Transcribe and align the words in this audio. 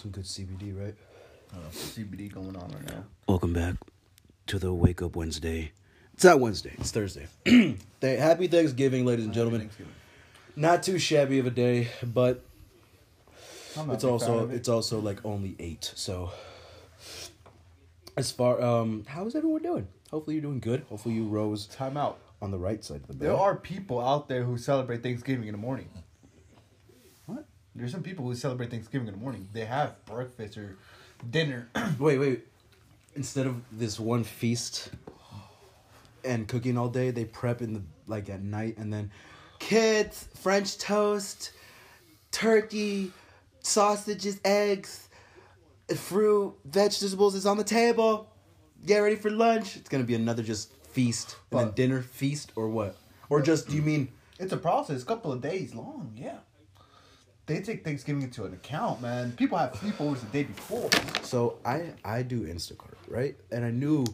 Some 0.00 0.12
good 0.12 0.24
CBD, 0.24 0.80
right? 0.80 0.94
Uh, 1.52 1.68
CBD 1.72 2.32
going 2.32 2.56
on 2.56 2.70
right 2.70 2.86
now. 2.86 3.04
Welcome 3.28 3.52
back 3.52 3.74
to 4.46 4.58
the 4.58 4.72
Wake 4.72 5.02
Up 5.02 5.14
Wednesday. 5.14 5.72
It's 6.14 6.24
not 6.24 6.40
Wednesday. 6.40 6.72
It's 6.78 6.90
Thursday. 6.90 7.28
Happy 8.00 8.46
Thanksgiving, 8.46 9.04
ladies 9.04 9.26
and 9.26 9.34
gentlemen. 9.34 9.60
Thanksgiving. 9.60 9.92
Not 10.56 10.82
too 10.84 10.98
shabby 10.98 11.38
of 11.38 11.44
a 11.44 11.50
day, 11.50 11.88
but 12.02 12.42
it's 13.26 13.76
a 13.76 13.84
big 13.84 14.00
fan 14.00 14.10
also 14.10 14.48
it. 14.48 14.54
it's 14.54 14.70
also 14.70 15.00
like 15.00 15.22
only 15.22 15.54
eight. 15.58 15.92
So 15.94 16.30
as 18.16 18.32
far 18.32 18.62
um, 18.62 19.04
how 19.06 19.26
is 19.26 19.36
everyone 19.36 19.60
doing? 19.60 19.86
Hopefully 20.10 20.36
you're 20.36 20.42
doing 20.42 20.60
good. 20.60 20.84
Hopefully 20.88 21.14
you 21.14 21.26
rose 21.26 21.66
time 21.66 21.98
out. 21.98 22.18
on 22.40 22.50
the 22.50 22.58
right 22.58 22.82
side 22.82 23.02
of 23.02 23.06
the 23.06 23.12
bed. 23.12 23.28
There 23.28 23.36
are 23.36 23.54
people 23.54 24.00
out 24.00 24.30
there 24.30 24.44
who 24.44 24.56
celebrate 24.56 25.02
Thanksgiving 25.02 25.46
in 25.46 25.52
the 25.52 25.58
morning. 25.58 25.90
There's 27.80 27.92
some 27.92 28.02
people 28.02 28.26
who 28.26 28.34
celebrate 28.34 28.70
Thanksgiving 28.70 29.08
in 29.08 29.14
the 29.14 29.20
morning. 29.20 29.48
They 29.54 29.64
have 29.64 30.04
breakfast 30.04 30.58
or 30.58 30.76
dinner. 31.30 31.70
Wait, 31.98 32.18
wait. 32.18 32.46
Instead 33.16 33.46
of 33.46 33.56
this 33.72 33.98
one 33.98 34.22
feast 34.22 34.90
and 36.22 36.46
cooking 36.46 36.76
all 36.76 36.88
day, 36.88 37.10
they 37.10 37.24
prep 37.24 37.62
in 37.62 37.72
the 37.72 37.82
like 38.06 38.28
at 38.28 38.42
night 38.42 38.76
and 38.76 38.92
then 38.92 39.10
kids, 39.58 40.28
French 40.34 40.76
toast, 40.76 41.52
turkey, 42.30 43.12
sausages, 43.60 44.40
eggs, 44.44 45.08
fruit, 45.96 46.54
vegetables 46.66 47.34
is 47.34 47.46
on 47.46 47.56
the 47.56 47.64
table. 47.64 48.30
Get 48.84 48.98
ready 48.98 49.16
for 49.16 49.30
lunch. 49.30 49.76
It's 49.76 49.88
gonna 49.88 50.04
be 50.04 50.14
another 50.14 50.42
just 50.42 50.74
feast 50.88 51.36
and 51.50 51.60
then 51.60 51.70
dinner 51.72 52.02
feast 52.02 52.52
or 52.56 52.68
what? 52.68 52.96
Or 53.30 53.40
just 53.40 53.68
do 53.68 53.74
you 53.74 53.82
mean 53.82 54.08
it's 54.38 54.52
a 54.52 54.58
process, 54.58 55.02
a 55.02 55.06
couple 55.06 55.32
of 55.32 55.40
days 55.40 55.74
long. 55.74 56.12
Yeah. 56.14 56.38
They 57.46 57.60
take 57.60 57.84
Thanksgiving 57.84 58.22
into 58.22 58.44
an 58.44 58.52
account, 58.52 59.00
man. 59.00 59.32
People 59.32 59.58
have 59.58 59.72
sleepovers 59.72 60.20
the 60.20 60.26
day 60.26 60.44
before. 60.44 60.88
So 61.22 61.58
I 61.64 61.92
I 62.04 62.22
do 62.22 62.42
Instacart, 62.46 62.94
right? 63.08 63.36
And 63.50 63.64
I 63.64 63.70
knew 63.70 64.04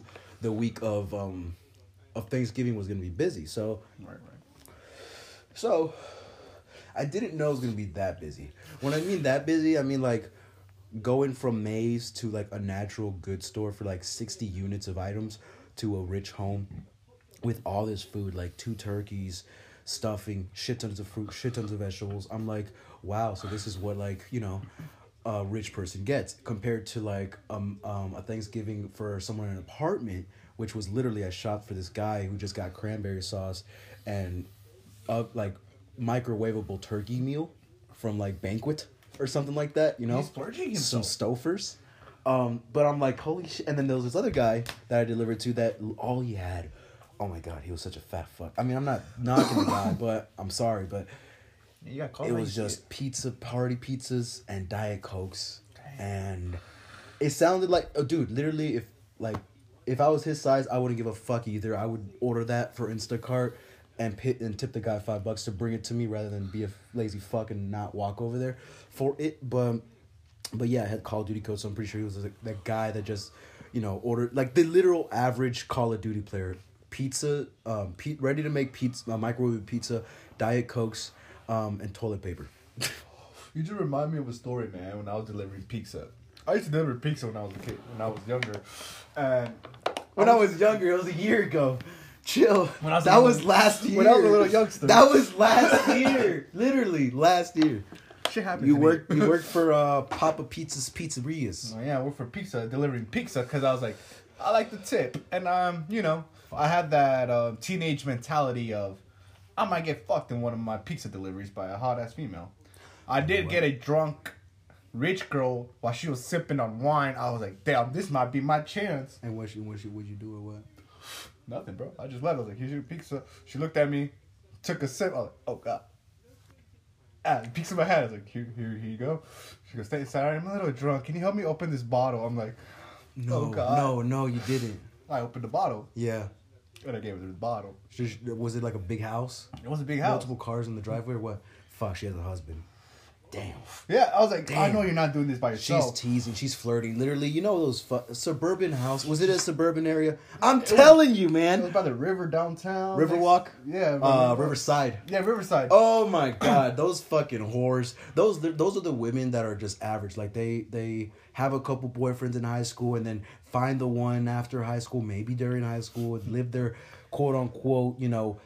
the 0.41 0.51
week 0.51 0.79
of 0.81 1.13
um 1.13 1.55
of 2.15 2.29
Thanksgiving 2.29 2.75
was 2.75 2.87
gonna 2.87 2.99
be 2.99 3.09
busy. 3.09 3.45
So 3.45 3.81
Right, 3.99 4.09
right. 4.09 4.75
so 5.53 5.93
I 6.95 7.05
didn't 7.05 7.35
know 7.35 7.47
it 7.49 7.51
was 7.51 7.59
gonna 7.59 7.73
be 7.73 7.85
that 7.85 8.19
busy. 8.19 8.51
When 8.81 8.93
I 8.93 9.01
mean 9.01 9.21
that 9.23 9.45
busy, 9.45 9.77
I 9.77 9.83
mean 9.83 10.01
like 10.01 10.31
going 11.01 11.33
from 11.33 11.61
Maze 11.63 12.09
to 12.11 12.29
like 12.31 12.47
a 12.51 12.59
natural 12.59 13.11
goods 13.11 13.45
store 13.45 13.71
for 13.71 13.83
like 13.83 14.03
sixty 14.03 14.47
units 14.47 14.87
of 14.87 14.97
items 14.97 15.37
to 15.75 15.95
a 15.97 16.01
rich 16.01 16.31
home 16.31 16.67
with 17.43 17.61
all 17.65 17.85
this 17.85 18.01
food, 18.01 18.33
like 18.33 18.57
two 18.57 18.73
turkeys, 18.73 19.43
stuffing, 19.87 20.49
shit 20.53 20.79
tons 20.79 20.99
of 20.99 21.07
fruit, 21.07 21.31
shit 21.31 21.53
tons 21.53 21.71
of 21.71 21.79
vegetables. 21.79 22.27
I'm 22.29 22.45
like, 22.45 22.67
wow, 23.03 23.33
so 23.33 23.47
this 23.47 23.67
is 23.67 23.77
what 23.77 23.97
like, 23.97 24.25
you 24.31 24.39
know, 24.39 24.61
a 25.25 25.43
rich 25.43 25.73
person 25.73 26.03
gets 26.03 26.35
compared 26.43 26.85
to 26.87 26.99
like 26.99 27.37
um, 27.49 27.79
um 27.83 28.13
a 28.15 28.21
Thanksgiving 28.21 28.89
for 28.93 29.19
someone 29.19 29.47
in 29.47 29.53
an 29.53 29.59
apartment, 29.59 30.27
which 30.57 30.75
was 30.75 30.89
literally 30.89 31.25
I 31.25 31.29
shopped 31.29 31.67
for 31.67 31.73
this 31.73 31.89
guy 31.89 32.25
who 32.25 32.37
just 32.37 32.55
got 32.55 32.73
cranberry 32.73 33.21
sauce 33.21 33.63
and 34.05 34.45
uh 35.09 35.23
like 35.33 35.55
microwavable 35.99 36.79
turkey 36.81 37.19
meal 37.19 37.51
from 37.93 38.19
like 38.19 38.41
banquet 38.41 38.87
or 39.19 39.27
something 39.27 39.55
like 39.55 39.73
that, 39.73 39.99
you 39.99 40.05
know? 40.05 40.17
Some 40.75 41.01
Stouffer's. 41.01 41.77
Um, 42.25 42.61
but 42.73 42.85
I'm 42.85 42.99
like, 42.99 43.19
holy 43.19 43.47
shit. 43.47 43.67
And 43.67 43.77
then 43.77 43.87
there 43.87 43.95
was 43.95 44.05
this 44.05 44.15
other 44.15 44.29
guy 44.29 44.65
that 44.89 44.99
I 44.99 45.03
delivered 45.05 45.39
to 45.41 45.53
that 45.53 45.77
all 45.97 46.19
he 46.19 46.35
had, 46.35 46.69
oh 47.19 47.27
my 47.27 47.39
God, 47.39 47.61
he 47.63 47.71
was 47.71 47.81
such 47.81 47.95
a 47.95 47.99
fat 47.99 48.27
fuck. 48.29 48.53
I 48.57 48.63
mean, 48.63 48.77
I'm 48.77 48.85
not 48.85 49.01
knocking 49.19 49.57
the 49.57 49.65
guy, 49.65 49.93
but 49.99 50.31
I'm 50.37 50.49
sorry, 50.49 50.85
but 50.85 51.07
You 51.85 52.07
got 52.07 52.27
it 52.27 52.31
was 52.31 52.55
just 52.55 52.89
pizza, 52.89 53.31
party 53.31 53.75
pizzas, 53.75 54.41
and 54.47 54.67
Diet 54.69 55.01
Cokes. 55.01 55.61
And 55.97 56.57
it 57.19 57.31
sounded 57.31 57.69
like, 57.69 57.89
oh, 57.95 58.03
dude, 58.03 58.31
literally, 58.31 58.75
if 58.75 58.85
like, 59.19 59.37
if 59.85 60.01
I 60.01 60.09
was 60.09 60.23
his 60.23 60.41
size, 60.41 60.67
I 60.67 60.77
wouldn't 60.77 60.97
give 60.97 61.07
a 61.07 61.15
fuck 61.15 61.47
either. 61.47 61.75
I 61.75 61.85
would 61.85 62.09
order 62.19 62.43
that 62.45 62.75
for 62.75 62.93
Instacart 62.93 63.53
and 63.99 64.15
pit 64.15 64.41
and 64.41 64.57
tip 64.57 64.73
the 64.73 64.79
guy 64.79 64.99
five 64.99 65.23
bucks 65.23 65.45
to 65.45 65.51
bring 65.51 65.73
it 65.73 65.83
to 65.85 65.93
me 65.93 66.05
rather 66.05 66.29
than 66.29 66.47
be 66.47 66.63
a 66.63 66.69
lazy 66.93 67.19
fuck 67.19 67.51
and 67.51 67.71
not 67.71 67.95
walk 67.95 68.21
over 68.21 68.37
there 68.37 68.57
for 68.89 69.15
it. 69.17 69.37
But 69.47 69.81
but 70.53 70.67
yeah, 70.67 70.83
I 70.83 70.87
had 70.87 71.03
Call 71.03 71.21
of 71.21 71.27
Duty 71.27 71.41
code, 71.41 71.59
so 71.59 71.67
I'm 71.67 71.75
pretty 71.75 71.89
sure 71.89 71.99
he 71.99 72.05
was 72.05 72.17
like, 72.17 72.33
that 72.43 72.63
guy 72.63 72.91
that 72.91 73.03
just, 73.03 73.31
you 73.73 73.81
know, 73.81 73.99
ordered 74.03 74.35
like 74.35 74.53
the 74.53 74.63
literal 74.63 75.09
average 75.11 75.67
Call 75.67 75.93
of 75.93 76.01
Duty 76.01 76.21
player. 76.21 76.57
Pizza, 76.89 77.47
um, 77.65 77.93
pe- 77.97 78.17
ready 78.19 78.43
to 78.43 78.49
make 78.49 78.71
pizza, 78.73 79.11
uh, 79.11 79.17
microwave 79.17 79.65
pizza, 79.65 80.03
diet 80.37 80.67
cokes, 80.67 81.11
um, 81.49 81.79
and 81.81 81.93
toilet 81.93 82.21
paper. 82.21 82.47
You 83.53 83.63
just 83.63 83.73
remind 83.79 84.13
me 84.13 84.19
of 84.19 84.29
a 84.29 84.33
story, 84.33 84.67
man. 84.71 84.97
When 84.97 85.07
I 85.09 85.15
was 85.15 85.25
delivering 85.25 85.63
pizza, 85.63 86.09
I 86.47 86.53
used 86.53 86.65
to 86.65 86.71
deliver 86.71 86.93
pizza 86.93 87.25
when 87.25 87.37
I 87.37 87.41
was 87.41 87.53
a 87.55 87.59
kid, 87.59 87.79
when 87.91 88.01
I 88.01 88.07
was 88.07 88.19
younger, 88.27 88.61
and 89.15 89.51
When 90.13 90.29
I 90.29 90.35
was 90.35 90.59
younger, 90.59 90.91
it 90.91 90.97
was 90.97 91.07
a 91.07 91.13
year 91.13 91.41
ago. 91.41 91.79
Chill. 92.23 92.67
When 92.81 92.93
I 92.93 92.97
was 92.97 93.05
that 93.05 93.15
little- 93.15 93.23
was 93.29 93.43
last 93.45 93.83
year. 93.83 93.97
when 93.97 94.07
I 94.07 94.11
was 94.11 94.25
a 94.25 94.27
little 94.29 94.47
youngster. 94.47 94.85
That 94.85 95.09
was 95.09 95.33
last 95.35 95.87
year. 95.97 96.47
Literally 96.53 97.09
last 97.09 97.55
year. 97.57 97.83
shit 98.29 98.43
happened. 98.43 98.67
You 98.67 98.75
to 98.75 98.79
worked. 98.79 99.11
You 99.11 99.27
worked 99.27 99.45
for 99.55 99.73
uh, 99.73 100.01
Papa 100.03 100.43
Pizza's 100.43 100.89
Pizzerias. 100.91 101.73
Oh, 101.75 101.81
yeah, 101.81 101.97
I 101.97 102.01
worked 102.03 102.17
for 102.17 102.25
pizza, 102.27 102.67
delivering 102.67 103.05
pizza 103.05 103.41
because 103.41 103.63
I 103.63 103.71
was 103.73 103.81
like, 103.81 103.95
I 104.39 104.51
like 104.51 104.69
the 104.69 104.77
tip, 104.77 105.17
and 105.31 105.47
um, 105.47 105.85
you 105.89 106.03
know, 106.03 106.25
I 106.55 106.67
had 106.67 106.91
that 106.91 107.29
uh, 107.29 107.55
teenage 107.59 108.05
mentality 108.05 108.73
of, 108.73 108.99
I 109.57 109.65
might 109.65 109.85
get 109.85 110.07
fucked 110.07 110.31
in 110.31 110.41
one 110.41 110.53
of 110.53 110.59
my 110.59 110.77
pizza 110.77 111.09
deliveries 111.09 111.49
by 111.49 111.69
a 111.69 111.77
hot 111.77 111.99
ass 111.99 112.13
female. 112.13 112.51
I 113.07 113.21
did 113.21 113.49
get 113.49 113.63
a 113.63 113.71
drunk, 113.71 114.31
rich 114.93 115.29
girl 115.29 115.69
while 115.81 115.93
she 115.93 116.09
was 116.09 116.23
sipping 116.25 116.59
on 116.59 116.79
wine. 116.79 117.15
I 117.17 117.29
was 117.31 117.41
like, 117.41 117.63
damn, 117.63 117.91
this 117.93 118.09
might 118.09 118.31
be 118.31 118.39
my 118.41 118.61
chance. 118.61 119.19
And 119.23 119.37
what 119.37 119.55
you 119.55 119.63
what 119.63 119.83
you 119.83 119.89
would 119.91 120.05
you 120.07 120.15
do 120.15 120.35
or 120.35 120.41
what? 120.41 120.63
Nothing, 121.47 121.75
bro. 121.75 121.91
I 121.97 122.07
just 122.07 122.21
left. 122.21 122.35
I 122.35 122.39
was 122.39 122.49
like, 122.49 122.57
here's 122.57 122.71
your 122.71 122.81
pizza. 122.81 123.23
She 123.45 123.57
looked 123.59 123.77
at 123.77 123.89
me, 123.89 124.11
took 124.61 124.83
a 124.83 124.87
sip. 124.87 125.13
I 125.13 125.17
was 125.17 125.23
like, 125.25 125.33
oh 125.47 125.55
god. 125.55 125.81
Ah, 127.25 127.41
pizza 127.53 127.73
in 127.73 127.77
my 127.77 127.83
hand. 127.85 127.99
I 127.99 128.03
was 128.03 128.11
like, 128.13 128.29
here, 128.29 128.47
here, 128.55 128.69
here 128.81 128.89
you 128.91 128.97
go. 128.97 129.23
She 129.69 129.77
goes, 129.77 129.87
stay 129.87 130.05
sorry, 130.05 130.37
I'm 130.37 130.47
a 130.47 130.53
little 130.53 130.71
drunk. 130.71 131.05
Can 131.05 131.15
you 131.15 131.21
help 131.21 131.35
me 131.35 131.43
open 131.45 131.71
this 131.71 131.81
bottle? 131.81 132.25
I'm 132.25 132.37
like, 132.37 132.55
No, 133.15 133.35
Oh, 133.35 133.49
God. 133.49 133.77
no, 133.77 134.01
no, 134.01 134.25
you 134.27 134.39
didn't. 134.47 134.79
I 135.09 135.21
opened 135.21 135.43
the 135.45 135.49
bottle 135.49 135.87
Yeah. 135.95 136.27
And 136.85 136.95
I 136.95 136.99
gave 136.99 137.13
her 137.13 137.19
the 137.25 137.33
bottle. 137.33 137.75
Just- 137.89 138.21
Was 138.23 138.55
it 138.55 138.63
like 138.63 138.75
a 138.75 138.79
big 138.79 139.01
house? 139.01 139.47
It 139.63 139.69
was 139.69 139.81
a 139.81 139.85
big 139.85 139.99
house. 139.99 140.11
Multiple 140.11 140.35
cars 140.35 140.67
in 140.67 140.75
the 140.75 140.81
driveway 140.81 141.15
or 141.15 141.19
what? 141.19 141.41
Fuck, 141.71 141.95
she 141.97 142.05
has 142.07 142.15
a 142.15 142.21
husband. 142.21 142.61
Damn. 143.31 143.55
Yeah, 143.89 144.11
I 144.15 144.21
was 144.21 144.31
like, 144.31 144.51
I 144.51 144.71
know 144.71 144.81
you're 144.81 144.93
not 144.93 145.13
doing 145.13 145.27
this 145.27 145.37
by 145.37 145.51
yourself. 145.51 145.97
She's 145.97 146.01
teasing. 146.01 146.33
She's 146.33 146.55
flirting. 146.55 146.97
Literally, 146.97 147.27
you 147.27 147.41
know 147.41 147.59
those 147.59 147.81
fu- 147.81 148.03
suburban 148.13 148.71
house. 148.71 149.05
Was 149.05 149.21
it 149.21 149.29
a 149.29 149.37
suburban 149.37 149.85
area? 149.85 150.17
I'm 150.41 150.61
telling 150.61 151.13
you, 151.13 151.23
it 151.23 151.31
was 151.31 151.33
man. 151.33 151.71
by 151.71 151.81
the 151.81 151.93
river 151.93 152.27
downtown. 152.27 152.97
Riverwalk. 152.97 153.49
Yeah. 153.65 153.99
Uh, 154.01 154.35
Riverside. 154.37 154.99
Yeah, 155.09 155.19
Riverside. 155.19 155.69
Oh 155.71 156.07
my 156.07 156.31
god, 156.31 156.77
those 156.77 157.01
fucking 157.01 157.51
whores. 157.51 157.95
Those 158.15 158.39
those 158.39 158.77
are 158.77 158.81
the 158.81 158.93
women 158.93 159.31
that 159.31 159.45
are 159.45 159.55
just 159.55 159.81
average. 159.83 160.15
Like 160.15 160.33
they 160.33 160.61
they 160.69 161.11
have 161.33 161.53
a 161.53 161.59
couple 161.59 161.89
boyfriends 161.89 162.35
in 162.35 162.43
high 162.43 162.63
school 162.63 162.95
and 162.95 163.05
then 163.05 163.23
find 163.45 163.79
the 163.79 163.87
one 163.87 164.27
after 164.27 164.63
high 164.63 164.79
school, 164.79 165.01
maybe 165.01 165.33
during 165.33 165.63
high 165.63 165.81
school, 165.81 166.15
and 166.15 166.31
live 166.31 166.51
their 166.51 166.75
quote 167.11 167.35
unquote, 167.35 167.99
you 167.99 168.09
know, 168.09 168.39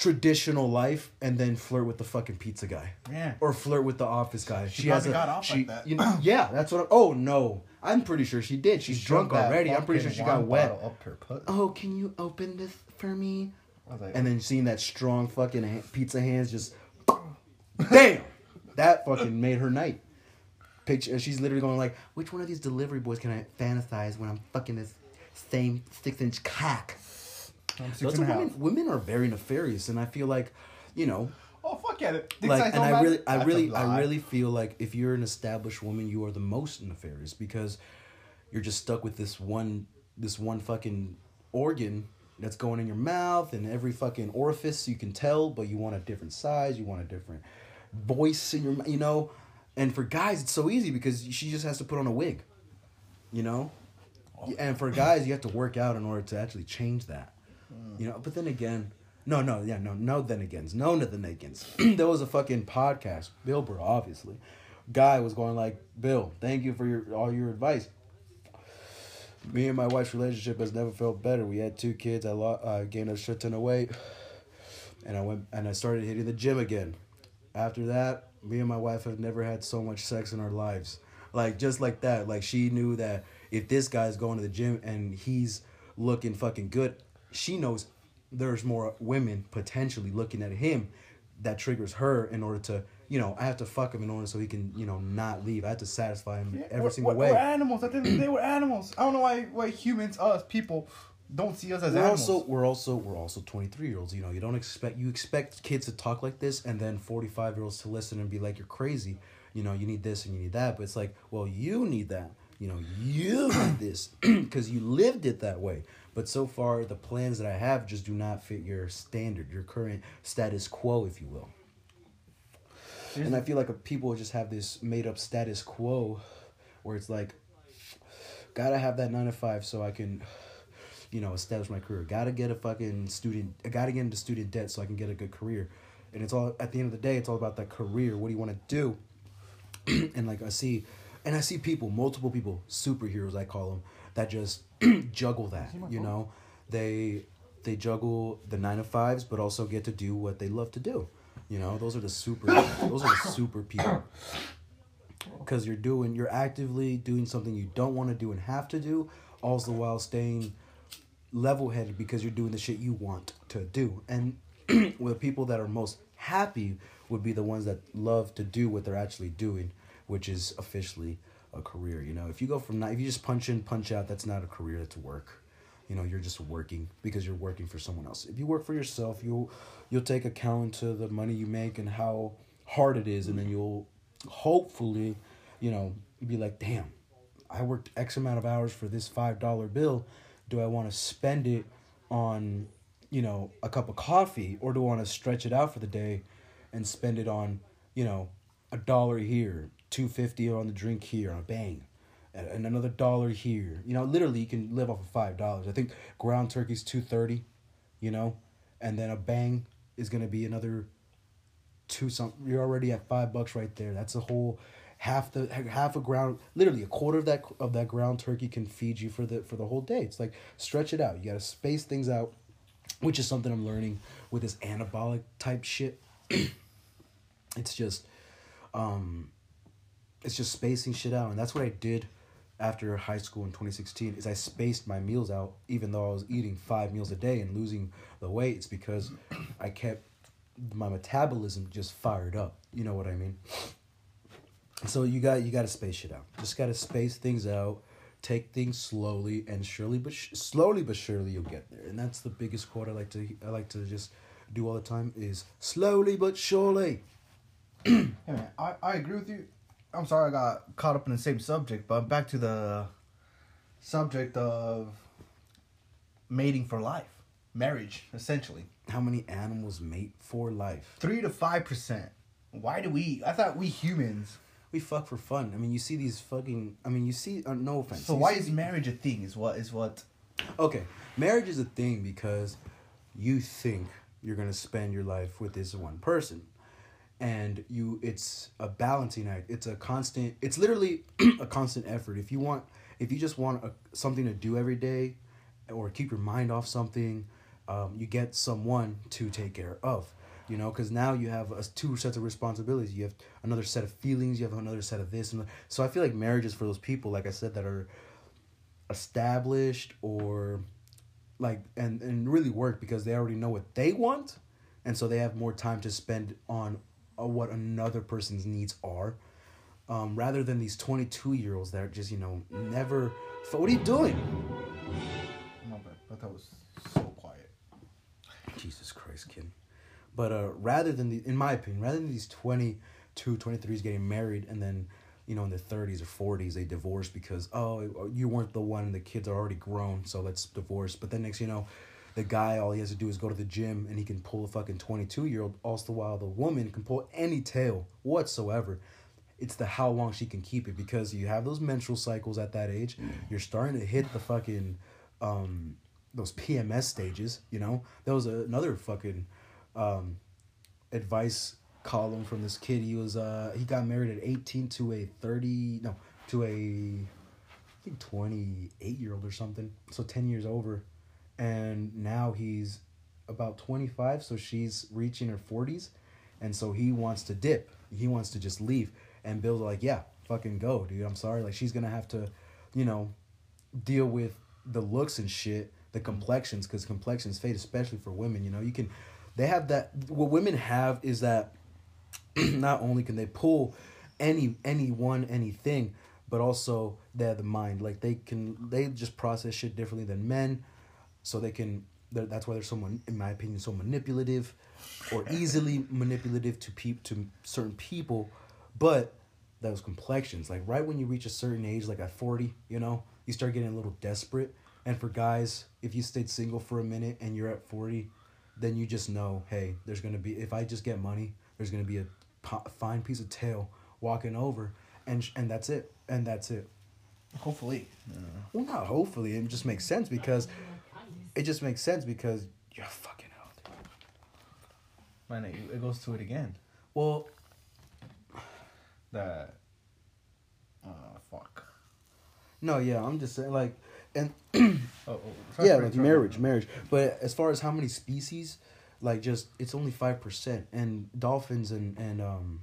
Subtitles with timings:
[0.00, 2.94] traditional life and then flirt with the fucking pizza guy.
[3.10, 3.34] Yeah.
[3.40, 4.68] Or flirt with the office guy.
[4.68, 5.86] She probably got off she, like that.
[5.86, 6.82] You know, yeah, that's what.
[6.82, 8.82] I'm, oh no, I'm pretty sure she did.
[8.82, 9.70] She's drunk already.
[9.70, 10.72] I'm pretty sure she got wet.
[10.82, 11.18] Up her.
[11.46, 13.52] Oh, can you open this for me?
[13.88, 14.40] Like, and then oh.
[14.40, 16.74] seeing that strong fucking ha- pizza hands just
[17.90, 18.22] damn
[18.76, 20.00] that fucking made her night
[20.86, 24.16] picture uh, she's literally going like which one of these delivery boys can i fantasize
[24.16, 24.94] when i'm fucking this
[25.34, 26.96] same six inch cock
[27.78, 28.38] I'm six those and are a half.
[28.38, 30.52] women, women are very nefarious and i feel like
[30.94, 31.30] you know
[31.62, 32.12] Oh fuck yeah!
[32.12, 33.04] Dick like size and don't i matter?
[33.04, 33.98] really i That's a really i lie.
[34.00, 37.76] really feel like if you're an established woman you are the most nefarious because
[38.50, 39.86] you're just stuck with this one
[40.16, 41.16] this one fucking
[41.52, 42.08] organ
[42.38, 45.94] that's going in your mouth and every fucking orifice you can tell but you want
[45.94, 47.42] a different size you want a different
[48.06, 49.30] voice in your m- you know
[49.76, 52.42] and for guys it's so easy because she just has to put on a wig
[53.32, 53.70] you know
[54.40, 54.50] oh.
[54.58, 57.34] and for guys you have to work out in order to actually change that
[57.98, 58.92] you know but then again
[59.26, 62.64] no no yeah no no then agains no no then agains there was a fucking
[62.64, 64.36] podcast Bill Burr, obviously
[64.92, 67.88] guy was going like, "Bill, thank you for your all your advice.
[69.52, 71.46] Me and my wife's relationship has never felt better.
[71.46, 72.26] We had two kids.
[72.26, 73.90] I lost, I gained a shit ton of weight,
[75.06, 76.94] and I went and I started hitting the gym again.
[77.54, 80.98] After that, me and my wife have never had so much sex in our lives.
[81.32, 82.28] Like just like that.
[82.28, 85.62] Like she knew that if this guy's going to the gym and he's
[85.96, 86.96] looking fucking good,
[87.32, 87.86] she knows
[88.32, 90.88] there's more women potentially looking at him
[91.42, 94.26] that triggers her in order to you know I have to fuck him in order
[94.26, 95.64] so he can you know not leave.
[95.64, 97.32] I have to satisfy him Yeah, every we're, single we're, way.
[97.32, 97.82] We're animals.
[97.82, 98.92] At the end of the day, we're animals.
[98.96, 100.88] I don't know why why humans, us people,
[101.34, 102.28] don't see us as we're animals.
[102.28, 105.62] also we're also we're also 23 year olds you know you don't expect you expect
[105.62, 108.58] kids to talk like this and then 45 year olds to listen and be like
[108.58, 109.16] you're crazy
[109.54, 112.08] you know you need this and you need that but it's like well you need
[112.08, 115.84] that you know you need this because you lived it that way
[116.14, 119.62] but so far the plans that i have just do not fit your standard your
[119.62, 121.48] current status quo if you will
[123.16, 126.20] and i feel like people just have this made up status quo
[126.82, 127.34] where it's like
[128.54, 130.22] gotta have that nine to five so i can
[131.10, 132.02] you know, establish my career.
[132.02, 133.54] Gotta get a fucking student.
[133.64, 135.68] I gotta get into student debt so I can get a good career.
[136.12, 138.16] And it's all at the end of the day, it's all about that career.
[138.16, 138.96] What do you want to do?
[140.14, 140.84] and like I see,
[141.24, 143.82] and I see people, multiple people, superheroes I call them,
[144.14, 144.62] that just
[145.12, 145.74] juggle that.
[145.90, 146.32] You know,
[146.68, 147.24] they
[147.62, 150.80] they juggle the nine to fives, but also get to do what they love to
[150.80, 151.08] do.
[151.48, 152.46] You know, those are the super.
[152.46, 154.04] those are the super people.
[155.38, 158.78] Because you're doing, you're actively doing something you don't want to do and have to
[158.78, 159.10] do,
[159.42, 160.54] all the while staying
[161.32, 164.02] level headed because you're doing the shit you want to do.
[164.08, 164.38] And
[164.68, 166.78] the people that are most happy
[167.08, 169.72] would be the ones that love to do what they're actually doing,
[170.06, 171.18] which is officially
[171.54, 172.02] a career.
[172.02, 174.26] You know, if you go from not, if you just punch in, punch out, that's
[174.26, 175.42] not a career, that's work.
[175.88, 178.24] You know, you're just working because you're working for someone else.
[178.24, 179.50] If you work for yourself, you'll
[179.90, 182.32] you'll take account to the money you make and how
[182.64, 183.88] hard it is, and then you'll
[184.28, 185.16] hopefully,
[185.58, 185.94] you know,
[186.24, 186.92] be like, damn,
[187.50, 190.04] I worked X amount of hours for this five dollar bill.
[190.48, 191.64] Do I want to spend it
[192.10, 192.68] on,
[193.10, 195.80] you know, a cup of coffee, or do I want to stretch it out for
[195.80, 196.22] the day,
[196.72, 197.60] and spend it on,
[197.94, 198.28] you know,
[198.70, 201.84] a dollar here, two fifty on the drink here, on a bang,
[202.34, 203.82] and, another dollar here.
[203.84, 205.68] You know, literally you can live off of five dollars.
[205.68, 207.44] I think ground turkey's two thirty,
[208.00, 208.36] you know,
[208.80, 209.66] and then a bang
[209.96, 210.86] is gonna be another
[211.88, 212.46] two something.
[212.46, 213.92] You're already at five bucks right there.
[213.92, 214.58] That's a whole
[215.00, 218.66] half the half a ground literally a quarter of that of that ground turkey can
[218.66, 221.32] feed you for the for the whole day it's like stretch it out you got
[221.32, 222.34] to space things out
[223.00, 223.98] which is something i'm learning
[224.30, 225.98] with this anabolic type shit
[227.56, 228.04] it's just
[228.74, 229.30] um
[230.22, 232.06] it's just spacing shit out and that's what i did
[232.58, 236.24] after high school in 2016 is i spaced my meals out even though i was
[236.28, 239.10] eating five meals a day and losing the weight it's because
[239.60, 240.06] i kept
[240.74, 243.36] my metabolism just fired up you know what i mean
[244.86, 246.24] so you got you got to space it out.
[246.38, 247.82] Just got to space things out,
[248.22, 251.86] take things slowly and surely, but sh- slowly but surely you'll get there.
[251.88, 254.12] And that's the biggest quote I like to I like to just
[254.52, 257.02] do all the time is slowly but surely.
[257.84, 259.46] Hey man, I, I agree with you.
[259.92, 262.86] I'm sorry I got caught up in the same subject, but back to the
[263.80, 264.88] subject of
[266.28, 267.08] mating for life,
[267.54, 268.66] marriage, essentially.
[268.88, 270.96] How many animals mate for life?
[270.98, 272.10] Three to five percent.
[272.52, 273.22] Why do we?
[273.26, 274.38] I thought we humans.
[274.72, 275.52] We fuck for fun.
[275.54, 276.76] I mean, you see these fucking.
[276.84, 277.42] I mean, you see.
[277.44, 278.06] Uh, no offense.
[278.06, 279.22] So you why is the- marriage a thing?
[279.22, 280.02] Is what is what?
[280.58, 280.84] Okay,
[281.16, 282.56] marriage is a thing because
[283.14, 283.86] you think
[284.22, 286.42] you're gonna spend your life with this one person,
[287.20, 289.50] and you it's a balancing act.
[289.50, 290.36] It's a constant.
[290.40, 291.02] It's literally
[291.40, 292.18] a constant effort.
[292.18, 292.64] If you want,
[292.98, 295.16] if you just want a, something to do every day,
[295.70, 297.26] or keep your mind off something,
[297.68, 300.12] um, you get someone to take care of.
[300.48, 302.92] You know, because now you have a, two sets of responsibilities.
[302.92, 304.40] You have another set of feelings.
[304.40, 306.78] You have another set of this, and so I feel like marriage is for those
[306.78, 307.86] people, like I said, that are
[308.88, 310.60] established or
[311.38, 314.36] like and and really work because they already know what they want
[314.84, 316.78] and so they have more time to spend on
[317.26, 319.14] what another person's needs are
[319.88, 323.10] um, rather than these 22 year olds that are just you know never
[323.52, 324.16] what are you doing
[325.68, 325.94] My bad.
[326.08, 326.46] But that was
[326.94, 327.50] so quiet.
[328.56, 329.50] jesus christ kid
[330.16, 334.46] but uh rather than the in my opinion rather than these 22 23s getting married
[334.48, 334.86] and then
[335.26, 338.90] you know in their 30s or 40s they divorce because oh you weren't the one
[338.92, 341.66] the kids are already grown so let's divorce but then next you know
[342.14, 344.20] the guy all he has to do is go to the gym and he can
[344.20, 347.86] pull a fucking 22 year old all the while the woman can pull any tail
[348.02, 348.78] whatsoever.
[349.38, 352.52] It's the how long she can keep it because you have those menstrual cycles at
[352.52, 352.98] that age.
[353.30, 354.78] You're starting to hit the fucking
[355.20, 355.76] um
[356.12, 357.82] those pms stages you know?
[358.04, 359.26] There was another fucking
[359.76, 360.16] um
[360.92, 362.82] advice column from this kid.
[362.82, 365.96] He was uh he got married at 18 to a 30 no
[366.28, 367.06] to a
[367.80, 369.72] I think 28 year old or something.
[369.90, 370.82] So 10 years over,
[371.40, 372.80] and now he's
[373.26, 374.22] about 25.
[374.22, 375.88] So she's reaching her 40s,
[376.40, 377.70] and so he wants to dip.
[377.96, 378.92] He wants to just leave.
[379.24, 381.04] And Bill's like, yeah, fucking go, dude.
[381.04, 381.42] I'm sorry.
[381.42, 382.28] Like she's gonna have to,
[382.74, 383.12] you know,
[383.84, 388.44] deal with the looks and shit, the complexions, because complexions fade, especially for women.
[388.44, 388.90] You know, you can,
[389.36, 389.92] they have that.
[390.08, 391.54] What women have is that
[392.36, 393.74] not only can they pull
[394.20, 395.94] any anyone anything,
[396.28, 397.80] but also they have the mind.
[397.80, 400.64] Like they can, they just process shit differently than men,
[401.30, 404.52] so they can that's why they're so, in my opinion, so manipulative,
[405.12, 408.28] or easily manipulative to peop to certain people,
[408.78, 409.12] but
[409.60, 410.50] those complexions.
[410.50, 413.54] Like right when you reach a certain age, like at forty, you know, you start
[413.54, 414.54] getting a little desperate.
[414.86, 418.08] And for guys, if you stayed single for a minute and you're at forty,
[418.58, 421.84] then you just know, hey, there's gonna be if I just get money, there's gonna
[421.84, 422.06] be a
[422.78, 423.70] fine piece of tail
[424.00, 424.72] walking over,
[425.06, 426.68] and sh- and that's it, and that's it.
[427.38, 427.86] Hopefully.
[428.52, 430.48] Well, not hopefully, it just makes sense because
[431.34, 433.72] it just makes sense because you're fucking out.
[435.28, 436.56] Man, it, it goes to it again.
[436.94, 437.28] Well,
[439.12, 439.54] That.
[440.84, 440.90] Uh,
[441.30, 441.64] fuck.
[442.62, 443.74] no, yeah, I'm just saying like,
[444.14, 444.32] and
[445.06, 445.20] Oh,
[445.58, 446.66] oh yeah, like marriage, marriage.
[446.88, 448.58] But as far as how many species,
[449.02, 452.60] like just it's only five percent, and dolphins and and um,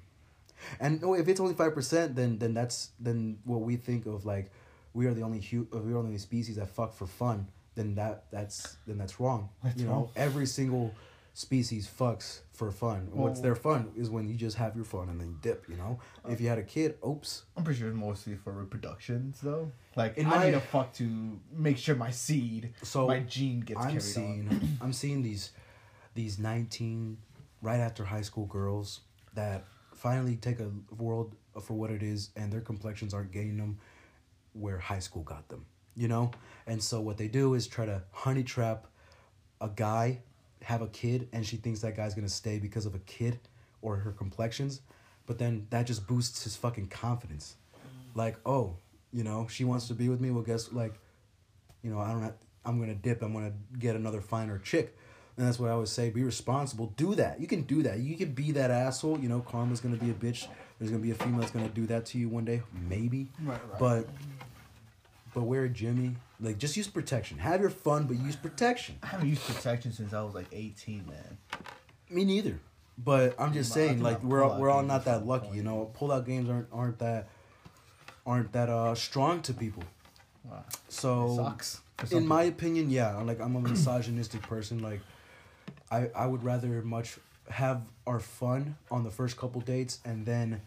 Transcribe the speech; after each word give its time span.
and 0.79 1.01
no, 1.01 1.13
if 1.13 1.27
it's 1.27 1.39
only 1.39 1.53
five 1.53 1.73
percent, 1.73 2.15
then 2.15 2.37
then 2.39 2.53
that's 2.53 2.89
then 2.99 3.39
what 3.45 3.61
we 3.61 3.75
think 3.75 4.05
of 4.05 4.25
like 4.25 4.49
we 4.93 5.05
are 5.07 5.13
the 5.13 5.21
only 5.21 5.41
hu- 5.41 5.67
we 5.71 5.79
are 5.79 5.83
the 5.83 5.97
only 5.97 6.17
species 6.17 6.55
that 6.55 6.69
fuck 6.69 6.93
for 6.93 7.05
fun. 7.07 7.47
Then 7.77 7.93
that 7.95 8.23
that's 8.31 8.75
then 8.87 8.97
that's 8.97 9.19
wrong. 9.19 9.49
That's 9.63 9.79
you 9.79 9.85
know, 9.85 9.91
wrong. 9.91 10.09
every 10.15 10.47
single 10.47 10.93
species 11.35 11.87
fucks 11.87 12.39
for 12.51 12.71
fun. 12.71 13.09
What's 13.11 13.39
their 13.39 13.53
fun 13.55 13.91
is 13.95 14.09
when 14.09 14.27
you 14.27 14.33
just 14.33 14.57
have 14.57 14.75
your 14.75 14.83
fun 14.85 15.09
and 15.09 15.21
then 15.21 15.27
you 15.27 15.37
dip. 15.43 15.69
You 15.69 15.75
know, 15.77 15.99
uh, 16.25 16.31
if 16.31 16.41
you 16.41 16.49
had 16.49 16.57
a 16.57 16.63
kid, 16.63 16.95
oops. 17.07 17.43
I'm 17.55 17.63
pretty 17.63 17.79
sure 17.79 17.89
it's 17.89 17.95
mostly 17.95 18.35
for 18.35 18.51
reproductions, 18.51 19.39
though. 19.41 19.71
Like, 19.95 20.17
In 20.17 20.25
I 20.25 20.29
my- 20.29 20.45
need 20.45 20.55
a 20.55 20.59
fuck 20.59 20.91
to 20.93 21.39
make 21.53 21.77
sure 21.77 21.95
my 21.95 22.09
seed, 22.09 22.73
So 22.81 23.05
my 23.05 23.19
gene 23.19 23.59
gets 23.59 23.79
I'm 23.79 23.89
carried 23.89 24.01
seeing 24.01 24.47
on. 24.49 24.77
I'm 24.81 24.93
seeing 24.93 25.21
these 25.21 25.51
these 26.15 26.39
19 26.39 27.17
right 27.61 27.79
after 27.79 28.03
high 28.05 28.21
school 28.23 28.47
girls 28.47 29.01
that 29.35 29.65
finally 29.93 30.35
take 30.35 30.59
a 30.59 30.71
world 30.97 31.35
for 31.61 31.75
what 31.75 31.91
it 31.91 32.01
is 32.01 32.31
and 32.35 32.51
their 32.51 32.61
complexions 32.61 33.13
aren't 33.13 33.31
getting 33.31 33.57
them 33.57 33.77
where 34.53 34.79
high 34.79 34.97
school 34.97 35.21
got 35.21 35.47
them 35.49 35.65
you 35.97 36.07
know 36.07 36.31
and 36.67 36.81
so 36.81 37.01
what 37.01 37.17
they 37.17 37.27
do 37.27 37.53
is 37.53 37.67
try 37.67 37.85
to 37.85 38.01
honey 38.11 38.43
trap 38.43 38.87
a 39.59 39.69
guy 39.75 40.19
have 40.61 40.81
a 40.81 40.87
kid 40.87 41.27
and 41.33 41.45
she 41.45 41.57
thinks 41.57 41.81
that 41.81 41.95
guy's 41.95 42.13
gonna 42.13 42.29
stay 42.29 42.59
because 42.59 42.85
of 42.85 42.95
a 42.95 42.99
kid 42.99 43.39
or 43.81 43.97
her 43.97 44.11
complexions 44.11 44.81
but 45.25 45.37
then 45.37 45.67
that 45.69 45.85
just 45.85 46.07
boosts 46.07 46.43
his 46.43 46.55
fucking 46.55 46.87
confidence 46.87 47.55
like 48.15 48.37
oh 48.45 48.75
you 49.11 49.23
know 49.23 49.47
she 49.49 49.63
wants 49.65 49.87
to 49.87 49.93
be 49.93 50.07
with 50.07 50.21
me 50.21 50.31
well 50.31 50.43
guess 50.43 50.71
like 50.71 50.93
you 51.83 51.91
know, 51.91 51.99
I 51.99 52.11
don't 52.11 52.21
have, 52.21 52.33
I'm 52.65 52.79
gonna 52.79 52.95
dip. 52.95 53.21
I'm 53.21 53.33
gonna 53.33 53.53
get 53.79 53.95
another 53.95 54.19
finer 54.21 54.57
chick, 54.59 54.97
and 55.37 55.47
that's 55.47 55.59
what 55.59 55.69
I 55.69 55.73
always 55.73 55.89
say. 55.89 56.09
Be 56.09 56.23
responsible. 56.23 56.93
Do 56.97 57.15
that. 57.15 57.39
You 57.39 57.47
can 57.47 57.61
do 57.61 57.83
that. 57.83 57.99
You 57.99 58.17
can 58.17 58.33
be 58.33 58.51
that 58.51 58.71
asshole. 58.71 59.19
You 59.19 59.29
know, 59.29 59.39
karma's 59.39 59.79
gonna 59.79 59.95
be 59.95 60.09
a 60.09 60.13
bitch. 60.13 60.47
There's 60.77 60.91
gonna 60.91 61.03
be 61.03 61.11
a 61.11 61.15
female 61.15 61.39
that's 61.39 61.51
gonna 61.51 61.69
do 61.69 61.85
that 61.87 62.05
to 62.07 62.17
you 62.17 62.27
one 62.29 62.45
day, 62.45 62.61
maybe. 62.89 63.27
Right, 63.41 63.59
right. 63.69 63.79
But, 63.79 64.09
but 65.37 65.43
wear 65.43 65.65
a 65.65 65.69
Jimmy. 65.69 66.15
Like, 66.39 66.57
just 66.57 66.75
use 66.75 66.87
protection. 66.87 67.37
Have 67.37 67.61
your 67.61 67.69
fun, 67.69 68.07
but 68.07 68.17
use 68.17 68.35
protection. 68.35 68.97
I 69.03 69.07
haven't 69.07 69.29
used 69.29 69.43
protection 69.45 69.91
since 69.91 70.11
I 70.11 70.23
was 70.23 70.33
like 70.33 70.47
18, 70.51 71.05
man. 71.05 71.37
Me 72.09 72.25
neither. 72.25 72.59
But 72.97 73.35
I'm 73.39 73.53
just 73.53 73.71
I 73.73 73.75
saying, 73.75 74.01
like 74.01 74.23
we're 74.23 74.43
all, 74.43 74.59
we're 74.59 74.71
all 74.71 74.81
not 74.81 75.05
that 75.05 75.27
lucky, 75.27 75.55
you 75.55 75.61
know. 75.61 75.91
Pull-out 75.93 76.25
games 76.25 76.49
aren't 76.49 76.69
aren't 76.71 76.97
that 76.97 77.27
aren't 78.25 78.51
that 78.53 78.69
uh 78.69 78.95
strong 78.95 79.43
to 79.43 79.53
people. 79.53 79.83
Wow. 80.43 80.65
So 80.89 81.33
It 81.33 81.35
sucks. 81.35 81.81
in 82.11 82.25
my 82.27 82.43
opinion, 82.43 82.89
yeah, 82.89 83.15
I'm 83.15 83.27
like 83.27 83.39
I'm 83.39 83.55
a 83.55 83.61
misogynistic 83.61 84.41
person. 84.53 84.79
Like, 84.81 85.01
I 85.91 86.09
I 86.15 86.25
would 86.25 86.43
rather 86.43 86.81
much 86.81 87.19
have 87.51 87.83
our 88.07 88.19
fun 88.19 88.75
on 88.89 89.03
the 89.03 89.11
first 89.11 89.37
couple 89.37 89.61
dates 89.61 89.99
and 90.03 90.25
then 90.25 90.61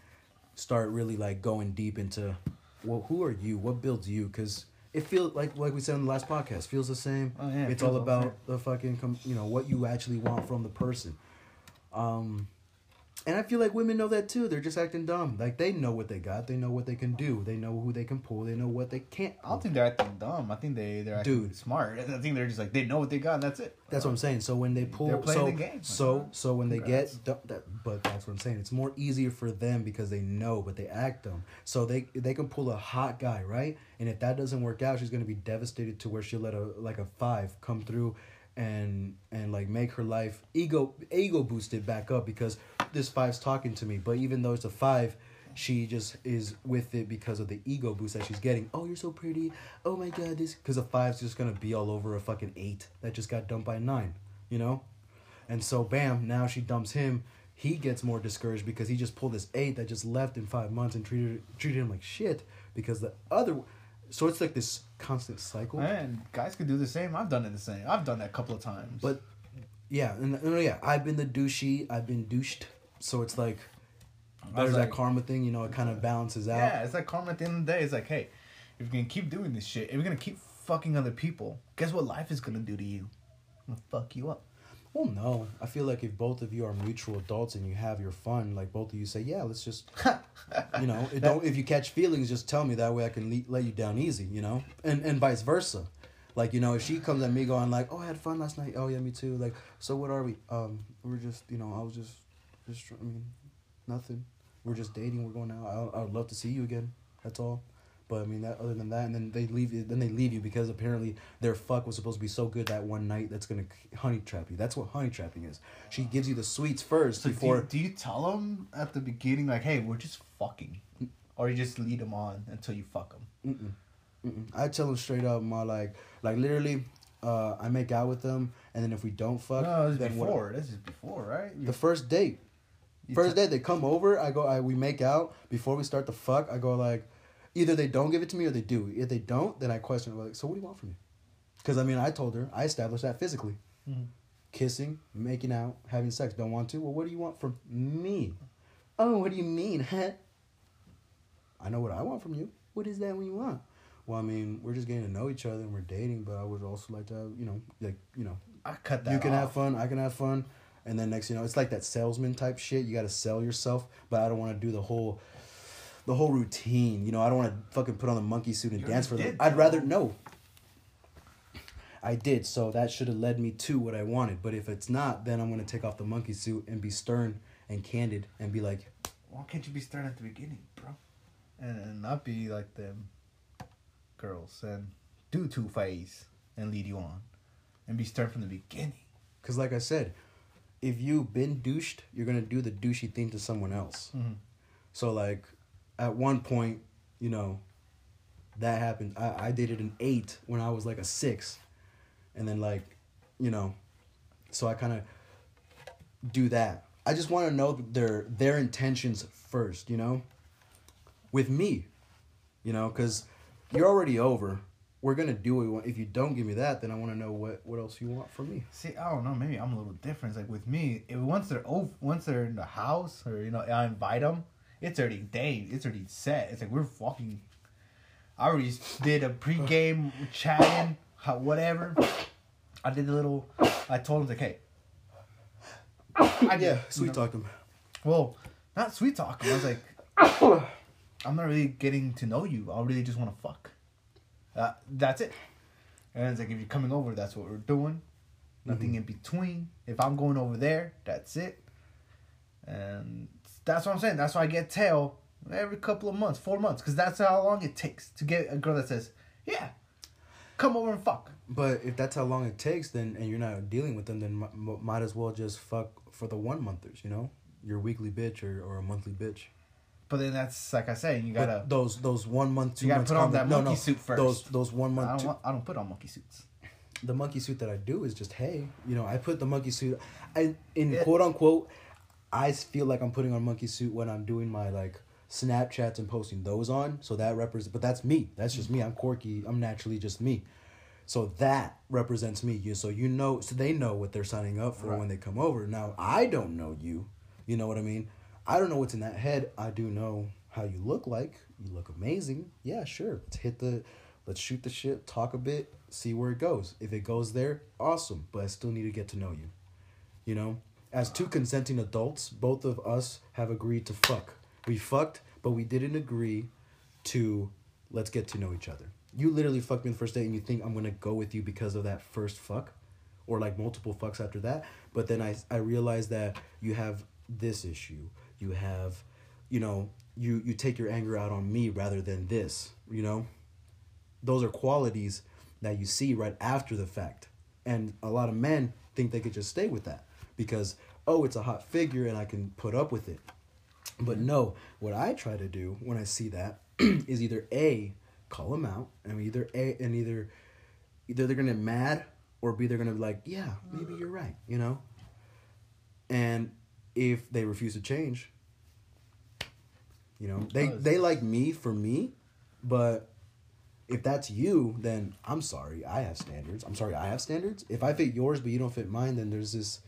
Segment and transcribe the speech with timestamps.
[0.55, 2.37] start really like going deep into,
[2.85, 3.59] well, who are you?
[3.59, 4.27] What builds you?
[4.27, 7.33] Because it feels like like we said in the last podcast, feels the same.
[7.39, 10.63] Oh, yeah, it's all about the fucking com- you know what you actually want from
[10.63, 11.17] the person.
[11.93, 12.49] Um,
[13.27, 14.49] and I feel like women know that too.
[14.49, 15.37] They're just acting dumb.
[15.39, 16.47] Like they know what they got.
[16.47, 17.43] They know what they can do.
[17.45, 18.45] They know who they can pull.
[18.45, 19.35] They know what they can't.
[19.45, 20.51] I don't think they're acting dumb.
[20.51, 21.57] I think they they're acting Dude.
[21.57, 21.99] smart.
[22.09, 23.77] I think they're just like they know what they got and that's it.
[23.91, 24.41] That's what I'm saying.
[24.41, 25.83] So when they pull, They're playing so the game.
[25.83, 27.17] so so when they Congrats.
[27.17, 28.59] get du- that, but that's what I'm saying.
[28.59, 31.43] It's more easier for them because they know, but they act dumb.
[31.65, 33.77] So they they can pull a hot guy, right?
[33.99, 36.61] And if that doesn't work out, she's gonna be devastated to where she'll let a
[36.79, 38.17] like a five come through,
[38.61, 42.59] and and like make her life ego ego boosted back up because
[42.93, 43.97] this five's talking to me.
[43.97, 45.17] But even though it's a five.
[45.53, 48.71] She just is with it because of the ego boost that she's getting.
[48.73, 49.53] Oh, you're so pretty.
[49.85, 52.87] Oh my god, this because a five's just gonna be all over a fucking eight
[53.01, 54.15] that just got dumped by nine,
[54.49, 54.83] you know.
[55.49, 57.25] And so, bam, now she dumps him.
[57.53, 60.71] He gets more discouraged because he just pulled this eight that just left in five
[60.71, 63.57] months and treated treated him like shit because the other.
[64.11, 65.81] So it's like this constant cycle.
[65.81, 67.17] And guys could do the same.
[67.17, 67.85] I've done it the same.
[67.89, 69.01] I've done that a couple of times.
[69.03, 69.21] But
[69.89, 71.87] yeah, and, and yeah, I've been the douchey.
[71.91, 72.67] I've been douched.
[73.01, 73.59] So it's like
[74.55, 75.43] there's like- that karma thing.
[75.45, 76.59] You know, it kind of balances out.
[76.59, 77.81] yeah, it's like karma at the end of the day.
[77.83, 78.29] It's like, hey,
[78.79, 81.93] if you're gonna keep doing this shit, if you're gonna keep fucking other people, guess
[81.93, 83.09] what life is gonna do to you?
[83.57, 84.43] It's gonna fuck you up.
[84.93, 88.01] Well, no, I feel like if both of you are mutual adults and you have
[88.01, 89.89] your fun, like both of you say, yeah, let's just
[90.81, 92.75] you know it don't if you catch feelings just tell me.
[92.75, 94.65] That way i can le- let you down easy you know?
[94.83, 95.85] And and vice versa.
[96.35, 98.59] Like you know if she comes at me going like oh i had fun last
[98.59, 98.75] night.
[98.77, 99.37] Oh yeah me too.
[99.37, 100.37] Like so what are we?
[100.49, 102.13] Um we're just you know i was just
[102.69, 103.25] just i mean
[103.87, 104.25] nothing.
[104.65, 105.25] We're just dating.
[105.25, 105.67] We're going out.
[105.95, 106.93] I, I would love to see you again.
[107.23, 107.63] That's all
[108.11, 109.73] But I mean, that other than that, and then they leave.
[109.73, 112.67] you- Then they leave you because apparently their fuck was supposed to be so good
[112.67, 113.65] that one night that's gonna
[113.97, 114.57] honey trap you.
[114.57, 115.61] That's what honey trapping is.
[115.91, 117.57] She gives you the sweets first So do before.
[117.59, 120.81] you, do you tell them at the beginning like, hey, we're just fucking,
[121.37, 123.27] or you just lead them on until you fuck them?
[124.25, 124.29] Mm-mm.
[124.29, 124.47] Mm-mm.
[124.55, 126.85] I tell them straight up, my like, like literally,
[127.23, 129.99] uh, I make out with them, and then if we don't fuck, no, this is
[130.01, 130.53] then what- before.
[130.53, 131.53] This is before, right?
[131.57, 132.41] You- the first date.
[133.15, 136.07] First te- day they come over, I go, I we make out before we start
[136.07, 136.49] the fuck.
[136.51, 137.05] I go like,
[137.55, 138.93] either they don't give it to me or they do.
[138.95, 140.95] If they don't, then I question like, so what do you want from me?
[141.59, 143.57] Because I mean, I told her I established that physically,
[143.89, 144.07] Mhm.
[144.53, 146.35] kissing, making out, having sex.
[146.35, 146.81] Don't want to.
[146.81, 148.33] Well, what do you want from me?
[148.99, 150.11] Oh, what do you mean, huh?
[151.61, 152.51] I know what I want from you.
[152.75, 153.61] What is that What you want?
[154.07, 156.43] Well, I mean, we're just getting to know each other and we're dating, but I
[156.45, 159.13] would also like to, have, you know, like you know, I cut that.
[159.13, 160.45] you can have fun, I can have fun,
[160.87, 162.87] and then next you know it's like that salesman type shit.
[162.87, 165.21] You got to sell yourself, but I don't want to do the whole,
[166.11, 167.07] the whole routine.
[167.07, 169.07] You know, I don't want to fucking put on the monkey suit and You dance
[169.07, 169.37] for them.
[169.39, 170.17] I'd rather no.
[172.03, 174.43] I did, so that should have led me to what I wanted.
[174.43, 177.39] But if it's not, then I'm gonna take off the monkey suit and be stern
[177.69, 178.91] and candid and be like,
[179.31, 180.97] Why can't you be stern at the beginning, bro?
[181.61, 183.09] And, and not be like them
[184.17, 184.89] girls and
[185.31, 186.25] do two face
[186.57, 187.21] and lead you on,
[187.87, 188.95] and be stern from the beginning.
[189.43, 190.13] because like I said,
[190.83, 194.11] if you've been douched, you're gonna do the douchey thing to someone else.
[194.17, 194.33] Mm-hmm.
[194.93, 195.45] So like,
[196.01, 196.81] at one point,
[197.21, 197.61] you know,
[198.59, 199.15] that happened.
[199.17, 201.59] I, I dated an eight when I was like a six,
[202.35, 202.83] and then like,
[203.39, 203.75] you know,
[204.51, 205.03] so I kind of
[206.33, 206.87] do that.
[207.07, 210.23] I just want to know their their intentions first, you know,
[211.33, 211.87] with me,
[212.65, 213.25] you know, because
[213.73, 214.61] you're already over.
[215.03, 215.87] We're gonna do what we want.
[215.87, 218.09] If you don't give me that, then I want to know what what else you
[218.09, 218.65] want from me.
[218.71, 219.35] See, I don't know.
[219.35, 220.37] Maybe I'm a little different.
[220.37, 223.61] Like with me, if once they're over, once they're in the house, or you know,
[223.61, 224.45] I invite them,
[224.81, 225.69] it's already day.
[225.71, 226.51] It's already set.
[226.53, 227.41] It's like we're fucking.
[228.39, 228.73] I already
[229.03, 230.97] did a pregame chatting,
[231.27, 231.95] whatever.
[232.83, 233.49] I did a little.
[233.89, 234.57] I told him like, hey.
[236.17, 237.13] I did, Yeah, you sweet know.
[237.13, 237.45] talk them.
[238.05, 238.37] Well,
[238.77, 239.43] not sweet talk.
[239.45, 239.79] I was like,
[241.25, 242.71] I'm not really getting to know you.
[242.73, 243.71] I really just want to fuck.
[244.57, 245.33] Uh, that's it.
[246.15, 248.01] And it's like if you're coming over, that's what we're doing.
[248.65, 249.69] Nothing in between.
[249.87, 251.63] If I'm going over there, that's it.
[252.67, 253.29] And
[253.65, 254.17] that's what I'm saying.
[254.17, 255.17] That's why I get tail
[255.53, 258.57] every couple of months, four months, because that's how long it takes to get a
[258.57, 259.11] girl that says,
[259.47, 259.71] "Yeah,
[260.57, 263.69] come over and fuck." But if that's how long it takes, then and you're not
[263.71, 266.99] dealing with them, then m- m- might as well just fuck for the one monthers,
[267.03, 267.31] you know,
[267.65, 269.47] your weekly bitch or, or a monthly bitch.
[270.09, 271.65] But then that's like I say, you gotta.
[271.67, 274.17] those those one month, two You gotta put on that monkey no, suit first.
[274.17, 275.09] Those those one I month.
[275.11, 275.39] don't Two, want.
[275.45, 276.45] I don't put on monkey suits.
[277.03, 279.71] the monkey suit that I do is just hey, you know, I put the monkey
[279.71, 279.99] suit.
[280.37, 281.69] I in quote unquote,
[282.33, 286.09] I feel like I'm putting on monkey suit when I'm doing my like Snapchats and
[286.09, 286.99] posting those on.
[287.01, 288.31] So that represents, but that's me.
[288.37, 288.81] That's just me.
[288.83, 289.43] I'm quirky.
[289.47, 290.43] I'm naturally just me.
[291.07, 292.55] So that represents me.
[292.55, 294.99] You so you know so they know what they're signing up for Right.
[294.99, 295.67] when they come over.
[295.67, 297.07] Now I don't know you.
[297.47, 298.09] You know what I mean?
[298.47, 299.51] I don't know what's in that head.
[299.59, 301.35] I do know how you look like.
[301.65, 302.51] You look amazing.
[302.63, 303.21] Yeah, sure.
[303.25, 303.83] Let's hit the
[304.27, 306.75] let's shoot the shit, talk a bit, see where it goes.
[306.81, 308.29] If it goes there, awesome.
[308.31, 309.51] But I still need to get to know you.
[310.25, 310.59] You know?
[310.93, 314.35] As two consenting adults, both of us have agreed to fuck.
[314.67, 316.47] We fucked, but we didn't agree
[317.05, 317.51] to
[317.93, 318.87] let's get to know each other.
[319.17, 321.43] You literally fucked me the first day and you think I'm gonna go with you
[321.43, 322.73] because of that first fuck?
[323.29, 324.65] Or like multiple fucks after that.
[324.93, 328.09] But then I I realized that you have this issue.
[328.41, 329.05] You have
[329.49, 333.27] you know, you you take your anger out on me rather than this, you know?
[334.25, 335.23] Those are qualities
[335.63, 337.29] that you see right after the fact.
[337.65, 340.05] And a lot of men think they could just stay with that
[340.41, 340.77] because
[341.07, 343.21] oh, it's a hot figure and I can put up with it.
[344.01, 344.27] But mm-hmm.
[344.27, 347.93] no, what I try to do when I see that is either A,
[348.31, 350.31] call them out, and either A and either
[351.09, 352.05] either they're gonna mad
[352.41, 354.79] or B they're gonna be like, Yeah, maybe you're right, you know?
[356.09, 356.53] And
[356.95, 358.33] if they refuse to change,
[360.19, 362.15] you know, they oh, they like me for me,
[362.65, 363.11] but
[363.89, 365.85] if that's you, then I'm sorry.
[365.85, 366.65] I have standards.
[366.65, 366.95] I'm sorry.
[366.95, 367.67] I have standards.
[367.69, 369.81] If I fit yours, but you don't fit mine, then there's this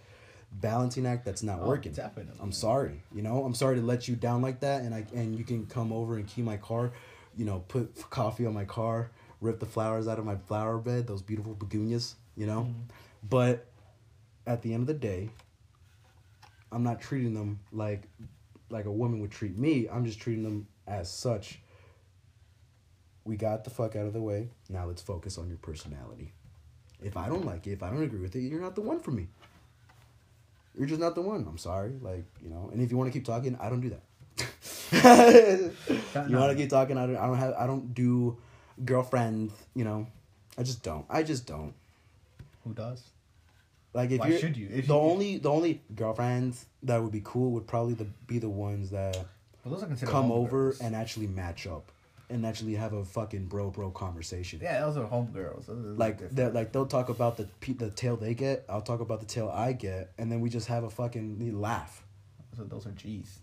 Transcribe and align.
balancing 0.60 1.06
act 1.06 1.24
that's 1.24 1.42
not 1.42 1.60
Oh, 1.60 1.68
working. 1.68 1.92
definitely. 1.92 2.34
I'm 2.40 2.52
sorry. 2.52 3.02
You 3.14 3.22
know, 3.22 3.44
I'm 3.44 3.54
sorry 3.54 3.76
to 3.76 3.82
let 3.82 4.08
you 4.08 4.16
down 4.16 4.42
like 4.42 4.60
that, 4.60 4.82
and 4.82 4.94
I 4.94 5.06
and 5.14 5.36
you 5.36 5.44
can 5.44 5.66
come 5.66 5.92
over 5.92 6.16
and 6.16 6.26
key 6.26 6.42
my 6.42 6.56
car, 6.56 6.92
you 7.36 7.44
know, 7.44 7.64
put 7.68 7.94
coffee 8.10 8.46
on 8.46 8.54
my 8.54 8.64
car, 8.64 9.10
rip 9.40 9.60
the 9.60 9.66
flowers 9.66 10.08
out 10.08 10.18
of 10.18 10.24
my 10.24 10.36
flower 10.36 10.78
bed, 10.78 11.06
those 11.06 11.22
beautiful 11.22 11.54
begonias. 11.54 12.14
You 12.36 12.46
know, 12.46 12.60
mm-hmm. 12.62 12.80
but 13.28 13.66
at 14.46 14.62
the 14.62 14.72
end 14.74 14.82
of 14.82 14.86
the 14.86 14.94
day, 14.94 15.30
I'm 16.70 16.82
not 16.82 17.00
treating 17.00 17.34
them 17.34 17.60
like 17.72 18.02
like 18.70 18.86
a 18.86 18.92
woman 18.92 19.20
would 19.20 19.30
treat 19.30 19.56
me. 19.58 19.88
I'm 19.90 20.04
just 20.04 20.20
treating 20.20 20.44
them 20.44 20.66
as 20.86 21.10
such. 21.10 21.60
We 23.24 23.36
got 23.36 23.64
the 23.64 23.70
fuck 23.70 23.94
out 23.94 24.06
of 24.06 24.12
the 24.12 24.20
way. 24.22 24.48
Now 24.68 24.86
let's 24.86 25.02
focus 25.02 25.38
on 25.38 25.48
your 25.48 25.58
personality. 25.58 26.32
If 27.00 27.16
I 27.16 27.28
don't 27.28 27.44
like 27.44 27.66
it, 27.66 27.72
if 27.72 27.82
I 27.82 27.90
don't 27.90 28.02
agree 28.02 28.20
with 28.20 28.34
it, 28.34 28.40
you're 28.40 28.60
not 28.60 28.74
the 28.74 28.80
one 28.80 29.00
for 29.00 29.10
me. 29.10 29.28
You're 30.78 30.86
just 30.86 31.00
not 31.00 31.14
the 31.14 31.20
one. 31.22 31.46
I'm 31.48 31.58
sorry. 31.58 31.92
Like, 32.00 32.24
you 32.42 32.48
know, 32.50 32.70
and 32.72 32.80
if 32.82 32.90
you 32.90 32.96
want 32.96 33.12
to 33.12 33.18
keep 33.18 33.26
talking, 33.26 33.56
I 33.60 33.68
don't 33.68 33.80
do 33.80 33.90
that. 33.90 34.02
you 36.28 36.36
want 36.38 36.50
to 36.52 36.56
keep 36.56 36.70
talking? 36.70 36.96
I 36.98 37.06
don't. 37.06 37.16
I 37.16 37.26
don't 37.26 37.36
have. 37.38 37.54
I 37.58 37.66
don't 37.66 37.94
do 37.94 38.36
girlfriends. 38.84 39.52
You 39.74 39.84
know, 39.84 40.06
I 40.58 40.62
just 40.62 40.82
don't. 40.82 41.04
I 41.10 41.22
just 41.22 41.46
don't. 41.46 41.74
Who 42.64 42.72
does? 42.72 43.02
Like 43.94 44.10
if 44.10 44.20
Why 44.20 44.28
you're 44.28 44.38
should 44.38 44.56
you? 44.56 44.68
If 44.72 44.86
the 44.86 44.94
you- 44.94 45.00
only 45.00 45.38
the 45.38 45.50
only 45.50 45.82
girlfriends 45.94 46.64
that 46.84 47.02
would 47.02 47.12
be 47.12 47.20
cool 47.24 47.50
would 47.52 47.66
probably 47.66 47.94
the, 47.94 48.06
be 48.26 48.38
the 48.38 48.48
ones 48.48 48.90
that 48.90 49.18
Well, 49.64 49.78
come 50.06 50.32
over 50.32 50.64
girls. 50.70 50.80
and 50.80 50.94
actually 50.96 51.26
match 51.26 51.66
up 51.66 51.92
and 52.32 52.44
actually 52.46 52.74
have 52.74 52.92
a 52.92 53.04
fucking 53.04 53.46
bro 53.46 53.70
bro 53.70 53.90
conversation. 53.90 54.60
yeah, 54.62 54.80
those 54.80 54.96
are 54.96 55.04
home 55.06 55.30
girls. 55.32 55.68
Like 55.68 56.30
that, 56.30 56.54
like 56.54 56.72
they'll 56.72 56.86
talk 56.86 57.08
about 57.08 57.36
the 57.36 57.44
pe- 57.60 57.74
the 57.74 57.90
tail 57.90 58.16
they 58.16 58.34
get. 58.34 58.64
I'll 58.68 58.80
talk 58.82 59.00
about 59.00 59.20
the 59.20 59.26
tail 59.26 59.48
I 59.52 59.72
get, 59.72 60.12
and 60.18 60.30
then 60.32 60.40
we 60.40 60.50
just 60.50 60.66
have 60.68 60.84
a 60.84 60.90
fucking 60.90 61.60
laugh. 61.60 62.02
So 62.56 62.64
those 62.64 62.86
are 62.86 62.90
G's. 62.92 63.38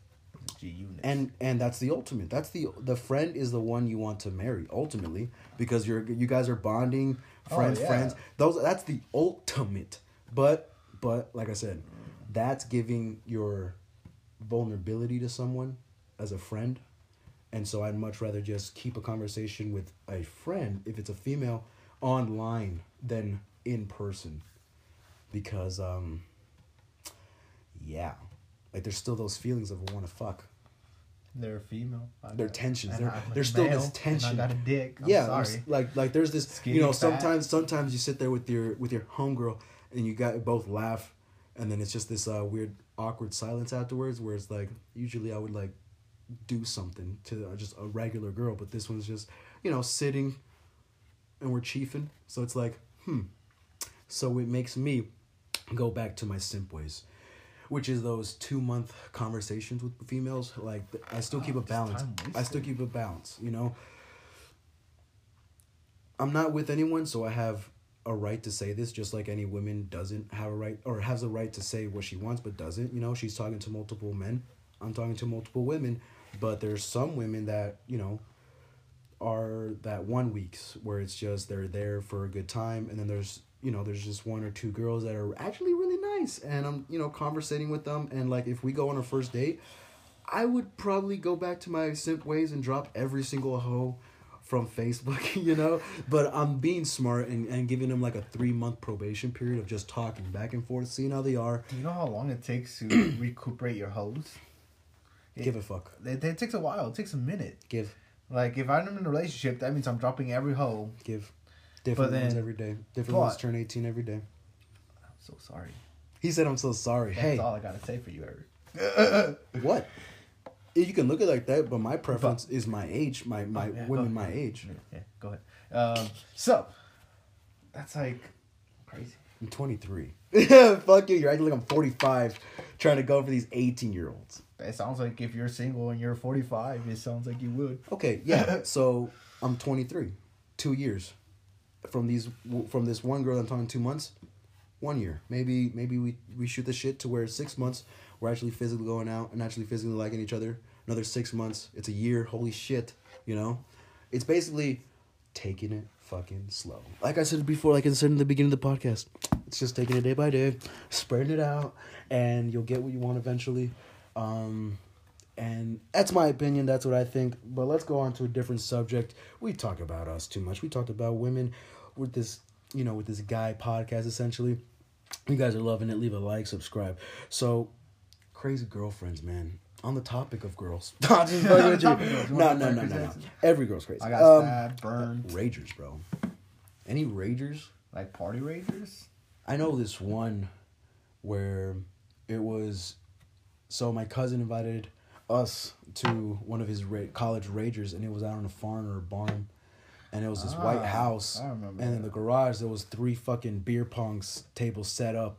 G 0.59 0.67
units. 0.67 0.99
And 1.03 1.31
and 1.39 1.61
that's 1.61 1.79
the 1.79 1.91
ultimate. 1.91 2.29
That's 2.29 2.49
the 2.49 2.67
the 2.79 2.95
friend 2.95 3.35
is 3.35 3.51
the 3.51 3.59
one 3.59 3.87
you 3.87 3.97
want 3.97 4.19
to 4.21 4.31
marry 4.31 4.65
ultimately 4.71 5.29
because 5.57 5.87
you're 5.87 6.03
you 6.03 6.27
guys 6.27 6.49
are 6.49 6.55
bonding, 6.55 7.17
Oh, 7.51 7.55
friends, 7.55 7.79
yeah. 7.79 7.87
friends. 7.87 8.15
Those 8.37 8.61
that's 8.61 8.83
the 8.83 8.99
ultimate. 9.13 9.99
But 10.33 10.73
but 11.01 11.29
like 11.33 11.49
I 11.49 11.53
said, 11.53 11.83
that's 12.31 12.65
giving 12.65 13.21
your 13.25 13.75
vulnerability 14.41 15.19
to 15.19 15.29
someone 15.29 15.77
as 16.17 16.31
a 16.31 16.37
friend. 16.37 16.79
And 17.51 17.67
so 17.67 17.83
I'd 17.83 17.97
much 17.97 18.21
rather 18.21 18.41
just 18.41 18.75
keep 18.75 18.95
a 18.97 19.01
conversation 19.01 19.73
with 19.73 19.91
a 20.07 20.21
friend 20.23 20.81
if 20.85 20.99
it's 20.99 21.09
a 21.09 21.15
female 21.15 21.63
online 22.01 22.81
than 23.01 23.41
in 23.65 23.85
person. 23.87 24.41
Because 25.31 25.79
um 25.79 26.23
yeah. 27.85 28.13
Like 28.73 28.83
there's 28.83 28.97
still 28.97 29.15
those 29.15 29.37
feelings 29.37 29.71
of 29.71 29.81
want 29.93 30.05
to 30.05 30.11
fuck. 30.11 30.43
they're 31.35 31.57
a 31.57 31.61
female. 31.61 32.09
Got- 32.37 32.53
tensions. 32.53 32.97
They're- 32.97 33.13
there's 33.33 33.49
still 33.49 33.65
this 33.69 33.85
and 33.85 33.93
tension. 33.93 34.29
I 34.31 34.33
got 34.47 34.51
a 34.51 34.55
dick. 34.55 34.97
I'm 35.01 35.09
yeah, 35.09 35.25
sorry. 35.25 35.63
like 35.67 35.95
like 35.95 36.11
there's 36.13 36.31
this 36.31 36.47
Skinny, 36.47 36.77
you 36.77 36.81
know 36.81 36.89
fat. 36.91 36.95
sometimes 36.97 37.49
sometimes 37.49 37.93
you 37.93 37.99
sit 37.99 38.19
there 38.19 38.29
with 38.31 38.49
your 38.49 38.73
with 38.75 38.91
your 38.91 39.01
homegirl 39.01 39.57
and 39.91 40.05
you 40.05 40.13
got 40.13 40.43
both 40.45 40.67
laugh 40.67 41.13
and 41.55 41.71
then 41.71 41.81
it's 41.81 41.91
just 41.91 42.09
this 42.09 42.27
uh, 42.27 42.43
weird 42.45 42.75
awkward 42.97 43.33
silence 43.33 43.73
afterwards 43.73 44.19
where 44.21 44.35
it's 44.35 44.49
like 44.51 44.69
usually 44.95 45.33
I 45.33 45.37
would 45.37 45.51
like 45.53 45.71
do 46.47 46.63
something 46.63 47.17
to 47.25 47.51
just 47.57 47.75
a 47.79 47.85
regular 47.87 48.31
girl 48.31 48.55
but 48.55 48.71
this 48.71 48.89
one's 48.89 49.07
just 49.07 49.29
you 49.63 49.71
know 49.71 49.81
sitting 49.81 50.35
and 51.41 51.51
we're 51.51 51.61
chiefing. 51.61 52.07
So 52.27 52.43
it's 52.43 52.55
like 52.55 52.77
hmm. 53.05 53.21
So 54.07 54.39
it 54.39 54.47
makes 54.47 54.75
me 54.75 55.03
go 55.75 55.89
back 55.91 56.15
to 56.17 56.25
my 56.25 56.37
simp 56.37 56.73
ways 56.73 57.03
which 57.69 57.87
is 57.87 58.01
those 58.01 58.33
two 58.33 58.59
month 58.59 58.93
conversations 59.11 59.83
with 59.83 59.93
females. 60.07 60.53
Like 60.57 60.83
I 61.11 61.19
still 61.19 61.39
keep 61.39 61.55
Oh, 61.55 61.59
a 61.59 61.61
balance. 61.61 62.03
I 62.35 62.41
still 62.43 62.61
keep 62.61 62.79
a 62.79 62.85
balance 62.85 63.37
you 63.41 63.51
know? 63.51 63.75
I'm 66.19 66.33
not 66.33 66.51
with 66.51 66.69
anyone, 66.69 67.05
so 67.05 67.25
I 67.25 67.29
have 67.29 67.69
a 68.05 68.13
right 68.13 68.41
to 68.43 68.51
say 68.51 68.73
this, 68.73 68.91
just 68.91 69.13
like 69.13 69.29
any 69.29 69.45
woman 69.45 69.87
doesn't 69.89 70.33
have 70.33 70.47
a 70.47 70.55
right 70.55 70.77
or 70.83 70.99
has 70.99 71.23
a 71.23 71.29
right 71.29 71.51
to 71.53 71.61
say 71.61 71.87
what 71.87 72.03
she 72.03 72.15
wants 72.15 72.41
but 72.41 72.57
doesn't. 72.57 72.93
You 72.93 72.99
know, 72.99 73.13
she's 73.13 73.35
talking 73.35 73.59
to 73.59 73.69
multiple 73.69 74.13
men. 74.13 74.43
I'm 74.81 74.93
talking 74.93 75.15
to 75.17 75.25
multiple 75.25 75.63
women, 75.65 76.01
but 76.39 76.59
there's 76.59 76.83
some 76.83 77.15
women 77.15 77.45
that 77.45 77.77
you 77.87 77.97
know 77.97 78.19
are 79.21 79.71
that 79.81 80.05
one 80.05 80.33
weeks 80.33 80.77
where 80.83 80.99
it's 80.99 81.15
just 81.15 81.49
they're 81.49 81.67
there 81.67 82.01
for 82.01 82.25
a 82.25 82.29
good 82.29 82.47
time, 82.47 82.87
and 82.89 82.99
then 82.99 83.07
there's 83.07 83.41
you 83.61 83.71
know 83.71 83.83
there's 83.83 84.03
just 84.03 84.25
one 84.25 84.43
or 84.43 84.51
two 84.51 84.71
girls 84.71 85.03
that 85.03 85.15
are 85.15 85.37
actually 85.37 85.73
really 85.73 85.97
nice, 86.19 86.39
and 86.39 86.65
I'm 86.65 86.85
you 86.89 86.99
know 86.99 87.09
conversating 87.09 87.69
with 87.69 87.85
them, 87.85 88.09
and 88.11 88.29
like 88.29 88.47
if 88.47 88.63
we 88.63 88.71
go 88.71 88.89
on 88.89 88.97
a 88.97 89.03
first 89.03 89.33
date, 89.33 89.59
I 90.31 90.45
would 90.45 90.77
probably 90.77 91.17
go 91.17 91.35
back 91.35 91.59
to 91.61 91.71
my 91.71 91.93
simp 91.93 92.25
ways 92.25 92.51
and 92.51 92.63
drop 92.63 92.89
every 92.95 93.23
single 93.23 93.59
hoe 93.59 93.97
from 94.49 94.67
Facebook, 94.67 95.35
you 95.43 95.55
know. 95.55 95.81
But 96.09 96.33
I'm 96.33 96.59
being 96.59 96.83
smart 96.83 97.27
and, 97.27 97.47
and 97.47 97.67
giving 97.67 97.89
them 97.89 98.01
like 98.01 98.15
a 98.15 98.21
three 98.21 98.51
month 98.51 98.81
probation 98.81 99.31
period 99.31 99.59
of 99.59 99.67
just 99.67 99.87
talking 99.87 100.25
back 100.31 100.53
and 100.53 100.65
forth, 100.65 100.87
seeing 100.87 101.11
how 101.11 101.21
they 101.21 101.35
are. 101.35 101.63
You 101.75 101.83
know 101.83 101.91
how 101.91 102.07
long 102.07 102.29
it 102.29 102.41
takes 102.43 102.79
to 102.79 102.87
recuperate 103.19 103.75
your 103.75 103.89
hose? 103.89 104.35
It- 105.39 105.43
Give 105.43 105.55
a 105.55 105.61
fuck. 105.61 105.91
It, 106.05 106.23
it 106.23 106.37
takes 106.37 106.53
a 106.53 106.59
while. 106.59 106.89
It 106.89 106.95
takes 106.95 107.13
a 107.13 107.17
minute. 107.17 107.57
Give, 107.69 107.93
Like 108.29 108.57
if 108.57 108.69
I'm 108.69 108.87
in 108.87 108.97
a 109.05 109.09
relationship, 109.09 109.59
that 109.59 109.73
means 109.73 109.87
I'm 109.87 109.97
dropping 109.97 110.31
every 110.33 110.53
hoe. 110.53 110.91
give. 111.03 111.31
Different 111.83 112.11
But 112.11 112.21
ones 112.21 112.35
every 112.35 112.53
day. 112.53 112.75
Different 112.93 113.19
ones 113.19 113.37
turn 113.37 113.55
18 113.55 113.85
every 113.85 114.03
day. 114.03 114.19
I'm 115.03 115.13
so 115.19 115.33
sorry. 115.39 115.71
He 116.19 116.31
said, 116.31 116.45
I'm 116.45 116.57
so 116.57 116.73
sorry. 116.73 117.11
That's 117.13 117.21
hey, 117.21 117.37
all 117.37 117.55
I 117.55 117.59
gotta 117.59 117.79
say 117.85 117.97
for 117.97 118.09
you, 118.09 118.23
Eric. 118.25 119.39
what? 119.61 119.87
You 120.75 120.93
can 120.93 121.07
look 121.07 121.21
at 121.21 121.27
it 121.27 121.31
like 121.31 121.45
that, 121.47 121.69
but 121.69 121.79
my 121.79 121.97
preference 121.97 122.47
is 122.49 122.67
my 122.67 122.85
age, 122.89 123.25
my, 123.25 123.45
my 123.45 123.67
Oh, 123.67 123.73
yeah, 123.73 123.87
women 123.87 124.13
my 124.13 124.27
age. 124.31 124.67
Yeah, 124.67 124.73
yeah, 124.93 124.99
go 125.19 125.29
ahead. 125.29 125.39
Um, 125.71 126.09
so 126.35 126.65
that's 127.73 127.95
like 127.95 128.19
crazy. 128.85 129.13
I'm 129.41 129.47
23. 129.47 130.13
Fuck 130.85 131.09
you. 131.09 131.15
You're 131.17 131.29
acting 131.31 131.45
like 131.45 131.53
I'm 131.53 131.61
45 131.65 132.37
trying 132.77 132.97
to 132.97 133.03
go 133.03 133.23
for 133.23 133.29
these 133.29 133.47
18 133.51 133.93
year 133.93 134.09
olds. 134.09 134.41
It 134.59 134.75
sounds 134.75 134.99
like 134.99 135.21
if 135.21 135.33
you're 135.33 135.47
single 135.47 135.89
and 135.89 135.99
you're 135.99 136.15
45, 136.15 136.81
it 136.87 136.97
sounds 136.97 137.27
like 137.27 137.41
you 137.41 137.49
would. 137.51 137.79
Okay, 137.91 138.21
yeah. 138.25 138.59
so 138.63 139.09
I'm 139.41 139.57
23, 139.57 140.11
two 140.57 140.73
years 140.73 141.13
from 141.89 142.07
these 142.07 142.29
from 142.69 142.85
this 142.85 143.03
one 143.03 143.23
girl 143.23 143.39
I'm 143.39 143.47
talking 143.47 143.67
two 143.67 143.79
months, 143.79 144.11
one 144.79 144.99
year. 144.99 145.21
Maybe 145.29 145.71
maybe 145.73 145.97
we 145.97 146.15
we 146.37 146.47
shoot 146.47 146.65
the 146.65 146.73
shit 146.73 146.99
to 146.99 147.07
where 147.07 147.25
six 147.27 147.57
months 147.57 147.83
we're 148.19 148.31
actually 148.31 148.51
physically 148.51 148.85
going 148.85 149.07
out 149.07 149.31
and 149.31 149.41
actually 149.41 149.65
physically 149.65 149.95
liking 149.95 150.19
each 150.19 150.33
other. 150.33 150.59
Another 150.87 151.03
six 151.03 151.33
months, 151.33 151.69
it's 151.75 151.87
a 151.87 151.91
year. 151.91 152.23
Holy 152.23 152.51
shit, 152.51 152.93
you 153.25 153.35
know, 153.35 153.59
it's 154.11 154.23
basically 154.23 154.81
taking 155.33 155.71
it 155.71 155.85
fucking 155.99 156.45
slow. 156.49 156.81
Like 157.01 157.17
I 157.17 157.23
said 157.23 157.45
before, 157.45 157.73
like 157.73 157.85
I 157.85 157.91
said 157.91 158.09
in 158.11 158.17
the 158.17 158.25
beginning 158.25 158.51
of 158.51 158.59
the 158.59 158.67
podcast, 158.67 159.05
it's 159.47 159.59
just 159.59 159.75
taking 159.75 159.95
it 159.97 160.01
day 160.01 160.13
by 160.13 160.31
day, 160.31 160.57
spreading 160.89 161.31
it 161.31 161.39
out, 161.39 161.75
and 162.09 162.51
you'll 162.51 162.63
get 162.63 162.81
what 162.81 162.91
you 162.91 162.99
want 162.99 163.17
eventually. 163.17 163.71
Um, 164.15 164.77
and 165.37 165.79
that's 165.93 166.11
my 166.11 166.27
opinion. 166.27 166.65
That's 166.65 166.85
what 166.85 166.93
I 166.95 167.05
think. 167.05 167.35
But 167.45 167.65
let's 167.65 167.83
go 167.83 167.99
on 167.99 168.13
to 168.13 168.25
a 168.25 168.27
different 168.27 168.61
subject. 168.61 169.13
We 169.39 169.53
talk 169.53 169.79
about 169.79 170.07
us 170.07 170.27
too 170.27 170.41
much. 170.41 170.61
We 170.61 170.69
talked 170.69 170.89
about 170.89 171.13
women 171.15 171.53
with 171.95 172.13
this, 172.13 172.39
you 172.73 172.83
know, 172.83 172.93
with 172.93 173.05
this 173.05 173.21
guy 173.21 173.55
podcast. 173.59 174.05
Essentially, 174.05 174.57
you 175.27 175.35
guys 175.35 175.55
are 175.55 175.61
loving 175.61 175.89
it. 175.89 175.97
Leave 175.97 176.13
a 176.13 176.19
like, 176.19 176.45
subscribe. 176.47 176.97
So, 177.29 177.69
crazy 178.33 178.65
girlfriends, 178.69 179.23
man. 179.23 179.59
On 179.81 179.95
the 179.95 180.01
topic 180.01 180.43
of 180.43 180.57
girls, 180.57 180.93
Nah, 181.09 181.25
just 181.25 181.45
fucking 181.45 181.69
with 181.69 181.81
you. 181.83 181.87
Topic 181.89 182.07
of 182.11 182.13
girls. 182.27 182.29
No, 182.31 182.53
no, 182.53 182.71
no, 182.73 182.81
no, 182.83 182.95
no. 182.97 183.11
Every 183.41 183.65
girl's 183.65 183.85
crazy. 183.85 184.01
I 184.01 184.09
got 184.09 184.21
Um, 184.21 184.43
stabbed, 184.43 184.81
burned, 184.81 185.23
ragers, 185.29 185.73
bro. 185.77 186.01
Any 186.85 187.05
ragers? 187.05 187.67
like 187.95 188.11
party 188.11 188.39
ragers. 188.39 189.05
I 189.47 189.55
know 189.57 189.77
this 189.77 189.99
one 190.01 190.49
where 191.21 191.75
it 192.27 192.37
was 192.39 192.95
so 193.69 193.91
my 193.93 194.03
cousin 194.05 194.41
invited 194.41 194.89
us 195.29 195.73
to 195.93 196.07
one 196.45 196.59
of 196.59 196.67
his 196.67 196.83
ra- 196.83 197.05
college 197.13 197.45
ragers 197.45 197.93
and 197.93 198.03
it 198.03 198.11
was 198.11 198.23
out 198.23 198.33
on 198.35 198.45
a 198.45 198.49
farm 198.49 198.89
or 198.91 198.97
a 198.97 199.01
barn. 199.01 199.47
And 200.11 200.25
it 200.25 200.27
was 200.27 200.43
this 200.43 200.53
white 200.55 200.79
Ah, 200.81 200.85
house. 200.85 201.39
I 201.39 201.49
remember 201.49 201.83
and 201.83 201.95
in 201.97 202.01
the 202.01 202.09
garage 202.09 202.57
there 202.57 202.67
was 202.67 202.81
three 202.83 203.13
fucking 203.13 203.59
beer 203.59 203.85
pongs 203.85 204.43
tables 204.55 204.87
set 204.87 205.15
up. 205.15 205.37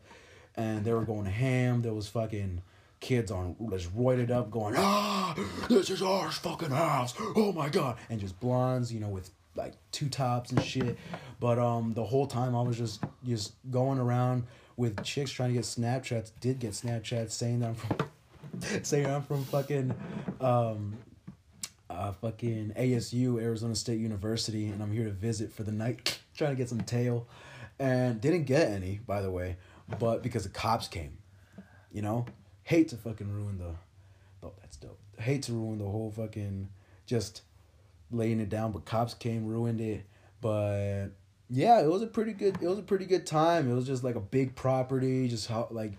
And 0.56 0.84
they 0.84 0.92
were 0.92 1.04
going 1.04 1.26
ham. 1.26 1.82
There 1.82 1.92
was 1.92 2.06
fucking 2.08 2.62
kids 3.00 3.30
on 3.32 3.56
just 3.70 3.88
roided 3.96 4.30
up 4.30 4.50
going 4.50 4.74
ah 4.76 5.34
this 5.70 5.88
is 5.90 6.02
our 6.02 6.30
fucking 6.30 6.70
house. 6.70 7.14
Oh 7.34 7.52
my 7.52 7.68
god. 7.68 7.96
And 8.10 8.20
just 8.20 8.38
blondes 8.38 8.92
you 8.92 9.00
know 9.00 9.08
with 9.08 9.30
like 9.56 9.72
two 9.90 10.08
tops 10.08 10.52
and 10.52 10.62
shit. 10.62 10.96
But 11.40 11.58
um 11.58 11.94
the 11.94 12.04
whole 12.04 12.26
time 12.28 12.54
i 12.54 12.62
was 12.62 12.76
just 12.78 13.02
just 13.26 13.54
going 13.72 13.98
around 13.98 14.44
with 14.76 15.02
chicks 15.02 15.32
trying 15.32 15.48
to 15.50 15.54
get 15.54 15.64
snapchats 15.64 16.30
did 16.40 16.58
get 16.60 16.72
snapchats 16.72 17.32
saying 17.32 17.58
that 17.60 17.68
i'm 17.68 17.74
from 17.74 17.96
saying 18.82 19.06
i'm 19.06 19.22
from 19.22 19.44
fucking 19.44 19.94
um 20.40 20.96
uh, 21.90 22.12
fucking 22.12 22.72
ASU, 22.78 23.42
Arizona 23.42 23.74
State 23.74 23.98
University, 23.98 24.68
and 24.68 24.80
I'm 24.82 24.92
here 24.92 25.04
to 25.04 25.10
visit 25.10 25.52
for 25.52 25.64
the 25.64 25.72
night, 25.72 26.20
trying 26.36 26.50
to 26.50 26.56
get 26.56 26.68
some 26.68 26.80
tail, 26.82 27.26
and 27.78 28.20
didn't 28.20 28.44
get 28.44 28.68
any, 28.68 29.00
by 29.06 29.20
the 29.20 29.30
way, 29.30 29.56
but 29.98 30.22
because 30.22 30.44
the 30.44 30.50
cops 30.50 30.86
came, 30.86 31.18
you 31.92 32.00
know, 32.00 32.26
hate 32.62 32.88
to 32.88 32.96
fucking 32.96 33.30
ruin 33.30 33.58
the, 33.58 33.74
oh 34.46 34.52
that's 34.60 34.76
dope. 34.76 34.98
Hate 35.18 35.42
to 35.44 35.52
ruin 35.52 35.78
the 35.78 35.84
whole 35.84 36.12
fucking 36.12 36.68
just 37.06 37.42
laying 38.12 38.40
it 38.40 38.48
down, 38.48 38.70
but 38.70 38.84
cops 38.84 39.14
came, 39.14 39.46
ruined 39.46 39.80
it, 39.80 40.04
but 40.40 41.08
yeah, 41.48 41.80
it 41.80 41.88
was 41.88 42.02
a 42.02 42.06
pretty 42.06 42.32
good, 42.32 42.56
it 42.62 42.68
was 42.68 42.78
a 42.78 42.82
pretty 42.82 43.04
good 43.04 43.26
time. 43.26 43.68
It 43.68 43.74
was 43.74 43.86
just 43.86 44.04
like 44.04 44.14
a 44.14 44.20
big 44.20 44.54
property, 44.54 45.26
just 45.26 45.48
how 45.48 45.66
like 45.72 45.94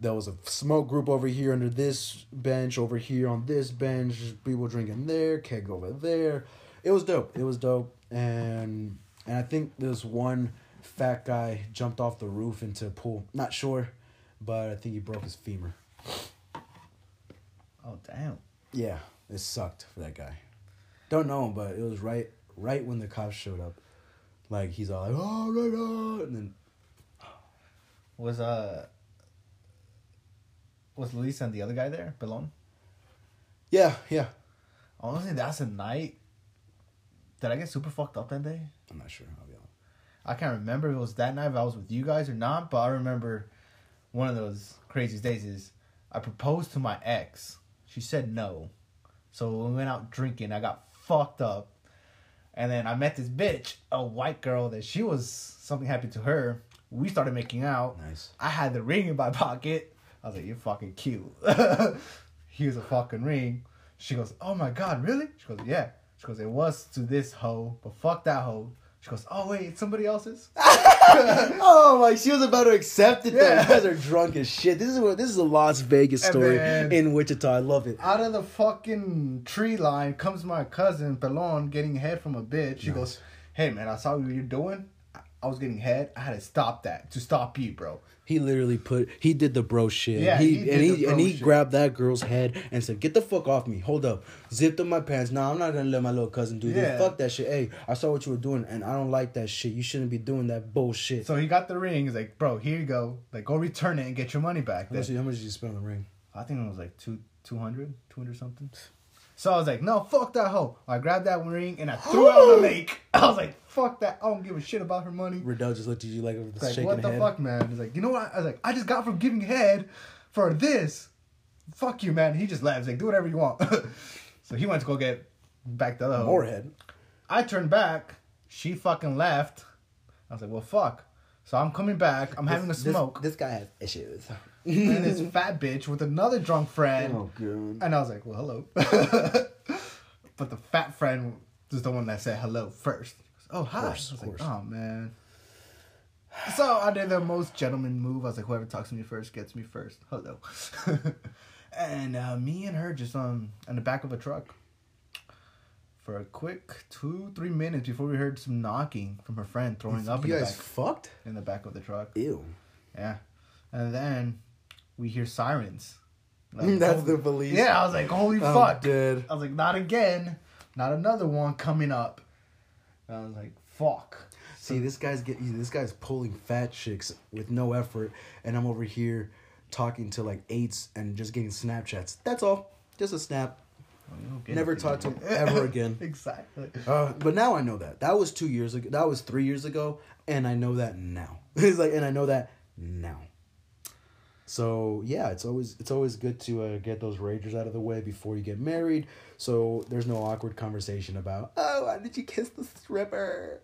there 0.00 0.14
was 0.14 0.28
a 0.28 0.34
smoke 0.44 0.88
group 0.88 1.08
over 1.08 1.26
here 1.26 1.52
under 1.52 1.68
this 1.68 2.24
bench, 2.32 2.78
over 2.78 2.98
here 2.98 3.28
on 3.28 3.46
this 3.46 3.70
bench, 3.70 4.16
people 4.44 4.66
drinking 4.68 5.06
there, 5.06 5.38
keg 5.38 5.70
over 5.70 5.90
there. 5.90 6.44
It 6.82 6.90
was 6.90 7.04
dope. 7.04 7.36
It 7.36 7.44
was 7.44 7.56
dope. 7.56 7.94
And 8.10 8.98
and 9.26 9.36
I 9.36 9.42
think 9.42 9.72
this 9.78 10.04
one 10.04 10.52
fat 10.82 11.24
guy 11.24 11.64
jumped 11.72 12.00
off 12.00 12.18
the 12.18 12.26
roof 12.26 12.62
into 12.62 12.86
a 12.86 12.90
pool. 12.90 13.24
Not 13.32 13.52
sure, 13.52 13.90
but 14.40 14.70
I 14.70 14.74
think 14.76 14.94
he 14.94 15.00
broke 15.00 15.24
his 15.24 15.34
femur. 15.34 15.74
Oh 17.86 17.98
damn! 18.06 18.38
Yeah. 18.72 18.98
It 19.30 19.38
sucked 19.38 19.86
for 19.92 20.00
that 20.00 20.14
guy. 20.14 20.38
Don't 21.08 21.26
know 21.26 21.46
him, 21.46 21.54
but 21.54 21.72
it 21.72 21.80
was 21.80 22.00
right 22.00 22.28
right 22.56 22.84
when 22.84 22.98
the 22.98 23.06
cops 23.06 23.34
showed 23.34 23.60
up. 23.60 23.80
Like 24.50 24.70
he's 24.70 24.90
all 24.90 25.02
like, 25.02 25.14
oh, 25.16 25.50
right 25.52 25.74
on, 25.74 26.20
and 26.20 26.36
then 26.36 26.54
Was 28.18 28.40
uh 28.40 28.86
was 30.96 31.14
Lisa 31.14 31.44
and 31.44 31.52
the 31.52 31.62
other 31.62 31.74
guy 31.74 31.88
there, 31.88 32.14
Pelon? 32.20 32.48
yeah, 33.70 33.96
yeah. 34.08 34.26
Honestly, 35.00 35.32
that's 35.32 35.60
a 35.60 35.66
night. 35.66 36.16
Did 37.40 37.50
I 37.50 37.56
get 37.56 37.68
super 37.68 37.90
fucked 37.90 38.16
up 38.16 38.30
that 38.30 38.42
day? 38.42 38.60
I'm 38.90 38.98
not 38.98 39.10
sure. 39.10 39.26
I'll 39.40 39.46
be 39.46 39.52
honest. 39.54 39.72
I 40.24 40.34
can't 40.34 40.58
remember 40.58 40.88
if 40.90 40.96
it 40.96 41.00
was 41.00 41.14
that 41.14 41.34
night 41.34 41.50
if 41.50 41.56
I 41.56 41.62
was 41.64 41.76
with 41.76 41.90
you 41.90 42.04
guys 42.04 42.28
or 42.28 42.34
not, 42.34 42.70
but 42.70 42.78
I 42.78 42.88
remember 42.88 43.50
one 44.12 44.28
of 44.28 44.36
those 44.36 44.74
craziest 44.88 45.22
days 45.22 45.44
is 45.44 45.72
I 46.10 46.20
proposed 46.20 46.72
to 46.72 46.78
my 46.78 46.98
ex. 47.04 47.58
She 47.84 48.00
said 48.00 48.32
no. 48.32 48.70
So 49.32 49.50
we 49.50 49.74
went 49.74 49.88
out 49.88 50.10
drinking, 50.10 50.52
I 50.52 50.60
got 50.60 50.84
fucked 50.92 51.42
up. 51.42 51.68
And 52.54 52.70
then 52.70 52.86
I 52.86 52.94
met 52.94 53.16
this 53.16 53.28
bitch, 53.28 53.74
a 53.90 54.02
white 54.02 54.40
girl 54.40 54.68
that 54.70 54.84
she 54.84 55.02
was 55.02 55.28
something 55.28 55.88
happened 55.88 56.12
to 56.12 56.20
her. 56.20 56.62
We 56.90 57.08
started 57.08 57.34
making 57.34 57.64
out. 57.64 57.98
Nice. 58.00 58.30
I 58.38 58.48
had 58.48 58.72
the 58.72 58.82
ring 58.82 59.08
in 59.08 59.16
my 59.16 59.30
pocket. 59.30 59.93
I 60.24 60.28
was 60.28 60.36
like, 60.36 60.46
You're 60.46 60.56
fucking 60.56 60.94
cute. 60.94 61.30
Here's 62.48 62.76
a 62.76 62.82
fucking 62.82 63.22
ring. 63.22 63.64
She 63.98 64.14
goes, 64.14 64.34
Oh 64.40 64.54
my 64.54 64.70
god, 64.70 65.04
really? 65.06 65.26
She 65.36 65.46
goes, 65.54 65.66
Yeah. 65.66 65.90
She 66.16 66.26
goes, 66.26 66.40
It 66.40 66.48
was 66.48 66.84
to 66.94 67.00
this 67.00 67.32
hoe, 67.32 67.78
but 67.84 67.94
fuck 67.94 68.24
that 68.24 68.42
hoe. 68.42 68.72
She 69.00 69.10
goes, 69.10 69.26
Oh 69.30 69.50
wait, 69.50 69.60
it's 69.66 69.80
somebody 69.80 70.06
else's? 70.06 70.48
oh 70.56 71.98
my! 72.00 72.14
She 72.14 72.30
was 72.32 72.40
about 72.42 72.64
to 72.64 72.70
accept 72.70 73.26
it. 73.26 73.34
Though. 73.34 73.40
Yeah. 73.40 73.62
You 73.62 73.68
guys 73.68 73.84
are 73.84 73.94
drunk 73.94 74.36
as 74.36 74.48
shit. 74.48 74.78
This 74.78 74.88
is 74.88 74.98
what 74.98 75.18
this 75.18 75.28
is 75.28 75.36
a 75.36 75.44
Las 75.44 75.80
Vegas 75.80 76.22
story 76.24 76.56
in 76.96 77.12
Wichita. 77.12 77.52
I 77.52 77.58
love 77.58 77.86
it. 77.86 77.98
Out 78.00 78.20
of 78.20 78.32
the 78.32 78.42
fucking 78.42 79.42
tree 79.44 79.76
line 79.76 80.14
comes 80.14 80.42
my 80.44 80.64
cousin 80.64 81.16
Pelon 81.18 81.68
getting 81.70 81.96
head 81.96 82.22
from 82.22 82.34
a 82.34 82.42
bitch. 82.42 82.80
She 82.80 82.88
Nice. 82.88 82.96
goes, 82.96 83.20
Hey 83.52 83.68
man, 83.70 83.88
I 83.88 83.96
saw 83.96 84.16
what 84.16 84.28
you're 84.32 84.42
doing. 84.42 84.86
I- 85.44 85.48
was 85.48 85.58
getting 85.58 85.78
head. 85.78 86.10
I 86.16 86.20
had 86.20 86.34
to 86.34 86.40
stop 86.40 86.82
that 86.84 87.10
to 87.12 87.20
stop 87.20 87.58
you, 87.58 87.72
bro. 87.72 88.00
He 88.26 88.38
literally 88.38 88.78
put 88.78 89.10
he 89.20 89.34
did 89.34 89.52
the 89.52 89.62
bro 89.62 89.88
shit. 89.90 90.20
Yeah, 90.22 90.38
he, 90.38 90.54
he 90.54 90.64
did 90.64 90.68
and 90.68 90.80
the 90.80 90.96
he 90.96 91.04
and 91.04 91.20
he 91.20 91.32
shit. 91.32 91.42
grabbed 91.42 91.72
that 91.72 91.92
girl's 91.92 92.22
head 92.22 92.56
and 92.72 92.82
said, 92.82 92.98
"Get 92.98 93.12
the 93.12 93.20
fuck 93.20 93.46
off 93.48 93.66
me! 93.66 93.80
Hold 93.80 94.06
up!" 94.06 94.24
Zipped 94.50 94.80
up 94.80 94.86
my 94.86 95.00
pants. 95.00 95.30
Nah, 95.30 95.50
I'm 95.50 95.58
not 95.58 95.74
gonna 95.74 95.90
let 95.90 96.02
my 96.02 96.10
little 96.10 96.30
cousin 96.30 96.58
do 96.58 96.68
Yeah. 96.68 96.74
this. 96.74 97.00
Fuck 97.02 97.18
that 97.18 97.30
shit. 97.32 97.48
Hey, 97.48 97.68
I 97.86 97.92
saw 97.92 98.10
what 98.12 98.24
you 98.24 98.32
were 98.32 98.38
doing, 98.38 98.64
and 98.66 98.82
I 98.82 98.94
don't 98.94 99.10
like 99.10 99.34
that 99.34 99.50
shit. 99.50 99.72
You 99.74 99.82
shouldn't 99.82 100.08
be 100.10 100.16
doing 100.16 100.46
that 100.46 100.72
bullshit. 100.72 101.26
So 101.26 101.36
he 101.36 101.46
got 101.46 101.68
the 101.68 101.78
ring. 101.78 102.06
He's 102.06 102.14
like, 102.14 102.38
Bro, 102.38 102.58
here 102.58 102.78
you 102.78 102.86
go. 102.86 103.18
Like, 103.32 103.44
go 103.44 103.56
return 103.56 103.98
it 103.98 104.06
and 104.06 104.16
get 104.16 104.32
your 104.32 104.42
money 104.42 104.62
back. 104.62 104.88
how, 104.88 104.96
much, 104.96 105.08
how 105.10 105.20
much 105.22 105.34
did 105.34 105.42
you 105.44 105.50
spend 105.50 105.76
on 105.76 105.82
the 105.82 105.86
ring? 105.86 106.06
I 106.34 106.44
think 106.44 106.60
it 106.64 106.66
was 106.68 106.78
like 106.78 106.96
two, 106.96 107.18
200, 107.44 107.92
200 108.08 108.36
something. 108.38 108.70
So 109.44 109.52
I 109.52 109.58
was 109.58 109.66
like, 109.66 109.82
no, 109.82 110.00
fuck 110.04 110.32
that 110.32 110.48
hoe. 110.48 110.78
I 110.88 110.96
grabbed 110.96 111.26
that 111.26 111.44
ring 111.44 111.76
and 111.78 111.90
I 111.90 111.96
threw 111.96 112.30
it 112.30 112.42
in 112.42 112.48
the 112.48 112.62
lake. 112.66 112.98
I 113.12 113.26
was 113.26 113.36
like, 113.36 113.54
fuck 113.68 114.00
that. 114.00 114.18
I 114.22 114.28
don't 114.30 114.42
give 114.42 114.56
a 114.56 114.60
shit 114.62 114.80
about 114.80 115.04
her 115.04 115.10
money. 115.10 115.36
Riddell 115.44 115.74
just 115.74 115.86
looked 115.86 116.02
at 116.02 116.08
you 116.08 116.22
like 116.22 116.38
with 116.38 116.54
It's 116.54 116.62
a 116.62 116.64
like, 116.64 116.74
shaking 116.76 116.86
what 116.86 117.02
the 117.02 117.10
head. 117.10 117.20
fuck, 117.20 117.38
man? 117.38 117.68
He's 117.68 117.78
like, 117.78 117.94
you 117.94 118.00
know 118.00 118.08
what? 118.08 118.32
I 118.32 118.38
was 118.38 118.46
like, 118.46 118.58
I 118.64 118.72
just 118.72 118.86
got 118.86 119.04
from 119.04 119.18
giving 119.18 119.42
head 119.42 119.90
for 120.32 120.54
this. 120.54 121.08
Fuck 121.74 122.02
you, 122.02 122.12
man. 122.12 122.32
He 122.38 122.46
just 122.46 122.62
laughed. 122.62 122.78
He's 122.78 122.88
like, 122.88 122.96
do 122.96 123.04
whatever 123.04 123.28
you 123.28 123.36
want. 123.36 123.60
so 124.44 124.56
he 124.56 124.64
went 124.64 124.80
to 124.80 124.86
go 124.86 124.96
get 124.96 125.28
back 125.66 125.98
the 125.98 126.06
other 126.06 126.16
hoe. 126.16 126.24
More 126.24 126.44
head. 126.46 126.70
I 127.28 127.42
turned 127.42 127.68
back. 127.68 128.14
She 128.48 128.72
fucking 128.72 129.18
left. 129.18 129.66
I 130.30 130.34
was 130.36 130.40
like, 130.40 130.50
well, 130.50 130.62
fuck. 130.62 131.04
So 131.44 131.58
I'm 131.58 131.70
coming 131.70 131.98
back. 131.98 132.32
I'm 132.38 132.46
having 132.46 132.70
a 132.70 132.72
This- 132.72 132.80
smoke. 132.80 133.20
This, 133.20 133.36
guy 133.36 133.50
has 133.50 133.68
issues. 133.78 134.26
And 134.64 135.04
this 135.04 135.20
fat 135.32 135.60
bitch 135.60 135.86
with 135.88 136.02
another 136.02 136.38
drunk 136.38 136.68
friend. 136.70 137.14
Oh 137.14 137.30
god. 137.38 137.82
And 137.82 137.94
I 137.94 138.00
was 138.00 138.08
like, 138.08 138.24
well, 138.24 138.36
hello. 138.36 138.64
but 140.36 140.50
the 140.50 140.56
fat 140.72 140.94
friend 140.94 141.34
was 141.70 141.82
the 141.82 141.90
one 141.90 142.06
that 142.06 142.20
said 142.20 142.38
hello 142.38 142.70
first. 142.70 143.16
Oh, 143.50 143.62
hi. 143.64 143.80
course, 143.82 144.10
I 144.10 144.14
was 144.14 144.22
of 144.22 144.28
like, 144.28 144.38
course. 144.38 144.50
oh, 144.50 144.62
man. 144.64 145.14
So 146.56 146.64
I 146.78 146.90
did 146.92 147.08
the 147.08 147.20
most 147.20 147.54
gentleman 147.54 148.00
move. 148.00 148.24
I 148.24 148.28
was 148.28 148.36
like, 148.36 148.46
whoever 148.46 148.64
talks 148.64 148.88
to 148.88 148.94
me 148.96 149.02
first 149.02 149.32
gets 149.32 149.54
me 149.54 149.62
first. 149.62 149.98
Hello. 150.10 150.38
and 151.78 152.16
uh, 152.16 152.36
me 152.36 152.66
and 152.66 152.76
her 152.76 152.92
just 152.92 153.14
um 153.14 153.50
in 153.68 153.76
the 153.76 153.80
back 153.80 154.02
of 154.04 154.12
a 154.12 154.16
truck 154.16 154.54
for 156.02 156.18
a 156.18 156.24
quick 156.24 156.84
two, 156.90 157.30
three 157.34 157.50
minutes 157.50 157.86
before 157.88 158.06
we 158.06 158.16
heard 158.16 158.38
some 158.38 158.60
knocking 158.60 159.18
from 159.24 159.36
her 159.36 159.44
friend 159.44 159.78
throwing 159.78 160.08
up 160.08 160.24
in 160.24 160.30
You 160.30 160.38
the, 160.38 160.44
back, 160.44 160.52
fucked? 160.54 161.10
in 161.24 161.34
the 161.34 161.40
back 161.40 161.64
of 161.66 161.72
the 161.74 161.80
truck. 161.80 162.10
Ew. 162.16 162.44
Yeah. 162.96 163.16
And 163.72 163.94
then 163.94 164.40
we 164.98 165.08
hear 165.08 165.26
sirens. 165.26 165.94
That's 166.52 167.02
the 167.02 167.18
police. 167.18 167.52
Yeah, 167.52 167.80
I 167.80 167.84
was 167.84 167.94
like, 167.94 168.08
holy 168.08 168.36
I'm 168.36 168.54
fuck. 168.54 168.80
dead. 168.80 169.24
I 169.28 169.34
was 169.34 169.42
like, 169.42 169.50
not 169.50 169.74
again. 169.74 170.36
Not 170.76 170.92
another 170.92 171.26
one 171.26 171.54
coming 171.54 171.90
up. 171.90 172.20
And 173.08 173.16
I 173.16 173.20
was 173.20 173.34
like, 173.34 173.52
fuck. 173.66 174.16
See, 174.58 174.78
this 174.78 174.96
guy's 174.96 175.20
getting 175.20 175.58
this 175.58 175.68
guy's 175.68 175.92
pulling 175.92 176.32
fat 176.32 176.72
chicks 176.72 177.14
with 177.32 177.50
no 177.50 177.74
effort, 177.74 178.12
and 178.44 178.56
I'm 178.56 178.66
over 178.66 178.82
here 178.82 179.30
talking 179.70 180.08
to 180.10 180.22
like 180.22 180.42
eights 180.48 180.88
and 180.96 181.16
just 181.16 181.34
getting 181.34 181.50
Snapchats. 181.50 182.16
That's 182.24 182.42
all. 182.42 182.70
Just 182.98 183.12
a 183.12 183.18
snap. 183.18 183.58
Well, 184.08 184.20
you 184.20 184.28
don't 184.28 184.44
get 184.44 184.54
Never 184.56 184.74
talk 184.74 185.00
to 185.00 185.08
him 185.10 185.20
ever 185.28 185.64
again. 185.64 185.98
exactly. 186.00 186.70
Uh, 186.86 187.12
but 187.12 187.34
now 187.34 187.56
I 187.56 187.60
know 187.60 187.76
that. 187.76 188.00
That 188.00 188.18
was 188.18 188.32
two 188.32 188.48
years 188.48 188.74
ago. 188.74 188.88
That 188.90 189.06
was 189.06 189.20
three 189.20 189.44
years 189.44 189.64
ago, 189.64 189.98
and 190.26 190.46
I 190.46 190.54
know 190.54 190.76
that 190.76 190.96
now. 190.96 191.40
it's 191.56 191.78
like, 191.78 191.92
and 191.92 192.04
I 192.04 192.10
know 192.10 192.26
that 192.26 192.50
now. 192.78 193.20
So 194.46 195.02
yeah, 195.06 195.30
it's 195.30 195.44
always 195.44 195.76
it's 195.80 195.90
always 195.90 196.16
good 196.16 196.38
to 196.40 196.62
uh, 196.62 196.78
get 196.78 197.00
those 197.00 197.16
ragers 197.16 197.54
out 197.54 197.66
of 197.66 197.72
the 197.72 197.80
way 197.80 198.00
before 198.00 198.36
you 198.36 198.42
get 198.42 198.58
married. 198.58 199.06
So 199.38 199.84
there's 199.88 200.06
no 200.06 200.16
awkward 200.16 200.56
conversation 200.56 201.16
about 201.16 201.52
oh 201.56 201.86
why 201.86 201.98
did 201.98 202.16
you 202.16 202.24
kiss 202.24 202.50
the 202.50 202.64
stripper? 202.64 203.60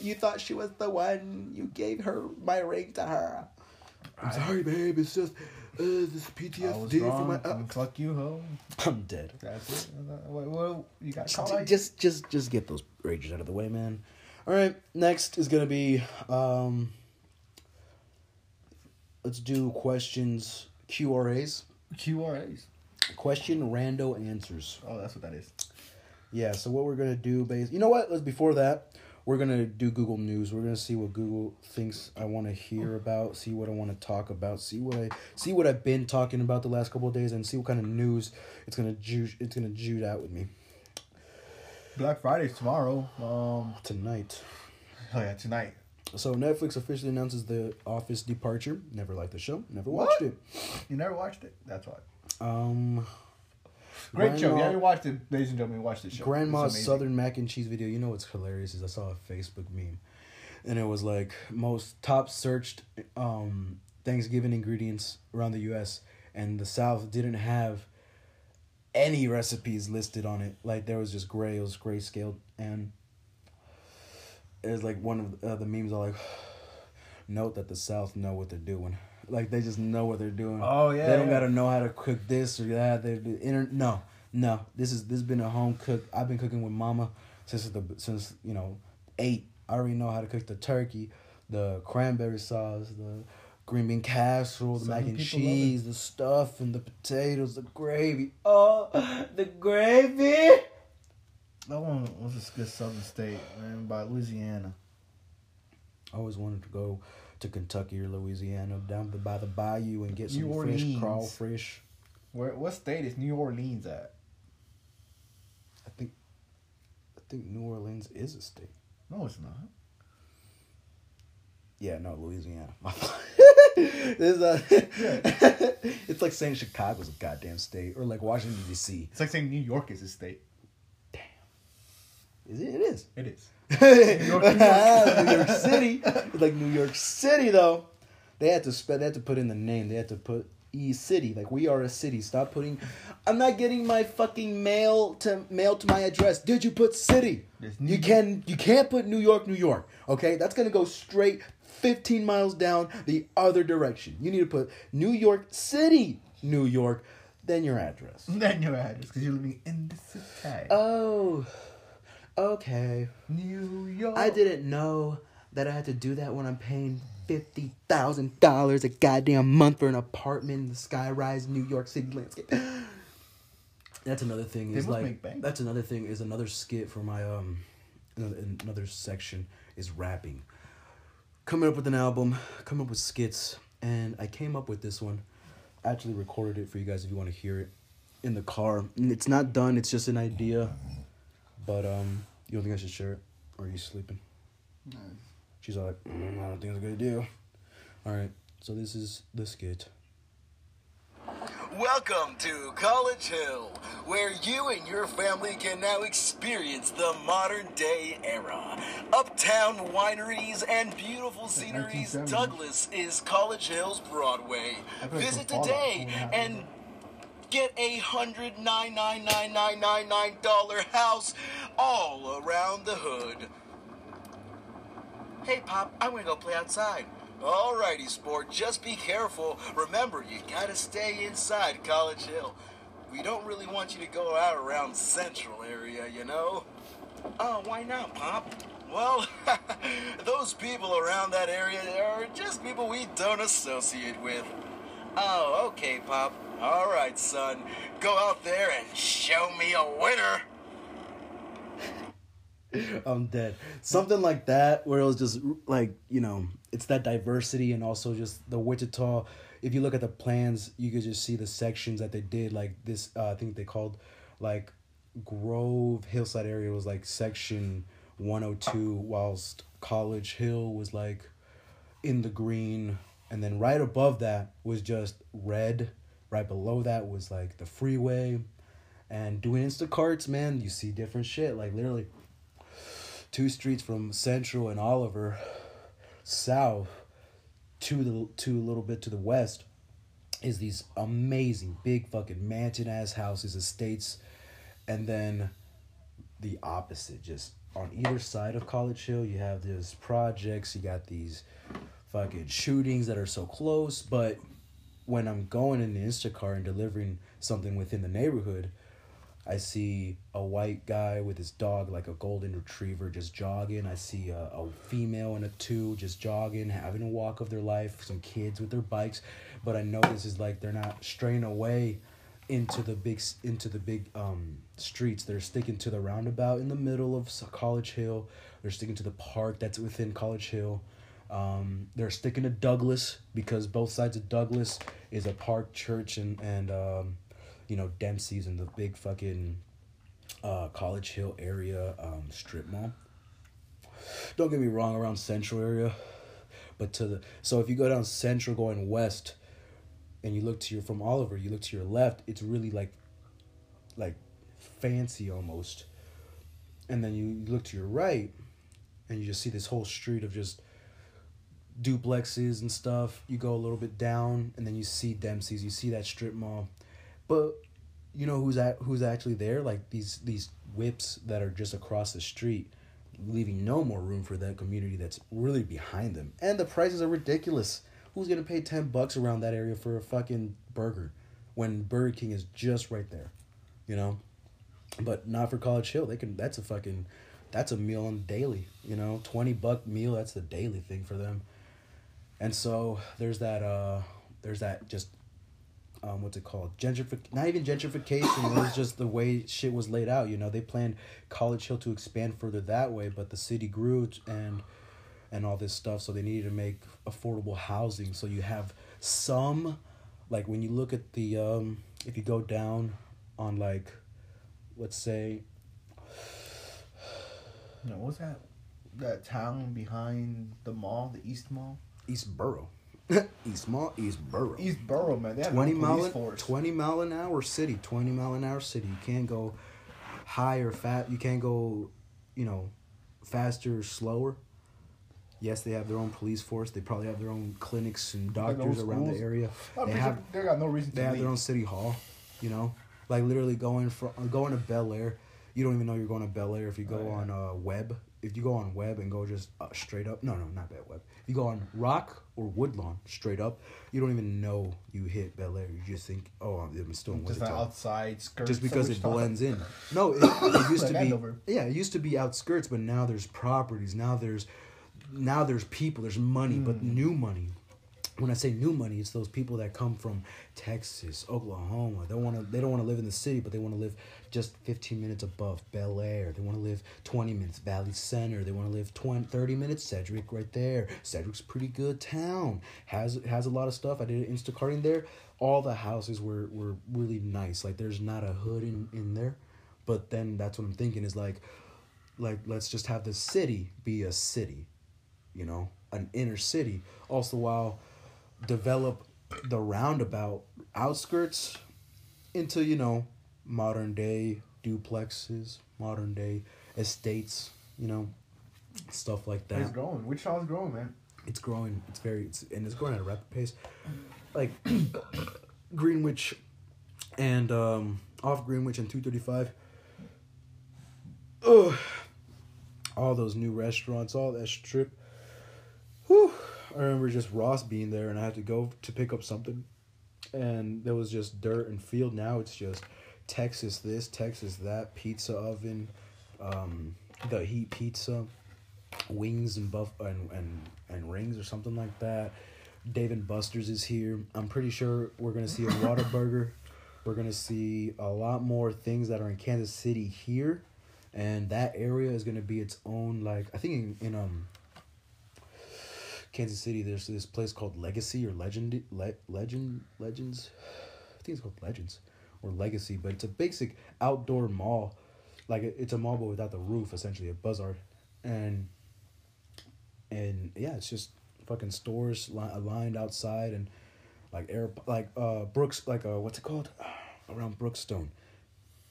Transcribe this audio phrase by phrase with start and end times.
[0.00, 1.52] You thought she was the one.
[1.54, 3.46] You gave her my ring to her.
[4.22, 4.98] I'm sorry, babe.
[4.98, 7.40] It's just uh, this PTSD from my.
[7.44, 8.42] and fuck you, ho.
[8.86, 9.32] I'm dead.
[9.40, 9.90] That's it.
[10.26, 11.66] What, what, you got Just, out?
[11.66, 14.02] just just just get those ragers out of the way, man.
[14.46, 16.92] All right, next is gonna be um.
[19.24, 21.62] Let's do questions QRAs.
[21.96, 22.64] QRAs.
[23.16, 24.80] Question rando answers.
[24.86, 25.50] Oh, that's what that is.
[26.32, 26.52] Yeah.
[26.52, 27.70] So what we're gonna do, base.
[27.70, 28.10] You know what?
[28.10, 28.88] Let's before that,
[29.24, 30.52] we're gonna do Google News.
[30.52, 33.36] We're gonna see what Google thinks I want to hear about.
[33.36, 34.60] See what I want to talk about.
[34.60, 37.46] See what I see what I've been talking about the last couple of days, and
[37.46, 38.32] see what kind of news
[38.66, 40.48] it's gonna ju- it's gonna jude out with me
[41.96, 43.08] Black Friday's tomorrow.
[43.22, 44.42] Um, tonight.
[45.14, 45.74] oh yeah, tonight.
[46.16, 48.80] So Netflix officially announces the Office departure.
[48.92, 49.64] Never liked the show.
[49.70, 50.08] Never What?
[50.08, 50.36] watched it.
[50.88, 51.54] You never watched it?
[51.66, 51.96] That's why.
[52.40, 53.06] Um,
[54.14, 54.48] Great show.
[54.50, 55.82] Grandma- Yeah, you watched it, ladies and gentlemen.
[55.82, 56.24] Watch this show.
[56.24, 57.88] Grandma's Southern mac and cheese video.
[57.88, 59.98] You know what's hilarious is I saw a Facebook meme,
[60.64, 62.82] and it was like most top searched
[63.16, 66.00] um Thanksgiving ingredients around the U.S.
[66.34, 67.86] and the South didn't have
[68.94, 70.54] any recipes listed on it.
[70.62, 71.56] Like there was just gray.
[71.56, 72.92] It was grayscale, and
[74.64, 76.14] it was like one of uh, the memes are like,
[77.28, 78.96] note that the South know what they're doing.
[79.28, 80.60] Like they just know what they're doing.
[80.62, 81.34] Oh, yeah, They don't yeah.
[81.40, 83.02] gotta know how to cook this or that.
[83.02, 84.60] They the inter- no, no.
[84.76, 86.04] This is this has been a home cook.
[86.12, 87.10] I've been cooking with mama
[87.46, 88.76] since the since you know
[89.18, 89.46] eight.
[89.68, 91.08] I already know how to cook the turkey,
[91.48, 93.24] the cranberry sauce, the
[93.64, 95.50] green bean casserole, the Some mac and people love it.
[95.50, 98.32] cheese, the stuff, and the potatoes, the gravy.
[98.44, 98.90] Oh,
[99.36, 100.60] the gravy.
[101.68, 104.74] That one was a good Southern state, man, by Louisiana.
[106.12, 107.00] I always wanted to go
[107.40, 111.00] to Kentucky or Louisiana down by the bayou and get some New fresh Orleans.
[111.00, 111.82] crawfish.
[112.32, 114.12] Where what state is New Orleans at?
[115.86, 116.12] I think
[117.16, 118.70] I think New Orleans is a state.
[119.10, 119.52] No, it's not.
[121.78, 122.74] Yeah, no, Louisiana.
[123.76, 124.60] There's a, uh,
[126.08, 129.08] it's like saying Chicago's a goddamn state, or like Washington D.C.
[129.10, 130.40] It's like saying New York is a state.
[132.48, 132.74] Is it?
[132.74, 133.06] It is.
[133.16, 133.48] It is.
[133.80, 135.26] New York, New York.
[135.26, 136.02] New York City.
[136.04, 137.86] It's like New York City though.
[138.38, 139.88] They had to spe- they had to put in the name.
[139.88, 141.32] They had to put E City.
[141.34, 142.20] Like we are a city.
[142.20, 142.78] Stop putting.
[143.26, 146.40] I'm not getting my fucking mail to mail to my address.
[146.40, 147.46] Did you put city?
[147.80, 149.88] You can you can't put New York, New York.
[150.08, 154.16] Okay, that's gonna go straight 15 miles down the other direction.
[154.20, 157.04] You need to put New York City, New York,
[157.44, 158.24] then your address.
[158.28, 160.66] Then your address, because you're living in the city.
[160.70, 161.46] Oh,
[162.36, 163.08] okay.
[163.28, 164.16] New York.
[164.16, 165.18] I didn't know
[165.52, 169.78] that I had to do that when I'm paying fifty thousand dollars a goddamn month
[169.78, 172.50] for an apartment in the skyrise New York City landscape.
[174.04, 174.72] That's another thing.
[174.72, 176.04] They Is like that's another thing.
[176.04, 177.58] Is another skit for my um,
[178.18, 180.42] another, another section is rapping.
[181.46, 185.00] Coming up with an album, coming up with skits, and I came up with this
[185.00, 185.22] one.
[185.86, 187.70] Actually recorded it for you guys if you want to hear it
[188.22, 188.84] in the car.
[188.96, 189.78] And it's not done.
[189.78, 190.74] It's just an idea.
[191.66, 193.18] But um, you don't think I should share it?
[193.58, 194.18] Or are you sleeping?
[194.92, 194.98] No.
[195.60, 197.26] She's like, mm, I don't think it's a good idea.
[198.04, 199.88] All right, so this is the skit.
[201.78, 203.72] Welcome to College Hill,
[204.04, 208.78] where you and your family can now experience the modern day era.
[209.12, 214.76] Uptown wineries and beautiful sceneries, Douglas is College Hill's Broadway.
[215.02, 216.64] I feel like Visit today and
[217.54, 221.34] get a hundred nine nine nine nine nine nine dollar house
[221.78, 223.46] all around the hood.
[225.44, 227.04] Hey, Pop, I'm gonna go play outside.
[227.40, 229.60] Alrighty, sport, just be careful.
[229.76, 232.56] Remember, you gotta stay inside College Hill.
[233.12, 236.64] We don't really want you to go out around Central area, you know?
[237.38, 238.52] Oh, why not, Pop?
[238.92, 239.28] Well,
[240.24, 244.44] those people around that area are just people we don't associate with.
[245.16, 246.32] Oh, okay, Pop.
[246.60, 247.58] Alright, son.
[248.00, 250.42] Go out there and show me a winner.
[253.06, 253.54] I'm dead.
[253.82, 258.14] Something like that, where it was just like you know, it's that diversity and also
[258.14, 259.24] just the Wichita.
[259.62, 262.52] If you look at the plans, you could just see the sections that they did.
[262.52, 263.98] Like this, uh, I think they called
[264.40, 264.72] like
[265.24, 267.84] Grove Hillside area was like section
[268.18, 271.28] one hundred two, whilst College Hill was like
[272.02, 272.98] in the green,
[273.34, 275.90] and then right above that was just red.
[276.30, 278.38] Right below that was like the freeway,
[279.10, 281.56] and doing Instacarts, man, you see different shit.
[281.56, 282.06] Like literally,
[283.32, 285.36] two streets from Central and Oliver,
[286.22, 286.88] south
[287.80, 289.64] to the to a little bit to the west,
[290.40, 294.18] is these amazing big fucking mansion ass houses, estates,
[294.86, 295.50] and then
[296.38, 300.76] the opposite, just on either side of College Hill, you have these projects.
[300.76, 301.42] You got these
[302.14, 304.38] fucking shootings that are so close, but
[305.04, 308.70] when I'm going in the Instacart and delivering something within the neighborhood,
[309.44, 313.84] I see a white guy with his dog, like a golden retriever, just jogging.
[313.84, 317.60] I see a, a female and a two just jogging, having a walk of their
[317.60, 318.04] life.
[318.04, 319.20] Some kids with their bikes,
[319.64, 321.98] but I notice is like they're not straying away
[322.48, 325.24] into the big into the big um streets.
[325.24, 328.28] They're sticking to the roundabout in the middle of College Hill.
[328.62, 330.80] They're sticking to the park that's within College Hill.
[331.30, 334.78] Um, they're sticking to Douglas because both sides of Douglas
[335.10, 337.16] is a park, church, and and um,
[337.68, 339.56] you know Dempsey's and the big fucking
[340.42, 342.92] uh, College Hill area um, strip mall.
[344.36, 345.92] Don't get me wrong, around Central area,
[346.78, 349.34] but to the so if you go down Central going west,
[350.24, 352.92] and you look to your from Oliver, you look to your left, it's really like,
[353.98, 354.14] like,
[354.58, 355.84] fancy almost,
[356.88, 358.30] and then you look to your right,
[359.08, 360.62] and you just see this whole street of just
[361.80, 363.22] duplexes and stuff.
[363.28, 365.64] You go a little bit down, and then you see Dempsey's.
[365.64, 366.68] You see that strip mall,
[367.28, 367.54] but
[368.14, 369.60] you know who's at who's actually there?
[369.60, 372.72] Like these these whips that are just across the street,
[373.26, 376.32] leaving no more room for that community that's really behind them.
[376.40, 377.82] And the prices are ridiculous.
[378.14, 381.12] Who's gonna pay ten bucks around that area for a fucking burger,
[381.54, 383.32] when Burger King is just right there,
[383.86, 384.18] you know?
[385.00, 386.06] But not for College Hill.
[386.06, 386.36] They can.
[386.36, 387.06] That's a fucking.
[387.50, 388.68] That's a meal on daily.
[388.84, 390.12] You know, twenty buck meal.
[390.12, 391.42] That's the daily thing for them.
[392.44, 393.62] And so there's that.
[393.62, 394.02] uh
[394.42, 395.08] There's that just.
[396.02, 396.76] Um, what's it called?
[396.76, 397.32] Gentrific.
[397.32, 398.52] Not even gentrification.
[398.52, 400.28] it was just the way shit was laid out.
[400.28, 400.96] You know, they planned
[401.30, 404.62] College Hill to expand further that way, but the city grew and
[405.32, 406.02] and all this stuff.
[406.02, 408.12] So they needed to make affordable housing.
[408.12, 409.78] So you have some,
[410.28, 412.92] like when you look at the, um, if you go down
[413.38, 413.90] on like,
[414.76, 415.40] let's say,
[417.82, 418.40] You know, what was that?
[418.96, 421.78] That town behind the mall, the East Mall.
[422.08, 422.66] Eastborough.
[423.46, 424.56] East Mall, East Borough.
[424.58, 425.36] East Borough, man.
[425.36, 426.40] They have 20 no mile, an, force.
[426.40, 429.52] 20 mile an hour city 20 mile an hour city you can't go
[430.24, 431.90] higher fat you can't go
[432.34, 432.70] you know
[433.22, 434.36] faster or slower
[435.40, 438.80] yes they have their own police force they probably have their own clinics and doctors
[438.82, 441.20] around the area I'm they have they got no reason to they have leave.
[441.22, 441.94] their own city hall
[442.40, 442.74] you know
[443.10, 445.18] like literally going from going to bel aire
[445.54, 447.14] you don't even know you're going to bel aire if you go Oh, yeah.
[447.16, 450.34] on uh webb if you go on webb and go just uh, straight up no
[450.34, 453.60] no not bad webb if you go on rock or woodlawn straight up
[453.92, 457.26] you don't even know you hit bel aire you just think oh i'm still in
[457.26, 458.46] Just Wichita outside skirt.
[458.46, 459.60] just because it blends in.
[459.94, 460.98] No, it, it used to be.
[460.98, 461.36] Andover.
[461.46, 463.94] Yeah, it used to be outskirts, but now there's properties.
[463.94, 464.46] Now there's,
[465.12, 466.02] now there's people.
[466.02, 466.94] There's money, but Hmm.
[466.94, 467.48] new money.
[468.18, 470.22] When I say new money, it's those people that come from
[470.54, 472.06] Texas, Oklahoma.
[472.08, 472.42] They want to.
[472.42, 473.94] They don't want to live in the city, but they want to live
[474.34, 476.32] just 15 minutes above Bel Aire.
[476.32, 478.42] They want to live 20 minutes Valley Center.
[478.42, 480.88] They want to live 20, 30 minutes Cedric right there.
[481.04, 482.60] Cedric's pretty good town.
[482.86, 484.00] Has has a lot of stuff.
[484.00, 485.06] I did an Instacarting there.
[485.38, 487.64] All the houses were were really nice.
[487.64, 489.36] Like there's not a hood in in there,
[489.86, 491.36] but then that's what I'm thinking is like,
[492.18, 494.66] like let's just have the city be a city,
[495.32, 496.82] you know, an inner city.
[497.08, 497.78] Also while
[498.48, 499.06] develop
[499.48, 500.42] the roundabout
[500.74, 501.56] outskirts
[502.34, 503.06] into you know
[503.46, 506.42] modern day duplexes, modern day
[506.76, 508.08] estates, you know,
[508.90, 510.06] stuff like that It's growing.
[510.06, 510.94] Wichita's growing, man.
[511.26, 511.82] it's growing.
[511.88, 513.52] It's very, it's, and it's growing at a rapid pace.
[514.34, 514.50] Like
[515.74, 516.34] Greenwich
[517.18, 519.52] and um, off Greenwich and two thirty five.
[521.46, 521.74] Ugh.
[522.96, 524.90] All those new restaurants, all that strip.
[526.06, 526.32] Whew.
[526.76, 529.64] I remember just Ross being there, and I had to go to pick up something,
[530.32, 532.14] and there was just dirt and field.
[532.14, 532.82] Now it's just
[533.26, 535.88] Texas this, Texas that, pizza oven,
[536.40, 536.94] um,
[537.30, 538.24] the heat pizza
[539.08, 542.32] wings and buff and, and and rings or something like that.
[542.92, 544.20] Dave and Buster's is here.
[544.34, 546.50] I'm pretty sure we're gonna see a Whataburger.
[547.04, 550.62] We're gonna see a lot more things that are in Kansas City here,
[551.12, 553.22] and that area is gonna be its own.
[553.22, 554.46] Like I think in, in um
[556.32, 560.50] Kansas City, there's this place called Legacy or Legend Le- Legend Legends.
[561.18, 562.00] I think it's called Legends
[562.44, 564.94] or Legacy, but it's a basic outdoor mall.
[565.48, 567.76] Like it's a mall but without the roof, essentially a bazaar,
[568.22, 568.68] and
[570.10, 571.10] and yeah, it's just
[571.46, 573.68] fucking stores li- lined outside and
[574.32, 576.70] like air like uh Brooks like uh what's it called?
[577.28, 578.08] Around Brookstone,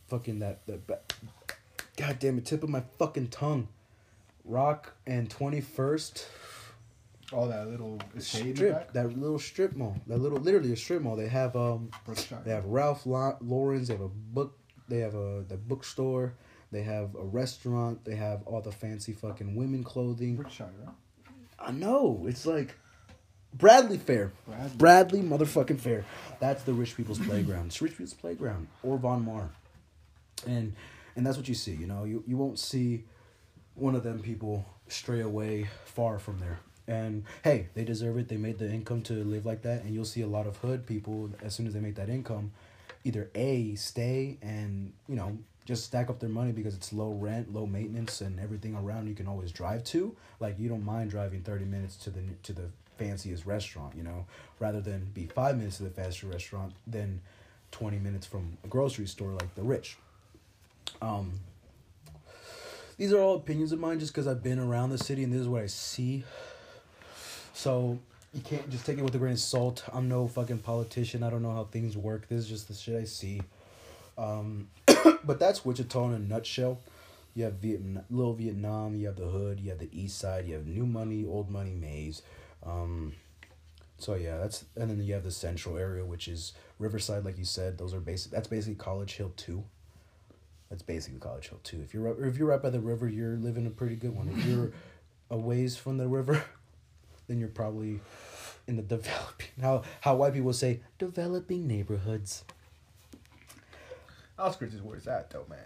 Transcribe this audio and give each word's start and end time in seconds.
fucking 0.08 0.40
that 0.40 0.66
that 0.68 0.88
ba- 0.88 1.02
god 1.98 2.18
damn 2.20 2.38
it 2.38 2.46
tip 2.46 2.64
of 2.64 2.70
my 2.70 2.84
fucking 2.98 3.28
tongue, 3.28 3.68
Rock 4.46 4.96
and 5.06 5.30
Twenty 5.30 5.62
First 5.62 6.28
All 7.32 7.48
that 7.48 7.68
little 7.68 8.00
estate 8.16 8.42
in 8.42 8.50
the 8.50 8.56
strip 8.56 8.94
that 8.94 9.18
little 9.18 9.40
strip 9.40 9.76
mall 9.76 9.96
that 10.08 10.18
little 10.18 10.38
literally 10.40 10.72
a 10.74 10.76
strip 10.76 11.02
mall 11.02 11.16
they 11.16 11.28
have 11.30 11.56
um 11.56 11.90
Brookshire. 12.06 12.42
they 12.46 12.52
have 12.52 12.66
Ralph 12.66 13.06
La- 13.06 13.38
Lauren's 13.42 13.88
they 13.88 13.94
have 13.96 14.02
a 14.04 14.10
book 14.10 14.58
they 14.88 15.00
have 15.00 15.16
a 15.16 15.44
the 15.48 15.58
bookstore 15.58 16.34
they 16.72 16.82
have 16.84 17.16
a 17.16 17.24
restaurant 17.24 18.04
they 18.06 18.16
have 18.16 18.44
all 18.46 18.62
the 18.62 18.72
fancy 18.72 19.14
fucking 19.14 19.56
women 19.56 19.84
clothing 19.84 20.36
Brookshire. 20.36 20.70
I 21.60 21.72
know. 21.72 22.26
It's 22.28 22.46
like 22.46 22.76
Bradley 23.54 23.98
Fair. 23.98 24.32
Bradley. 24.46 24.78
Bradley 24.78 25.22
motherfucking 25.22 25.80
Fair. 25.80 26.04
That's 26.40 26.64
the 26.64 26.74
rich 26.74 26.98
people's 26.98 27.20
playground. 27.20 27.68
It's 27.68 27.82
rich 27.82 27.92
people's 27.94 28.14
playground. 28.16 28.68
Or 28.84 28.98
Von 28.98 29.24
Maur. 29.24 29.50
And 30.46 30.74
and 31.16 31.26
that's 31.26 31.38
what 31.38 31.48
you 31.48 31.54
see, 31.56 31.74
you 31.74 31.88
know. 31.88 32.04
You 32.04 32.24
you 32.28 32.36
won't 32.36 32.60
see 32.60 33.06
one 33.76 33.96
of 33.96 34.04
them 34.04 34.20
people 34.20 34.66
stray 34.88 35.22
away 35.22 35.70
far 35.86 36.20
from 36.20 36.40
there. 36.40 36.60
And 36.88 37.24
hey, 37.44 37.68
they 37.74 37.84
deserve 37.84 38.18
it. 38.18 38.28
They 38.28 38.38
made 38.38 38.58
the 38.58 38.70
income 38.70 39.02
to 39.04 39.14
live 39.24 39.46
like 39.46 39.62
that, 39.62 39.84
and 39.84 39.94
you'll 39.94 40.06
see 40.06 40.22
a 40.22 40.28
lot 40.28 40.48
of 40.48 40.58
hood 40.58 40.86
people 40.86 41.30
as 41.42 41.56
soon 41.56 41.66
as 41.66 41.74
they 41.74 41.80
make 41.80 41.96
that 41.96 42.10
income, 42.10 42.52
either 43.04 43.30
a 43.36 43.76
stay 43.76 44.38
and 44.42 44.92
you 45.08 45.16
know 45.16 45.38
just 45.66 45.86
stack 45.86 46.10
up 46.10 46.20
their 46.20 46.30
money 46.30 46.52
because 46.52 46.76
it's 46.76 46.92
low 46.92 47.12
rent, 47.14 47.54
low 47.54 47.66
maintenance, 47.66 48.20
and 48.20 48.40
everything 48.40 48.76
around 48.76 49.08
you 49.08 49.16
can 49.16 49.28
always 49.28 49.52
drive 49.52 49.84
to. 49.86 50.16
Like 50.40 50.60
you 50.60 50.68
don't 50.68 50.84
mind 50.84 51.10
driving 51.10 51.42
thirty 51.42 51.66
minutes 51.66 51.96
to 51.98 52.10
the 52.10 52.22
to 52.44 52.54
the 52.54 52.70
fanciest 52.98 53.46
restaurant, 53.46 53.96
you 53.96 54.04
know, 54.04 54.26
rather 54.60 54.82
than 54.82 55.10
be 55.14 55.26
five 55.28 55.58
minutes 55.58 55.78
to 55.78 55.84
the 55.84 55.90
fanciest 55.90 56.24
restaurant 56.24 56.74
than 56.86 57.22
twenty 57.72 57.98
minutes 57.98 58.26
from 58.26 58.58
a 58.64 58.68
grocery 58.68 59.08
store 59.08 59.32
like 59.32 59.56
the 59.56 59.64
rich. 59.64 59.98
Um, 61.02 61.40
these 62.98 63.12
are 63.12 63.20
all 63.20 63.36
opinions 63.36 63.72
of 63.72 63.80
mine 63.80 64.00
just 64.00 64.14
because 64.14 64.28
I've 64.28 64.44
been 64.44 64.60
around 64.60 64.90
the 64.90 64.98
city 64.98 65.24
and 65.24 65.34
this 65.34 65.42
is 65.42 65.48
what 65.48 65.64
I 65.64 65.68
see. 65.68 66.24
So 67.54 68.00
you 68.34 68.42
can't 68.42 68.70
just 68.70 68.86
take 68.86 68.98
it 68.98 69.04
with 69.04 69.16
a 69.16 69.20
grain 69.20 69.34
of 69.34 69.40
salt. 69.40 69.84
I'm 69.94 70.10
no 70.10 70.28
fucking 70.28 70.60
politician. 70.60 71.24
I 71.24 71.30
don't 71.30 71.44
know 71.44 71.54
how 71.54 71.66
things 71.66 71.96
work. 71.96 72.28
This 72.28 72.40
is 72.40 72.50
just 72.50 72.68
the 72.68 72.74
shit 72.74 73.00
I 73.00 73.06
see. 73.06 73.42
Um, 74.18 74.68
but 75.24 75.40
that's 75.40 75.64
Wichita 75.64 76.08
in 76.08 76.14
a 76.14 76.20
nutshell. 76.20 76.80
You 77.36 77.46
have 77.46 77.54
Vietnam, 77.54 78.04
little 78.10 78.34
Vietnam. 78.34 78.96
You 78.96 79.08
have 79.08 79.16
the 79.16 79.28
hood. 79.28 79.60
You 79.60 79.70
have 79.70 79.80
the 79.80 79.90
East 79.92 80.20
Side. 80.20 80.48
You 80.48 80.56
have 80.56 80.68
New 80.68 80.86
Money, 80.86 81.26
Old 81.26 81.50
Money, 81.50 81.74
Maize. 81.74 82.22
Um, 82.64 83.14
so 83.98 84.16
yeah, 84.16 84.38
that's 84.38 84.66
and 84.76 84.90
then 84.90 85.02
you 85.02 85.14
have 85.14 85.24
the 85.24 85.32
Central 85.32 85.78
area, 85.78 86.06
which 86.06 86.28
is 86.28 86.54
Riverside, 86.78 87.26
like 87.26 87.38
you 87.38 87.46
said. 87.46 87.78
Those 87.78 87.94
are 87.94 88.00
basic. 88.00 88.32
That's 88.32 88.48
basically 88.48 88.76
College 88.76 89.14
Hill 89.14 89.32
too. 89.36 89.64
That's 90.70 90.84
basically 90.84 91.20
College 91.20 91.50
Hill 91.50 91.60
too. 91.64 91.82
If 91.82 91.94
you're 91.94 92.26
if 92.26 92.38
you're 92.38 92.48
right 92.48 92.62
by 92.62 92.70
the 92.70 92.80
river, 92.80 93.08
you're 93.08 93.38
living 93.38 93.66
a 93.66 93.70
pretty 93.70 93.96
good 93.96 94.16
one. 94.16 94.30
If 94.30 94.46
you're 94.46 94.72
a 95.30 95.38
ways 95.38 95.78
from 95.78 95.98
the 95.98 96.08
river, 96.08 96.44
then 97.28 97.40
you're 97.40 97.50
probably 97.50 98.00
in 98.68 98.76
the 98.78 98.82
developing 98.96 99.48
how 99.62 99.84
how 100.02 100.16
white 100.16 100.34
people 100.34 100.54
say 100.54 100.82
developing 101.00 101.68
neighborhoods. 101.68 102.44
Outskirts 104.40 104.74
is 104.74 104.82
where 104.82 104.96
it's 104.98 105.08
at, 105.08 105.30
though, 105.30 105.46
man. 105.50 105.60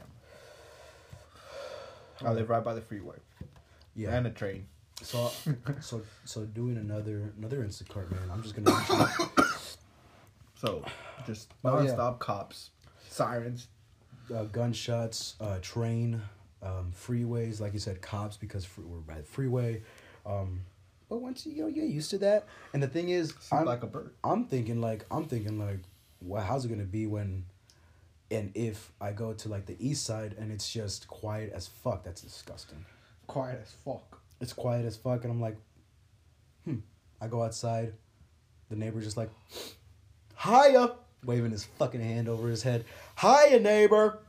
I 2.26 2.32
live 2.32 2.49
right 2.49 2.64
by 2.64 2.74
the 2.74 2.82
freeway 2.82 3.16
Yeah. 3.95 4.16
and 4.16 4.26
a 4.28 4.32
train. 4.32 4.68
So 5.03 5.32
so 5.80 6.01
so 6.26 6.45
doing 6.45 6.78
another 6.78 7.32
another 7.38 7.58
Instacart 7.64 8.10
man. 8.10 8.30
I'm 8.32 8.41
just 8.41 8.55
gonna 8.55 8.72
So 10.55 10.84
just 11.28 11.53
Oh, 11.64 11.82
yeah. 11.84 11.91
nonstop 11.91 12.18
cops, 12.20 12.72
sirens. 13.08 13.68
uh, 14.34 14.45
gunshots, 14.45 15.36
uh, 15.39 15.60
train, 15.62 16.22
um, 16.64 16.91
freeways, 16.95 17.60
like 17.62 17.74
you 17.74 17.80
said, 17.80 18.01
cops 18.01 18.36
because 18.38 18.68
we're 18.76 18.97
by 19.01 19.16
the 19.16 19.24
freeway. 19.24 19.84
Um, 20.26 20.62
but 21.10 21.18
once 21.18 21.45
you, 21.45 21.53
you 21.53 21.62
know, 21.62 21.68
you 21.68 21.82
get 21.82 21.89
used 21.89 22.10
to 22.12 22.18
that, 22.20 22.47
and 22.74 22.84
the 22.84 22.88
thing 22.88 23.10
is, 23.10 23.34
I'm, 23.51 23.66
like 23.66 23.84
a 23.84 23.88
bird. 23.88 24.12
I'm 24.24 24.45
thinking 24.45 24.82
like 24.82 25.05
I'm 25.10 25.26
thinking 25.26 25.60
like, 25.60 25.80
wow, 26.22 26.41
how's 26.41 26.66
it 26.66 26.70
gonna 26.70 26.84
be 26.84 27.08
when, 27.08 27.45
and 28.30 28.51
if 28.55 28.91
I 28.99 29.12
go 29.12 29.34
to 29.34 29.49
like 29.49 29.66
the 29.66 29.78
east 29.80 30.05
side 30.05 30.36
and 30.38 30.51
it's 30.51 30.70
just 30.70 31.08
quiet 31.08 31.51
as 31.53 31.68
fuck? 31.68 32.03
That's 32.03 32.22
disgusting. 32.22 32.86
quiet 33.28 33.60
as 33.62 33.72
fuck. 33.86 34.22
It's 34.41 34.53
quiet 34.53 34.86
as 34.86 34.97
fuck, 34.97 35.24
and 35.24 35.32
I'm 35.32 35.41
like, 35.41 35.58
hmm. 36.66 36.78
I 37.22 37.28
go 37.28 37.41
outside. 37.43 37.93
The 38.70 38.76
neighbor's 38.76 39.05
just 39.05 39.18
like, 39.18 39.30
hiya, 40.38 40.91
waving 41.24 41.51
his 41.51 41.64
fucking 41.64 42.01
hand 42.01 42.28
over 42.28 42.49
his 42.49 42.64
head. 42.64 42.84
Hiya, 43.22 43.62
neighbor. 43.62 44.20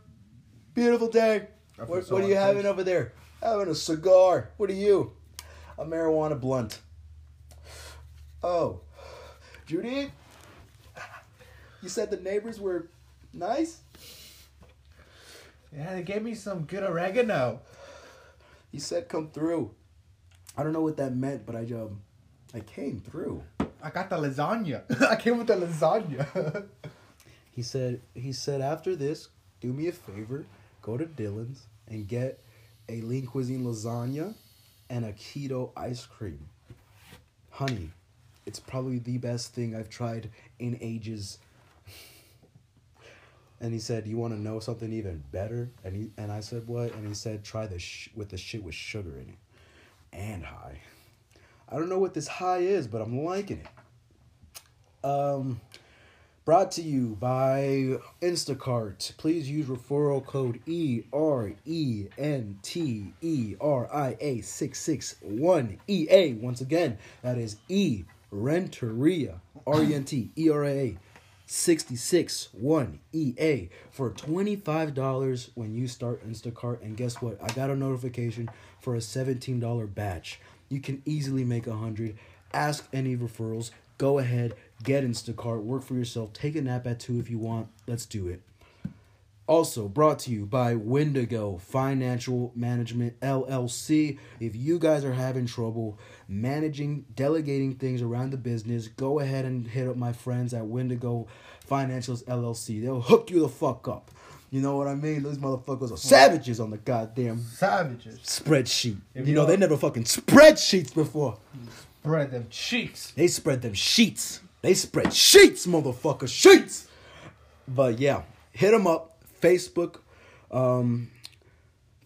Beautiful 0.74 1.08
day. 1.08 1.48
What, 1.86 2.06
so 2.06 2.14
what 2.14 2.24
are 2.24 2.28
you 2.28 2.36
having 2.36 2.66
over 2.66 2.84
there? 2.84 3.12
Having 3.42 3.68
a 3.68 3.74
cigar. 3.74 4.50
What 4.56 4.70
are 4.70 4.74
you? 4.74 5.12
A 5.78 5.84
marijuana 5.84 6.38
blunt. 6.38 6.80
Oh, 8.42 8.80
Judy, 9.64 10.10
you 11.82 11.88
said 11.88 12.10
the 12.10 12.16
neighbors 12.16 12.60
were 12.60 12.88
nice. 13.32 13.80
Yeah, 15.72 15.94
they 15.94 16.02
gave 16.02 16.22
me 16.22 16.34
some 16.34 16.64
good 16.64 16.82
oregano. 16.82 17.60
He 18.72 18.80
said 18.80 19.08
come 19.08 19.28
through. 19.30 19.70
I 20.56 20.64
don't 20.64 20.72
know 20.72 20.80
what 20.80 20.96
that 20.96 21.14
meant, 21.14 21.46
but 21.46 21.54
I 21.54 21.60
um, 21.60 22.00
I 22.52 22.60
came 22.60 23.00
through. 23.00 23.42
I 23.82 23.90
got 23.90 24.10
the 24.10 24.16
lasagna. 24.16 24.82
I 25.08 25.16
came 25.16 25.38
with 25.38 25.46
the 25.46 25.54
lasagna. 25.54 26.66
He 27.58 27.62
said 27.64 28.02
he 28.14 28.30
said 28.32 28.60
after 28.60 28.94
this, 28.94 29.30
do 29.60 29.72
me 29.72 29.88
a 29.88 29.92
favor, 29.92 30.46
go 30.80 30.96
to 30.96 31.04
Dillons 31.04 31.66
and 31.88 32.06
get 32.06 32.38
a 32.88 33.00
lean 33.00 33.26
cuisine 33.26 33.64
lasagna 33.64 34.34
and 34.90 35.04
a 35.04 35.12
keto 35.12 35.70
ice 35.76 36.06
cream. 36.06 36.48
Honey, 37.50 37.90
it's 38.46 38.60
probably 38.60 38.98
the 38.98 39.18
best 39.18 39.52
thing 39.52 39.74
I've 39.74 39.88
tried 39.88 40.30
in 40.58 40.78
ages. 40.80 41.38
And 43.60 43.72
he 43.72 43.80
said, 43.80 44.06
"You 44.06 44.16
want 44.16 44.34
to 44.34 44.40
know 44.40 44.60
something 44.60 44.92
even 44.92 45.24
better?" 45.32 45.70
And 45.82 45.96
he 45.96 46.10
and 46.16 46.30
I 46.30 46.40
said, 46.40 46.66
"What?" 46.68 46.94
And 46.94 47.06
he 47.06 47.14
said, 47.14 47.42
"Try 47.42 47.66
the 47.66 47.78
sh- 47.78 48.10
with 48.14 48.28
the 48.28 48.36
shit 48.36 48.62
with 48.62 48.74
sugar 48.74 49.16
in 49.18 49.30
it 49.30 49.38
and 50.12 50.44
high." 50.44 50.80
I 51.68 51.76
don't 51.76 51.88
know 51.88 51.98
what 51.98 52.14
this 52.14 52.28
high 52.28 52.58
is, 52.58 52.86
but 52.86 53.02
I'm 53.02 53.24
liking 53.24 53.60
it. 53.60 55.06
Um, 55.06 55.60
brought 56.48 56.72
to 56.72 56.80
you 56.80 57.14
by 57.20 57.98
Instacart. 58.22 59.14
Please 59.18 59.50
use 59.50 59.66
referral 59.66 60.24
code 60.24 60.58
E 60.64 61.02
R 61.12 61.52
E 61.66 62.06
N 62.16 62.58
T 62.62 63.12
E 63.20 63.54
R 63.60 63.86
I 63.92 64.16
A 64.18 64.40
six 64.40 64.80
six 64.80 65.16
one 65.20 65.78
E 65.86 66.06
A. 66.10 66.32
Once 66.32 66.62
again, 66.62 66.96
that 67.20 67.36
is 67.36 67.56
E 67.68 68.04
Renteria 68.30 69.42
R 69.66 69.82
E 69.82 69.92
N 69.94 70.04
T 70.04 70.30
E 70.38 70.48
R 70.48 70.64
I 70.64 70.70
A. 70.70 70.96
66 71.50 72.50
1 72.52 72.98
EA 73.14 73.70
for 73.90 74.10
$25 74.10 75.48
when 75.54 75.74
you 75.74 75.88
start 75.88 76.22
Instacart. 76.28 76.82
And 76.82 76.94
guess 76.94 77.22
what? 77.22 77.42
I 77.42 77.50
got 77.54 77.70
a 77.70 77.74
notification 77.76 78.50
for 78.80 78.94
a 78.94 78.98
$17 78.98 79.94
batch. 79.94 80.40
You 80.68 80.80
can 80.80 81.00
easily 81.06 81.44
make 81.44 81.66
a 81.66 81.70
100 81.70 82.18
Ask 82.52 82.88
any 82.92 83.16
referrals. 83.16 83.70
Go 83.98 84.18
ahead, 84.18 84.54
get 84.82 85.04
Instacart, 85.04 85.62
work 85.62 85.82
for 85.82 85.94
yourself, 85.94 86.32
take 86.32 86.56
a 86.56 86.62
nap 86.62 86.86
at 86.86 87.00
2 87.00 87.18
if 87.18 87.30
you 87.30 87.38
want. 87.38 87.68
Let's 87.86 88.06
do 88.06 88.28
it. 88.28 88.42
Also 89.46 89.88
brought 89.88 90.18
to 90.20 90.30
you 90.30 90.44
by 90.44 90.74
Wendigo 90.74 91.56
Financial 91.56 92.52
Management 92.54 93.18
LLC. 93.20 94.18
If 94.40 94.54
you 94.54 94.78
guys 94.78 95.06
are 95.06 95.14
having 95.14 95.46
trouble 95.46 95.98
managing, 96.28 97.06
delegating 97.16 97.76
things 97.76 98.02
around 98.02 98.30
the 98.30 98.36
business, 98.36 98.88
go 98.88 99.20
ahead 99.20 99.46
and 99.46 99.66
hit 99.66 99.88
up 99.88 99.96
my 99.96 100.12
friends 100.12 100.52
at 100.52 100.66
Wendigo 100.66 101.28
Financials 101.66 102.22
LLC. 102.24 102.82
They'll 102.82 103.00
hook 103.00 103.30
you 103.30 103.40
the 103.40 103.48
fuck 103.48 103.88
up. 103.88 104.10
You 104.50 104.60
know 104.60 104.76
what 104.76 104.86
I 104.86 104.94
mean? 104.94 105.22
Those 105.22 105.38
motherfuckers 105.38 105.92
are 105.92 105.96
savages 105.96 106.60
on 106.60 106.70
the 106.70 106.78
goddamn 106.78 107.40
Savages. 107.40 108.18
spreadsheet. 108.20 108.98
If 109.14 109.28
You 109.28 109.34
know, 109.34 109.42
you 109.42 109.46
they 109.48 109.56
never 109.56 109.76
fucking 109.78 110.04
spreadsheets 110.04 110.94
before. 110.94 111.38
Spread 112.02 112.30
them 112.30 112.46
cheeks. 112.50 113.12
They 113.12 113.28
spread 113.28 113.62
them 113.62 113.74
sheets. 113.74 114.40
They 114.62 114.74
spread 114.74 115.12
sheets, 115.12 115.66
motherfucker, 115.66 116.28
sheets. 116.28 116.88
But 117.66 117.98
yeah, 117.98 118.22
hit 118.52 118.72
them 118.72 118.86
up. 118.86 119.16
Facebook, 119.40 120.00
um, 120.50 121.10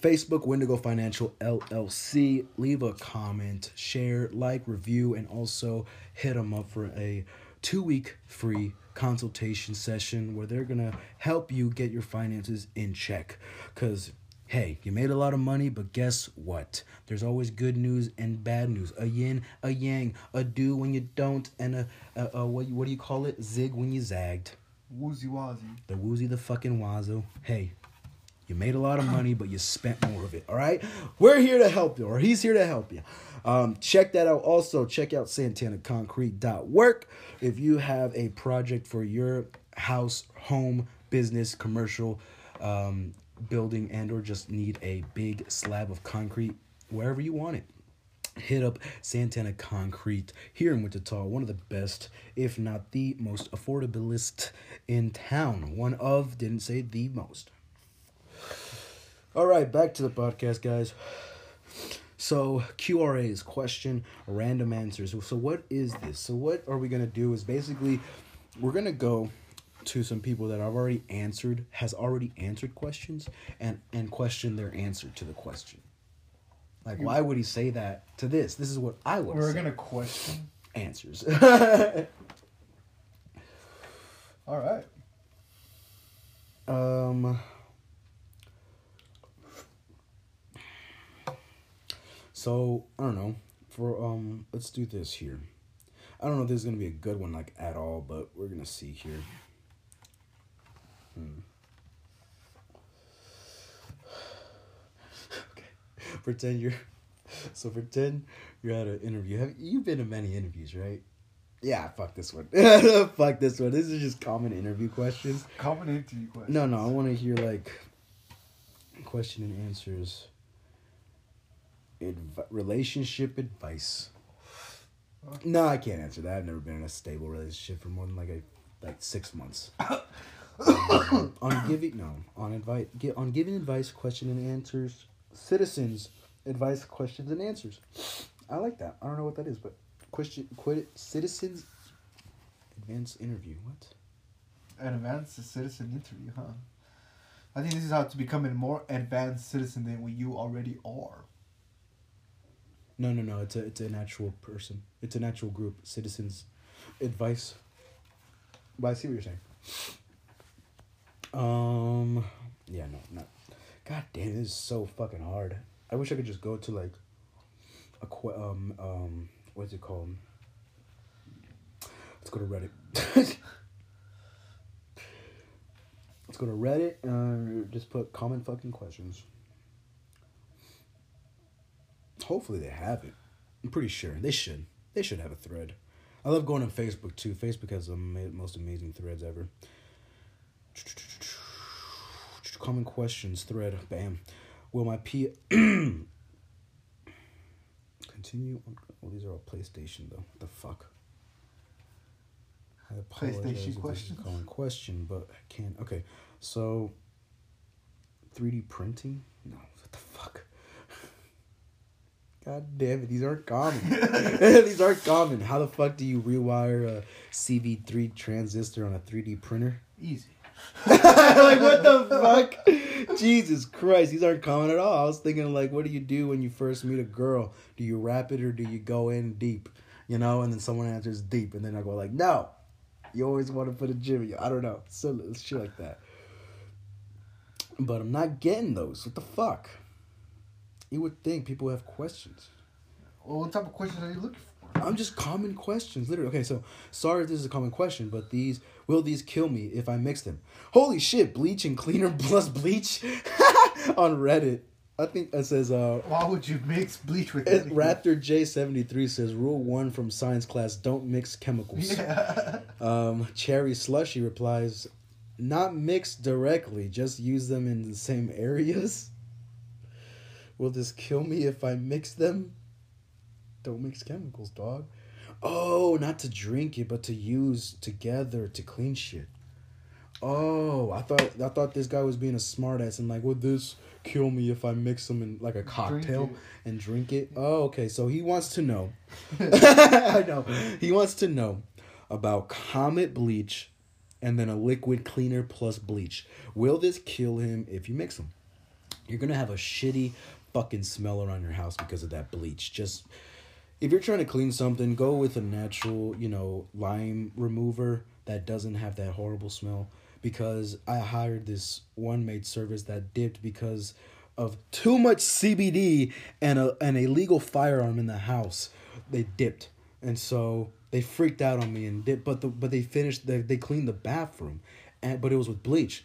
Facebook 0.01 0.47
Wendigo 0.47 0.77
Financial 0.77 1.35
LLC. 1.41 2.45
Leave 2.59 2.83
a 2.83 2.93
comment, 2.95 3.73
share, 3.75 4.29
like, 4.33 4.63
review, 4.67 5.15
and 5.15 5.27
also 5.29 5.87
hit 6.13 6.35
them 6.35 6.53
up 6.53 6.69
for 6.69 6.87
a 6.97 7.25
two-week 7.63 8.17
free 8.27 8.73
consultation 8.95 9.75
session 9.75 10.37
where 10.37 10.47
they're 10.47 10.65
gonna 10.65 10.99
help 11.19 11.51
you 11.51 11.71
get 11.71 11.91
your 11.91 12.03
finances 12.03 12.67
in 12.75 12.93
check. 12.93 13.39
Cause 13.75 14.13
hey, 14.53 14.77
you 14.83 14.93
made 14.93 15.09
a 15.09 15.17
lot 15.17 15.33
of 15.33 15.41
money, 15.41 15.71
but 15.71 15.95
guess 15.95 16.29
what? 16.35 16.83
There's 17.07 17.23
always 17.23 17.51
good 17.51 17.75
news 17.75 18.11
and 18.19 18.45
bad 18.45 18.69
news. 18.69 18.93
A 18.99 19.07
yin, 19.07 19.45
a 19.63 19.71
yang, 19.71 20.15
a 20.35 20.45
do 20.45 20.77
when 20.77 20.93
you 20.93 21.09
don't, 21.15 21.49
and 21.59 21.75
a, 21.75 21.87
a, 22.17 22.41
a 22.41 22.47
what, 22.47 22.67
what 22.67 22.85
do 22.85 22.91
you 22.91 22.99
call 22.99 23.25
it? 23.25 23.43
Zig 23.43 23.73
when 23.73 23.93
you 23.93 24.03
zagged. 24.03 24.51
Woozy 24.95 25.27
wazzy. 25.27 25.79
The 25.87 25.97
woozy, 25.97 26.27
the 26.27 26.37
fucking 26.37 26.79
wazoo. 26.79 27.25
Hey, 27.41 27.73
you 28.47 28.55
made 28.55 28.75
a 28.75 28.79
lot 28.79 28.99
of 28.99 29.07
money, 29.07 29.33
but 29.33 29.49
you 29.49 29.57
spent 29.57 30.07
more 30.11 30.23
of 30.23 30.35
it. 30.35 30.45
All 30.51 30.57
right, 30.57 30.85
we're 31.19 31.41
here 31.41 31.57
to 31.57 31.71
help 31.71 31.99
you, 31.99 32.05
or 32.05 32.19
he's 32.19 32.43
here 32.43 32.53
to 32.53 32.67
help 32.67 32.93
you. 32.93 33.01
Um, 33.47 33.79
check 33.81 34.13
that 34.13 34.27
out. 34.27 34.43
Also, 34.43 34.85
check 34.85 35.15
out 35.15 35.29
SantanaConcrete.work 35.29 37.09
if 37.41 37.59
you 37.59 37.79
have 37.79 38.15
a 38.15 38.29
project 38.29 38.87
for 38.87 39.03
your 39.03 39.47
house, 39.79 40.25
home, 40.37 40.89
business, 41.09 41.55
commercial, 41.55 42.21
um, 42.61 43.15
building, 43.49 43.91
and 43.91 44.11
or 44.11 44.21
just 44.21 44.51
need 44.51 44.79
a 44.83 45.05
big 45.15 45.51
slab 45.51 45.91
of 45.91 46.03
concrete 46.03 46.55
wherever 46.91 47.21
you 47.21 47.33
want 47.33 47.57
it 47.57 47.65
hit 48.37 48.63
up 48.63 48.79
Santana 49.01 49.53
Concrete 49.53 50.33
here 50.53 50.73
in 50.73 50.83
Wichita, 50.83 51.25
one 51.25 51.43
of 51.43 51.49
the 51.49 51.55
best, 51.55 52.09
if 52.37 52.59
not 52.59 52.93
the 52.93 53.17
most 53.19 53.51
affordablest 53.51 54.51
in 54.89 55.11
town. 55.11 55.77
One 55.77 55.95
of, 55.95 56.39
didn't 56.39 56.61
say 56.61 56.83
the 56.83 57.09
most. 57.09 57.51
All 59.35 59.47
right, 59.47 59.71
back 59.71 59.95
to 59.95 60.03
the 60.03 60.11
podcast, 60.11 60.63
guys. 60.63 60.95
So, 62.17 62.63
QRA's 62.79 63.43
question, 63.43 64.05
random 64.27 64.73
answers. 64.73 65.15
So, 65.25 65.37
what 65.37 65.65
is 65.71 65.95
this? 65.95 66.19
So, 66.19 66.35
what 66.35 66.63
are 66.69 66.79
we 66.79 66.89
going 66.89 67.03
to 67.03 67.11
do 67.11 67.33
is 67.33 67.43
basically 67.43 67.99
we're 68.61 68.73
going 68.73 68.85
to 68.85 68.93
go 68.93 69.31
to 69.87 70.03
some 70.03 70.21
people 70.21 70.49
that 70.49 70.61
I've 70.61 70.75
already 70.75 71.03
answered, 71.09 71.65
has 71.71 71.95
already 71.95 72.33
answered 72.37 72.75
questions, 72.75 73.29
and, 73.61 73.81
and 73.93 74.11
question 74.11 74.57
their 74.57 74.75
answer 74.75 75.09
to 75.17 75.25
the 75.25 75.33
question. 75.33 75.81
Like, 76.85 76.99
why 77.01 77.21
would 77.21 77.37
he 77.37 77.43
say 77.45 77.71
that 77.71 78.05
to 78.19 78.27
this? 78.27 78.57
This 78.57 78.71
is 78.71 78.79
what 78.79 78.97
I 79.07 79.21
would 79.21 79.37
We're 79.37 79.51
say. 79.53 79.57
gonna 79.57 79.73
question. 79.73 80.49
Answers. 80.75 81.23
All 84.47 84.59
right. 84.59 84.85
um. 86.67 87.39
So, 92.33 92.87
I 92.99 93.05
don't 93.05 93.15
know. 93.15 93.37
For, 93.71 94.05
um, 94.05 94.47
let's 94.53 94.71
do 94.71 94.85
this 94.85 95.13
here. 95.15 95.39
I 96.21 96.27
don't 96.27 96.39
know 96.39 96.43
if 96.43 96.49
this 96.49 96.57
is 96.59 96.65
to 96.75 96.81
be 96.81 96.87
a 96.87 96.91
good 96.91 97.21
one, 97.21 97.33
like, 97.33 97.55
at 97.57 97.77
all, 97.77 98.05
but 98.07 98.31
we're 98.35 98.49
to 98.65 98.67
see 98.67 98.91
here. 98.91 99.21
Hmm. 101.15 101.41
okay. 105.53 105.69
Pretend 106.23 106.61
you're. 106.61 106.75
So 107.55 107.71
pretend 107.71 108.25
you're 108.63 108.75
at 108.75 108.87
an 108.87 109.01
interview. 109.01 109.39
Have 109.39 109.55
you've 109.59 109.85
been 109.85 109.99
to 109.99 110.05
many 110.05 110.37
interviews, 110.37 110.75
right? 110.75 111.01
Yeah, 111.63 111.89
fuck 111.91 112.15
this 112.15 112.35
one. 112.35 112.47
fuck 113.17 113.39
this 113.39 113.61
one. 113.61 113.71
This 113.71 113.87
is 113.87 114.03
just 114.03 114.21
common 114.21 114.53
interview 114.53 114.89
questions. 114.89 115.45
Common 115.59 115.89
interview 115.89 116.27
questions. 116.29 116.55
No, 116.55 116.67
no, 116.67 116.79
I 116.79 116.87
want 116.87 117.09
to 117.09 117.15
hear 117.15 117.37
like 117.37 117.71
question 119.05 119.45
and 119.45 119.69
answers. 119.69 120.27
Adv- 122.01 122.47
relationship 122.51 123.39
advice. 123.39 124.09
No, 125.45 125.67
I 125.69 125.77
can't 125.77 126.01
answer 126.01 126.21
that. 126.23 126.39
I've 126.39 126.47
never 126.47 126.59
been 126.59 126.77
in 126.77 126.83
a 126.83 126.89
stable 126.89 127.29
relationship 127.29 127.81
for 127.81 127.89
more 127.89 128.07
than 128.07 128.17
like 128.17 128.29
a 128.29 128.43
like 128.85 128.97
six 128.99 129.33
months. 129.33 129.71
On 130.61 131.65
giving 131.69 131.97
no 131.97 132.15
on 132.37 132.53
advice 132.53 132.87
get 132.99 133.17
on 133.17 133.33
giving 133.33 133.57
advice, 133.57 133.91
question 133.91 134.31
and 134.31 134.51
answers, 134.51 135.05
citizens 135.33 136.09
advice, 136.47 136.85
questions 136.85 137.31
and 137.31 137.41
answers. 137.41 137.81
I 138.51 138.57
like 138.57 138.79
that. 138.79 138.97
I 139.01 139.07
don't 139.07 139.17
know 139.17 139.25
what 139.25 139.37
that 139.37 139.47
is, 139.47 139.57
but 139.57 139.75
question 140.11 140.49
quit 140.57 140.89
citizens 140.95 141.65
advanced 142.77 143.21
interview. 143.21 143.55
What? 143.65 144.87
An 144.87 144.95
advanced 144.95 145.53
citizen 145.53 145.91
interview, 145.93 146.33
huh? 146.37 146.53
I 147.55 147.61
think 147.61 147.75
this 147.75 147.85
is 147.85 147.91
how 147.91 148.05
to 148.05 148.17
become 148.17 148.45
a 148.45 148.51
more 148.51 148.83
advanced 148.89 149.51
citizen 149.51 149.85
than 149.85 150.03
what 150.03 150.13
you 150.13 150.37
already 150.37 150.79
are. 150.85 151.25
No, 152.99 153.13
no, 153.13 153.23
no. 153.23 153.41
It's 153.43 153.57
a 153.57 153.65
it's 153.65 153.81
an 153.81 153.95
actual 153.95 154.35
person. 154.43 154.83
It's 155.03 155.17
an 155.17 155.25
actual 155.25 155.51
group. 155.51 155.77
Citizens 155.83 156.45
advice. 157.01 157.55
But 158.79 158.89
I 158.89 158.95
see 158.95 159.09
what 159.09 159.15
you're 159.15 159.23
saying. 159.23 159.41
Um. 161.35 162.25
Yeah. 162.67 162.87
No. 162.87 162.99
Not. 163.11 163.29
God 163.85 164.05
damn. 164.13 164.37
This 164.37 164.49
is 164.49 164.55
so 164.55 164.87
fucking 164.87 165.23
hard. 165.23 165.57
I 165.91 165.97
wish 165.97 166.13
I 166.13 166.15
could 166.17 166.27
just 166.27 166.41
go 166.41 166.57
to 166.57 166.71
like 166.71 166.93
a 168.01 168.07
qu- 168.07 168.35
um 168.35 168.75
um 168.79 169.29
what's 169.55 169.73
it 169.73 169.81
called? 169.81 170.17
Let's 172.21 172.31
go 172.31 172.39
to 172.39 172.47
Reddit. 172.47 172.71
Let's 176.29 176.39
go 176.39 176.47
to 176.47 176.53
Reddit 176.53 176.95
and 177.03 177.71
just 177.71 177.91
put 177.91 178.13
common 178.13 178.43
fucking 178.43 178.73
questions. 178.73 179.23
Hopefully 182.25 182.59
they 182.59 182.69
have 182.71 183.05
it. 183.05 183.13
I'm 183.63 183.71
pretty 183.71 183.89
sure 183.89 184.13
they 184.13 184.31
should. 184.31 184.65
They 184.95 185.03
should 185.03 185.21
have 185.21 185.33
a 185.33 185.37
thread. 185.37 185.75
I 186.25 186.31
love 186.31 186.47
going 186.47 186.63
on 186.63 186.71
Facebook 186.71 187.17
too. 187.17 187.35
Facebook 187.35 187.71
has 187.71 187.89
the 187.89 187.97
most 187.97 188.57
amazing 188.57 188.93
threads 188.93 189.23
ever. 189.25 189.49
Common 192.63 192.85
questions 192.85 193.43
thread. 193.43 193.77
Bam. 193.91 194.21
Will 194.73 194.85
my 194.85 194.97
P 194.99 195.29
continue? 195.51 196.07
on- 198.67 198.77
Well, 199.01 199.11
these 199.11 199.25
are 199.25 199.31
all 199.33 199.43
PlayStation 199.45 200.09
though. 200.11 200.19
What 200.31 200.39
the 200.41 200.47
fuck? 200.47 200.87
I 202.89 202.95
apologize 203.01 203.41
PlayStation 203.41 203.51
if 203.51 203.57
this 203.57 203.67
is 203.67 203.77
a 203.77 203.81
questions? 203.81 204.21
common 204.23 204.45
question, 204.45 205.07
but 205.09 205.27
I 205.31 205.37
can't. 205.49 205.77
Okay, 205.81 206.05
so 206.39 206.93
3D 208.37 208.69
printing? 208.69 209.25
No, 209.45 209.57
what 209.57 209.91
the 209.91 209.99
fuck? 209.99 210.45
God 212.45 212.79
damn 212.79 213.03
it, 213.03 213.09
these 213.09 213.25
aren't 213.25 213.45
common. 213.47 213.81
these 214.41 214.81
aren't 214.81 215.05
common. 215.05 215.41
How 215.41 215.59
the 215.59 215.67
fuck 215.69 215.97
do 215.97 216.05
you 216.05 216.23
rewire 216.23 216.87
a 216.89 217.03
CV3 217.33 218.15
transistor 218.15 218.87
on 218.87 218.95
a 218.95 219.01
3D 219.01 219.41
printer? 219.41 219.81
Easy. 220.01 220.29
like 220.87 221.61
what 221.61 221.83
the 221.83 222.07
fuck? 222.11 223.19
Jesus 223.19 223.65
Christ, 223.65 224.11
these 224.11 224.23
aren't 224.23 224.43
common 224.43 224.71
at 224.71 224.79
all. 224.79 225.05
I 225.05 225.05
was 225.05 225.21
thinking 225.21 225.53
like, 225.53 225.73
what 225.73 225.85
do 225.85 225.91
you 225.91 226.01
do 226.01 226.29
when 226.29 226.43
you 226.43 226.51
first 226.51 226.85
meet 226.85 226.99
a 226.99 227.05
girl? 227.05 227.53
Do 227.77 227.85
you 227.85 227.99
rap 227.99 228.33
it 228.33 228.41
or 228.41 228.53
do 228.53 228.63
you 228.65 228.79
go 228.79 229.11
in 229.11 229.35
deep? 229.35 229.69
You 230.09 230.19
know, 230.19 230.43
and 230.43 230.53
then 230.53 230.61
someone 230.61 230.89
answers 230.89 231.23
deep, 231.23 231.55
and 231.55 231.65
then 231.65 231.77
I 231.77 231.83
go 231.83 231.91
like, 231.91 232.11
no. 232.13 232.49
You 233.15 233.27
always 233.27 233.51
want 233.51 233.69
to 233.69 233.75
put 233.75 233.91
a 233.91 233.95
jimmy. 233.95 234.35
I 234.35 234.49
don't 234.49 234.63
know, 234.63 234.81
so 234.89 235.19
shit 235.35 235.59
like 235.59 235.77
that. 235.77 236.01
But 237.79 238.01
I'm 238.01 238.11
not 238.11 238.41
getting 238.41 238.75
those. 238.75 239.05
What 239.07 239.15
the 239.15 239.21
fuck? 239.21 239.71
You 240.91 241.01
would 241.01 241.23
think 241.23 241.47
people 241.47 241.69
have 241.69 241.87
questions. 241.87 242.49
Well, 243.25 243.41
what 243.41 243.53
type 243.53 243.67
of 243.67 243.73
questions 243.73 244.03
are 244.03 244.11
you 244.11 244.21
looking 244.21 244.39
for? 244.39 244.83
I'm 244.83 244.97
just 244.97 245.17
common 245.17 245.55
questions, 245.55 246.09
literally. 246.09 246.29
Okay, 246.29 246.43
so 246.43 246.65
sorry 246.91 247.23
if 247.23 247.29
this 247.29 247.41
is 247.41 247.47
a 247.47 247.51
common 247.51 247.71
question, 247.71 248.09
but 248.09 248.31
these 248.31 248.61
will 248.93 249.03
these 249.03 249.23
kill 249.23 249.49
me 249.49 249.67
if 249.67 249.89
I 249.89 249.97
mix 249.97 250.21
them? 250.23 250.41
Holy 250.73 250.99
shit, 250.99 251.33
bleach 251.35 251.65
and 251.65 251.77
cleaner 251.77 252.11
plus 252.19 252.49
bleach 252.49 253.03
on 253.97 254.19
Reddit. 254.19 254.61
I 254.99 255.07
think 255.07 255.31
it 255.33 255.45
says 255.47 255.73
uh 255.73 256.03
Why 256.07 256.25
would 256.29 256.47
you 256.47 256.61
mix 256.67 256.99
bleach 256.99 257.33
with 257.35 257.49
it- 257.49 257.53
anything? 257.53 257.73
Raptor 257.77 258.15
J73 258.23 259.09
says 259.09 259.35
rule 259.35 259.63
one 259.63 259.91
from 259.91 260.11
science 260.11 260.45
class 260.45 260.77
don't 260.77 261.05
mix 261.07 261.35
chemicals. 261.37 261.97
Yeah. 261.99 262.61
Um 262.81 263.29
Cherry 263.35 263.75
Slushy 263.75 264.21
replies, 264.21 264.87
not 265.39 265.75
mix 265.75 266.15
directly, 266.17 266.89
just 266.89 267.19
use 267.21 267.49
them 267.49 267.67
in 267.67 267.89
the 267.89 267.97
same 267.97 268.31
areas. 268.35 269.09
Will 270.59 270.71
this 270.71 270.93
kill 270.93 271.23
me 271.25 271.45
if 271.45 271.65
I 271.65 271.75
mix 271.75 272.13
them? 272.13 272.53
Don't 273.63 273.81
mix 273.83 274.03
chemicals, 274.03 274.51
dog. 274.51 274.85
Oh, 275.43 275.99
not 276.01 276.19
to 276.21 276.29
drink 276.29 276.79
it, 276.79 276.89
but 276.89 277.03
to 277.05 277.15
use 277.15 277.77
together 277.81 278.49
to 278.49 278.63
clean 278.63 278.95
shit. 278.95 279.27
Oh, 280.23 280.93
I 280.93 281.03
thought 281.03 281.41
I 281.43 281.49
thought 281.49 281.75
this 281.75 281.89
guy 281.89 282.03
was 282.03 282.17
being 282.17 282.35
a 282.35 282.39
smartass 282.39 283.01
and 283.01 283.09
like, 283.09 283.25
would 283.25 283.43
this 283.43 283.75
kill 284.05 284.31
me 284.31 284.51
if 284.51 284.65
I 284.65 284.73
mix 284.73 285.09
them 285.09 285.23
in 285.23 285.39
like 285.41 285.57
a 285.57 285.63
cocktail 285.63 286.31
it. 286.33 286.69
and 286.69 286.79
drink 286.79 287.13
it? 287.13 287.31
Oh, 287.35 287.65
okay. 287.65 287.89
So 287.89 288.07
he 288.07 288.23
wants 288.23 288.55
to 288.55 288.63
know. 288.63 288.93
I 289.41 290.25
know. 290.27 290.43
He 290.81 290.93
wants 290.93 291.15
to 291.15 291.29
know 291.29 291.63
about 292.09 292.49
Comet 292.49 293.15
bleach 293.15 293.71
and 294.21 294.39
then 294.39 294.49
a 294.49 294.55
liquid 294.55 295.05
cleaner 295.05 295.43
plus 295.43 295.79
bleach. 295.79 296.27
Will 296.55 296.79
this 296.79 297.01
kill 297.01 297.39
him 297.39 297.67
if 297.69 297.89
you 297.89 297.95
mix 297.97 298.17
them? 298.17 298.31
You're 299.09 299.19
gonna 299.19 299.35
have 299.35 299.51
a 299.51 299.55
shitty 299.55 300.13
fucking 300.53 300.85
smell 300.85 301.23
around 301.23 301.43
your 301.43 301.53
house 301.53 301.77
because 301.77 302.05
of 302.05 302.11
that 302.11 302.31
bleach. 302.31 302.73
Just 302.73 303.07
if 303.83 303.91
you're 303.91 304.01
trying 304.01 304.21
to 304.21 304.25
clean 304.25 304.53
something, 304.53 304.95
go 304.95 305.17
with 305.17 305.37
a 305.37 305.41
natural, 305.41 306.15
you 306.17 306.29
know, 306.29 306.69
lime 306.73 307.33
remover 307.35 308.05
that 308.27 308.47
doesn't 308.47 308.77
have 308.77 308.95
that 308.95 309.11
horrible 309.11 309.51
smell. 309.51 309.89
Because 310.23 310.79
I 310.87 310.99
hired 310.99 311.47
this 311.47 311.81
one 311.97 312.25
maid 312.25 312.47
service 312.47 312.85
that 312.85 313.13
dipped 313.13 313.43
because 313.43 313.95
of 314.39 314.57
too 314.71 315.01
much 315.01 315.19
CBD 315.19 316.13
and 316.41 316.61
a 316.61 316.77
an 316.81 316.97
illegal 316.97 317.41
firearm 317.41 317.99
in 317.99 318.07
the 318.07 318.19
house. 318.19 318.71
They 319.11 319.25
dipped, 319.37 319.69
and 320.01 320.17
so 320.17 320.71
they 320.93 321.01
freaked 321.01 321.43
out 321.43 321.59
on 321.59 321.73
me 321.73 321.87
and 321.87 322.05
dipped. 322.05 322.23
But 322.23 322.41
the 322.41 322.47
but 322.47 322.71
they 322.71 322.83
finished. 322.83 323.27
They 323.27 323.39
they 323.39 323.57
cleaned 323.57 323.89
the 323.89 323.93
bathroom, 323.93 324.61
and 325.03 325.21
but 325.21 325.33
it 325.33 325.37
was 325.37 325.49
with 325.49 325.65
bleach. 325.65 326.05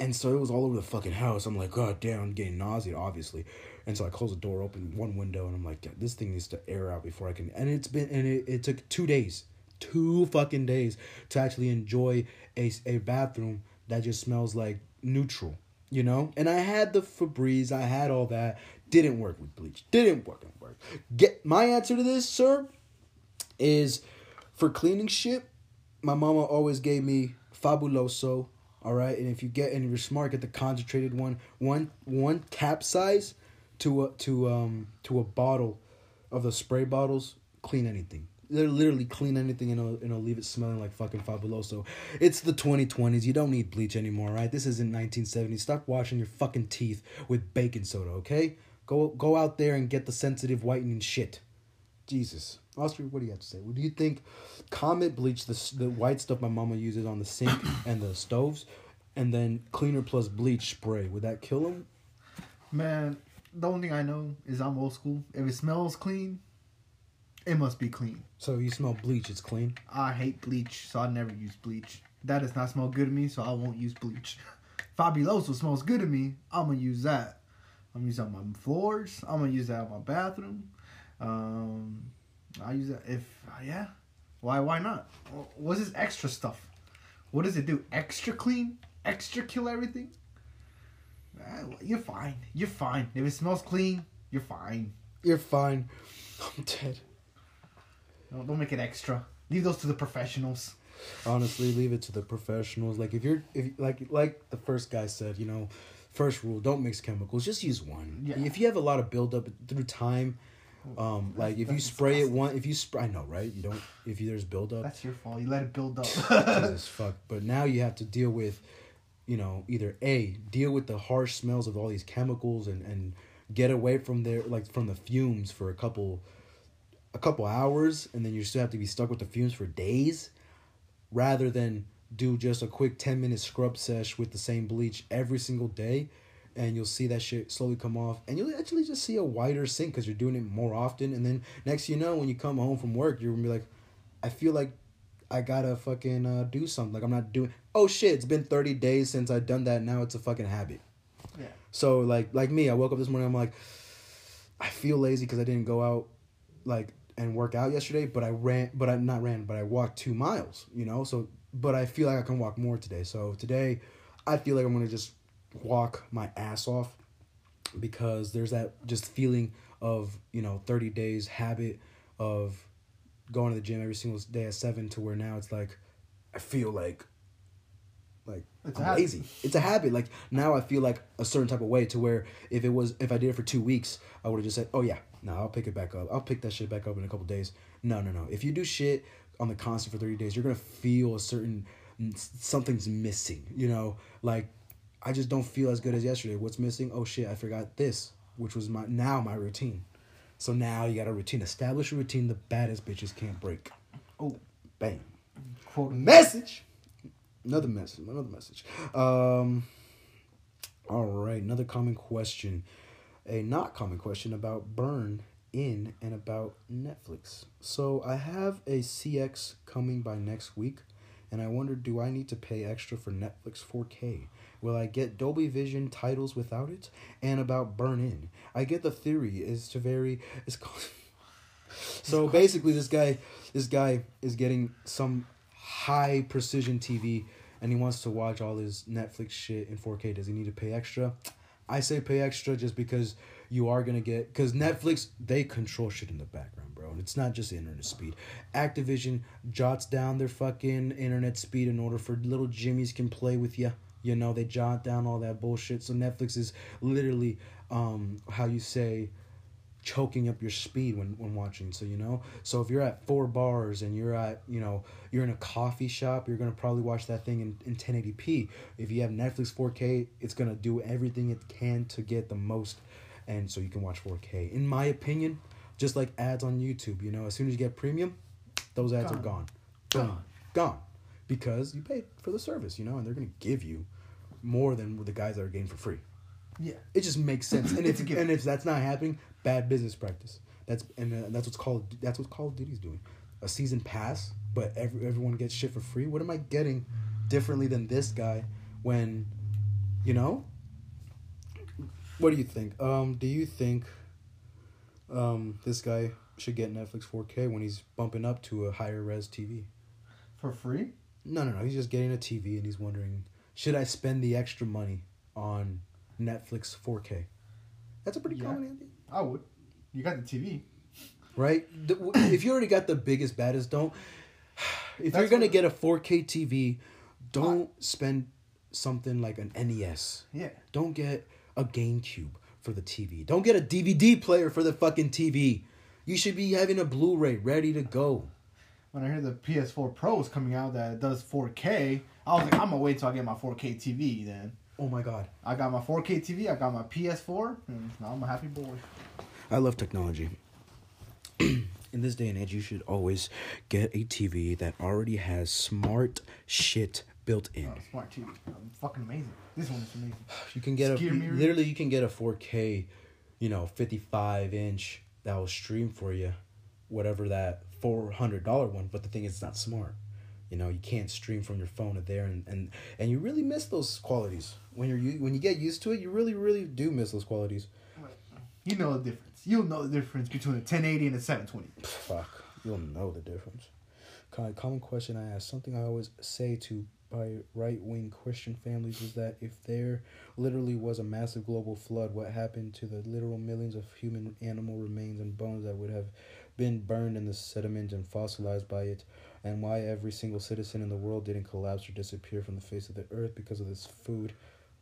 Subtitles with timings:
[0.00, 1.44] And so it was all over the fucking house.
[1.44, 3.44] I'm like, God damn, I'm getting nauseated, obviously.
[3.88, 6.46] And so I close the door, open one window, and I'm like, this thing needs
[6.48, 7.50] to air out before I can.
[7.54, 9.44] And it's been, and it, it took two days,
[9.80, 10.98] two fucking days
[11.30, 15.56] to actually enjoy a, a bathroom that just smells like neutral,
[15.88, 16.32] you know?
[16.36, 18.58] And I had the Febreze, I had all that.
[18.90, 19.84] Didn't work with bleach.
[19.90, 20.78] Didn't fucking work.
[21.16, 22.68] Get my answer to this, sir,
[23.58, 24.02] is
[24.52, 25.48] for cleaning shit,
[26.02, 28.48] my mama always gave me Fabuloso.
[28.82, 32.44] All right, and if you get and you're smart, get the concentrated one, one one
[32.50, 33.34] cap size
[33.80, 35.78] to a to um to a bottle
[36.30, 37.34] of the spray bottles.
[37.62, 38.28] Clean anything.
[38.50, 41.84] They're literally clean anything and it'll, and it'll leave it smelling like fucking Fabuloso.
[42.18, 43.24] It's the 2020s.
[43.24, 44.50] You don't need bleach anymore, right?
[44.50, 45.60] This isn't 1970s.
[45.60, 48.56] Stop washing your fucking teeth with baking soda, okay?
[48.86, 51.40] Go go out there and get the sensitive whitening shit.
[52.06, 52.58] Jesus.
[52.78, 53.58] Oscar, what do you have to say?
[53.58, 54.22] What do you think
[54.70, 57.52] Comet bleach, the, the white stuff my mama uses on the sink
[57.86, 58.66] and the stoves,
[59.16, 61.86] and then cleaner plus bleach spray, would that kill them?
[62.70, 63.16] Man,
[63.58, 65.22] the only thing I know is I'm old school.
[65.34, 66.38] If it smells clean,
[67.44, 68.22] it must be clean.
[68.38, 69.74] So you smell bleach, it's clean.
[69.92, 72.02] I hate bleach, so I never use bleach.
[72.24, 74.38] That does not smell good to me, so I won't use bleach.
[74.98, 76.34] Fabuloso smells good to me.
[76.52, 77.40] I'm gonna use that.
[77.94, 79.24] I'm gonna use that on my floors.
[79.26, 80.70] I'm gonna use that on my bathroom.
[81.20, 82.02] Um,
[82.64, 83.24] I use that if
[83.64, 83.86] yeah.
[84.40, 84.60] Why?
[84.60, 85.10] Why not?
[85.56, 86.60] What's this extra stuff?
[87.30, 87.84] What does it do?
[87.92, 88.78] Extra clean?
[89.04, 90.10] Extra kill everything?
[91.46, 92.34] Ah, You're fine.
[92.54, 93.10] You're fine.
[93.14, 94.92] If it smells clean, you're fine.
[95.22, 95.88] You're fine.
[96.40, 96.98] I'm dead.
[98.32, 99.24] Don't, don't make it extra.
[99.50, 100.74] Leave those to the professionals.
[101.26, 102.98] Honestly, leave it to the professionals.
[102.98, 105.68] Like if you're if like like the first guy said, you know,
[106.12, 107.44] first rule, don't mix chemicals.
[107.44, 108.24] Just use one.
[108.26, 108.38] Yeah.
[108.38, 110.38] If you have a lot of buildup through time,
[110.96, 113.52] um, like if you spray it one, if you spray, I know, right?
[113.52, 113.80] You don't.
[114.06, 115.40] If you, there's buildup, That's your fault.
[115.40, 116.04] You let it build up.
[116.06, 117.14] Jesus fuck.
[117.28, 118.60] But now you have to deal with,
[119.28, 123.12] you know, either A, deal with the harsh smells of all these chemicals and, and
[123.54, 126.20] get away from their like from the fumes for a couple
[127.14, 129.64] a couple hours and then you still have to be stuck with the fumes for
[129.64, 130.28] days
[131.10, 135.38] rather than do just a quick 10 minute scrub sesh with the same bleach every
[135.38, 136.08] single day
[136.58, 139.64] and you'll see that shit slowly come off, and you'll actually just see a wider
[139.64, 141.14] sink because you're doing it more often.
[141.14, 143.64] And then next, you know, when you come home from work, you're gonna be like,
[144.22, 144.72] I feel like
[145.30, 146.94] I gotta fucking uh, do something.
[146.94, 147.52] Like I'm not doing.
[147.74, 148.14] Oh shit!
[148.14, 149.82] It's been thirty days since I've done that.
[149.82, 150.80] Now it's a fucking habit.
[151.38, 151.46] Yeah.
[151.70, 153.26] So like like me, I woke up this morning.
[153.26, 153.52] I'm like,
[154.60, 156.08] I feel lazy because I didn't go out,
[156.64, 158.06] like and work out yesterday.
[158.06, 160.66] But I ran, but I not ran, but I walked two miles.
[160.74, 163.04] You know, so but I feel like I can walk more today.
[163.04, 163.80] So today,
[164.26, 165.12] I feel like I'm gonna just
[165.62, 166.94] walk my ass off
[167.78, 171.78] because there's that just feeling of you know 30 days habit
[172.18, 172.67] of
[173.32, 175.78] going to the gym every single day at seven to where now it's like
[176.34, 177.04] I feel like
[178.26, 179.00] like It's a I'm habit.
[179.00, 179.22] lazy.
[179.42, 179.92] It's a habit.
[179.92, 182.94] Like now I feel like a certain type of way to where if it was
[183.00, 185.32] if I did it for two weeks, I would have just said, Oh yeah, no,
[185.34, 186.08] I'll pick it back up.
[186.12, 187.52] I'll pick that shit back up in a couple days.
[187.82, 188.26] No, no, no.
[188.30, 189.04] If you do shit
[189.40, 191.66] on the constant for 30 days, you're gonna feel a certain
[192.16, 193.96] something's missing, you know?
[194.22, 194.48] Like
[195.02, 196.36] I just don't feel as good as yesterday.
[196.36, 196.90] What's missing?
[196.92, 199.84] Oh shit, I forgot this, which was my now my routine.
[200.38, 201.42] So now you got a routine.
[201.42, 203.70] Establish a routine the baddest bitches can't break.
[204.20, 204.36] Oh,
[204.78, 205.00] Bang.
[205.66, 205.92] quote.
[205.92, 206.64] Message.
[207.44, 208.06] Another message.
[208.06, 208.64] Another message.
[208.94, 209.64] Um.
[210.88, 211.42] All right.
[211.42, 212.62] Another common question,
[213.26, 215.22] a not common question about Burn
[215.52, 217.44] in and about Netflix.
[217.60, 220.78] So I have a CX coming by next week,
[221.30, 224.26] and I wondered do I need to pay extra for Netflix 4K?
[224.60, 226.90] Will I get Dolby Vision titles without it?
[227.22, 230.20] And about Burn In, I get the theory is to vary.
[230.46, 230.84] Is called.
[232.02, 233.18] So basically, this guy,
[233.52, 237.24] this guy is getting some high precision TV,
[237.60, 240.12] and he wants to watch all his Netflix shit in four K.
[240.12, 241.12] Does he need to pay extra?
[241.68, 243.14] I say pay extra just because
[243.50, 247.16] you are gonna get because Netflix they control shit in the background, bro, and it's
[247.16, 248.16] not just internet speed.
[248.54, 249.20] Activision
[249.50, 253.72] jots down their fucking internet speed in order for little Jimmys can play with you.
[254.02, 255.82] You know they jot down all that bullshit.
[255.82, 257.38] So Netflix is literally
[257.70, 259.10] um how you say
[259.82, 263.26] choking up your speed when, when watching so you know so if you're at four
[263.26, 267.06] bars and you're at you know you're in a coffee shop you're gonna probably watch
[267.06, 271.38] that thing in, in 1080p if you have netflix 4k it's gonna do everything it
[271.48, 272.80] can to get the most
[273.28, 275.38] and so you can watch 4k in my opinion
[275.76, 278.16] just like ads on youtube you know as soon as you get premium
[278.74, 279.46] those ads are Gone.
[279.92, 280.24] gone gone
[280.54, 280.78] gone
[281.28, 283.84] because you paid for the service you know and they're gonna give you
[284.42, 285.98] more than the guys that are getting for free
[286.58, 286.74] Yeah.
[286.94, 287.72] it just makes sense.
[287.72, 290.40] And if and if that's not happening, bad business practice.
[290.66, 293.00] That's and uh, that's what's called that's what Call of Duty's doing.
[293.42, 296.06] A season pass, but every, everyone gets shit for free.
[296.06, 296.84] What am I getting
[297.28, 298.44] differently than this guy
[298.82, 299.26] when
[300.04, 300.44] you know?
[302.18, 302.80] What do you think?
[302.80, 303.84] Um do you think
[305.10, 309.28] um this guy should get Netflix 4K when he's bumping up to a higher res
[309.28, 309.64] TV?
[310.36, 310.92] For free?
[311.24, 311.64] No, no, no.
[311.64, 315.02] He's just getting a TV and he's wondering, should I spend the extra money
[315.34, 315.80] on
[316.20, 317.24] Netflix 4K?
[318.04, 318.44] That's a pretty Yeah.
[318.44, 319.42] common idea, I would.
[319.92, 320.62] You got the TV.
[321.36, 321.66] right?
[322.14, 323.92] If you already got the biggest, baddest, don't.
[325.00, 326.78] If you're gonna get a 4K TV,
[327.30, 328.28] don't spend
[328.72, 330.24] something like an NES.
[330.32, 330.50] Yeah.
[330.72, 331.26] Don't get
[331.58, 332.30] a GameCube
[332.62, 333.26] for the TV.
[333.26, 335.60] Don't get a DVD player for the fucking TV.
[336.06, 338.24] You should be having a Blu-ray ready to go.
[338.92, 342.54] When I heard the PS4 Pro is coming out that does 4K, I was like,
[342.54, 344.24] I'm gonna wait till I get my 4K TV.
[344.24, 345.26] Then Oh my god.
[345.44, 346.48] I got my 4K TV.
[346.48, 348.74] I got my PS4, and now I'm a happy boy.
[349.50, 350.30] I love technology.
[351.40, 353.28] In this day and age, you should always
[353.68, 357.66] get a TV that already has smart shit built in.
[357.66, 358.26] Oh, smart TV.
[358.80, 359.30] Fucking amazing.
[359.54, 360.16] This one is amazing.
[360.54, 361.34] You can get a mirror.
[361.34, 362.86] literally you can get a 4K,
[363.38, 366.32] you know, 55 inch that will stream for you,
[366.88, 368.88] whatever that $400 one.
[368.90, 369.94] But the thing is, it's not smart.
[370.48, 373.42] You know, you can't stream from your phone to there, and, and, and you really
[373.42, 376.00] miss those qualities when you're when you get used to it.
[376.00, 377.66] You really really do miss those qualities.
[378.64, 379.42] You know the difference.
[379.44, 381.86] You'll know the difference between a 1080 and a 720.
[381.86, 383.68] Fuck, you'll know the difference.
[384.30, 389.00] Co- Common question I ask, something I always say to by right wing Christian families
[389.02, 390.02] is that if there
[390.36, 394.76] literally was a massive global flood, what happened to the literal millions of human animal
[394.78, 396.06] remains and bones that would have
[396.56, 399.04] been burned in the sediment and fossilized by it,
[399.44, 402.88] and why every single citizen in the world didn't collapse or disappear from the face
[402.88, 404.32] of the earth because of this food,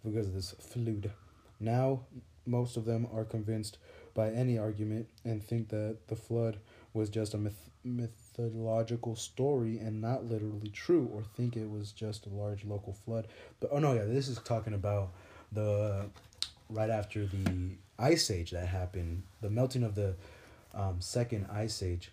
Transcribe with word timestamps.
because 0.05 0.27
of 0.27 0.35
this 0.35 0.53
flood. 0.53 1.13
Now, 1.61 2.01
most 2.47 2.77
of 2.77 2.85
them 2.85 3.07
are 3.13 3.25
convinced 3.25 3.79
by 4.15 4.31
any 4.31 4.59
argument 4.59 5.09
and 5.25 5.43
think 5.43 5.69
that 5.71 5.99
the 6.09 6.17
flood 6.17 6.59
was 6.95 7.11
just 7.11 7.35
a 7.35 7.39
myth- 7.39 7.71
mythological 8.43 9.17
story 9.17 9.79
and 9.79 10.01
not 10.01 10.25
literally 10.25 10.69
true, 10.71 11.09
or 11.13 11.23
think 11.37 11.57
it 11.57 11.71
was 11.71 11.93
just 11.93 12.27
a 12.27 12.31
large 12.31 12.65
local 12.65 12.93
flood. 12.93 13.27
But 13.61 13.71
oh 13.73 13.79
no, 13.79 13.93
yeah, 13.93 14.05
this 14.05 14.29
is 14.29 14.39
talking 14.39 14.75
about 14.75 15.11
the 15.53 16.07
right 16.69 16.91
after 16.91 17.27
the 17.27 17.71
ice 17.99 18.31
age 18.31 18.51
that 18.51 18.67
happened, 18.67 19.23
the 19.41 19.51
melting 19.51 19.83
of 19.83 19.95
the 19.95 20.15
um, 20.75 20.97
second 21.01 21.47
ice 21.53 21.83
age. 21.83 22.11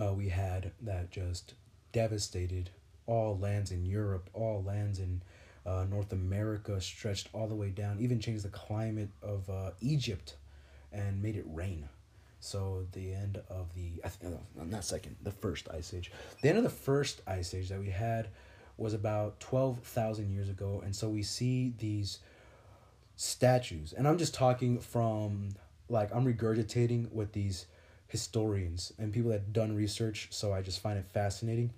Uh, 0.00 0.12
we 0.12 0.28
had 0.28 0.72
that 0.82 1.10
just 1.10 1.54
devastated 1.92 2.70
all 3.06 3.38
lands 3.38 3.70
in 3.70 3.84
Europe, 3.84 4.28
all 4.32 4.62
lands 4.62 4.98
in 4.98 5.22
uh, 5.66 5.84
North 5.88 6.12
America 6.12 6.80
stretched 6.80 7.28
all 7.32 7.46
the 7.46 7.54
way 7.54 7.70
down, 7.70 7.98
even 8.00 8.20
changed 8.20 8.44
the 8.44 8.48
climate 8.48 9.10
of 9.22 9.48
uh, 9.48 9.70
Egypt 9.80 10.36
and 10.92 11.22
made 11.22 11.36
it 11.36 11.44
rain. 11.46 11.88
So 12.44 12.86
the 12.92 13.14
end 13.14 13.40
of 13.48 13.74
the 13.74 14.02
I 14.04 14.08
think 14.10 14.34
no, 14.34 14.64
not 14.64 14.84
second, 14.84 15.16
the 15.22 15.30
first 15.30 15.66
ice 15.72 15.94
age. 15.94 16.12
The 16.42 16.50
end 16.50 16.58
of 16.58 16.64
the 16.64 16.68
first 16.70 17.22
ice 17.26 17.54
age 17.54 17.70
that 17.70 17.80
we 17.80 17.88
had 17.88 18.28
was 18.76 18.92
about 18.92 19.40
12,000 19.40 20.30
years 20.30 20.50
ago 20.50 20.82
and 20.84 20.94
so 20.94 21.08
we 21.08 21.22
see 21.22 21.72
these 21.78 22.18
statues 23.16 23.94
and 23.94 24.06
I'm 24.06 24.18
just 24.18 24.34
talking 24.34 24.78
from 24.78 25.54
like 25.88 26.14
I'm 26.14 26.26
regurgitating 26.26 27.12
what 27.12 27.32
these 27.32 27.64
historians 28.08 28.92
and 28.98 29.10
people 29.10 29.30
that 29.30 29.54
done 29.54 29.74
research 29.74 30.28
so 30.30 30.52
I 30.52 30.60
just 30.60 30.80
find 30.80 30.98
it 30.98 31.06
fascinating 31.06 31.70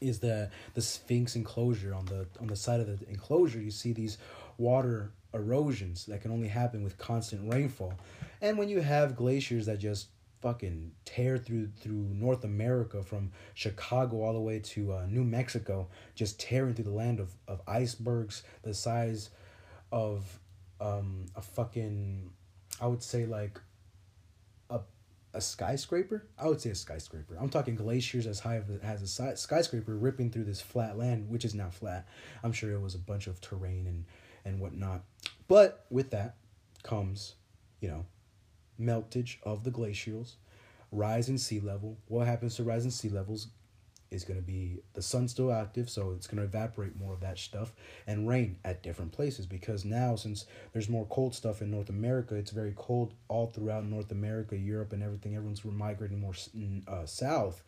is 0.00 0.18
the 0.18 0.50
the 0.74 0.82
sphinx 0.82 1.36
enclosure 1.36 1.94
on 1.94 2.06
the 2.06 2.26
on 2.40 2.48
the 2.48 2.56
side 2.56 2.80
of 2.80 2.86
the 2.86 3.08
enclosure 3.08 3.60
you 3.60 3.70
see 3.70 3.92
these 3.92 4.18
water 4.58 5.12
erosions 5.36 6.06
that 6.06 6.20
can 6.20 6.30
only 6.30 6.48
happen 6.48 6.82
with 6.82 6.98
constant 6.98 7.52
rainfall 7.52 7.94
and 8.40 8.58
when 8.58 8.68
you 8.68 8.80
have 8.80 9.16
glaciers 9.16 9.66
that 9.66 9.78
just 9.78 10.08
fucking 10.42 10.92
tear 11.04 11.38
through 11.38 11.68
through 11.80 12.08
North 12.12 12.44
America 12.44 13.02
from 13.02 13.32
Chicago 13.54 14.22
all 14.22 14.32
the 14.32 14.40
way 14.40 14.58
to 14.60 14.92
uh, 14.92 15.06
New 15.08 15.24
Mexico 15.24 15.88
just 16.14 16.38
tearing 16.38 16.74
through 16.74 16.84
the 16.84 16.90
land 16.90 17.20
of, 17.20 17.30
of 17.48 17.60
icebergs 17.66 18.42
the 18.62 18.74
size 18.74 19.30
of 19.90 20.38
um 20.80 21.26
a 21.34 21.42
fucking 21.42 22.30
I 22.80 22.86
would 22.86 23.02
say 23.02 23.24
like 23.24 23.58
a 24.68 24.80
a 25.32 25.40
skyscraper. 25.40 26.26
I 26.38 26.48
would 26.48 26.60
say 26.60 26.70
a 26.70 26.74
skyscraper. 26.74 27.36
I'm 27.40 27.48
talking 27.48 27.74
glaciers 27.74 28.26
as 28.26 28.40
high 28.40 28.62
as 28.82 29.02
a 29.02 29.06
si- 29.06 29.36
skyscraper 29.36 29.96
ripping 29.96 30.30
through 30.30 30.44
this 30.44 30.60
flat 30.60 30.98
land, 30.98 31.28
which 31.28 31.44
is 31.44 31.54
now 31.54 31.70
flat. 31.70 32.06
I'm 32.42 32.52
sure 32.52 32.72
it 32.72 32.80
was 32.80 32.94
a 32.94 32.98
bunch 32.98 33.26
of 33.26 33.40
terrain 33.40 33.86
and 33.86 34.04
and 34.44 34.60
whatnot. 34.60 35.02
But 35.48 35.86
with 35.90 36.10
that 36.10 36.36
comes, 36.82 37.34
you 37.80 37.88
know, 37.88 38.06
meltage 38.80 39.36
of 39.42 39.64
the 39.64 39.70
glacials, 39.70 40.34
rise 40.92 41.28
in 41.28 41.38
sea 41.38 41.60
level. 41.60 41.98
What 42.08 42.26
happens 42.26 42.56
to 42.56 42.64
rise 42.64 42.84
in 42.84 42.90
sea 42.90 43.08
levels 43.08 43.48
is 44.10 44.24
going 44.24 44.38
to 44.38 44.46
be 44.46 44.78
the 44.94 45.02
sun's 45.02 45.32
still 45.32 45.52
active, 45.52 45.90
so 45.90 46.12
it's 46.12 46.26
going 46.26 46.38
to 46.38 46.44
evaporate 46.44 46.96
more 46.96 47.12
of 47.12 47.20
that 47.20 47.38
stuff 47.38 47.72
and 48.06 48.28
rain 48.28 48.56
at 48.64 48.82
different 48.82 49.12
places 49.12 49.46
because 49.46 49.84
now, 49.84 50.16
since 50.16 50.46
there's 50.72 50.88
more 50.88 51.06
cold 51.06 51.34
stuff 51.34 51.60
in 51.60 51.70
North 51.70 51.88
America, 51.88 52.34
it's 52.34 52.52
very 52.52 52.72
cold 52.76 53.14
all 53.28 53.46
throughout 53.48 53.84
North 53.84 54.12
America, 54.12 54.56
Europe, 54.56 54.92
and 54.92 55.02
everything. 55.02 55.34
Everyone's 55.34 55.64
migrating 55.64 56.20
more 56.20 56.34
uh, 56.88 57.04
south. 57.04 57.62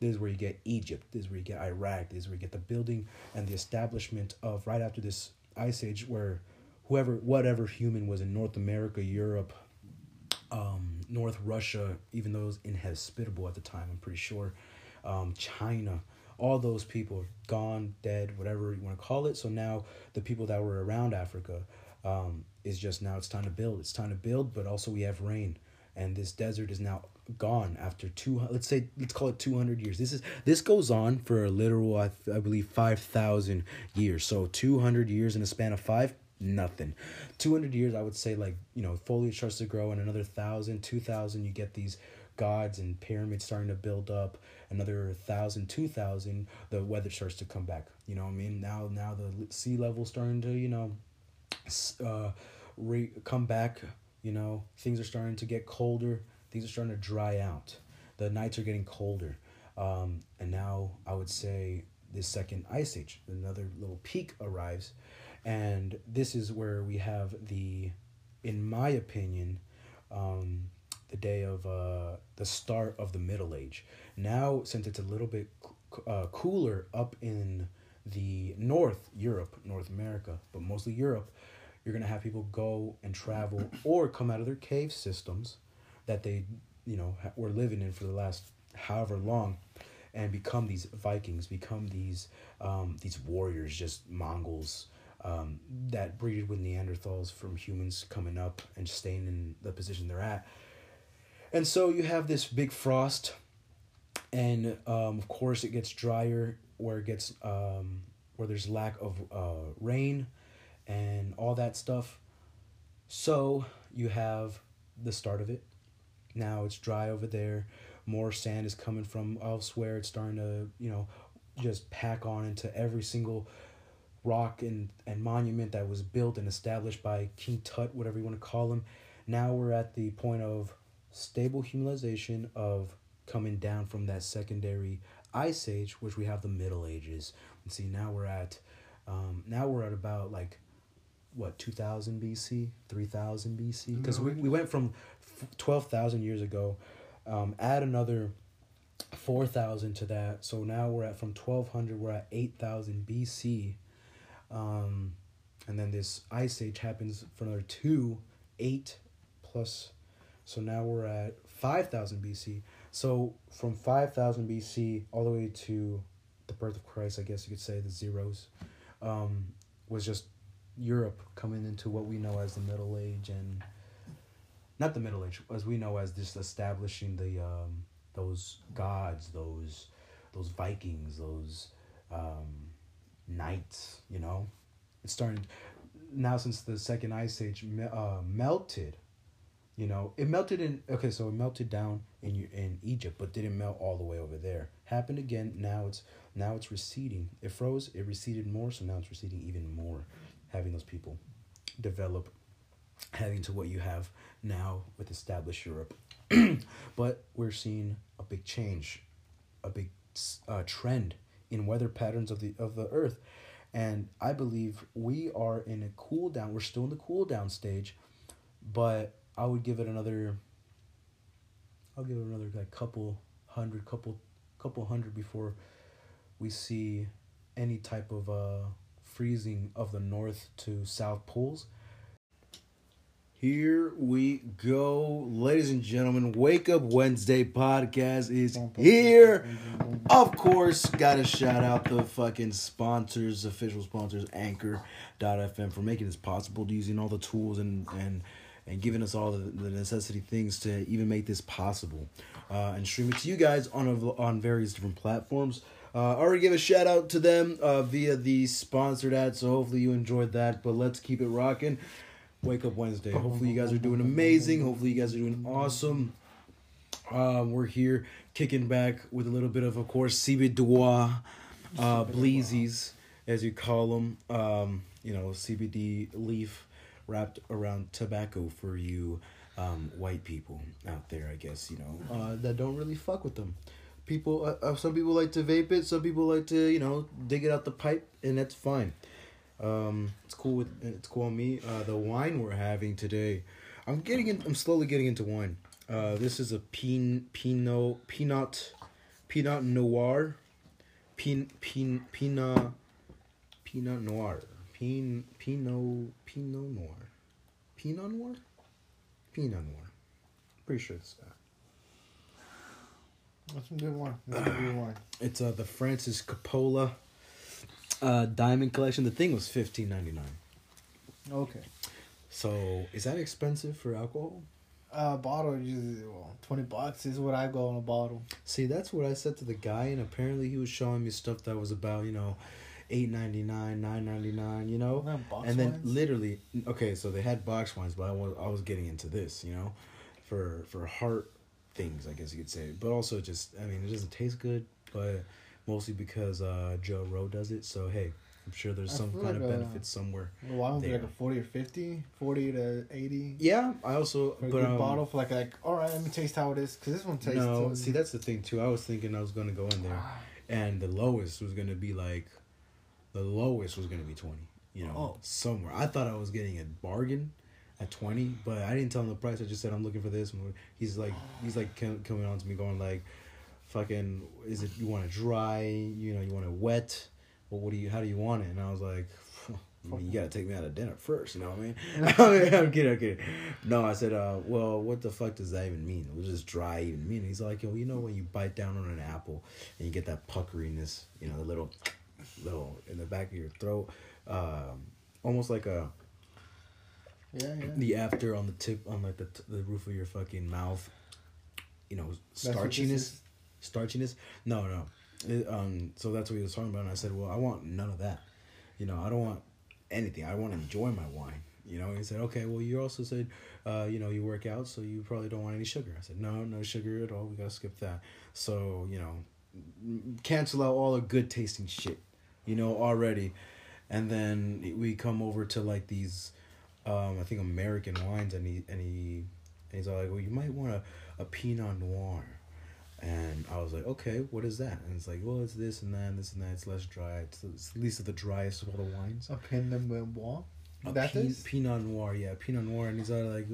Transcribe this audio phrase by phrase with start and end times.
[0.00, 1.06] This is where you get Egypt.
[1.12, 2.10] This is where you get Iraq.
[2.10, 5.82] This is where you get the building and the establishment of right after this ice
[5.84, 6.42] age, where
[6.88, 9.52] whoever, whatever human was in North America, Europe,
[10.50, 14.54] um, North Russia, even though it was inhospitable at the time, I'm pretty sure
[15.04, 16.00] um, China,
[16.38, 19.36] all those people gone, dead, whatever you want to call it.
[19.36, 21.62] So now the people that were around Africa
[22.04, 23.80] um, is just now it's time to build.
[23.80, 25.56] It's time to build, but also we have rain,
[25.96, 27.04] and this desert is now
[27.38, 28.46] gone after two.
[28.50, 29.98] Let's say let's call it two hundred years.
[29.98, 33.64] This is this goes on for a literal I, I believe five thousand
[33.94, 34.24] years.
[34.24, 36.94] So two hundred years in a span of five nothing.
[37.38, 40.82] 200 years i would say like you know foliage starts to grow and another thousand
[40.82, 41.96] two thousand you get these
[42.36, 44.38] gods and pyramids starting to build up.
[44.70, 47.86] Another thousand two thousand the weather starts to come back.
[48.06, 48.60] You know what i mean?
[48.60, 50.92] Now now the sea level starting to you know
[52.04, 52.32] uh
[52.76, 53.80] re- come back.
[54.22, 56.22] You know things are starting to get colder.
[56.50, 57.76] Things are starting to dry out.
[58.16, 59.38] The nights are getting colder.
[59.78, 61.84] Um, and now i would say
[62.14, 64.92] this second ice age another little peak arrives
[65.46, 67.92] and this is where we have the
[68.42, 69.60] in my opinion
[70.10, 70.64] um,
[71.08, 73.84] the day of uh, the start of the Middle Age.
[74.16, 75.48] Now, since it's a little bit
[76.06, 77.68] uh, cooler up in
[78.04, 81.30] the North, Europe, North America, but mostly Europe,
[81.84, 85.56] you're gonna have people go and travel or come out of their cave systems
[86.06, 86.44] that they,
[86.86, 89.58] you know, were living in for the last however long,
[90.12, 92.28] and become these Vikings, become these
[92.60, 94.86] um, these warriors, just Mongols.
[95.24, 95.60] Um,
[95.90, 100.46] that breeded with Neanderthals from humans coming up and staying in the position they're at
[101.52, 103.34] and so you have this big frost,
[104.32, 108.02] and um, of course it gets drier where it gets um,
[108.36, 110.26] where there's lack of uh, rain,
[110.86, 112.18] and all that stuff.
[113.08, 113.64] So
[113.94, 114.60] you have
[115.02, 115.62] the start of it.
[116.34, 117.66] Now it's dry over there.
[118.04, 119.96] More sand is coming from elsewhere.
[119.96, 121.08] It's starting to you know
[121.60, 123.48] just pack on into every single
[124.26, 128.36] rock and, and monument that was built and established by King Tut, whatever you want
[128.36, 128.84] to call him.
[129.26, 130.74] Now we're at the point of
[131.10, 132.94] stable humanization of
[133.26, 135.00] coming down from that secondary
[135.32, 137.32] ice age, which we have the Middle Ages.
[137.64, 138.58] And see, now we're at,
[139.08, 140.58] um, now we're at about like,
[141.34, 144.00] what, 2000 BC, 3000 BC?
[144.00, 144.94] Because we, we went from
[145.58, 146.76] 12,000 years ago,
[147.26, 148.30] um, add another
[149.12, 150.44] 4,000 to that.
[150.44, 153.74] So now we're at from 1200, we're at 8,000 BC.
[154.50, 155.12] Um,
[155.68, 158.18] and then this ice age happens for another two,
[158.58, 158.98] eight
[159.42, 159.90] plus
[160.46, 162.62] so now we're at 5000 BC.
[162.92, 166.00] So from 5000 BC all the way to
[166.46, 168.46] the birth of Christ, I guess you could say the zeros,
[169.02, 169.44] um,
[169.88, 170.26] was just
[170.78, 173.62] Europe coming into what we know as the Middle Age and
[174.78, 177.82] not the Middle Age, as we know as just establishing the um,
[178.14, 179.86] those gods, those
[180.32, 181.68] those Vikings, those
[182.12, 182.65] um,
[183.28, 184.02] knights.
[184.10, 184.48] You know,
[185.04, 185.46] it's starting
[186.12, 188.96] now since the Second Ice Age uh, melted
[189.76, 193.58] you know, it melted in okay, so it melted down in in Egypt, but didn't
[193.58, 194.70] melt all the way over there.
[194.84, 195.52] Happened again.
[195.56, 196.02] Now it's
[196.34, 197.28] now it's receding.
[197.42, 197.90] It froze.
[197.94, 200.06] It receded more, so now it's receding even more.
[200.48, 201.18] Having those people
[201.78, 202.30] develop,
[203.12, 204.08] having to what you have
[204.42, 205.92] now with established Europe,
[206.96, 209.02] but we're seeing a big change,
[209.62, 209.90] a big
[210.48, 211.16] uh, trend
[211.50, 213.18] in weather patterns of the of the Earth,
[213.72, 216.52] and I believe we are in a cool down.
[216.52, 217.96] We're still in the cool down stage,
[218.72, 220.38] but I would give it another.
[221.96, 224.18] I'll give it another like couple hundred, couple
[224.58, 225.54] couple hundred before
[226.38, 227.06] we see
[227.56, 228.58] any type of uh
[229.04, 231.66] freezing of the north to south poles.
[233.46, 236.32] Here we go, ladies and gentlemen.
[236.32, 239.46] Wake Up Wednesday podcast is here.
[240.10, 246.66] Of course, gotta shout out the fucking sponsors, official sponsors, Anchor.fm for making this possible,
[246.68, 248.24] using all the tools and and
[248.66, 252.08] and giving us all the, the necessity things to even make this possible,
[252.50, 255.62] uh, and stream it to you guys on a, on various different platforms.
[255.94, 259.50] Uh, I already gave a shout out to them uh, via the sponsored ad, so
[259.50, 260.64] hopefully you enjoyed that.
[260.64, 261.78] But let's keep it rocking.
[262.42, 263.10] Wake Up Wednesday.
[263.12, 264.62] Hopefully you guys are doing amazing.
[264.62, 266.12] Hopefully you guys are doing awesome.
[267.10, 271.10] Um, we're here kicking back with a little bit of, of course, CB Duois,
[271.78, 272.92] uh, bleezies,
[273.26, 274.18] as you call them.
[274.28, 276.66] Um, you know, CBD leaf
[277.06, 279.20] wrapped around tobacco for you
[279.56, 283.36] um, white people out there, I guess, you know, uh, that don't really fuck with
[283.36, 283.54] them.
[284.04, 287.06] People, uh, uh, some people like to vape it, some people like to, you know,
[287.26, 288.92] dig it out the pipe, and that's fine.
[289.58, 291.60] Um, it's cool with it's cool on me.
[291.66, 293.42] Uh, the wine we're having today,
[293.86, 294.42] I'm getting in.
[294.44, 295.56] I'm slowly getting into wine.
[295.88, 298.74] Uh, this is a pin pinot pinot
[299.28, 300.36] pinot noir,
[301.16, 302.72] pin pin pinot
[303.64, 304.42] pinot noir,
[304.72, 307.10] pin pinot pinot noir,
[307.76, 308.34] pinot noir,
[309.32, 309.90] pinot noir.
[310.66, 311.32] Pretty sure it's that.
[313.54, 314.16] That's some good wine.
[314.26, 314.96] That's some good wine.
[315.20, 316.90] It's uh the Francis Coppola
[318.02, 319.04] uh diamond collection.
[319.04, 320.24] The thing was fifteen ninety nine.
[321.32, 321.60] Okay.
[322.30, 324.42] So is that expensive for alcohol?
[324.92, 328.22] Uh, bottle usually well, twenty bucks is what I go on a bottle.
[328.44, 331.42] See, that's what I said to the guy, and apparently he was showing me stuff
[331.44, 332.36] that was about you know,
[332.90, 335.84] eight ninety nine, nine ninety nine, you know, box and then wines?
[335.84, 339.44] literally, okay, so they had box wines, but I was I was getting into this,
[339.44, 339.72] you know,
[340.24, 341.30] for for heart
[341.74, 344.64] things, I guess you could say, but also just I mean it doesn't taste good,
[344.92, 345.24] but
[345.66, 347.64] mostly because uh Joe Rowe does it.
[347.64, 348.12] So hey,
[348.46, 350.30] I'm sure there's I some kind like, of uh, benefit somewhere.
[350.48, 353.36] Would be like a forty or 50, 40 to eighty.
[353.38, 356.36] Yeah, I also but good um, bottle for like like all right, let me taste
[356.36, 357.40] how it is because this one tastes.
[357.40, 358.60] No, uh, see that's the thing too.
[358.60, 360.02] I was thinking I was gonna go in there,
[360.48, 362.26] and the lowest was gonna be like,
[363.12, 364.48] the lowest was gonna be twenty.
[364.74, 365.16] You know, Oh.
[365.22, 365.72] somewhere.
[365.74, 367.32] I thought I was getting a bargain
[367.80, 369.40] at twenty, but I didn't tell him the price.
[369.40, 370.34] I just said I'm looking for this.
[370.34, 373.02] And he's like, he's like coming on to me, going like,
[373.66, 375.62] "Fucking, is it you want it dry?
[375.62, 377.08] You know, you want it wet?
[377.50, 377.90] Well, what do you?
[377.90, 379.08] How do you want it?" And I was like.
[379.92, 381.74] I mean, you gotta take me out of dinner first, you know what I mean?
[382.58, 383.18] I'm kidding, I'm kidding.
[383.64, 386.08] No, I said, uh, well, what the fuck does that even mean?
[386.12, 387.24] What does this dry even mean?
[387.24, 389.44] He's like, yo, you know when you bite down on an apple
[389.78, 391.70] and you get that puckeriness, you know, the little,
[392.44, 393.88] little in the back of your throat,
[394.26, 394.82] um,
[395.22, 395.88] almost like a
[397.32, 397.66] yeah, yeah.
[397.76, 400.88] the after on the tip on like the the roof of your fucking mouth,
[401.90, 403.16] you know, starchiness?
[403.70, 404.14] Starchiness.
[404.44, 404.86] No, no.
[405.26, 407.64] It, um, so that's what he was talking about, and I said, well, I want
[407.64, 408.20] none of that.
[408.78, 409.40] You know, I don't want
[409.90, 410.24] anything.
[410.24, 411.42] I want to enjoy my wine.
[411.68, 413.26] You know, he said, okay, well, you also said,
[413.64, 415.92] uh, you know, you work out, so you probably don't want any sugar.
[415.98, 417.24] I said, no, no sugar at all.
[417.24, 418.02] We gotta skip that.
[418.34, 419.16] So, you know,
[420.22, 421.98] cancel out all the good tasting shit,
[422.44, 423.32] you know, already.
[423.90, 426.32] And then we come over to like these,
[426.84, 429.24] um, I think American wines, and he and he,
[429.70, 430.82] and he's all like, well, you might want a,
[431.18, 432.24] a Pinot Noir.
[433.00, 434.78] And I was like, okay, what is that?
[434.86, 436.52] And it's like, well, it's this and that, and this and that.
[436.52, 437.18] It's less dry.
[437.18, 439.28] It's, it's least of the driest of all the wines.
[439.30, 440.44] A Pinot Noir.
[440.84, 441.42] That Pin- is?
[441.42, 443.46] Pinot Noir, yeah, Pinot Noir, and he's like,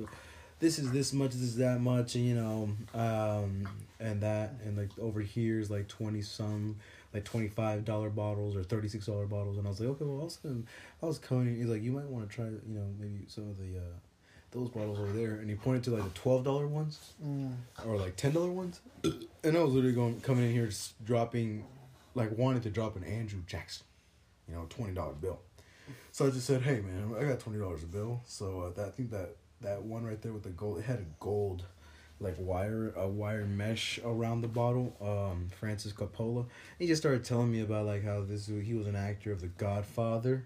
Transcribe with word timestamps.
this 0.60 0.78
is 0.78 0.92
this 0.92 1.12
much, 1.12 1.32
this 1.32 1.40
is 1.42 1.56
that 1.56 1.80
much, 1.80 2.14
and 2.14 2.24
you 2.24 2.34
know, 2.34 2.70
um, 2.94 3.68
and 3.98 4.20
that, 4.20 4.54
and 4.64 4.76
like 4.76 4.90
over 5.00 5.20
here 5.20 5.58
is 5.58 5.70
like 5.70 5.88
twenty 5.88 6.22
some, 6.22 6.76
like 7.12 7.24
twenty 7.24 7.48
five 7.48 7.84
dollar 7.84 8.10
bottles 8.10 8.54
or 8.54 8.62
thirty 8.62 8.88
six 8.88 9.06
dollar 9.06 9.26
bottles, 9.26 9.56
and 9.58 9.66
I 9.66 9.70
was 9.70 9.80
like, 9.80 9.88
okay, 9.90 10.04
well, 10.04 10.20
I 10.20 10.24
was 10.24 10.36
gonna, 10.36 10.62
I 11.02 11.06
was 11.06 11.18
coming. 11.18 11.56
He's 11.56 11.66
like, 11.66 11.82
you 11.82 11.90
might 11.90 12.06
want 12.06 12.28
to 12.28 12.34
try, 12.34 12.44
you 12.44 12.60
know, 12.66 12.86
maybe 13.00 13.24
some 13.26 13.50
of 13.50 13.58
the, 13.58 13.78
uh, 13.78 13.98
those 14.52 14.68
bottles 14.68 14.98
over 14.98 15.12
there, 15.12 15.32
and 15.36 15.48
he 15.50 15.56
pointed 15.56 15.82
to 15.84 15.90
like 15.90 16.04
the 16.04 16.10
twelve 16.18 16.44
dollar 16.44 16.66
ones 16.66 17.12
Mm. 17.24 17.54
or 17.86 17.96
like 17.96 18.16
ten 18.16 18.32
dollar 18.32 18.50
ones, 18.50 18.80
and 19.02 19.56
I 19.56 19.62
was 19.62 19.72
literally 19.74 19.94
going 19.94 20.20
coming 20.20 20.44
in 20.46 20.52
here 20.52 20.66
just 20.66 21.02
dropping, 21.04 21.64
like 22.14 22.36
wanting 22.36 22.62
to 22.62 22.70
drop 22.70 22.94
an 22.96 23.04
Andrew 23.04 23.40
Jackson, 23.46 23.86
you 24.48 24.54
know, 24.54 24.66
twenty 24.68 24.92
dollar 24.94 25.14
bill. 25.14 25.40
So 26.12 26.26
I 26.26 26.30
just 26.30 26.46
said, 26.46 26.62
hey 26.62 26.80
man, 26.80 27.14
I 27.18 27.24
got 27.24 27.40
twenty 27.40 27.58
dollars 27.58 27.82
a 27.82 27.86
bill. 27.86 28.20
So 28.26 28.60
uh, 28.60 28.70
that 28.76 28.86
I 28.86 28.90
think 28.90 29.10
that 29.10 29.36
that 29.62 29.82
one 29.82 30.04
right 30.04 30.20
there 30.20 30.32
with 30.32 30.42
the 30.42 30.50
gold, 30.50 30.78
it 30.78 30.84
had 30.84 30.98
a 30.98 31.06
gold, 31.20 31.64
like 32.20 32.34
wire 32.38 32.92
a 32.96 33.08
wire 33.08 33.46
mesh 33.46 33.98
around 34.04 34.42
the 34.42 34.48
bottle. 34.48 34.94
Um, 35.00 35.48
Francis 35.58 35.92
Coppola. 35.92 36.46
He 36.78 36.86
just 36.86 37.00
started 37.02 37.24
telling 37.24 37.50
me 37.50 37.60
about 37.60 37.86
like 37.86 38.04
how 38.04 38.22
this 38.22 38.46
he 38.46 38.74
was 38.74 38.86
an 38.86 38.96
actor 38.96 39.32
of 39.32 39.40
The 39.40 39.46
Godfather. 39.46 40.44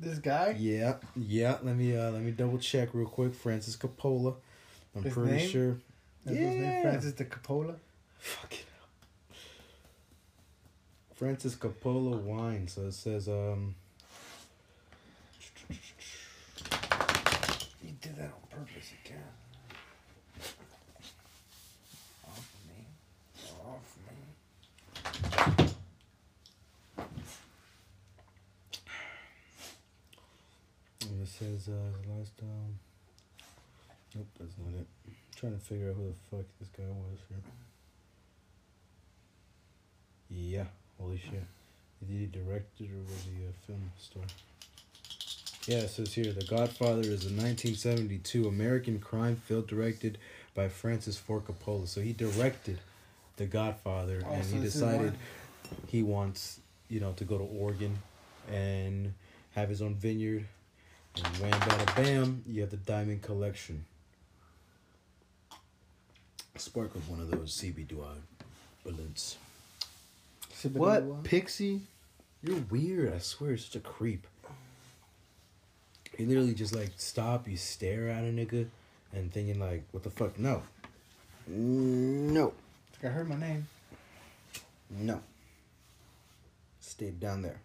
This 0.00 0.18
guy. 0.18 0.54
Yeah, 0.58 0.96
yeah. 1.16 1.58
Let 1.62 1.76
me 1.76 1.96
uh 1.96 2.10
let 2.12 2.22
me 2.22 2.30
double 2.30 2.58
check 2.58 2.90
real 2.92 3.08
quick. 3.08 3.34
Francis 3.34 3.76
Coppola. 3.76 4.36
I'm 4.94 5.02
His 5.02 5.12
pretty 5.12 5.32
name? 5.32 5.48
sure. 5.48 5.76
That's 6.24 6.36
his 6.38 6.46
name, 6.48 6.62
Yeah. 6.62 6.82
Francis 6.82 7.12
de 7.12 7.24
Coppola. 7.24 7.74
Fucking. 8.18 8.58
Francis 11.16 11.56
Coppola 11.56 12.20
wine. 12.22 12.68
So 12.68 12.82
it 12.82 12.94
says 12.94 13.28
um. 13.28 13.74
He 17.82 17.92
did 18.00 18.16
that 18.16 18.32
on 18.32 18.48
purpose. 18.50 18.88
He 18.90 19.08
can. 19.08 19.16
Off 22.24 22.52
me. 22.68 22.86
Off 23.66 23.96
me. 24.06 24.14
Is 31.40 31.68
uh, 31.68 31.72
his 31.98 32.06
last 32.08 32.32
um. 32.42 32.78
Nope, 34.14 34.26
that's 34.38 34.54
not 34.58 34.80
it. 34.80 34.86
I'm 35.06 35.14
trying 35.36 35.58
to 35.58 35.64
figure 35.64 35.90
out 35.90 35.96
who 35.96 36.06
the 36.06 36.36
fuck 36.36 36.46
this 36.58 36.68
guy 36.76 36.84
was 36.84 37.18
here. 37.28 37.38
Yeah, 40.30 40.64
holy 41.00 41.18
shit. 41.18 41.44
Did 42.06 42.18
he 42.18 42.26
direct 42.26 42.80
it 42.80 42.90
or 42.90 43.02
was 43.02 43.24
he 43.24 43.44
a 43.44 43.66
film 43.66 43.90
star? 43.98 44.22
Yeah, 45.66 45.78
it 45.84 45.90
says 45.90 46.14
here 46.14 46.32
The 46.32 46.44
Godfather 46.44 47.00
is 47.00 47.26
a 47.26 47.34
1972 47.34 48.46
American 48.48 48.98
crime 48.98 49.36
film 49.36 49.66
directed 49.66 50.18
by 50.54 50.68
Francis 50.68 51.18
Ford 51.18 51.44
Coppola. 51.44 51.86
So 51.86 52.00
he 52.00 52.12
directed 52.12 52.78
The 53.36 53.46
Godfather 53.46 54.22
Oh, 54.26 54.32
and 54.32 54.44
so 54.44 54.56
he 54.56 54.62
decided 54.62 55.14
he 55.86 56.02
wants, 56.02 56.60
you 56.88 57.00
know, 57.00 57.12
to 57.12 57.24
go 57.24 57.36
to 57.36 57.44
Oregon 57.44 57.98
and 58.50 59.12
have 59.54 59.68
his 59.68 59.82
own 59.82 59.94
vineyard. 59.94 60.46
And 61.24 61.36
wham, 61.36 61.60
bada, 61.60 61.96
bam, 61.96 62.42
you 62.46 62.60
have 62.60 62.70
the 62.70 62.76
Diamond 62.76 63.22
Collection. 63.22 63.84
Spark 66.56 66.90
Sparkles 66.90 67.08
one 67.08 67.20
of 67.20 67.30
those 67.30 67.54
CB 67.56 67.86
Duad 67.86 68.18
balloons. 68.84 69.36
What? 70.72 71.24
Pixie? 71.24 71.82
You're 72.42 72.62
weird, 72.70 73.14
I 73.14 73.18
swear, 73.18 73.50
you're 73.50 73.58
such 73.58 73.76
a 73.76 73.80
creep. 73.80 74.26
You 76.18 76.26
literally 76.26 76.54
just 76.54 76.74
like 76.74 76.90
stop, 76.96 77.48
you 77.48 77.56
stare 77.56 78.08
at 78.08 78.24
a 78.24 78.28
nigga 78.28 78.66
and 79.12 79.32
thinking 79.32 79.60
like, 79.60 79.84
what 79.92 80.02
the 80.02 80.10
fuck? 80.10 80.38
No. 80.38 80.62
No. 81.46 82.52
I 83.02 83.06
heard 83.06 83.28
my 83.28 83.36
name. 83.36 83.68
No. 84.90 85.20
Stay 86.80 87.10
down 87.10 87.42
there. 87.42 87.60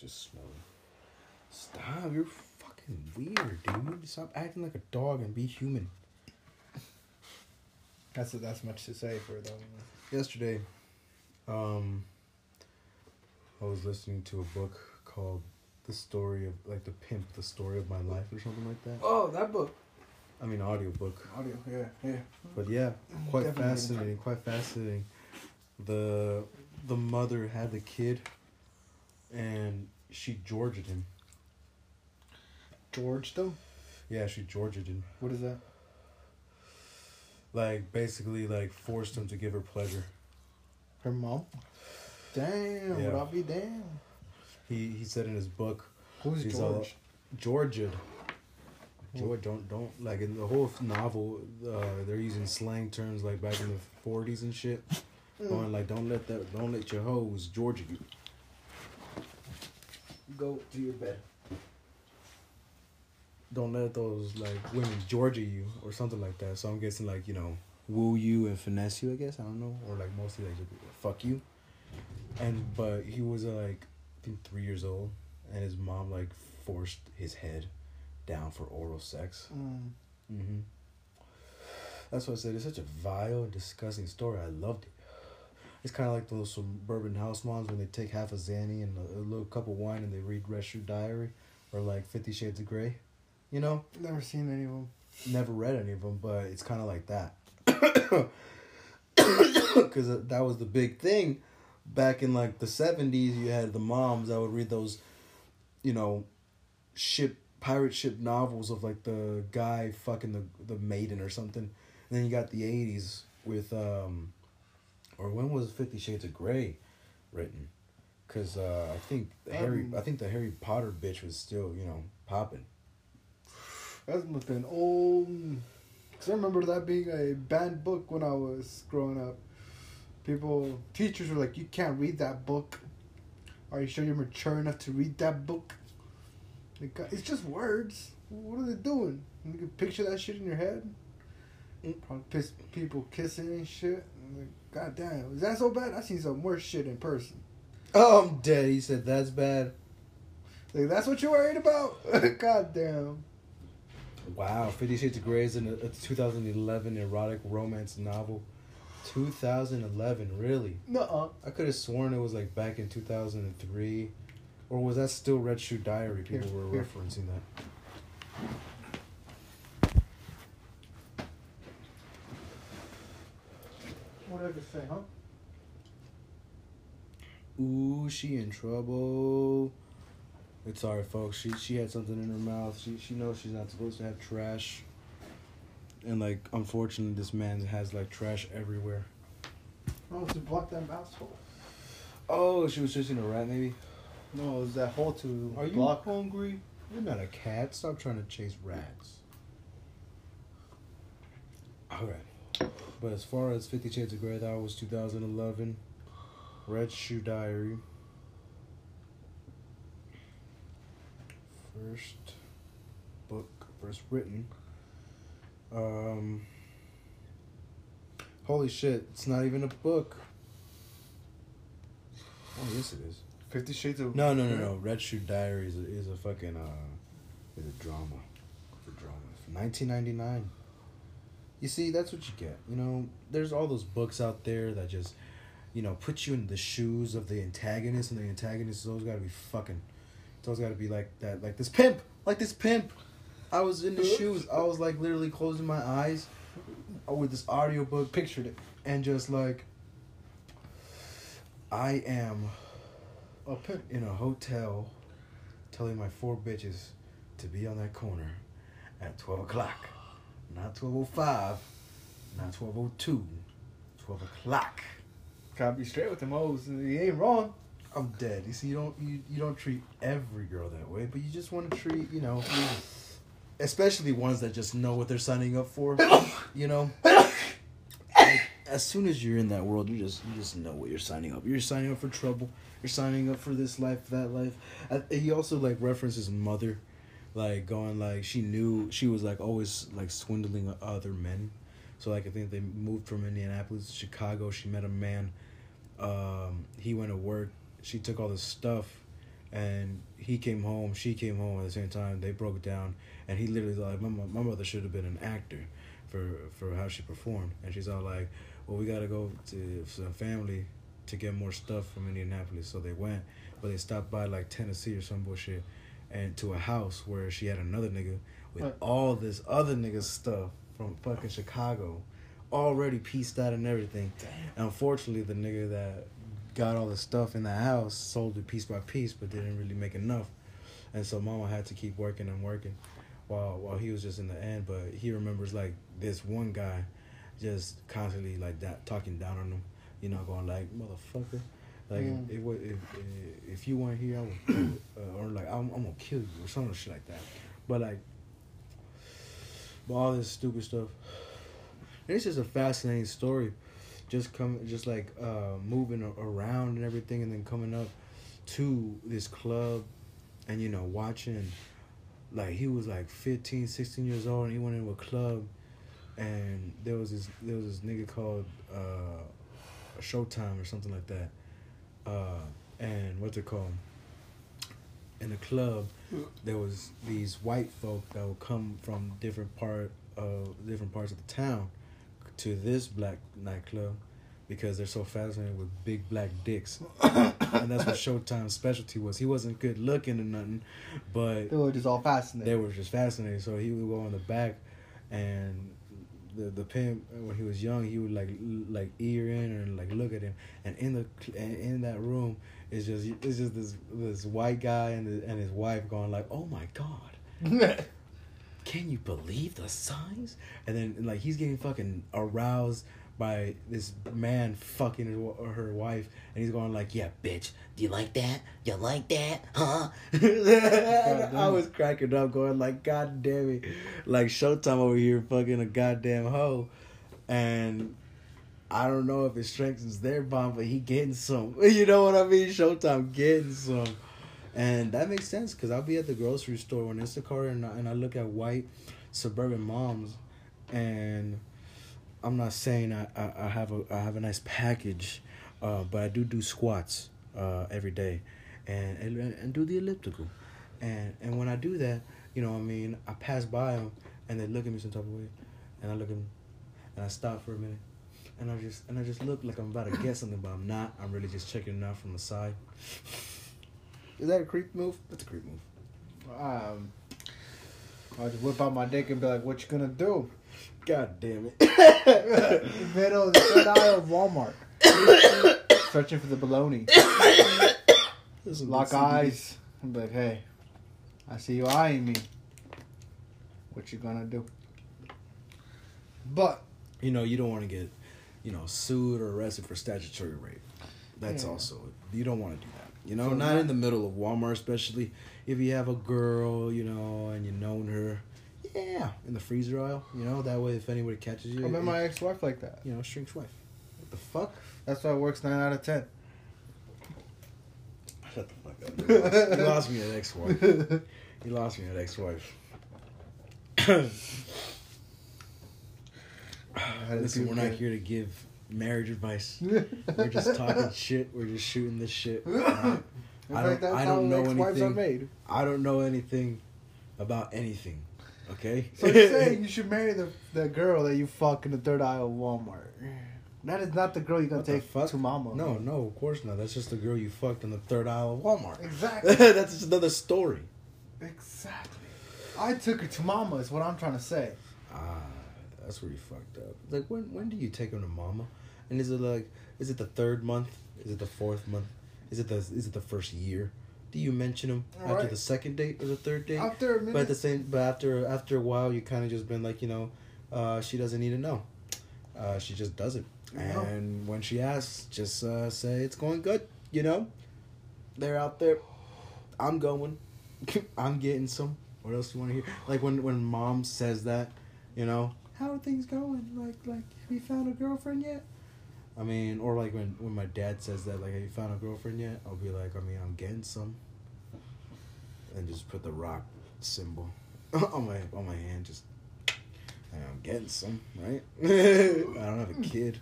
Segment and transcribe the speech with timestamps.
[0.00, 0.48] Just smelling.
[1.50, 4.08] Stop, you're fucking weird, dude.
[4.08, 5.88] Stop acting like a dog and be human.
[8.14, 10.16] That's that's much to say for though.
[10.16, 10.60] Yesterday,
[11.46, 12.04] um,
[13.60, 15.42] I was listening to a book called
[15.86, 18.98] "The Story of like the Pimp, the Story of My Life" or something like that.
[19.02, 19.74] Oh, that book.
[20.40, 21.28] I mean, audio book.
[21.36, 21.56] Audio.
[21.70, 22.16] Yeah, yeah.
[22.54, 22.92] But yeah,
[23.30, 24.16] quite Definitely fascinating.
[24.18, 25.04] Quite fascinating.
[25.84, 26.44] The
[26.86, 28.20] the mother had the kid,
[29.34, 31.04] and she Georged him.
[32.92, 33.52] George though.
[34.08, 35.02] Yeah, she Georged him.
[35.20, 35.58] What is that?
[37.52, 40.04] Like basically, like forced him to give her pleasure.
[41.04, 41.44] Her mom.
[42.34, 42.98] Damn.
[43.00, 43.06] Yeah.
[43.06, 43.84] Would I be damn?
[44.68, 45.84] He he said in his book,
[46.22, 46.94] Who's She's George?
[47.36, 47.90] Georged.
[49.16, 51.40] George, don't don't like in the whole novel.
[51.66, 54.82] Uh, they're using slang terms like back in the forties and shit.
[55.48, 57.98] Going like, don't let that, don't let your hoes Georgia you.
[60.38, 61.18] Go to your bed.
[63.52, 66.56] Don't let those like women Georgia you or something like that.
[66.58, 67.58] So I'm guessing like you know
[67.88, 69.12] woo you and finesse you.
[69.12, 70.54] I guess I don't know or like mostly like
[71.00, 71.40] fuck you.
[72.40, 73.84] And but he was uh, like
[74.22, 75.10] I think three years old,
[75.52, 76.28] and his mom like
[76.64, 77.66] forced his head
[78.26, 79.48] down for oral sex.
[79.52, 79.90] Mm.
[80.32, 80.58] Mm-hmm.
[82.10, 82.54] That's what I said.
[82.54, 84.38] It's such a vile and disgusting story.
[84.40, 84.92] I loved it.
[85.88, 88.94] It's kind of like those suburban house moms when they take half a Xanny and
[88.98, 91.30] a, a little cup of wine and they read Red Shoe Diary
[91.72, 92.96] or like Fifty Shades of Grey.
[93.50, 94.88] You know, Never seen any of them.
[95.28, 97.36] never read any of them, but it's kind of like that.
[99.16, 101.40] Because that was the big thing
[101.86, 103.34] back in like the 70s.
[103.34, 104.98] You had the moms that would read those,
[105.82, 106.24] you know,
[106.92, 110.42] ship pirate ship novels of like the guy fucking the
[110.74, 111.62] the maiden or something.
[111.62, 111.70] And
[112.10, 114.34] then you got the 80s with um
[115.18, 116.76] or when was 50 Shades of Grey
[117.32, 117.68] written?
[118.28, 121.74] Cuz uh I think the Harry Um, I think the Harry Potter bitch was still,
[121.74, 122.64] you know, popping.
[124.06, 125.28] That must have been old.
[126.18, 129.36] Cause I remember that being a banned book when I was growing up.
[130.24, 132.80] People, teachers were like, "You can't read that book.
[133.70, 135.74] Are you sure you're mature enough to read that book?"
[136.80, 138.10] Like, it's just words.
[138.28, 139.22] What are they doing?
[139.44, 140.82] You can picture that shit in your head.
[142.06, 144.04] Probably piss people kissing and shit.
[144.36, 145.92] Like, God damn, is that so bad?
[145.94, 147.40] I seen some worse shit in person.
[147.94, 148.66] Oh, I'm dead.
[148.66, 149.72] He said that's bad.
[150.74, 151.96] Like, that's what you're worried about?
[152.38, 153.24] God damn.
[154.36, 158.42] Wow, Fifty Shades of Grey is in a, a 2011 erotic romance novel.
[159.06, 160.76] 2011, really?
[160.86, 161.28] Nuh-uh.
[161.46, 164.10] I could have sworn it was like back in 2003.
[164.68, 166.22] Or was that still Red Shoe Diary?
[166.22, 166.84] People Here, were here.
[166.84, 168.50] referencing that.
[174.28, 174.96] What did I just say, huh?
[177.62, 179.72] Ooh, she in trouble.
[180.66, 181.36] It's alright, folks.
[181.38, 182.78] She she had something in her mouth.
[182.78, 184.82] She she knows she's not supposed to have trash.
[186.06, 189.06] And like, unfortunately, this man has like trash everywhere.
[190.12, 191.36] Oh, to block that mouse hole.
[192.28, 193.74] Oh, she was chasing a rat, maybe.
[194.34, 196.04] No, it was that hole to Are you block.
[196.04, 196.60] hungry?
[196.92, 197.74] You're not a cat.
[197.74, 199.16] Stop trying to chase rats.
[201.90, 202.16] Alright.
[203.00, 205.76] But as far as Fifty Shades of Grey, that was 2011.
[206.66, 207.78] Red Shoe Diary.
[211.74, 212.14] First
[213.30, 213.48] book,
[213.80, 214.46] first written.
[215.74, 216.42] Um.
[218.44, 220.16] Holy shit, it's not even a book.
[222.16, 223.16] Oh, yes, it is.
[223.50, 224.74] Fifty Shades of No, no, no, no.
[224.82, 228.16] Red Shoe Diary is a, is a fucking uh, is a drama.
[228.72, 229.16] It's a drama.
[229.52, 230.48] Nineteen ninety nine.
[231.60, 232.56] You see, that's what you get.
[232.68, 235.14] You know, there's all those books out there that just
[235.74, 239.04] you know, put you in the shoes of the antagonist, and the antagonist has always
[239.04, 239.80] got to be fucking.
[240.38, 242.90] It's always got to be like that, like this pimp, like this pimp.
[243.52, 244.46] I was in the shoes.
[244.52, 246.26] I was like literally closing my eyes
[247.06, 248.58] with this audiobook, Pictured it.
[248.84, 249.64] and just like,
[251.70, 252.48] I am
[253.46, 253.82] A pimp.
[253.90, 254.90] in a hotel
[255.70, 256.86] telling my four bitches
[257.38, 258.30] to be on that corner
[259.00, 259.86] at 12 o'clock.
[260.54, 261.56] Not 12.05,
[262.36, 263.24] not 12.02,
[264.04, 264.82] 12 o'clock.
[265.56, 266.66] Gotta be straight with the hoes.
[266.66, 267.54] He ain't wrong.
[267.94, 268.44] I'm dead.
[268.46, 271.52] You see, you don't you, you don't treat every girl that way, but you just
[271.52, 272.42] want to treat, you know,
[273.58, 275.96] especially ones that just know what they're signing up for.
[276.54, 276.90] You know,
[278.18, 280.98] Like, as soon as you're in that world, you just you just know what you're
[280.98, 281.46] signing up.
[281.46, 282.50] You're signing up for trouble.
[282.82, 284.54] You're signing up for this life, that life.
[285.10, 286.78] He also like references mother,
[287.38, 291.50] like going like she knew she was like always like swindling other men.
[292.00, 294.50] So like I think they moved from Indianapolis to Chicago.
[294.50, 295.32] She met a man.
[296.00, 297.50] Um, he went to work.
[297.82, 298.86] She took all this stuff,
[299.52, 300.94] and he came home.
[300.94, 302.20] She came home at the same time.
[302.20, 302.96] They broke down,
[303.28, 305.64] and he literally like, "My my mother should have been an actor,
[306.10, 306.28] for
[306.58, 308.28] for how she performed." And she's all like,
[308.66, 310.66] "Well, we gotta go to some family
[311.06, 313.22] to get more stuff from Indianapolis." So they went,
[313.62, 315.62] but they stopped by like Tennessee or some bullshit,
[316.10, 318.18] and to a house where she had another nigga
[318.54, 318.76] with What?
[318.80, 322.02] all this other nigga stuff from fucking Chicago,
[322.52, 324.12] already pieced out and everything.
[324.56, 326.06] And unfortunately, the nigga that
[326.54, 329.74] got all the stuff in the house sold it piece by piece, but didn't really
[329.74, 330.28] make enough.
[330.94, 332.74] And so Mama had to keep working and working,
[333.26, 334.66] while while he was just in the end.
[334.66, 336.84] But he remembers like this one guy,
[337.40, 339.62] just constantly like that talking down on him,
[340.00, 341.40] you know, going like motherfucker.
[341.90, 342.28] Like Mm.
[342.28, 345.94] if, if if if you weren't here, I would, uh, or like I'm, I'm gonna
[345.98, 347.20] kill you or some shit like that.
[347.66, 347.98] But like,
[349.86, 350.88] but all this stupid stuff.
[352.06, 353.52] And it's just a fascinating story,
[354.08, 357.88] just come, just like uh, moving around and everything, and then coming up
[358.46, 359.84] to this club,
[360.48, 361.50] and you know watching,
[362.32, 365.46] like he was like 15, 16 years old, and he went into a club,
[366.18, 368.44] and there was this there was this nigga called
[368.74, 369.22] uh,
[370.00, 371.28] Showtime or something like that,
[372.08, 372.40] uh,
[372.80, 373.72] and what's it called?
[375.20, 375.88] In the club,
[376.44, 381.18] there was these white folk that would come from different part of different parts of
[381.26, 381.68] the town
[382.38, 383.94] to this black nightclub
[384.48, 389.18] because they're so fascinated with big black dicks, and that's what Showtime's specialty was.
[389.18, 390.62] He wasn't good looking or nothing,
[391.12, 392.50] but They were just all fascinated.
[392.52, 393.42] they were just fascinated.
[393.42, 394.54] So he would go in the back,
[395.10, 395.68] and
[396.38, 399.76] the the pimp when he was young, he would like l- like ear in and
[399.76, 400.34] like look at him.
[400.64, 402.36] And in the cl- and in that room
[402.70, 406.26] is just it's just this this white guy and the, and his wife going like,
[406.30, 407.16] oh my god.
[408.64, 410.36] Can you believe the signs?
[410.66, 412.84] And then like he's getting fucking aroused
[413.18, 417.88] by this man fucking his, her wife, and he's going like, "Yeah, bitch, do you
[417.88, 418.40] like that?
[418.64, 423.64] You like that, huh?" I was cracking up, going like, "God damn it!"
[424.06, 426.68] Like Showtime over here fucking a goddamn hoe,
[427.26, 427.94] and
[428.70, 431.56] I don't know if it strengthens their bond, but he getting some.
[431.62, 432.48] You know what I mean?
[432.48, 433.96] Showtime getting some.
[434.54, 437.70] And that makes sense because I'll be at the grocery store when Instacart and I,
[437.70, 438.66] and I look at white
[439.12, 440.16] suburban moms,
[440.72, 441.38] and
[442.22, 445.22] I'm not saying I, I, I have a I have a nice package,
[445.62, 448.20] uh, but I do do squats uh, every day,
[448.66, 450.26] and, and and do the elliptical,
[450.80, 452.00] and and when I do that,
[452.34, 453.92] you know I mean I pass by them
[454.28, 455.28] and they look at me some type of way,
[455.82, 456.26] and I look at them,
[456.96, 457.78] and I stop for a minute,
[458.40, 460.66] and I just and I just look like I'm about to get something, but I'm
[460.66, 460.94] not.
[461.00, 462.54] I'm really just checking it out from the side.
[464.18, 464.96] Is that a creep move?
[465.08, 465.60] That's a creep move.
[466.38, 466.90] um,
[468.18, 470.28] I'll just whip out my dick and be like, "What you gonna do?"
[470.86, 471.60] God damn it.
[472.94, 474.54] Middle of the third aisle of Walmart,
[475.92, 476.84] searching for the bologna.
[476.86, 477.76] This
[478.46, 479.58] is a Lock eyes.
[479.82, 480.40] I'm like, "Hey,
[481.30, 482.14] I see you eyeing me.
[483.74, 484.44] What you gonna do?"
[486.34, 486.62] But
[487.00, 487.88] You know, you don't want to get,
[488.42, 490.60] you know, sued or arrested for statutory rape.
[491.20, 491.50] That's Yeah.
[491.50, 491.80] also
[492.12, 492.90] you don't want to do that.
[493.08, 495.12] You know, So not not- in the middle of Walmart, especially
[495.46, 498.20] if you have a girl, you know, and you known her.
[498.86, 500.04] Yeah, in the freezer aisle.
[500.14, 502.80] You know, that way if anybody catches you, I met it- my ex-wife like that.
[502.84, 503.48] you know, shrink's wife.
[503.98, 504.54] What the fuck?
[504.86, 506.04] That's why it works nine out of ten.
[508.34, 509.58] Shut the fuck up.
[509.58, 510.62] you lost me at ex-wife.
[511.44, 512.54] You lost me at ex-wife.
[517.10, 518.28] Listen, we're not here to give
[518.70, 519.58] marriage advice.
[519.62, 521.30] We're just talking shit.
[521.34, 522.44] We're just shooting this shit.
[522.46, 523.00] I
[523.50, 525.28] don't, that's I don't know anything.
[525.48, 526.60] I don't know anything
[527.18, 528.02] about anything.
[528.52, 528.90] Okay.
[528.94, 532.00] So you're saying you should marry the the girl that you fuck in the third
[532.02, 532.88] aisle of Walmart?
[533.64, 535.54] That is not the girl you're gonna What take to mama.
[535.54, 536.58] No, no, of course not.
[536.58, 538.82] That's just the girl you fucked in the third aisle of Walmart.
[538.82, 539.34] Exactly.
[539.36, 540.60] That's just another story.
[541.20, 542.06] Exactly.
[542.58, 543.56] I took her to mama.
[543.56, 544.52] Is what I'm trying to say.
[544.92, 545.20] Ah,
[545.82, 546.74] that's where you fucked up.
[546.90, 548.44] Like when when do you take them to mama?
[548.90, 550.76] And is it like is it the third month?
[551.04, 551.86] Is it the fourth month?
[552.30, 553.70] Is it the is it the first year?
[554.10, 555.30] Do you mention them after Right.
[555.30, 556.58] the second date or the third date?
[556.58, 559.46] After a But at the same, but after after a while, you kind of just
[559.46, 560.10] been like, you know,
[560.52, 561.62] uh, she doesn't need to know.
[562.36, 563.26] Uh, she just doesn't.
[563.54, 563.82] Yeah.
[563.86, 566.66] And when she asks, just uh, say it's going good.
[566.90, 567.26] You know,
[568.16, 568.78] they're out there.
[569.60, 570.18] I'm going.
[570.98, 571.76] I'm getting some.
[572.02, 572.74] What else do you want to hear?
[572.86, 574.50] Like when when mom says that,
[574.96, 576.46] you know, how are things going?
[576.54, 578.42] Like like have you found a girlfriend yet?
[579.18, 581.76] I mean, or like when when my dad says that, like have you found a
[581.76, 582.40] girlfriend yet?
[582.46, 583.96] I'll be like, I mean, I'm getting some.
[585.56, 586.42] And just put the rock
[586.80, 587.28] symbol
[587.72, 588.84] on my on my hand.
[588.84, 589.02] Just
[590.12, 591.42] I'm getting some, right?
[591.62, 593.18] I don't have a kid.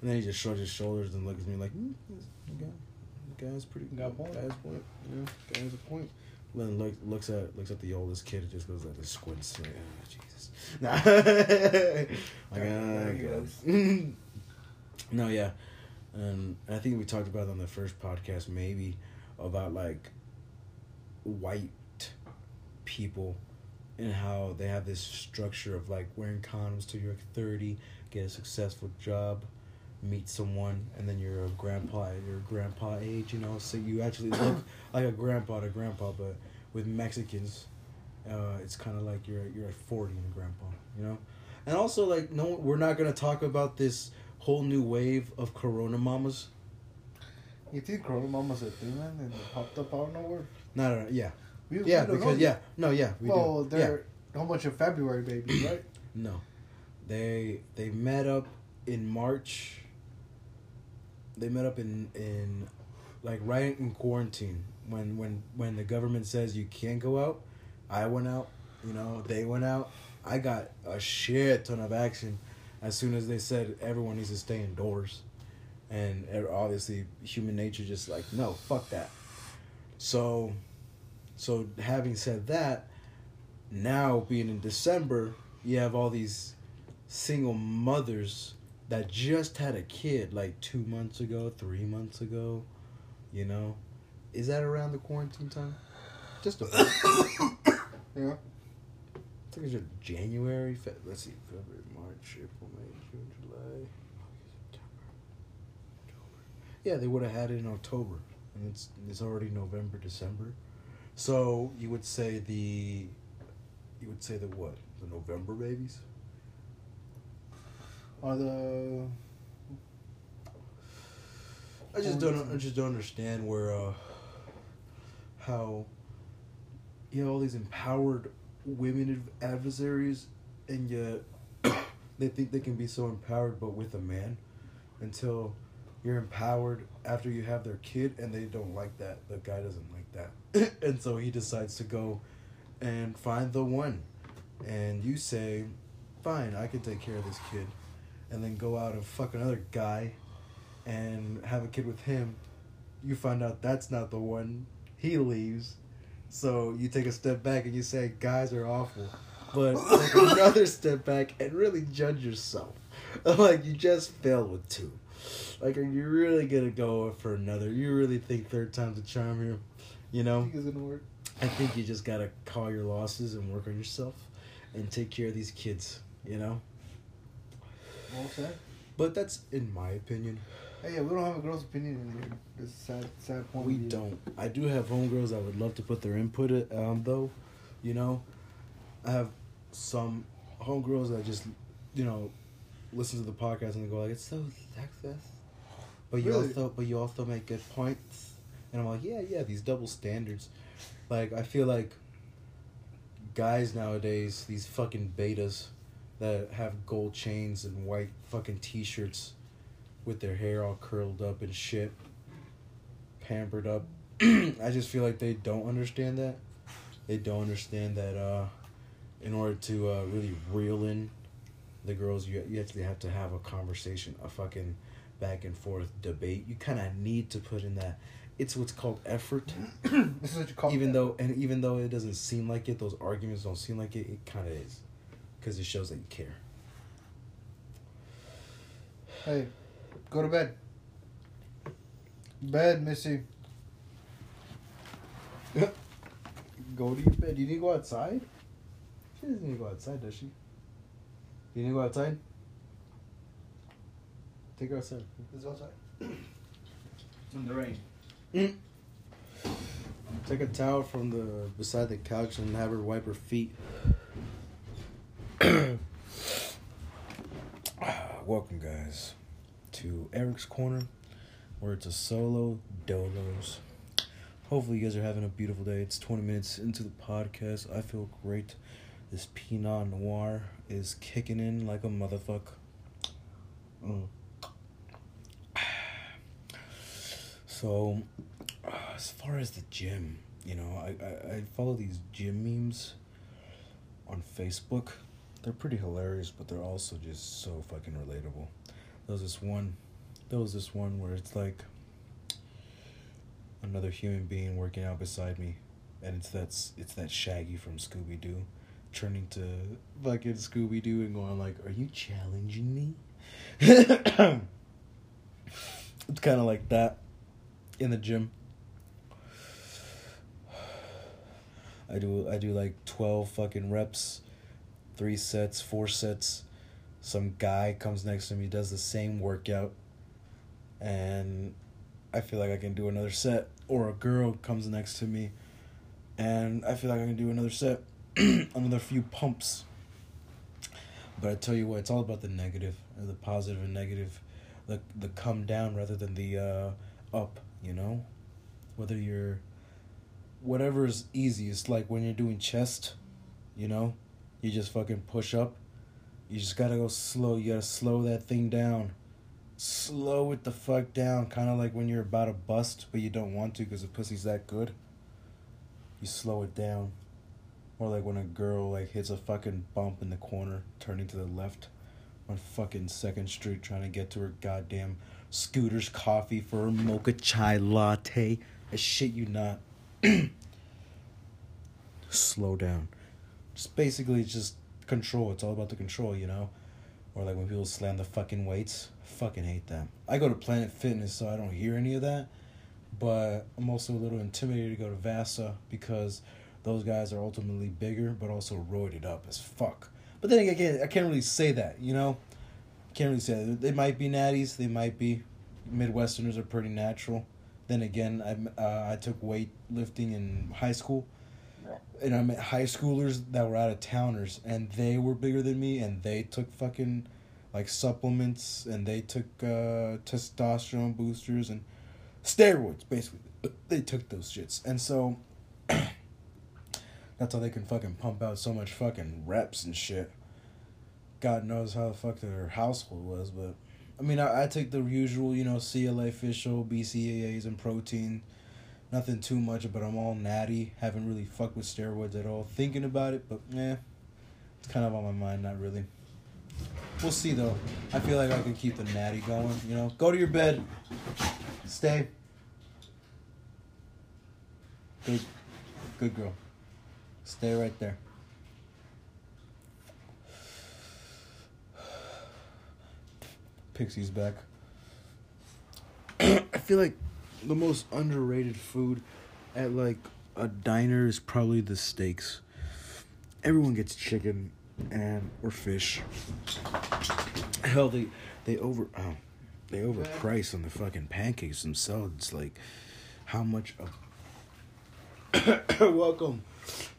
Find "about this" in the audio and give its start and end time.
43.42-44.10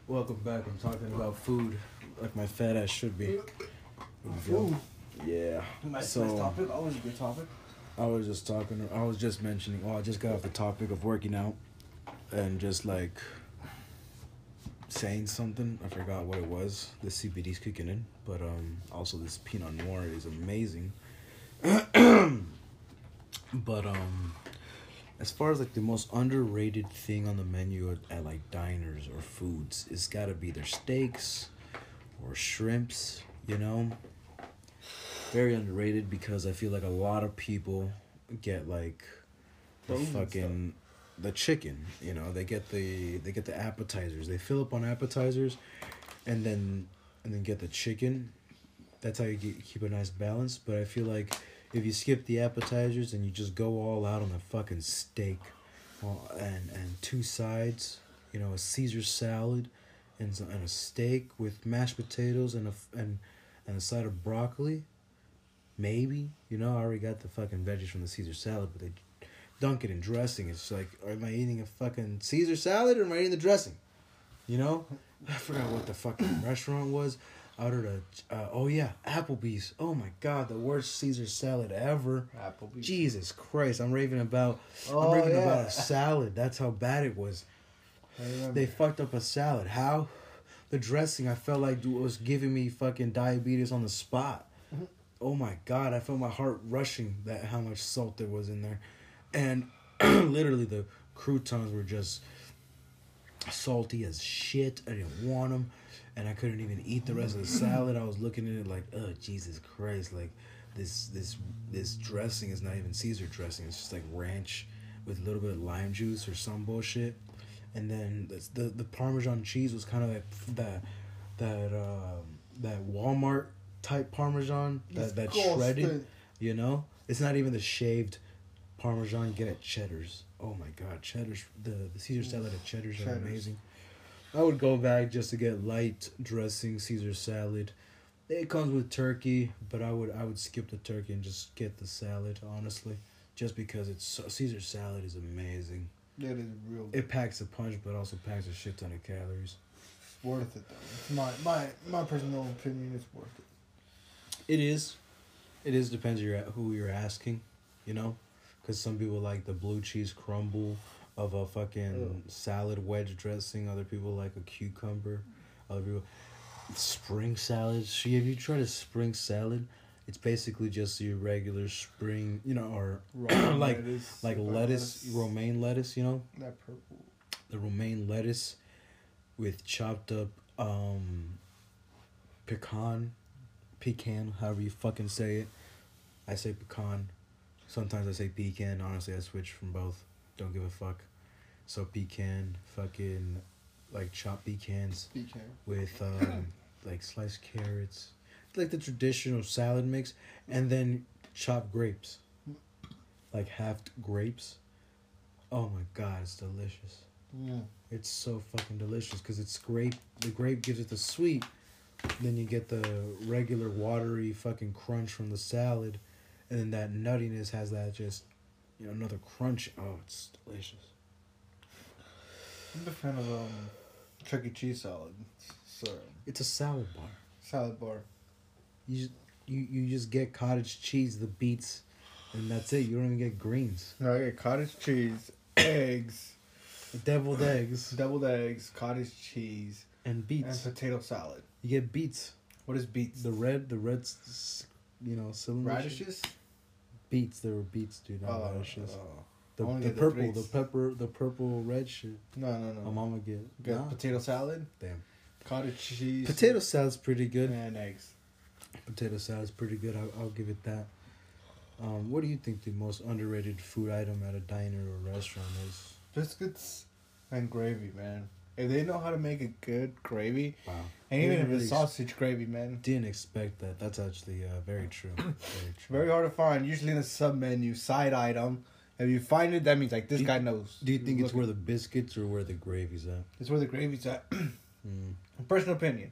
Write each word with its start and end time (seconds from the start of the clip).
welcome 0.06 0.40
back. 0.44 0.64
I'm 0.66 0.78
talking 0.78 1.12
about 1.14 1.36
food 1.36 1.78
like 2.20 2.34
my 2.36 2.46
fat 2.46 2.76
ass 2.76 2.90
should 2.90 3.18
be. 3.18 3.38
Food. 4.42 4.76
Yeah. 5.26 5.62
Nice, 5.84 6.08
so, 6.08 6.24
nice 6.24 6.38
topic. 6.38 6.68
Oh, 6.70 6.74
Always 6.74 6.96
a 6.96 7.00
good 7.00 7.16
topic. 7.18 7.44
I 7.98 8.06
was 8.06 8.26
just 8.26 8.46
talking. 8.46 8.88
I 8.94 9.02
was 9.02 9.16
just 9.16 9.42
mentioning. 9.42 9.82
Oh, 9.86 9.96
I 9.98 10.02
just 10.02 10.20
got 10.20 10.34
off 10.34 10.42
the 10.42 10.48
topic 10.48 10.90
of 10.90 11.04
working 11.04 11.34
out, 11.34 11.54
and 12.30 12.58
just 12.58 12.86
like 12.86 13.20
saying 14.88 15.26
something. 15.26 15.78
I 15.84 15.88
forgot 15.88 16.24
what 16.24 16.38
it 16.38 16.46
was. 16.46 16.90
The 17.02 17.10
CBD's 17.10 17.58
kicking 17.58 17.88
in, 17.88 18.04
but 18.26 18.40
um, 18.40 18.78
also 18.90 19.18
this 19.18 19.38
Pinot 19.44 19.74
Noir 19.74 20.04
is 20.04 20.24
amazing. 20.24 20.92
but 21.62 22.46
um, 23.86 24.34
as 25.20 25.30
far 25.30 25.50
as 25.52 25.60
like 25.60 25.74
the 25.74 25.80
most 25.80 26.08
underrated 26.12 26.90
thing 26.90 27.28
on 27.28 27.36
the 27.36 27.44
menu 27.44 27.90
at, 27.90 27.98
at 28.18 28.24
like 28.24 28.50
diners 28.50 29.08
or 29.14 29.20
foods, 29.20 29.86
it's 29.90 30.06
got 30.06 30.26
to 30.26 30.34
be 30.34 30.50
their 30.50 30.64
steaks 30.64 31.50
or 32.26 32.34
shrimps. 32.34 33.22
You 33.46 33.58
know, 33.58 33.90
very 35.32 35.54
underrated 35.54 36.10
because 36.10 36.46
I 36.46 36.52
feel 36.52 36.70
like 36.70 36.84
a 36.84 36.88
lot 36.88 37.24
of 37.24 37.34
people 37.36 37.90
get 38.42 38.68
like 38.68 39.02
the 39.86 39.94
Bones 39.94 40.08
fucking 40.10 40.74
the 41.18 41.32
chicken. 41.32 41.86
You 42.00 42.14
know, 42.14 42.32
they 42.32 42.44
get 42.44 42.70
the 42.70 43.18
they 43.18 43.32
get 43.32 43.46
the 43.46 43.56
appetizers. 43.56 44.28
They 44.28 44.38
fill 44.38 44.60
up 44.60 44.72
on 44.74 44.84
appetizers, 44.84 45.56
and 46.26 46.44
then 46.44 46.86
and 47.24 47.32
then 47.32 47.42
get 47.42 47.58
the 47.58 47.68
chicken. 47.68 48.32
That's 49.00 49.18
how 49.18 49.24
you 49.24 49.36
get, 49.36 49.64
keep 49.64 49.82
a 49.82 49.88
nice 49.88 50.10
balance. 50.10 50.58
But 50.58 50.76
I 50.76 50.84
feel 50.84 51.06
like 51.06 51.34
if 51.72 51.84
you 51.84 51.92
skip 51.92 52.26
the 52.26 52.40
appetizers 52.40 53.14
and 53.14 53.24
you 53.24 53.30
just 53.30 53.54
go 53.54 53.82
all 53.82 54.06
out 54.06 54.22
on 54.22 54.30
the 54.30 54.38
fucking 54.38 54.82
steak, 54.82 55.38
well, 56.02 56.30
and 56.38 56.70
and 56.70 57.00
two 57.00 57.22
sides, 57.22 57.98
you 58.32 58.40
know, 58.40 58.52
a 58.52 58.58
Caesar 58.58 59.02
salad, 59.02 59.68
and 60.18 60.38
and 60.40 60.64
a 60.64 60.68
steak 60.68 61.30
with 61.38 61.64
mashed 61.64 61.96
potatoes 61.96 62.54
and 62.54 62.68
a 62.68 62.72
and 62.96 63.18
and 63.66 63.76
a 63.76 63.80
side 63.80 64.04
of 64.04 64.22
broccoli, 64.24 64.82
maybe 65.82 66.30
you 66.48 66.56
know 66.56 66.76
I 66.76 66.80
already 66.80 67.00
got 67.00 67.20
the 67.20 67.28
fucking 67.28 67.64
veggies 67.64 67.88
from 67.88 68.00
the 68.00 68.08
Caesar 68.08 68.32
salad, 68.32 68.70
but 68.72 68.80
they 68.80 68.92
dunk 69.60 69.84
it 69.84 69.90
in 69.90 70.00
dressing. 70.00 70.48
It's 70.48 70.70
like, 70.70 70.88
am 71.06 71.24
I 71.24 71.32
eating 71.32 71.60
a 71.60 71.66
fucking 71.66 72.20
Caesar 72.22 72.56
salad 72.56 72.96
or 72.96 73.04
am 73.04 73.12
I 73.12 73.18
eating 73.18 73.32
the 73.32 73.36
dressing? 73.36 73.76
You 74.46 74.58
know, 74.58 74.86
I 75.28 75.34
forgot 75.34 75.68
what 75.70 75.86
the 75.86 75.94
fucking 75.94 76.42
restaurant 76.46 76.90
was. 76.90 77.18
I 77.58 77.66
ordered 77.66 78.02
a, 78.30 78.34
uh, 78.34 78.48
oh 78.50 78.66
yeah, 78.66 78.92
Applebee's. 79.06 79.74
Oh 79.78 79.94
my 79.94 80.08
god, 80.20 80.48
the 80.48 80.56
worst 80.56 80.96
Caesar 80.96 81.26
salad 81.26 81.70
ever. 81.70 82.26
Applebee's. 82.36 82.86
Jesus 82.86 83.30
Christ, 83.30 83.80
I'm 83.80 83.92
raving 83.92 84.20
about. 84.20 84.58
Oh, 84.90 85.12
I'm 85.12 85.18
raving 85.18 85.34
yeah. 85.34 85.42
about 85.42 85.66
a 85.66 85.70
salad. 85.90 86.34
That's 86.34 86.58
how 86.58 86.70
bad 86.70 87.04
it 87.04 87.16
was. 87.16 87.44
They 88.52 88.66
fucked 88.66 89.00
up 89.00 89.14
a 89.14 89.20
salad. 89.20 89.66
How? 89.66 90.08
The 90.70 90.78
dressing, 90.78 91.28
I 91.28 91.34
felt 91.34 91.60
like 91.60 91.84
was 91.84 92.16
giving 92.16 92.54
me 92.54 92.68
fucking 92.68 93.12
diabetes 93.12 93.72
on 93.72 93.82
the 93.82 93.88
spot. 93.88 94.46
Oh 95.22 95.34
my 95.34 95.56
god, 95.64 95.94
I 95.94 96.00
felt 96.00 96.18
my 96.18 96.28
heart 96.28 96.60
rushing 96.68 97.16
that 97.24 97.44
how 97.44 97.60
much 97.60 97.78
salt 97.78 98.16
there 98.16 98.26
was 98.26 98.48
in 98.48 98.60
there, 98.60 98.80
and 99.32 99.68
literally 100.02 100.64
the 100.64 100.84
croutons 101.14 101.72
were 101.72 101.84
just 101.84 102.22
salty 103.50 104.04
as 104.04 104.20
shit. 104.20 104.82
I 104.86 104.90
didn't 104.90 105.28
want 105.28 105.52
them, 105.52 105.70
and 106.16 106.28
I 106.28 106.32
couldn't 106.32 106.60
even 106.60 106.82
eat 106.84 107.06
the 107.06 107.14
rest 107.14 107.36
of 107.36 107.42
the 107.42 107.46
salad. 107.46 107.96
I 107.96 108.02
was 108.02 108.18
looking 108.18 108.48
at 108.48 108.66
it 108.66 108.66
like, 108.66 108.84
oh 108.96 109.12
Jesus 109.20 109.60
Christ, 109.60 110.12
like 110.12 110.30
this 110.74 111.06
this 111.06 111.36
this 111.70 111.94
dressing 111.94 112.50
is 112.50 112.60
not 112.60 112.76
even 112.76 112.92
Caesar 112.92 113.26
dressing. 113.26 113.66
It's 113.66 113.78
just 113.78 113.92
like 113.92 114.02
ranch 114.12 114.66
with 115.06 115.20
a 115.20 115.24
little 115.24 115.40
bit 115.40 115.50
of 115.50 115.62
lime 115.62 115.92
juice 115.92 116.28
or 116.28 116.34
some 116.34 116.64
bullshit. 116.64 117.14
And 117.74 117.90
then 117.90 118.28
the 118.28 118.62
the, 118.62 118.68
the 118.70 118.84
Parmesan 118.84 119.44
cheese 119.44 119.72
was 119.72 119.84
kind 119.84 120.04
of 120.04 120.10
like 120.10 120.24
that 120.56 120.84
that 121.38 121.72
um, 121.72 122.38
that 122.60 122.86
Walmart 122.86 123.46
type 123.82 124.10
Parmesan 124.12 124.82
that 124.92 125.16
that 125.16 125.34
shredded. 125.34 126.06
You 126.38 126.54
know, 126.54 126.84
it's 127.08 127.20
not 127.20 127.36
even 127.36 127.52
the 127.52 127.60
shaved 127.60 128.18
Parmesan 128.78 129.28
you 129.28 129.32
get 129.32 129.48
at 129.48 129.60
Cheddar's. 129.60 130.24
Oh 130.40 130.56
my 130.58 130.66
God, 130.76 131.02
Cheddar's 131.02 131.44
the 131.62 131.90
the 131.92 131.98
Caesar 131.98 132.28
salad 132.28 132.52
at 132.52 132.64
Cheddar's, 132.64 133.00
are 133.06 133.12
amazing. 133.12 133.58
I 134.34 134.42
would 134.42 134.58
go 134.58 134.76
back 134.76 135.10
just 135.10 135.30
to 135.30 135.36
get 135.36 135.64
light 135.64 136.10
dressing 136.20 136.78
Caesar 136.78 137.14
salad. 137.14 137.72
It 138.28 138.48
comes 138.48 138.72
with 138.72 138.90
turkey, 138.90 139.52
but 139.70 139.82
I 139.82 139.92
would 139.92 140.10
I 140.10 140.24
would 140.24 140.38
skip 140.38 140.70
the 140.70 140.78
turkey 140.78 141.12
and 141.12 141.22
just 141.22 141.54
get 141.54 141.78
the 141.78 141.86
salad 141.86 142.40
honestly, 142.56 142.96
just 143.34 143.54
because 143.54 143.88
it's 143.88 144.04
so, 144.04 144.26
Caesar 144.28 144.60
salad 144.60 145.04
is 145.04 145.16
amazing. 145.16 145.88
That 146.18 146.38
is 146.38 146.46
real. 146.68 146.88
It 146.92 147.08
packs 147.08 147.40
a 147.40 147.44
punch, 147.44 147.78
but 147.84 147.94
also 147.94 148.16
packs 148.24 148.46
a 148.46 148.52
shit 148.52 148.78
ton 148.78 148.92
of 148.92 149.02
calories. 149.02 149.56
It's 150.02 150.24
worth 150.24 150.56
it 150.56 150.62
though. 150.68 150.74
It's 150.98 151.10
my 151.10 151.30
my 151.44 151.66
my 151.88 152.04
personal 152.04 152.42
opinion. 152.58 152.92
It's 152.94 153.06
worth 153.14 153.28
it. 153.38 153.44
It 154.52 154.60
is, 154.60 154.96
it 155.64 155.74
is 155.74 155.88
depends 155.88 156.20
who 156.20 156.74
you're 156.74 156.90
asking, 156.90 157.40
you 157.86 157.94
know, 157.94 158.16
because 158.60 158.78
some 158.78 158.98
people 158.98 159.18
like 159.18 159.46
the 159.46 159.54
blue 159.54 159.80
cheese 159.80 160.12
crumble 160.12 160.76
of 161.16 161.32
a 161.32 161.46
fucking 161.46 162.24
salad 162.28 162.86
wedge 162.86 163.16
dressing. 163.16 163.66
Other 163.66 163.84
people 163.84 164.10
like 164.10 164.32
a 164.36 164.40
cucumber. 164.40 165.22
Other 165.70 165.80
people 165.80 166.02
spring 166.74 167.34
salad. 167.34 167.86
See, 167.86 168.14
have 168.16 168.26
you 168.26 168.36
tried 168.36 168.60
a 168.60 168.66
spring 168.66 169.14
salad? 169.14 169.66
It's 170.06 170.18
basically 170.18 170.68
just 170.68 171.00
your 171.00 171.16
regular 171.16 171.68
spring, 171.68 172.42
you 172.44 172.52
know, 172.52 172.74
or 172.74 173.00
like 173.14 173.78
lettuce, 173.78 174.22
like 174.22 174.36
lettuce, 174.36 175.02
lettuce. 175.02 175.08
romaine 175.14 175.62
lettuce, 175.62 175.96
you 175.96 176.02
know, 176.02 176.20
That 176.36 176.60
purple. 176.60 176.98
the 177.48 177.58
romaine 177.58 178.06
lettuce 178.06 178.56
with 179.38 179.64
chopped 179.64 180.12
up 180.12 180.28
um 180.58 181.38
pecan 182.46 183.12
pecan 183.82 184.32
however 184.40 184.60
you 184.60 184.70
fucking 184.70 185.08
say 185.08 185.38
it 185.38 185.48
i 186.28 186.36
say 186.36 186.52
pecan 186.52 187.08
sometimes 187.66 188.06
i 188.06 188.12
say 188.12 188.28
pecan 188.28 188.80
honestly 188.80 189.12
i 189.12 189.18
switch 189.18 189.50
from 189.50 189.72
both 189.72 190.04
don't 190.36 190.52
give 190.52 190.62
a 190.62 190.70
fuck 190.70 191.00
so 191.66 191.84
pecan 191.84 192.56
fucking 192.76 193.36
like 193.92 194.12
chopped 194.12 194.44
pecans 194.44 195.08
Pecan. 195.12 195.42
with 195.66 196.00
um 196.00 196.46
like 196.84 197.02
sliced 197.02 197.40
carrots 197.42 198.10
like 198.54 198.70
the 198.70 198.78
traditional 198.78 199.42
salad 199.42 199.84
mix 199.84 200.14
and 200.48 200.70
then 200.70 201.04
chopped 201.34 201.72
grapes 201.72 202.18
like 203.34 203.48
halved 203.48 203.90
grapes 204.00 204.56
oh 205.50 205.68
my 205.74 205.82
god 205.94 206.18
it's 206.22 206.36
delicious 206.36 206.98
Mm. 207.34 207.62
it's 207.90 208.10
so 208.10 208.42
fucking 208.54 208.76
delicious 208.76 209.18
because 209.22 209.38
it's 209.38 209.56
grape. 209.56 209.94
The 210.20 210.28
grape 210.28 210.60
gives 210.60 210.78
it 210.80 210.90
the 210.90 210.98
sweet. 210.98 211.42
Then 212.20 212.36
you 212.36 212.44
get 212.44 212.68
the 212.68 212.82
regular 213.26 213.68
watery 213.68 214.32
fucking 214.32 214.72
crunch 214.74 215.12
from 215.12 215.30
the 215.30 215.36
salad, 215.36 215.98
and 216.50 216.58
then 216.58 216.70
that 216.72 216.92
nuttiness 216.92 217.50
has 217.50 217.70
that 217.70 217.94
just, 217.94 218.24
you 218.80 218.86
know, 218.86 218.92
another 218.92 219.18
crunch. 219.36 219.70
Oh, 219.78 219.96
it's 220.04 220.30
delicious. 220.44 220.78
I'm 222.74 222.86
a 222.88 222.90
fan 222.90 223.16
of 223.18 223.30
um, 223.32 223.48
Chuck 224.24 224.44
E. 224.44 224.50
Cheese 224.50 224.82
salad. 224.82 225.12
So 225.66 225.92
It's 226.26 226.40
a 226.40 226.44
salad 226.44 226.86
bar. 226.94 227.04
salad 227.42 227.78
bar. 227.78 227.98
You 228.88 228.98
just, 228.98 229.10
you 229.46 229.66
you 229.70 229.88
just 229.88 230.10
get 230.10 230.32
cottage 230.32 230.80
cheese, 230.80 231.18
the 231.18 231.26
beets, 231.26 231.82
and 232.32 232.50
that's 232.50 232.72
it. 232.72 232.86
You 232.86 232.96
don't 232.96 233.06
even 233.06 233.18
get 233.18 233.38
greens. 233.38 233.94
No, 234.00 234.14
I 234.14 234.18
get 234.18 234.36
cottage 234.36 234.78
cheese, 234.78 235.30
eggs, 235.56 236.32
Deviled 237.04 237.40
eggs 237.42 237.90
deviled 237.92 238.24
eggs, 238.24 238.70
cottage 238.74 239.10
cheese, 239.20 239.84
and 240.04 240.26
beets 240.26 240.64
and 240.64 240.74
potato 240.74 241.00
salad. 241.00 241.42
You 241.62 241.68
get 241.70 241.92
beets. 241.92 242.32
What 242.66 242.76
is 242.76 242.86
beets? 242.86 243.22
The 243.22 243.32
red, 243.32 243.68
the 243.68 243.76
red, 243.78 244.06
you 245.04 245.16
know, 245.16 245.32
cylinder. 245.32 245.68
radishes. 245.70 246.22
Beets. 247.10 247.40
There 247.40 247.52
were 247.52 247.62
beets, 247.62 247.98
dude. 248.00 248.22
Not 248.22 248.30
Oh, 248.30 248.52
radishes. 248.52 248.96
oh. 248.98 249.24
The, 249.56 249.66
the 249.66 249.88
the 249.88 249.90
purple, 249.90 250.32
the 250.32 250.42
pepper, 250.50 250.94
the 250.94 251.06
purple 251.06 251.62
red 251.62 251.88
shit. 251.88 252.16
No, 252.36 252.56
no, 252.56 252.72
no. 252.72 252.80
My 252.82 252.90
mama 252.90 253.18
get. 253.18 253.62
Got 253.62 253.76
Nah, 253.76 253.84
potato 253.90 254.18
salad, 254.18 254.66
damn. 254.80 255.02
cottage 255.44 255.78
cheese, 255.78 256.26
Potato 256.26 256.58
salad's 256.58 256.96
pretty 256.96 257.26
good. 257.26 257.50
and 257.50 257.76
eggs. 257.76 258.12
Potato 258.86 259.18
salad's 259.18 259.50
pretty 259.50 259.76
good. 259.76 259.94
I'll, 259.94 260.10
I'll 260.22 260.30
give 260.30 260.48
it 260.48 260.62
that. 260.64 260.86
Um, 261.82 262.10
what 262.10 262.22
do 262.22 262.28
you 262.28 262.36
think 262.38 262.62
the 262.62 262.70
most 262.70 263.00
underrated 263.02 263.60
food 263.60 263.90
item 263.90 264.22
at 264.26 264.34
a 264.34 264.40
diner 264.40 264.78
or 264.82 265.12
restaurant 265.12 265.48
is? 265.68 265.94
Biscuits 266.14 266.86
and 267.30 267.50
gravy, 267.50 267.90
man. 267.94 268.28
If 268.56 268.70
they 268.70 268.84
know 268.84 268.98
how 268.98 269.10
to 269.10 269.18
make 269.18 269.40
a 269.40 269.46
good 269.60 269.94
gravy, 270.02 270.54
Wow. 270.66 270.74
and 271.10 271.22
even 271.22 271.38
if 271.38 271.48
really 271.48 271.60
it's 271.62 271.68
sausage 271.70 272.16
gravy, 272.16 272.46
man, 272.46 272.78
Didn't 272.82 273.06
expect 273.06 273.58
that. 273.60 273.78
That's 273.78 273.98
actually 273.98 274.44
uh, 274.44 274.60
very 274.66 274.88
true. 274.88 275.10
Very 275.16 275.34
true. 275.38 275.90
very 275.90 276.08
hard 276.10 276.24
to 276.26 276.30
find. 276.30 276.66
Usually 276.66 276.92
in 276.92 276.98
a 276.98 277.02
sub 277.02 277.34
menu, 277.36 277.74
side 277.74 278.12
item. 278.12 278.64
If 278.98 279.08
you 279.08 279.20
find 279.20 279.54
it, 279.54 279.64
that 279.64 279.78
means 279.78 279.90
like 279.90 280.08
this 280.08 280.20
Do 280.20 280.26
guy 280.26 280.38
knows. 280.38 280.78
Do 280.84 280.92
you 280.92 280.98
think 280.98 281.20
it's 281.20 281.32
where 281.34 281.46
the 281.46 281.54
biscuits 281.54 282.16
or 282.16 282.26
where 282.26 282.44
the 282.44 282.52
gravy's 282.52 283.06
at? 283.06 283.24
it's 283.40 283.50
where 283.50 283.58
the 283.60 283.66
gravy's 283.66 284.06
at? 284.06 284.24
Mm. 284.84 285.14
Personal 285.46 285.76
opinion, 285.76 286.10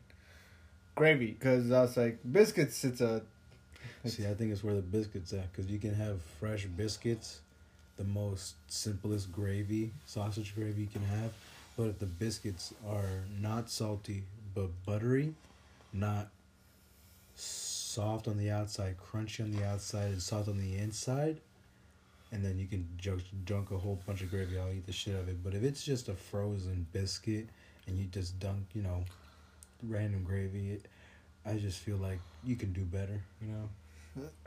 gravy, 0.94 1.32
because 1.32 1.72
I 1.72 1.82
was 1.82 1.96
like 1.96 2.18
biscuits. 2.30 2.84
It's 2.84 3.00
a 3.00 3.20
See, 4.06 4.24
I 4.28 4.34
think 4.34 4.52
it's 4.52 4.62
where 4.64 4.74
the 4.76 4.80
biscuits 4.80 5.32
at 5.32 5.50
because 5.52 5.68
you 5.70 5.80
can 5.80 5.92
have 5.94 6.20
fresh 6.38 6.66
biscuits, 6.66 7.40
the 7.96 8.04
most 8.04 8.54
simplest 8.68 9.32
gravy, 9.32 9.90
sausage 10.06 10.54
gravy 10.54 10.82
you 10.82 10.86
can 10.86 11.02
have. 11.02 11.32
But 11.76 11.84
if 11.88 11.98
the 11.98 12.06
biscuits 12.06 12.74
are 12.86 13.24
not 13.40 13.70
salty 13.70 14.24
but 14.55 14.70
buttery, 14.84 15.34
not 15.92 16.28
soft 17.34 18.28
on 18.28 18.38
the 18.38 18.51
outside, 18.51 18.97
crunchy 18.98 19.40
on 19.40 19.51
the 19.51 19.64
outside, 19.64 20.10
and 20.10 20.22
soft 20.22 20.48
on 20.48 20.59
the 20.59 20.76
inside, 20.76 21.40
and 22.32 22.44
then 22.44 22.59
you 22.59 22.66
can 22.66 22.88
junk, 22.98 23.22
dunk 23.44 23.70
a 23.70 23.78
whole 23.78 24.01
bunch 24.06 24.22
of 24.22 24.30
gravy. 24.30 24.59
I'll 24.59 24.72
eat 24.72 24.86
the 24.86 24.92
shit 24.92 25.14
out 25.14 25.22
of 25.22 25.28
it. 25.28 25.42
But 25.42 25.55
if 25.55 25.62
it's 25.62 25.82
just 25.82 26.09
a 26.09 26.14
frozen 26.14 26.86
biscuit 26.92 27.48
and 27.86 27.98
you 27.98 28.05
just 28.06 28.38
dunk, 28.38 28.66
you 28.74 28.82
know, 28.82 29.05
random 29.82 30.22
gravy, 30.22 30.72
it, 30.72 30.86
I 31.44 31.55
just 31.55 31.78
feel 31.78 31.97
like 31.97 32.20
you 32.44 32.56
can 32.56 32.72
do 32.72 32.82
better. 32.82 33.20
You 33.40 33.48
know. 33.48 33.68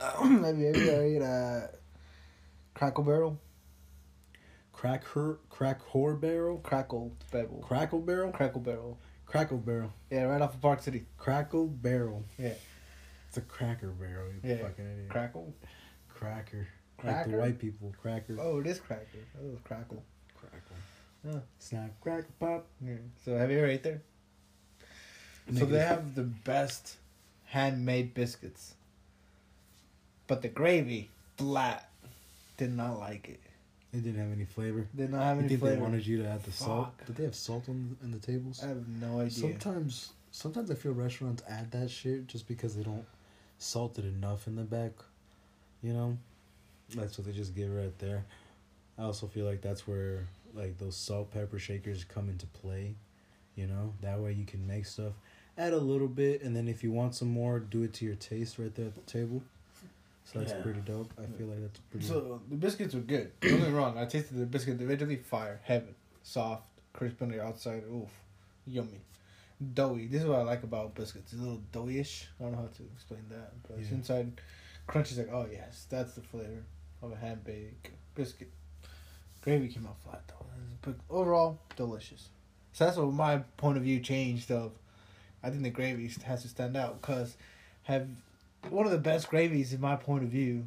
Have 0.00 0.58
you 0.58 0.68
ever 0.68 1.02
ate 1.02 1.22
a 1.22 1.70
Crackle 2.74 3.04
Barrel? 3.04 3.38
Crack 4.74 5.04
her, 5.14 5.38
crack 5.48 5.80
whore 5.92 6.20
barrel, 6.20 6.58
Crackle 6.58 7.16
Barrel. 7.30 7.64
crackle 7.66 8.00
barrel, 8.00 8.32
Crackle 8.32 8.60
Barrel. 8.60 8.98
crackle 9.24 9.56
barrel, 9.58 9.92
Yeah, 10.10 10.24
right 10.24 10.42
off 10.42 10.54
of 10.54 10.60
Park 10.60 10.82
City. 10.82 11.06
crackle 11.16 11.66
barrel. 11.68 12.24
Yeah. 12.38 12.54
It's 13.28 13.36
a 13.38 13.40
cracker 13.40 13.88
barrel. 13.90 14.30
You 14.32 14.40
Yeah. 14.42 14.56
fucking 14.68 14.84
idiot. 14.92 15.08
Crackle. 15.10 15.54
cracker. 16.08 16.68
Like 17.02 17.26
the 17.30 17.36
white 17.36 17.58
people, 17.58 17.94
cracker. 18.00 18.36
Oh, 18.38 18.60
it 18.60 18.66
is 18.66 18.78
Cracker. 18.80 19.18
Oh, 19.40 19.52
it's 19.52 19.60
Crackle. 19.62 20.02
Crackle. 20.36 20.76
Yeah. 21.24 21.40
Snap, 21.58 21.90
crack 22.00 22.24
pop. 22.38 22.66
yeah. 22.80 22.96
So 23.24 23.36
have 23.36 23.50
you 23.50 23.58
ever 23.58 23.66
ate 23.66 23.82
there? 23.82 24.02
So 25.54 25.66
they 25.66 25.80
have 25.80 26.14
the 26.14 26.22
best 26.22 26.96
handmade 27.46 28.14
biscuits. 28.14 28.74
but 30.26 30.40
the 30.42 30.48
gravy 30.48 31.10
flat. 31.36 31.90
Did 32.56 32.72
not 32.76 32.98
like 32.98 33.28
it. 33.28 33.40
It 33.94 34.02
didn't 34.02 34.20
have 34.20 34.32
any 34.32 34.44
flavor. 34.44 34.86
They 34.92 35.04
Did 35.04 35.12
not 35.12 35.22
have 35.22 35.28
any 35.30 35.36
You 35.36 35.40
any 35.40 35.48
think 35.50 35.60
flavor. 35.60 35.76
they 35.76 35.82
wanted 35.82 36.06
you 36.06 36.22
to 36.22 36.28
add 36.28 36.42
the 36.42 36.52
salt? 36.52 36.88
Did 37.06 37.16
they 37.16 37.24
have 37.24 37.34
salt 37.34 37.68
on 37.68 37.96
in 38.02 38.10
the 38.10 38.18
tables? 38.18 38.60
I 38.62 38.68
have 38.68 38.88
no 38.88 39.20
idea. 39.20 39.30
Sometimes, 39.30 40.12
sometimes 40.32 40.70
I 40.70 40.74
feel 40.74 40.92
restaurants 40.92 41.42
add 41.48 41.70
that 41.72 41.90
shit 41.90 42.26
just 42.26 42.48
because 42.48 42.74
they 42.74 42.82
don't 42.82 43.04
salt 43.58 43.98
it 43.98 44.04
enough 44.04 44.46
in 44.48 44.56
the 44.56 44.62
back. 44.62 44.92
You 45.82 45.92
know, 45.92 46.18
that's 46.94 47.16
what 47.18 47.26
they 47.26 47.32
just 47.32 47.54
give 47.54 47.70
right 47.72 47.96
there. 47.98 48.24
I 48.98 49.02
also 49.02 49.26
feel 49.26 49.46
like 49.46 49.60
that's 49.60 49.86
where 49.86 50.26
like 50.54 50.78
those 50.78 50.96
salt 50.96 51.32
pepper 51.32 51.58
shakers 51.58 52.04
come 52.04 52.28
into 52.28 52.46
play. 52.46 52.94
You 53.54 53.66
know, 53.68 53.92
that 54.02 54.18
way 54.18 54.32
you 54.32 54.44
can 54.44 54.66
make 54.66 54.86
stuff. 54.86 55.12
Add 55.56 55.72
a 55.72 55.78
little 55.78 56.08
bit, 56.08 56.42
and 56.42 56.56
then 56.56 56.66
if 56.66 56.82
you 56.82 56.90
want 56.90 57.14
some 57.14 57.28
more, 57.28 57.60
do 57.60 57.84
it 57.84 57.92
to 57.94 58.04
your 58.04 58.16
taste 58.16 58.58
right 58.58 58.74
there 58.74 58.86
at 58.86 58.94
the 58.96 59.00
table. 59.02 59.42
So 60.24 60.38
that's 60.40 60.52
Yeah. 60.52 60.62
pretty 60.62 60.80
dope. 60.80 61.12
I 61.18 61.26
feel 61.26 61.46
like 61.48 61.60
that's 61.60 61.78
pretty. 61.90 62.06
So 62.06 62.40
the 62.48 62.56
biscuits 62.56 62.94
were 62.94 63.00
good. 63.00 63.32
Don't 63.40 63.58
get 63.58 63.68
me 63.68 63.74
wrong. 63.74 63.98
I 63.98 64.06
tasted 64.06 64.36
the 64.38 64.46
biscuit 64.46 64.72
individually. 64.72 65.16
Fire, 65.16 65.60
heaven, 65.64 65.94
soft, 66.22 66.66
crisp 66.92 67.20
on 67.22 67.28
the 67.28 67.42
outside. 67.44 67.84
Oof, 67.84 68.08
yummy, 68.66 69.00
doughy. 69.74 70.06
This 70.06 70.22
is 70.22 70.26
what 70.28 70.38
I 70.38 70.42
like 70.42 70.62
about 70.62 70.94
biscuits. 70.94 71.32
It's 71.32 71.40
a 71.40 71.44
little 71.44 71.62
doughy-ish. 71.72 72.28
I 72.40 72.44
don't 72.44 72.52
know 72.52 72.58
how 72.58 72.66
to 72.68 72.82
explain 72.94 73.24
that, 73.28 73.52
but 73.68 73.78
it's 73.78 73.90
Yeah. 73.90 73.96
inside 73.96 74.40
crunchy. 74.88 75.18
Like, 75.18 75.30
oh 75.32 75.46
yes, 75.50 75.86
that's 75.90 76.14
the 76.14 76.22
flavor 76.22 76.64
of 77.02 77.12
a 77.12 77.16
hand 77.16 77.44
baked 77.44 77.90
biscuit. 78.14 78.50
Gravy 79.42 79.68
came 79.68 79.86
out 79.86 80.00
flat 80.02 80.22
though, 80.28 80.46
but 80.80 80.94
overall 81.10 81.58
delicious. 81.76 82.30
So 82.72 82.86
that's 82.86 82.96
what 82.96 83.12
my 83.12 83.38
point 83.58 83.76
of 83.76 83.82
view 83.84 84.00
changed. 84.00 84.50
Of, 84.50 84.72
I 85.42 85.50
think 85.50 85.62
the 85.62 85.70
gravy 85.70 86.08
has 86.24 86.42
to 86.42 86.48
stand 86.48 86.76
out 86.78 87.00
because 87.02 87.36
have 87.82 88.08
one 88.70 88.86
of 88.86 88.92
the 88.92 88.98
best 88.98 89.28
gravies 89.28 89.72
in 89.72 89.80
my 89.80 89.96
point 89.96 90.24
of 90.24 90.30
view 90.30 90.66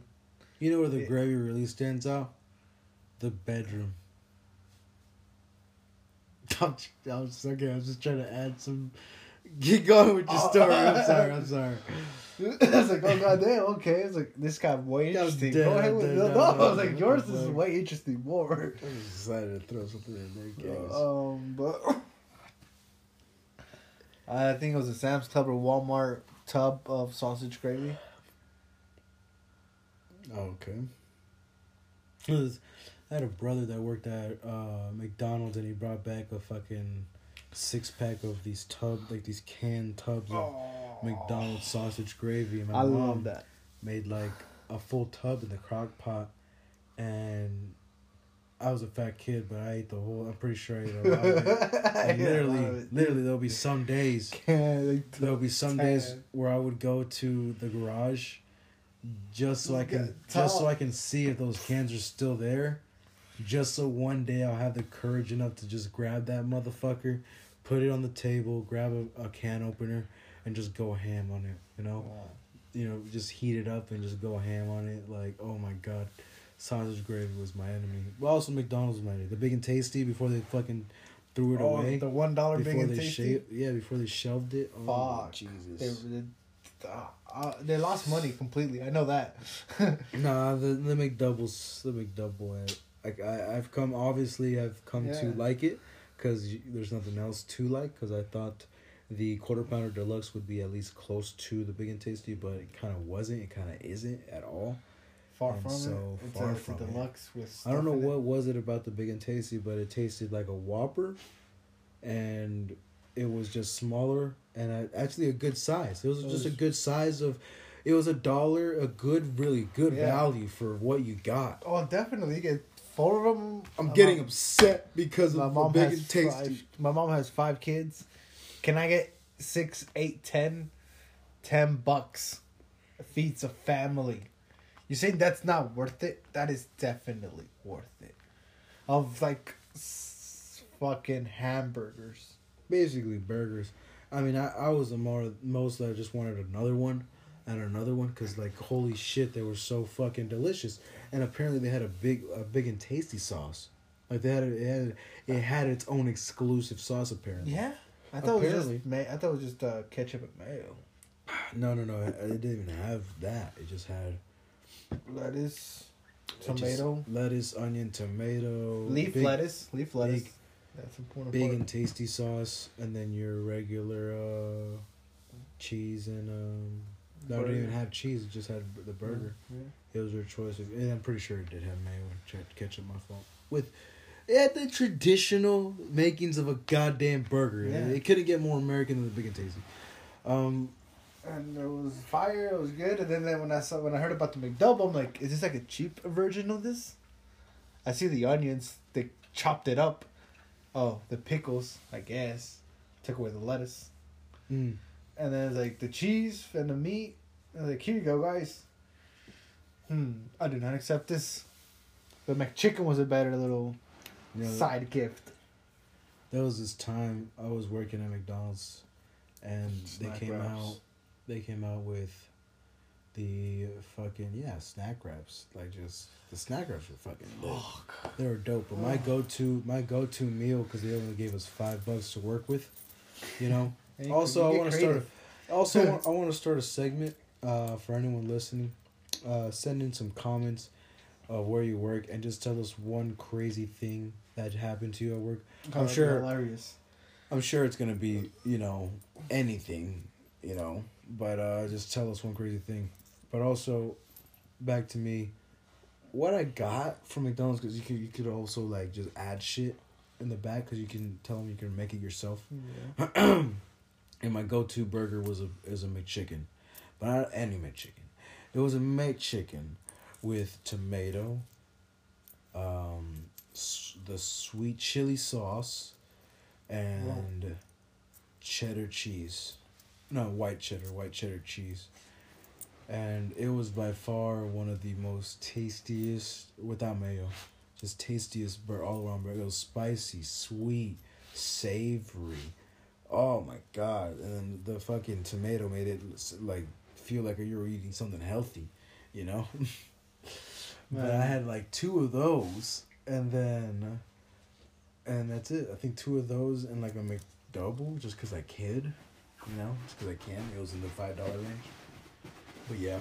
You 0.60 0.72
know 0.72 0.80
where 0.80 0.90
the 0.90 1.02
Yeah. 1.02 1.07
gravy 1.07 1.36
really 1.36 1.65
stands 1.68 2.07
out? 2.07 2.34
The 3.19 3.30
bedroom. 3.32 3.94
I'm, 6.61 6.76
I 7.11 7.19
was 7.19 7.45
okay. 7.45 7.72
I 7.72 7.76
was 7.76 7.86
just 7.86 8.02
trying 8.02 8.18
to 8.19 8.34
add 8.34 8.60
some. 8.60 8.91
Get 9.60 9.86
going 9.86 10.15
with 10.15 10.30
your 10.30 10.40
Oh. 10.41 10.49
story. 10.49 10.74
I'm 10.74 11.06
sorry. 11.06 11.32
I'm 11.32 11.45
sorry. 11.45 11.76
I 12.40 12.44
was 12.78 12.90
like, 12.91 13.03
oh 13.03 13.18
goddamn, 13.18 13.64
okay. 13.76 14.02
It's 14.02 14.15
like 14.15 14.34
this 14.38 14.60
got 14.60 14.84
way 14.84 15.07
interesting. 15.10 15.53
dead, 15.53 15.65
Go 15.65 15.78
ahead 15.78 15.95
with 15.95 16.14
no, 16.15 16.28
no, 16.28 16.40
I 16.41 16.69
was 16.69 16.78
like, 16.78 16.99
yours 16.99 17.28
is 17.30 17.49
way 17.49 17.80
interesting 17.80 18.22
more. 18.24 18.74
I 18.84 18.86
just 18.86 19.11
decided 19.26 19.61
to 19.61 19.68
throw 19.68 19.88
something 19.88 20.14
in 20.14 20.34
there, 20.36 20.76
guys. 20.76 20.94
Um, 20.95 21.56
but 21.57 21.82
I 24.28 24.53
think 24.53 24.74
it 24.76 24.78
was 24.78 24.90
a 24.90 24.94
Sam's 24.94 25.28
Club 25.28 25.48
or 25.48 25.53
Walmart 25.53 26.22
tub 26.48 26.82
of 26.88 27.14
sausage 27.14 27.61
gravy. 27.61 27.95
Oh, 30.36 30.56
okay. 30.61 30.80
Was- 32.28 32.60
I 33.10 33.14
had 33.15 33.24
a 33.24 33.28
brother 33.28 33.65
that 33.65 33.80
worked 33.80 34.06
at 34.06 34.38
uh, 34.45 34.91
McDonald's 34.94 35.56
and 35.56 35.65
he 35.65 35.72
brought 35.72 36.03
back 36.03 36.26
a 36.34 36.40
fucking 36.40 37.06
six 37.53 37.90
pack 37.90 38.22
of 38.26 38.44
these 38.44 38.65
tub 38.65 38.99
like 39.10 39.24
these 39.24 39.41
canned 39.45 39.95
tubs 39.95 40.30
of 40.30 40.53
McDonald's 41.03 41.65
sausage 41.65 42.18
gravy. 42.18 42.60
And 42.60 42.69
my 42.69 42.80
I 42.80 42.84
mom 42.84 43.07
love 43.07 43.24
that. 43.24 43.45
made 43.82 44.07
like 44.07 44.32
a 44.69 44.78
full 44.78 45.06
tub 45.06 45.41
in 45.44 45.48
the 45.49 45.56
crock 45.56 45.98
pot 45.98 46.30
and 46.98 47.74
I 48.59 48.71
was 48.71 48.81
a 48.81 48.88
fat 48.88 49.19
kid, 49.19 49.47
but 49.49 49.59
I 49.59 49.73
ate 49.73 49.89
the 49.89 49.97
whole. 49.97 50.25
I'm 50.27 50.34
pretty 50.34 50.55
sure 50.55 50.79
I 50.79 50.84
ate 50.85 50.95
a 50.95 51.09
lot 51.09 51.25
of 51.25 51.45
literally, 52.19 52.88
literally, 52.91 53.21
there'll 53.21 53.38
be 53.38 53.49
some 53.49 53.85
days. 53.85 54.34
There'll 54.47 55.38
be 55.38 55.49
some 55.49 55.77
days 55.77 56.15
where 56.31 56.51
I 56.51 56.57
would 56.57 56.79
go 56.79 57.03
to 57.03 57.53
the 57.53 57.67
garage, 57.67 58.38
just 59.31 59.65
so 59.65 59.75
I 59.75 59.84
can, 59.84 60.15
just 60.27 60.57
so. 60.57 60.65
I 60.65 60.73
can 60.73 60.91
see 60.91 61.27
if 61.27 61.38
those 61.38 61.63
cans 61.65 61.93
are 61.93 61.99
still 61.99 62.35
there. 62.35 62.81
Just 63.45 63.75
so 63.75 63.88
one 63.88 64.25
day 64.25 64.43
I'll 64.43 64.55
have 64.55 64.73
the 64.73 64.81
courage 64.81 65.31
enough 65.31 65.55
to 65.57 65.67
just 65.67 65.91
grab 65.91 66.25
that 66.25 66.45
motherfucker, 66.45 67.21
put 67.63 67.84
it 67.84 67.91
on 67.91 68.01
the 68.01 68.09
table, 68.09 68.61
grab 68.61 68.91
a, 69.17 69.25
a 69.25 69.29
can 69.29 69.61
opener, 69.61 70.07
and 70.45 70.55
just 70.55 70.73
go 70.73 70.93
ham 70.93 71.29
on 71.31 71.45
it. 71.45 71.57
You 71.77 71.84
know, 71.84 72.11
you 72.73 72.89
know, 72.89 73.01
just 73.11 73.29
heat 73.29 73.55
it 73.55 73.67
up 73.67 73.91
and 73.91 74.01
just 74.01 74.19
go 74.19 74.39
ham 74.39 74.69
on 74.69 74.88
it. 74.88 75.07
Like, 75.07 75.35
oh 75.39 75.59
my 75.59 75.73
god, 75.73 76.07
sausage 76.57 77.05
gravy 77.05 77.29
was 77.39 77.55
my 77.55 77.67
enemy. 77.69 78.03
But 78.19 78.27
also 78.27 78.51
McDonald's 78.51 78.97
was 78.97 79.05
my 79.05 79.11
enemy. 79.11 79.27
The 79.27 79.35
big 79.35 79.53
and 79.53 79.63
tasty 79.63 80.03
before 80.03 80.29
they 80.29 80.39
fucking 80.39 80.85
threw 81.35 81.55
it 81.55 81.61
Oh, 81.61 81.77
away. 81.77 81.97
the 81.97 82.09
one 82.09 82.34
dollar 82.35 82.57
big 82.57 82.65
Before 82.65 82.81
and 82.84 82.91
they 82.91 82.97
tasty. 82.97 83.23
shaved, 83.34 83.51
yeah, 83.51 83.71
before 83.71 83.97
they 83.97 84.05
shelved 84.07 84.53
it. 84.53 84.71
Oh 84.77 85.21
Fuck. 85.23 85.31
Jesus! 85.34 86.01
they, 86.03 86.21
uh, 86.88 87.07
uh, 87.34 87.53
they 87.61 87.77
lost 87.77 88.07
money 88.09 88.31
completely. 88.31 88.81
I 88.81 88.89
know 88.89 89.05
that. 89.05 89.35
Nah, 90.13 90.55
the 90.55 90.67
the 90.73 90.95
McDoubles, 90.95 91.81
the 91.84 91.91
McDouble. 91.91 92.57
I, 93.03 93.07
like 93.07 93.21
I, 93.21 93.57
I've 93.57 93.71
come 93.71 93.93
obviously 93.93 94.59
I've 94.59 94.84
come 94.85 95.05
to 95.07 95.34
like 95.38 95.63
it 95.63 95.79
because 96.17 96.51
there's 96.65 96.91
nothing 96.91 97.17
else 97.17 97.43
to 97.43 97.67
like. 97.67 97.93
Because 97.93 98.11
I 98.11 98.23
thought 98.23 98.65
the 99.11 99.38
quarter 99.38 99.63
pounder 99.63 99.89
deluxe 99.89 100.34
would 100.34 100.47
be 100.47 100.61
at 100.61 100.71
least 100.73 100.95
close 100.95 101.31
to 101.34 101.63
the 101.63 101.71
big 101.71 101.89
and 101.89 102.01
tasty, 102.01 102.34
but 102.34 102.53
it 102.53 102.73
kind 102.73 102.93
of 102.93 103.05
wasn't. 103.07 103.43
It 103.43 103.49
kind 103.51 103.69
of 103.69 103.79
isn't 103.81 104.21
at 104.31 104.43
all. 104.43 104.77
Far 105.38 105.53
And 105.53 105.61
from 105.61 105.72
so 105.72 106.18
it. 106.22 106.27
It's 106.27 106.38
far 106.38 106.49
a, 106.49 106.51
it's 106.53 106.61
from 106.61 106.73
a 106.76 106.77
it. 106.84 106.91
deluxe 106.93 107.30
with. 107.35 107.61
I 107.65 107.72
don't 107.72 107.85
know 107.85 107.93
in 107.93 108.03
it. 108.03 108.07
what 108.07 108.22
was 108.22 108.47
it 108.47 108.55
about 108.57 108.85
the 108.85 108.91
big 108.91 109.09
and 109.09 109.22
tasty, 109.22 109.57
but 109.57 109.77
it 109.77 109.89
tasted 109.89 110.31
like 110.31 110.47
a 110.47 110.53
Whopper, 110.53 111.15
and 112.03 112.76
it 113.15 113.31
was 113.31 113.49
just 113.49 113.76
smaller 113.76 114.35
and 114.55 114.72
a, 114.72 114.97
actually 114.99 115.30
a 115.30 115.34
good 115.34 115.57
size. 115.57 116.03
It 116.03 116.07
was 116.07 116.23
It 116.23 116.30
just 116.30 116.45
a 116.45 116.49
good 116.51 116.76
size 116.76 117.22
of. 117.22 117.38
It 117.85 117.93
was 117.93 118.07
a 118.07 118.14
dollar, 118.14 118.73
a 118.80 118.88
good, 118.88 119.39
really 119.39 119.69
good 119.73 119.93
Yeah. 119.93 120.07
value 120.07 120.47
for 120.47 120.76
what 120.76 121.05
you 121.05 121.15
got. 121.15 121.64
Oh, 121.65 121.85
definitely. 121.85 122.35
You 122.35 122.41
get 122.41 122.65
four 122.95 123.26
of 123.27 123.38
them. 123.38 123.64
I'm 123.80 123.88
My 123.88 123.93
getting 123.93 124.18
mom- 124.18 124.26
upset 124.26 124.93
because 124.93 125.34
My 125.35 125.45
of 125.45 125.53
mom 125.53 125.72
the 125.72 125.80
big 125.80 125.89
has 125.91 125.99
and 125.99 126.09
tasty. 126.09 126.30
five. 126.55 126.64
My 126.80 126.91
mom 126.91 127.11
has 127.11 127.30
five 127.30 127.61
kids. 127.61 128.03
Can 128.61 128.77
I 128.77 128.89
get 128.89 129.15
six, 129.39 129.85
eight, 129.95 130.22
ten? 130.23 130.69
Ten 131.43 131.77
bucks 131.77 132.41
feeds 133.14 133.45
a 133.45 133.49
family. 133.49 134.23
You 134.88 134.95
say 134.95 135.11
that's 135.11 135.43
not 135.43 135.76
worth 135.76 136.01
it? 136.03 136.23
That 136.34 136.49
is 136.49 136.68
definitely 136.77 137.45
worth 137.64 137.84
it. 138.01 138.15
Of 138.88 139.22
like 139.22 139.55
s- 139.76 140.64
fucking 140.80 141.26
hamburgers. 141.26 142.34
Basically 142.69 143.18
burgers. 143.18 143.72
I 144.11 144.22
mean, 144.22 144.35
I, 144.38 144.47
I 144.57 144.69
was 144.69 144.89
the 144.89 144.97
more 144.97 145.31
most 145.43 145.81
I 145.81 145.91
just 145.93 146.14
wanted 146.14 146.38
another 146.38 146.76
one 146.76 147.05
and 147.45 147.61
another 147.61 147.93
one 147.95 148.07
because 148.07 148.38
like 148.38 148.55
holy 148.57 148.95
shit 148.95 149.34
they 149.34 149.41
were 149.41 149.55
so 149.55 149.85
fucking 149.85 150.27
delicious 150.27 150.80
and 151.14 151.23
apparently 151.23 151.59
they 151.59 151.69
had 151.69 151.81
a 151.81 151.88
big 151.88 152.23
a 152.35 152.39
big 152.39 152.68
and 152.68 152.77
tasty 152.80 153.18
sauce 153.18 153.69
like 154.09 154.22
they 154.22 154.30
had 154.30 154.43
a, 154.43 154.47
it 154.47 154.68
had 154.68 154.95
it 155.27 155.39
had 155.41 155.68
its 155.68 155.88
own 155.88 156.09
exclusive 156.09 156.77
sauce 156.77 157.11
apparently 157.11 157.53
Yeah, 157.53 157.72
I 158.14 158.19
thought 158.19 158.43
it 158.43 158.53
was 158.53 158.68
just 158.68 158.85
ma- 158.85 158.97
I 158.97 159.03
thought 159.15 159.27
it 159.30 159.31
was 159.35 159.43
just 159.43 159.64
uh, 159.64 159.84
ketchup 159.89 160.23
and 160.23 160.47
mayo. 160.47 160.76
no 161.55 161.73
no 161.73 161.85
no 161.85 162.01
it 162.01 162.41
didn't 162.41 162.64
even 162.64 162.76
have 162.84 163.03
that 163.22 163.53
it 163.57 163.68
just 163.69 163.88
had 163.88 164.18
Lettuce, 165.09 165.85
it 166.30 166.34
just- 166.55 166.57
tomato, 166.77 167.03
lettuce 167.09 167.55
onion 167.55 167.91
tomato 167.91 168.85
leaf 168.89 169.14
big, 169.14 169.23
lettuce, 169.23 169.68
leaf 169.73 169.95
lettuce. 169.95 170.23
big- 170.23 170.31
That's 170.76 170.99
important. 170.99 171.34
big 171.34 171.41
part. 171.43 171.53
and 171.55 171.68
tasty 171.68 172.05
sauce 172.05 172.69
and 172.77 172.95
then 172.95 173.14
your 173.14 173.38
regular 173.41 174.14
uh 174.14 174.77
cheese 175.59 176.07
and 176.07 176.30
um 176.30 176.81
no, 177.30 177.39
it 177.41 177.47
didn't 177.47 177.57
even 177.64 177.72
have 177.72 177.91
cheese. 177.91 178.23
It 178.23 178.30
just 178.30 178.47
had 178.47 178.64
the 178.85 178.93
burger. 178.93 179.34
Yeah. 179.51 179.99
It 179.99 179.99
was 179.99 180.14
your 180.14 180.23
choice, 180.23 180.59
of, 180.59 180.72
and 180.72 180.91
I'm 180.93 180.99
pretty 180.99 181.19
sure 181.19 181.39
it 181.39 181.49
did 181.49 181.64
have 181.64 181.77
mayo 181.84 182.03
and 182.34 182.45
ketchup. 182.55 182.85
My 182.88 182.97
fault. 183.07 183.26
With 183.49 183.69
it 184.27 184.38
had 184.38 184.53
the 184.55 184.69
traditional 184.69 185.76
makings 185.89 186.38
of 186.38 186.47
a 186.47 186.53
goddamn 186.53 187.23
burger. 187.23 187.64
Yeah. 187.68 187.88
It 187.88 188.05
couldn't 188.05 188.26
get 188.26 188.39
more 188.39 188.57
American 188.57 188.97
than 188.97 189.05
the 189.05 189.11
Big 189.15 189.26
and 189.26 189.35
Tasty. 189.35 189.59
Um, 190.26 190.69
and 191.27 191.57
it 191.57 191.67
was 191.67 191.93
fire. 192.07 192.49
It 192.53 192.59
was 192.59 192.71
good. 192.71 192.99
And 192.99 193.09
then, 193.09 193.23
then 193.23 193.39
when 193.41 193.51
I 193.51 193.59
saw 193.59 193.79
when 193.79 193.93
I 193.93 193.97
heard 193.97 194.11
about 194.11 194.33
the 194.33 194.39
McDouble, 194.39 194.87
I'm 194.89 194.93
like, 194.93 195.21
is 195.21 195.29
this 195.31 195.41
like 195.43 195.55
a 195.55 195.59
cheap 195.61 196.01
version 196.03 196.49
of 196.51 196.63
this? 196.63 196.95
I 197.85 197.91
see 197.91 198.07
the 198.07 198.25
onions. 198.25 198.75
They 198.93 199.09
chopped 199.33 199.67
it 199.67 199.79
up. 199.79 200.05
Oh, 200.75 200.99
the 201.09 201.17
pickles. 201.17 201.77
I 201.91 201.99
guess 201.99 202.57
took 203.03 203.17
away 203.17 203.29
the 203.29 203.39
lettuce, 203.39 203.89
mm, 204.51 204.73
and 205.17 205.33
then 205.33 205.47
it's 205.47 205.57
like 205.57 205.79
the 205.79 205.87
cheese 205.87 206.45
and 206.53 206.69
the 206.69 206.75
meat. 206.75 207.15
And 207.53 207.61
I 207.61 207.65
was 207.65 207.71
like, 207.75 207.81
here 207.81 207.95
you 207.95 208.01
go, 208.01 208.21
guys. 208.21 208.61
Hmm. 209.87 210.11
I 210.39 210.49
do 210.49 210.59
not 210.59 210.73
accept 210.73 211.07
this. 211.07 211.45
The 212.25 212.35
McChicken 212.35 212.79
was 212.81 212.99
a 212.99 213.05
better 213.05 213.33
little 213.37 213.75
you 214.35 214.43
know, 214.43 214.49
side 214.49 214.89
gift. 214.89 215.31
there 216.31 216.43
was 216.43 216.59
this 216.59 216.73
time 216.73 217.31
I 217.41 217.47
was 217.47 217.67
working 217.67 218.03
at 218.03 218.09
McDonald's, 218.11 218.81
and 219.41 219.71
Snack 219.87 220.19
they 220.19 220.25
came 220.25 220.37
wraps. 220.37 220.51
out. 220.51 220.75
They 221.27 221.39
came 221.39 221.63
out 221.63 221.81
with 221.81 222.11
the 223.15 223.65
fucking 223.95 224.31
yeah 224.35 224.59
snack 224.59 224.97
wraps. 225.03 225.45
Like 225.55 225.71
just 225.73 226.07
the 226.29 226.37
snack 226.37 226.69
wraps 226.69 226.85
were 226.89 226.95
fucking 227.11 227.27
lit. 227.41 227.61
They 228.17 228.25
were 228.27 228.35
dope. 228.35 228.67
But 228.69 228.79
my 228.79 228.97
go 228.97 229.21
to 229.23 229.63
my 229.65 229.81
go 229.81 230.05
to 230.05 230.23
meal 230.23 230.63
because 230.63 230.83
they 230.83 230.93
only 230.95 231.15
gave 231.15 231.33
us 231.33 231.45
five 231.45 231.85
bucks 231.85 232.13
to 232.13 232.19
work 232.19 232.47
with. 232.47 232.69
You 233.39 233.49
know. 233.49 233.73
You- 233.99 234.13
Also, 234.13 234.53
I 234.53 234.55
want 234.59 234.71
to 234.71 234.77
start. 234.77 234.95
A, 235.49 235.51
also, 235.51 235.81
I 236.05 236.09
want- 236.09 236.29
to 236.31 236.37
start 236.37 236.59
a 236.59 236.61
segment 236.61 237.15
uh, 237.41 237.77
for 237.77 237.95
anyone 237.95 238.27
listening. 238.27 238.71
uh, 239.27 239.49
send 239.49 239.81
in 239.81 239.91
some 239.91 240.11
comments 240.11 240.69
of 241.27 241.47
where 241.47 241.63
you 241.63 241.77
work 241.77 242.05
and 242.11 242.21
just 242.21 242.43
tell 242.43 242.61
us 242.61 242.77
one 242.77 243.15
crazy 243.17 243.65
thing 243.65 244.13
that 244.35 244.53
happened 244.53 244.93
to 244.93 245.03
you 245.03 245.13
at 245.15 245.19
work. 245.19 245.39
Oh, 245.73 245.79
I'm 245.81 245.87
sure. 245.87 246.19
Hilarious. 246.19 246.75
I'm 247.31 247.41
sure 247.41 247.65
it's 247.65 247.75
gonna 247.75 247.95
be 247.95 248.29
you 248.45 248.59
know 248.59 248.91
anything, 249.31 250.03
you 250.43 250.53
know. 250.53 250.83
But 251.09 251.39
uh, 251.39 251.67
just 251.67 251.93
tell 251.93 252.09
us 252.11 252.23
one 252.23 252.34
crazy 252.35 252.57
thing. 252.57 252.89
But 253.31 253.41
also, 253.41 253.95
back 254.61 254.88
to 254.89 254.97
me, 254.97 255.31
what 256.11 256.34
I 256.34 256.43
got 256.43 256.97
from 257.07 257.23
McDonald's 257.23 257.59
because 257.61 257.77
you 257.77 257.84
could 257.84 257.97
you 257.97 258.07
could 258.07 258.27
also 258.27 258.61
like 258.61 258.91
just 258.93 259.09
add 259.15 259.41
shit 259.41 259.77
in 260.19 260.29
the 260.29 260.35
back 260.35 260.65
because 260.65 260.79
you 260.79 260.88
can 260.88 261.19
tell 261.23 261.38
them 261.38 261.49
you 261.49 261.55
can 261.55 261.75
make 261.75 261.93
it 261.93 262.01
yourself. 262.01 262.41
Yeah. 262.97 263.07
and 264.21 264.34
my 264.34 264.41
go-to 264.43 264.84
burger 264.85 265.21
was 265.21 265.41
a 265.41 265.47
is 265.65 265.84
a 265.84 265.88
McChicken, 265.88 266.41
but 266.99 267.07
not 267.07 267.29
any 267.34 267.55
McChicken. 267.55 268.05
It 268.53 268.59
was 268.59 268.73
a 268.75 268.79
McChicken 268.79 269.75
with 270.21 270.57
tomato, 270.63 271.39
um, 272.55 273.25
s- 273.53 273.95
the 274.05 274.17
sweet 274.17 274.77
chili 274.77 275.15
sauce, 275.15 275.93
and 276.69 277.55
cheddar 278.41 278.88
cheese. 278.88 279.53
No, 280.09 280.23
white 280.23 280.59
cheddar, 280.59 280.91
white 280.91 281.11
cheddar 281.11 281.41
cheese. 281.45 281.88
And 282.89 283.34
it 283.38 283.49
was 283.49 283.69
by 283.69 283.91
far 283.91 284.45
one 284.45 284.69
of 284.69 284.81
the 284.81 284.93
most 284.93 285.41
tastiest, 285.41 286.47
without 286.57 286.99
mayo, 286.99 287.27
just 287.79 287.99
tastiest 287.99 288.65
bur 288.65 288.84
all 288.84 289.05
around 289.05 289.23
burger. 289.23 289.41
It 289.41 289.45
was 289.45 289.57
spicy, 289.57 290.23
sweet, 290.23 290.95
savory. 291.34 292.53
Oh 293.11 293.41
my 293.41 293.57
god! 293.73 294.19
And 294.19 294.34
then 294.34 294.61
the 294.65 294.79
fucking 294.79 295.23
tomato 295.23 295.67
made 295.67 295.88
it 295.88 296.01
like 296.41 296.65
feel 296.95 297.23
like 297.23 297.38
you 297.39 297.57
were 297.57 297.67
eating 297.67 297.91
something 297.91 298.21
healthy, 298.21 298.67
you 299.13 299.25
know. 299.25 299.47
but 300.91 301.11
I 301.11 301.25
had 301.25 301.45
like 301.45 301.69
two 301.71 301.99
of 301.99 302.11
those, 302.11 302.84
and 303.05 303.31
then, 303.31 303.99
and 305.05 305.29
that's 305.29 305.51
it. 305.51 305.69
I 305.71 305.75
think 305.75 305.97
two 305.97 306.17
of 306.17 306.27
those 306.27 306.63
and 306.63 306.81
like 306.81 306.95
a 306.95 306.99
McDouble, 306.99 307.99
just 307.99 308.17
cause 308.17 308.34
I 308.34 308.41
could, 308.41 308.93
you 309.49 309.61
know, 309.61 309.76
just 309.86 309.99
cause 309.99 310.07
I 310.10 310.15
can. 310.15 310.41
It 310.56 310.60
was 310.60 310.74
in 310.74 310.82
the 310.82 310.90
five 310.90 311.18
dollar 311.18 311.32
range. 311.38 311.65
But 312.68 312.80
yeah, 312.80 312.99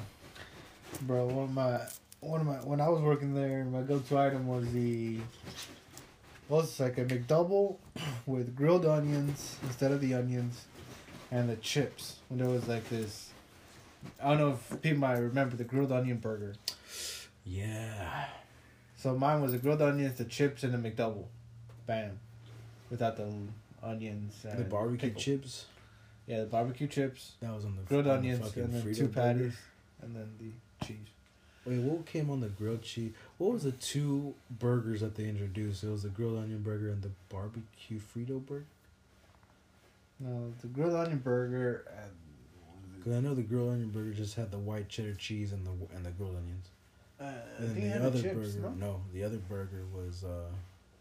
Bro, 1.03 1.27
one 1.27 1.45
of 1.45 1.53
my 1.55 1.81
one 2.21 2.41
of 2.41 2.47
my 2.47 2.55
when 2.57 2.81
I 2.81 2.89
was 2.89 3.01
working 3.03 3.35
there, 3.35 3.65
my 3.65 3.83
go-to 3.83 4.17
item 4.19 4.47
was 4.47 4.71
the 4.73 5.19
was 6.49 6.79
like 6.79 6.99
a 6.99 7.05
McDouble 7.05 7.77
with 8.27 8.55
grilled 8.55 8.87
onions 8.87 9.57
instead 9.65 9.91
of 9.93 10.01
the 10.01 10.15
onions, 10.15 10.65
and 11.31 11.49
the 11.49 11.57
chips. 11.57 12.17
And 12.31 12.41
there 12.41 12.49
was 12.49 12.69
like 12.69 12.89
this. 12.89 13.31
I 14.23 14.31
don't 14.31 14.39
know 14.39 14.51
if 14.71 14.83
people 14.83 15.01
might 15.01 15.19
remember 15.19 15.57
the 15.57 15.65
grilled 15.65 15.91
onion 15.93 16.19
burger. 16.19 16.55
yeah. 17.45 18.27
So 18.97 19.15
mine 19.17 19.43
was 19.43 19.53
the 19.53 19.59
grilled 19.59 19.83
onions, 19.83 20.17
the 20.19 20.25
chips, 20.25 20.63
and 20.65 20.73
the 20.73 20.91
McDouble. 20.91 21.27
Bam, 21.87 22.19
without 22.91 23.17
the 23.17 23.31
onions. 23.83 24.45
And 24.49 24.59
the 24.59 24.65
barbecue 24.65 25.09
pickle. 25.11 25.21
chips. 25.21 25.67
Yeah, 26.27 26.41
the 26.41 26.47
barbecue 26.47 26.89
chips, 26.89 27.33
That 27.41 27.55
was 27.55 27.65
on 27.65 27.77
the 27.77 27.83
grilled 27.83 28.07
on 28.09 28.19
onions, 28.19 28.45
fucking 28.47 28.65
and 28.65 28.73
then 28.75 28.95
two 28.95 29.09
patties, 29.09 29.55
and 30.03 30.15
then 30.17 30.29
the 30.41 30.87
cheese. 30.87 30.97
Wait, 31.65 31.79
what 31.79 32.07
came 32.07 32.31
on 32.31 32.41
the 32.41 32.49
grilled 32.49 32.83
cheese? 32.83 33.13
What 33.39 33.53
was 33.53 33.63
the 33.65 33.73
two 33.73 34.35
burgers 34.59 35.01
that 35.01 35.15
they 35.17 35.29
introduced? 35.29 35.83
It 35.85 35.89
was 35.89 36.03
the 36.05 36.09
grilled 36.09 36.39
onion 36.39 36.63
burger 36.63 36.91
and 36.91 37.03
the 37.03 37.11
barbecue 37.29 37.99
Frito 38.01 38.45
burger. 38.45 38.65
No, 40.21 40.53
the 40.61 40.69
grilled 40.69 40.95
onion 40.95 41.19
burger 41.19 41.85
and 42.01 42.11
Cause 43.05 43.15
I 43.15 43.21
know 43.21 43.35
the 43.35 43.43
grilled 43.43 43.71
onion 43.71 43.91
burger 43.91 44.13
just 44.13 44.35
had 44.35 44.51
the 44.51 44.59
white 44.59 44.89
cheddar 44.89 45.15
cheese 45.15 45.53
and 45.53 45.65
the 45.65 45.71
and 45.95 46.05
the 46.05 46.11
grilled 46.11 46.37
onions. 46.37 46.67
Uh, 47.21 47.25
And 47.59 47.77
then 47.77 48.01
the 48.01 48.07
other 48.07 48.21
chips, 48.21 48.35
burger, 48.55 48.75
no? 48.77 48.87
no? 48.87 49.01
the 49.13 49.23
other 49.23 49.39
burger 49.39 49.85
was 49.95 50.25
uh 50.25 50.51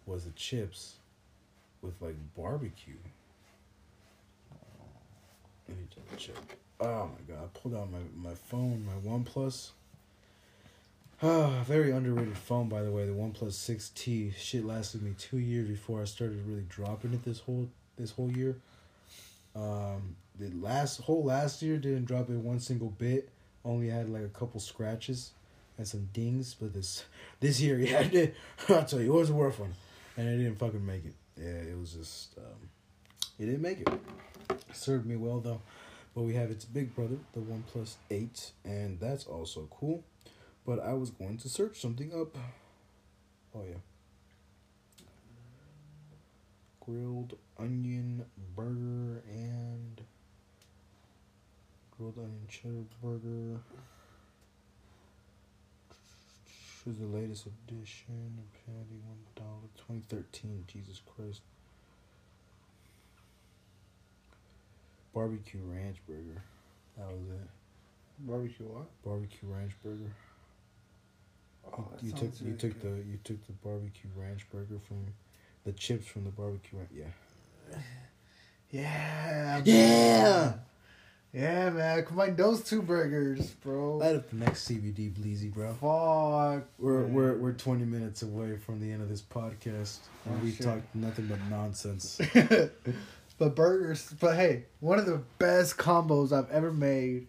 was 0.05 0.25
the 0.25 0.31
chips 0.31 0.95
with 1.81 1.99
like 2.01 2.15
barbecue. 2.37 2.93
Let 5.67 5.77
me 5.77 5.83
double 5.95 6.17
check. 6.17 6.57
Oh 6.79 7.09
my 7.09 7.33
god! 7.33 7.43
I 7.43 7.59
pulled 7.59 7.75
out 7.75 7.91
my 7.91 7.99
my 8.15 8.35
phone, 8.35 8.85
my 8.85 9.09
OnePlus. 9.09 9.71
Ah, 11.23 11.63
very 11.65 11.91
underrated 11.91 12.37
phone 12.37 12.67
by 12.67 12.81
the 12.83 12.91
way. 12.91 13.05
The 13.05 13.13
OnePlus 13.13 13.53
Six 13.53 13.89
T. 13.95 14.33
Shit 14.37 14.65
lasted 14.65 15.01
me 15.01 15.15
two 15.17 15.37
years 15.37 15.67
before 15.67 16.01
I 16.01 16.05
started 16.05 16.45
really 16.45 16.65
dropping 16.67 17.13
it 17.13 17.23
this 17.23 17.39
whole 17.39 17.69
this 17.97 18.11
whole 18.11 18.31
year. 18.31 18.57
Um, 19.55 20.17
the 20.37 20.49
last 20.51 21.01
whole 21.01 21.23
last 21.23 21.61
year 21.61 21.77
didn't 21.77 22.05
drop 22.05 22.29
it 22.29 22.35
one 22.35 22.59
single 22.59 22.89
bit. 22.89 23.29
Only 23.63 23.89
had 23.89 24.09
like 24.09 24.23
a 24.23 24.29
couple 24.29 24.59
scratches 24.59 25.31
and 25.77 25.87
some 25.87 26.09
dings, 26.13 26.55
but 26.59 26.73
this 26.73 27.05
this 27.39 27.59
year, 27.59 27.79
yeah, 27.79 27.99
I 27.99 28.03
did. 28.03 28.35
I'll 28.69 28.85
tell 28.85 28.99
you, 28.99 29.15
it 29.15 29.17
was 29.17 29.31
worth 29.31 29.59
one, 29.59 29.73
and 30.17 30.27
it 30.27 30.37
didn't 30.37 30.59
fucking 30.59 30.85
make 30.85 31.05
it. 31.05 31.13
Yeah, 31.37 31.71
it 31.71 31.77
was 31.79 31.93
just, 31.93 32.37
um, 32.37 32.69
it 33.39 33.45
didn't 33.45 33.61
make 33.61 33.81
it. 33.81 33.89
Served 34.71 35.05
me 35.05 35.15
well 35.15 35.39
though, 35.39 35.61
but 36.13 36.23
we 36.23 36.35
have 36.35 36.51
its 36.51 36.65
big 36.65 36.95
brother, 36.95 37.17
the 37.33 37.39
OnePlus 37.39 37.95
Eight, 38.11 38.51
and 38.63 38.99
that's 38.99 39.25
also 39.25 39.67
cool. 39.71 40.03
But 40.65 40.79
I 40.79 40.93
was 40.93 41.09
going 41.11 41.37
to 41.37 41.49
search 41.49 41.79
something 41.79 42.11
up. 42.13 42.35
Oh 43.55 43.63
yeah. 43.67 43.77
Grilled 46.79 47.37
onion 47.57 48.25
burger 48.55 49.23
and 49.27 50.01
grilled 51.97 52.17
onion 52.17 52.47
cheddar 52.49 52.85
burger. 53.01 53.59
is 56.87 56.99
the 56.99 57.05
latest 57.07 57.47
edition. 57.47 58.39
Patty 58.65 58.99
one 59.07 59.17
dollar, 59.35 59.69
twenty 59.77 60.01
thirteen. 60.01 60.65
Jesus 60.67 61.01
Christ. 61.15 61.41
Barbecue 65.15 65.61
ranch 65.63 65.97
burger. 66.05 66.43
That 66.97 67.07
was 67.07 67.21
it. 67.31 67.47
Barbecue 68.19 68.65
what? 68.65 68.85
Barbecue 69.03 69.47
ranch 69.49 69.71
burger. 69.81 70.11
Oh, 71.73 71.87
you 72.01 72.11
took 72.11 72.19
sounds 72.19 72.41
you 72.41 72.53
took 72.53 72.79
good. 72.81 73.05
the 73.05 73.09
you 73.11 73.17
took 73.23 73.45
the 73.47 73.53
barbecue 73.53 74.09
ranch 74.15 74.45
burger 74.51 74.77
from 74.87 75.05
the 75.63 75.71
chips 75.71 76.05
from 76.05 76.25
the 76.25 76.29
barbecue 76.31 76.77
ranch. 76.79 76.91
Yeah. 76.93 77.77
Yeah. 78.69 79.61
Yeah. 79.63 79.63
man. 79.73 80.59
Yeah, 81.33 81.69
man. 81.71 82.05
Combine 82.05 82.35
those 82.35 82.63
two 82.63 82.81
burgers, 82.81 83.51
bro. 83.51 83.97
Light 83.97 84.15
up 84.15 84.29
the 84.29 84.37
next 84.37 84.69
CBD 84.69 85.11
Bleezy, 85.13 85.51
bro. 85.53 85.69
Fuck. 85.73 86.67
We're 86.77 87.01
man. 87.01 87.13
we're 87.13 87.33
we're 87.35 87.53
twenty 87.53 87.83
minutes 87.85 88.21
away 88.21 88.57
from 88.57 88.79
the 88.79 88.91
end 88.91 89.01
of 89.01 89.09
this 89.09 89.21
podcast, 89.21 89.99
and 90.25 90.39
Oh, 90.39 90.43
we 90.43 90.51
talked 90.53 90.93
nothing 90.93 91.27
but 91.27 91.39
nonsense. 91.49 92.19
but 93.37 93.55
burgers. 93.55 94.13
But 94.19 94.35
hey, 94.35 94.65
one 94.79 94.99
of 94.99 95.05
the 95.05 95.21
best 95.39 95.77
combos 95.77 96.31
I've 96.31 96.51
ever 96.51 96.71
made. 96.71 97.27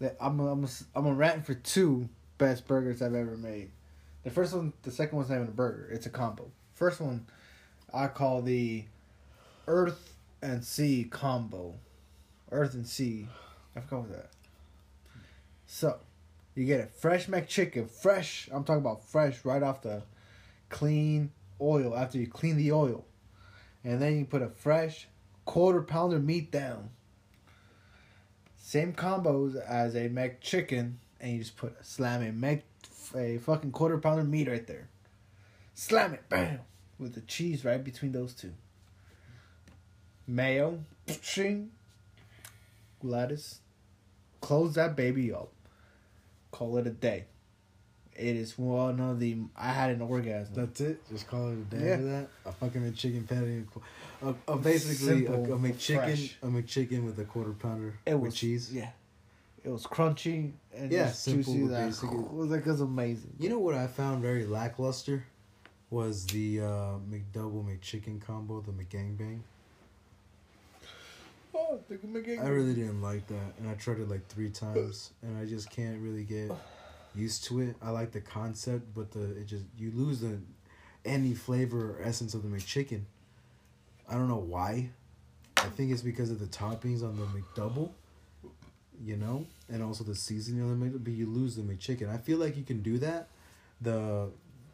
That 0.00 0.16
I'm 0.20 0.40
I'm 0.40 0.64
a, 0.64 0.68
I'm 0.96 1.06
a 1.06 1.12
rant 1.12 1.46
for 1.46 1.54
two 1.54 2.08
best 2.38 2.66
burgers 2.66 3.02
I've 3.02 3.14
ever 3.14 3.36
made. 3.36 3.70
The 4.24 4.30
first 4.30 4.54
one, 4.54 4.72
the 4.82 4.90
second 4.90 5.16
one's 5.16 5.30
not 5.30 5.36
even 5.36 5.48
a 5.48 5.52
burger. 5.52 5.88
It's 5.92 6.06
a 6.06 6.10
combo. 6.10 6.50
First 6.74 7.00
one, 7.00 7.26
I 7.92 8.08
call 8.08 8.42
the 8.42 8.84
Earth 9.66 10.14
and 10.40 10.64
Sea 10.64 11.06
combo. 11.08 11.74
Earth 12.50 12.74
and 12.74 12.86
Sea. 12.86 13.28
I 13.76 13.80
forgot 13.80 14.00
what 14.00 14.10
that. 14.12 14.30
So, 15.66 15.98
you 16.54 16.64
get 16.66 16.80
a 16.80 16.86
fresh 16.86 17.26
McChicken, 17.26 17.88
fresh. 17.88 18.48
I'm 18.52 18.64
talking 18.64 18.82
about 18.82 19.04
fresh, 19.04 19.44
right 19.44 19.62
off 19.62 19.82
the 19.82 20.02
clean 20.68 21.30
oil 21.60 21.96
after 21.96 22.18
you 22.18 22.26
clean 22.26 22.56
the 22.56 22.72
oil, 22.72 23.04
and 23.84 24.02
then 24.02 24.18
you 24.18 24.24
put 24.24 24.42
a 24.42 24.48
fresh 24.48 25.06
quarter 25.52 25.82
pounder 25.82 26.18
meat 26.18 26.50
down. 26.50 26.88
Same 28.56 28.94
combos 28.94 29.54
as 29.62 29.94
a 29.94 30.08
McChicken, 30.08 30.94
and 31.20 31.32
you 31.32 31.38
just 31.40 31.58
put 31.58 31.74
slam 31.84 32.22
a 32.22 32.32
Mac 32.32 32.62
a 33.14 33.36
fucking 33.36 33.70
quarter 33.70 33.98
pounder 33.98 34.24
meat 34.24 34.48
right 34.48 34.66
there. 34.66 34.88
Slam 35.74 36.14
it, 36.14 36.26
bam, 36.30 36.60
with 36.98 37.12
the 37.14 37.20
cheese 37.20 37.66
right 37.66 37.84
between 37.84 38.12
those 38.12 38.32
two. 38.32 38.54
Mayo, 40.26 40.78
shing, 41.20 41.70
lettuce. 43.02 43.60
Close 44.40 44.74
that 44.76 44.96
baby 44.96 45.34
up. 45.34 45.50
Call 46.50 46.78
it 46.78 46.86
a 46.86 46.90
day. 46.90 47.24
It 48.16 48.36
is 48.36 48.56
one 48.56 49.00
of 49.00 49.20
the. 49.20 49.36
I 49.54 49.68
had 49.68 49.90
an 49.90 50.00
orgasm. 50.00 50.54
That's 50.54 50.80
it. 50.80 51.06
Just 51.10 51.26
call 51.26 51.50
it 51.50 51.58
a 51.58 51.76
day 51.76 51.86
Yeah. 51.88 51.96
for 51.96 52.02
that. 52.04 52.28
A 52.46 52.52
fucking 52.52 52.94
chicken 52.94 53.24
patty. 53.24 53.64
A, 54.22 54.34
a, 54.52 54.56
basically 54.56 55.26
a, 55.26 55.28
Simple, 55.28 55.54
a 55.54 55.58
McChicken. 55.58 55.96
fresh. 55.96 56.36
A 56.42 56.46
McChicken 56.46 57.04
with 57.04 57.18
a 57.18 57.24
quarter 57.24 57.52
pounder 57.52 57.94
It 58.06 58.14
with 58.14 58.30
was 58.30 58.34
cheese. 58.34 58.72
Yeah, 58.72 58.90
it 59.64 59.68
was 59.70 59.84
crunchy 59.84 60.52
and 60.74 60.92
Yeah, 60.92 61.10
simple, 61.10 61.54
juicy. 61.54 61.66
That 61.68 61.86
basic. 61.86 62.10
was 62.32 62.50
like 62.50 62.60
it 62.60 62.66
was 62.66 62.80
amazing. 62.80 63.34
You 63.38 63.48
know 63.48 63.58
what 63.58 63.74
I 63.74 63.86
found 63.88 64.22
very 64.22 64.46
lackluster 64.46 65.24
was 65.90 66.26
the 66.26 66.60
uh, 66.60 66.64
McDouble 67.10 67.64
McChicken 67.64 68.20
combo, 68.20 68.60
the 68.60 68.72
McGangbang. 68.72 69.40
Oh, 71.54 71.78
the 71.88 72.38
I 72.40 72.48
really 72.48 72.74
didn't 72.74 73.02
like 73.02 73.26
that, 73.26 73.52
and 73.58 73.68
I 73.68 73.74
tried 73.74 73.98
it 73.98 74.08
like 74.08 74.26
three 74.28 74.48
times, 74.48 75.10
and 75.22 75.36
I 75.36 75.44
just 75.44 75.68
can't 75.70 75.98
really 76.00 76.24
get 76.24 76.50
used 77.14 77.44
to 77.44 77.60
it. 77.60 77.76
I 77.82 77.90
like 77.90 78.12
the 78.12 78.20
concept, 78.22 78.94
but 78.94 79.10
the 79.10 79.36
it 79.36 79.46
just 79.46 79.64
you 79.76 79.90
lose 79.94 80.20
the 80.20 80.38
any 81.04 81.34
flavor 81.34 81.96
or 81.98 82.02
essence 82.02 82.32
of 82.34 82.42
the 82.42 82.48
McChicken. 82.48 83.02
I 84.08 84.14
don't 84.14 84.28
know 84.28 84.36
why. 84.36 84.90
I 85.58 85.68
think 85.70 85.92
it's 85.92 86.02
because 86.02 86.30
of 86.30 86.40
the 86.40 86.46
toppings 86.46 87.02
on 87.02 87.16
the 87.16 87.26
McDouble, 87.26 87.92
you 89.04 89.16
know, 89.16 89.46
and 89.68 89.82
also 89.82 90.04
the 90.04 90.14
seasoning 90.14 90.62
on 90.62 90.78
the 90.78 90.86
McDouble. 90.86 91.04
But 91.04 91.12
you 91.14 91.26
lose 91.26 91.56
the 91.56 91.62
McChicken. 91.62 92.12
I 92.12 92.18
feel 92.18 92.38
like 92.38 92.56
you 92.56 92.62
can 92.64 92.82
do 92.82 92.98
that, 92.98 93.28
the 93.80 94.30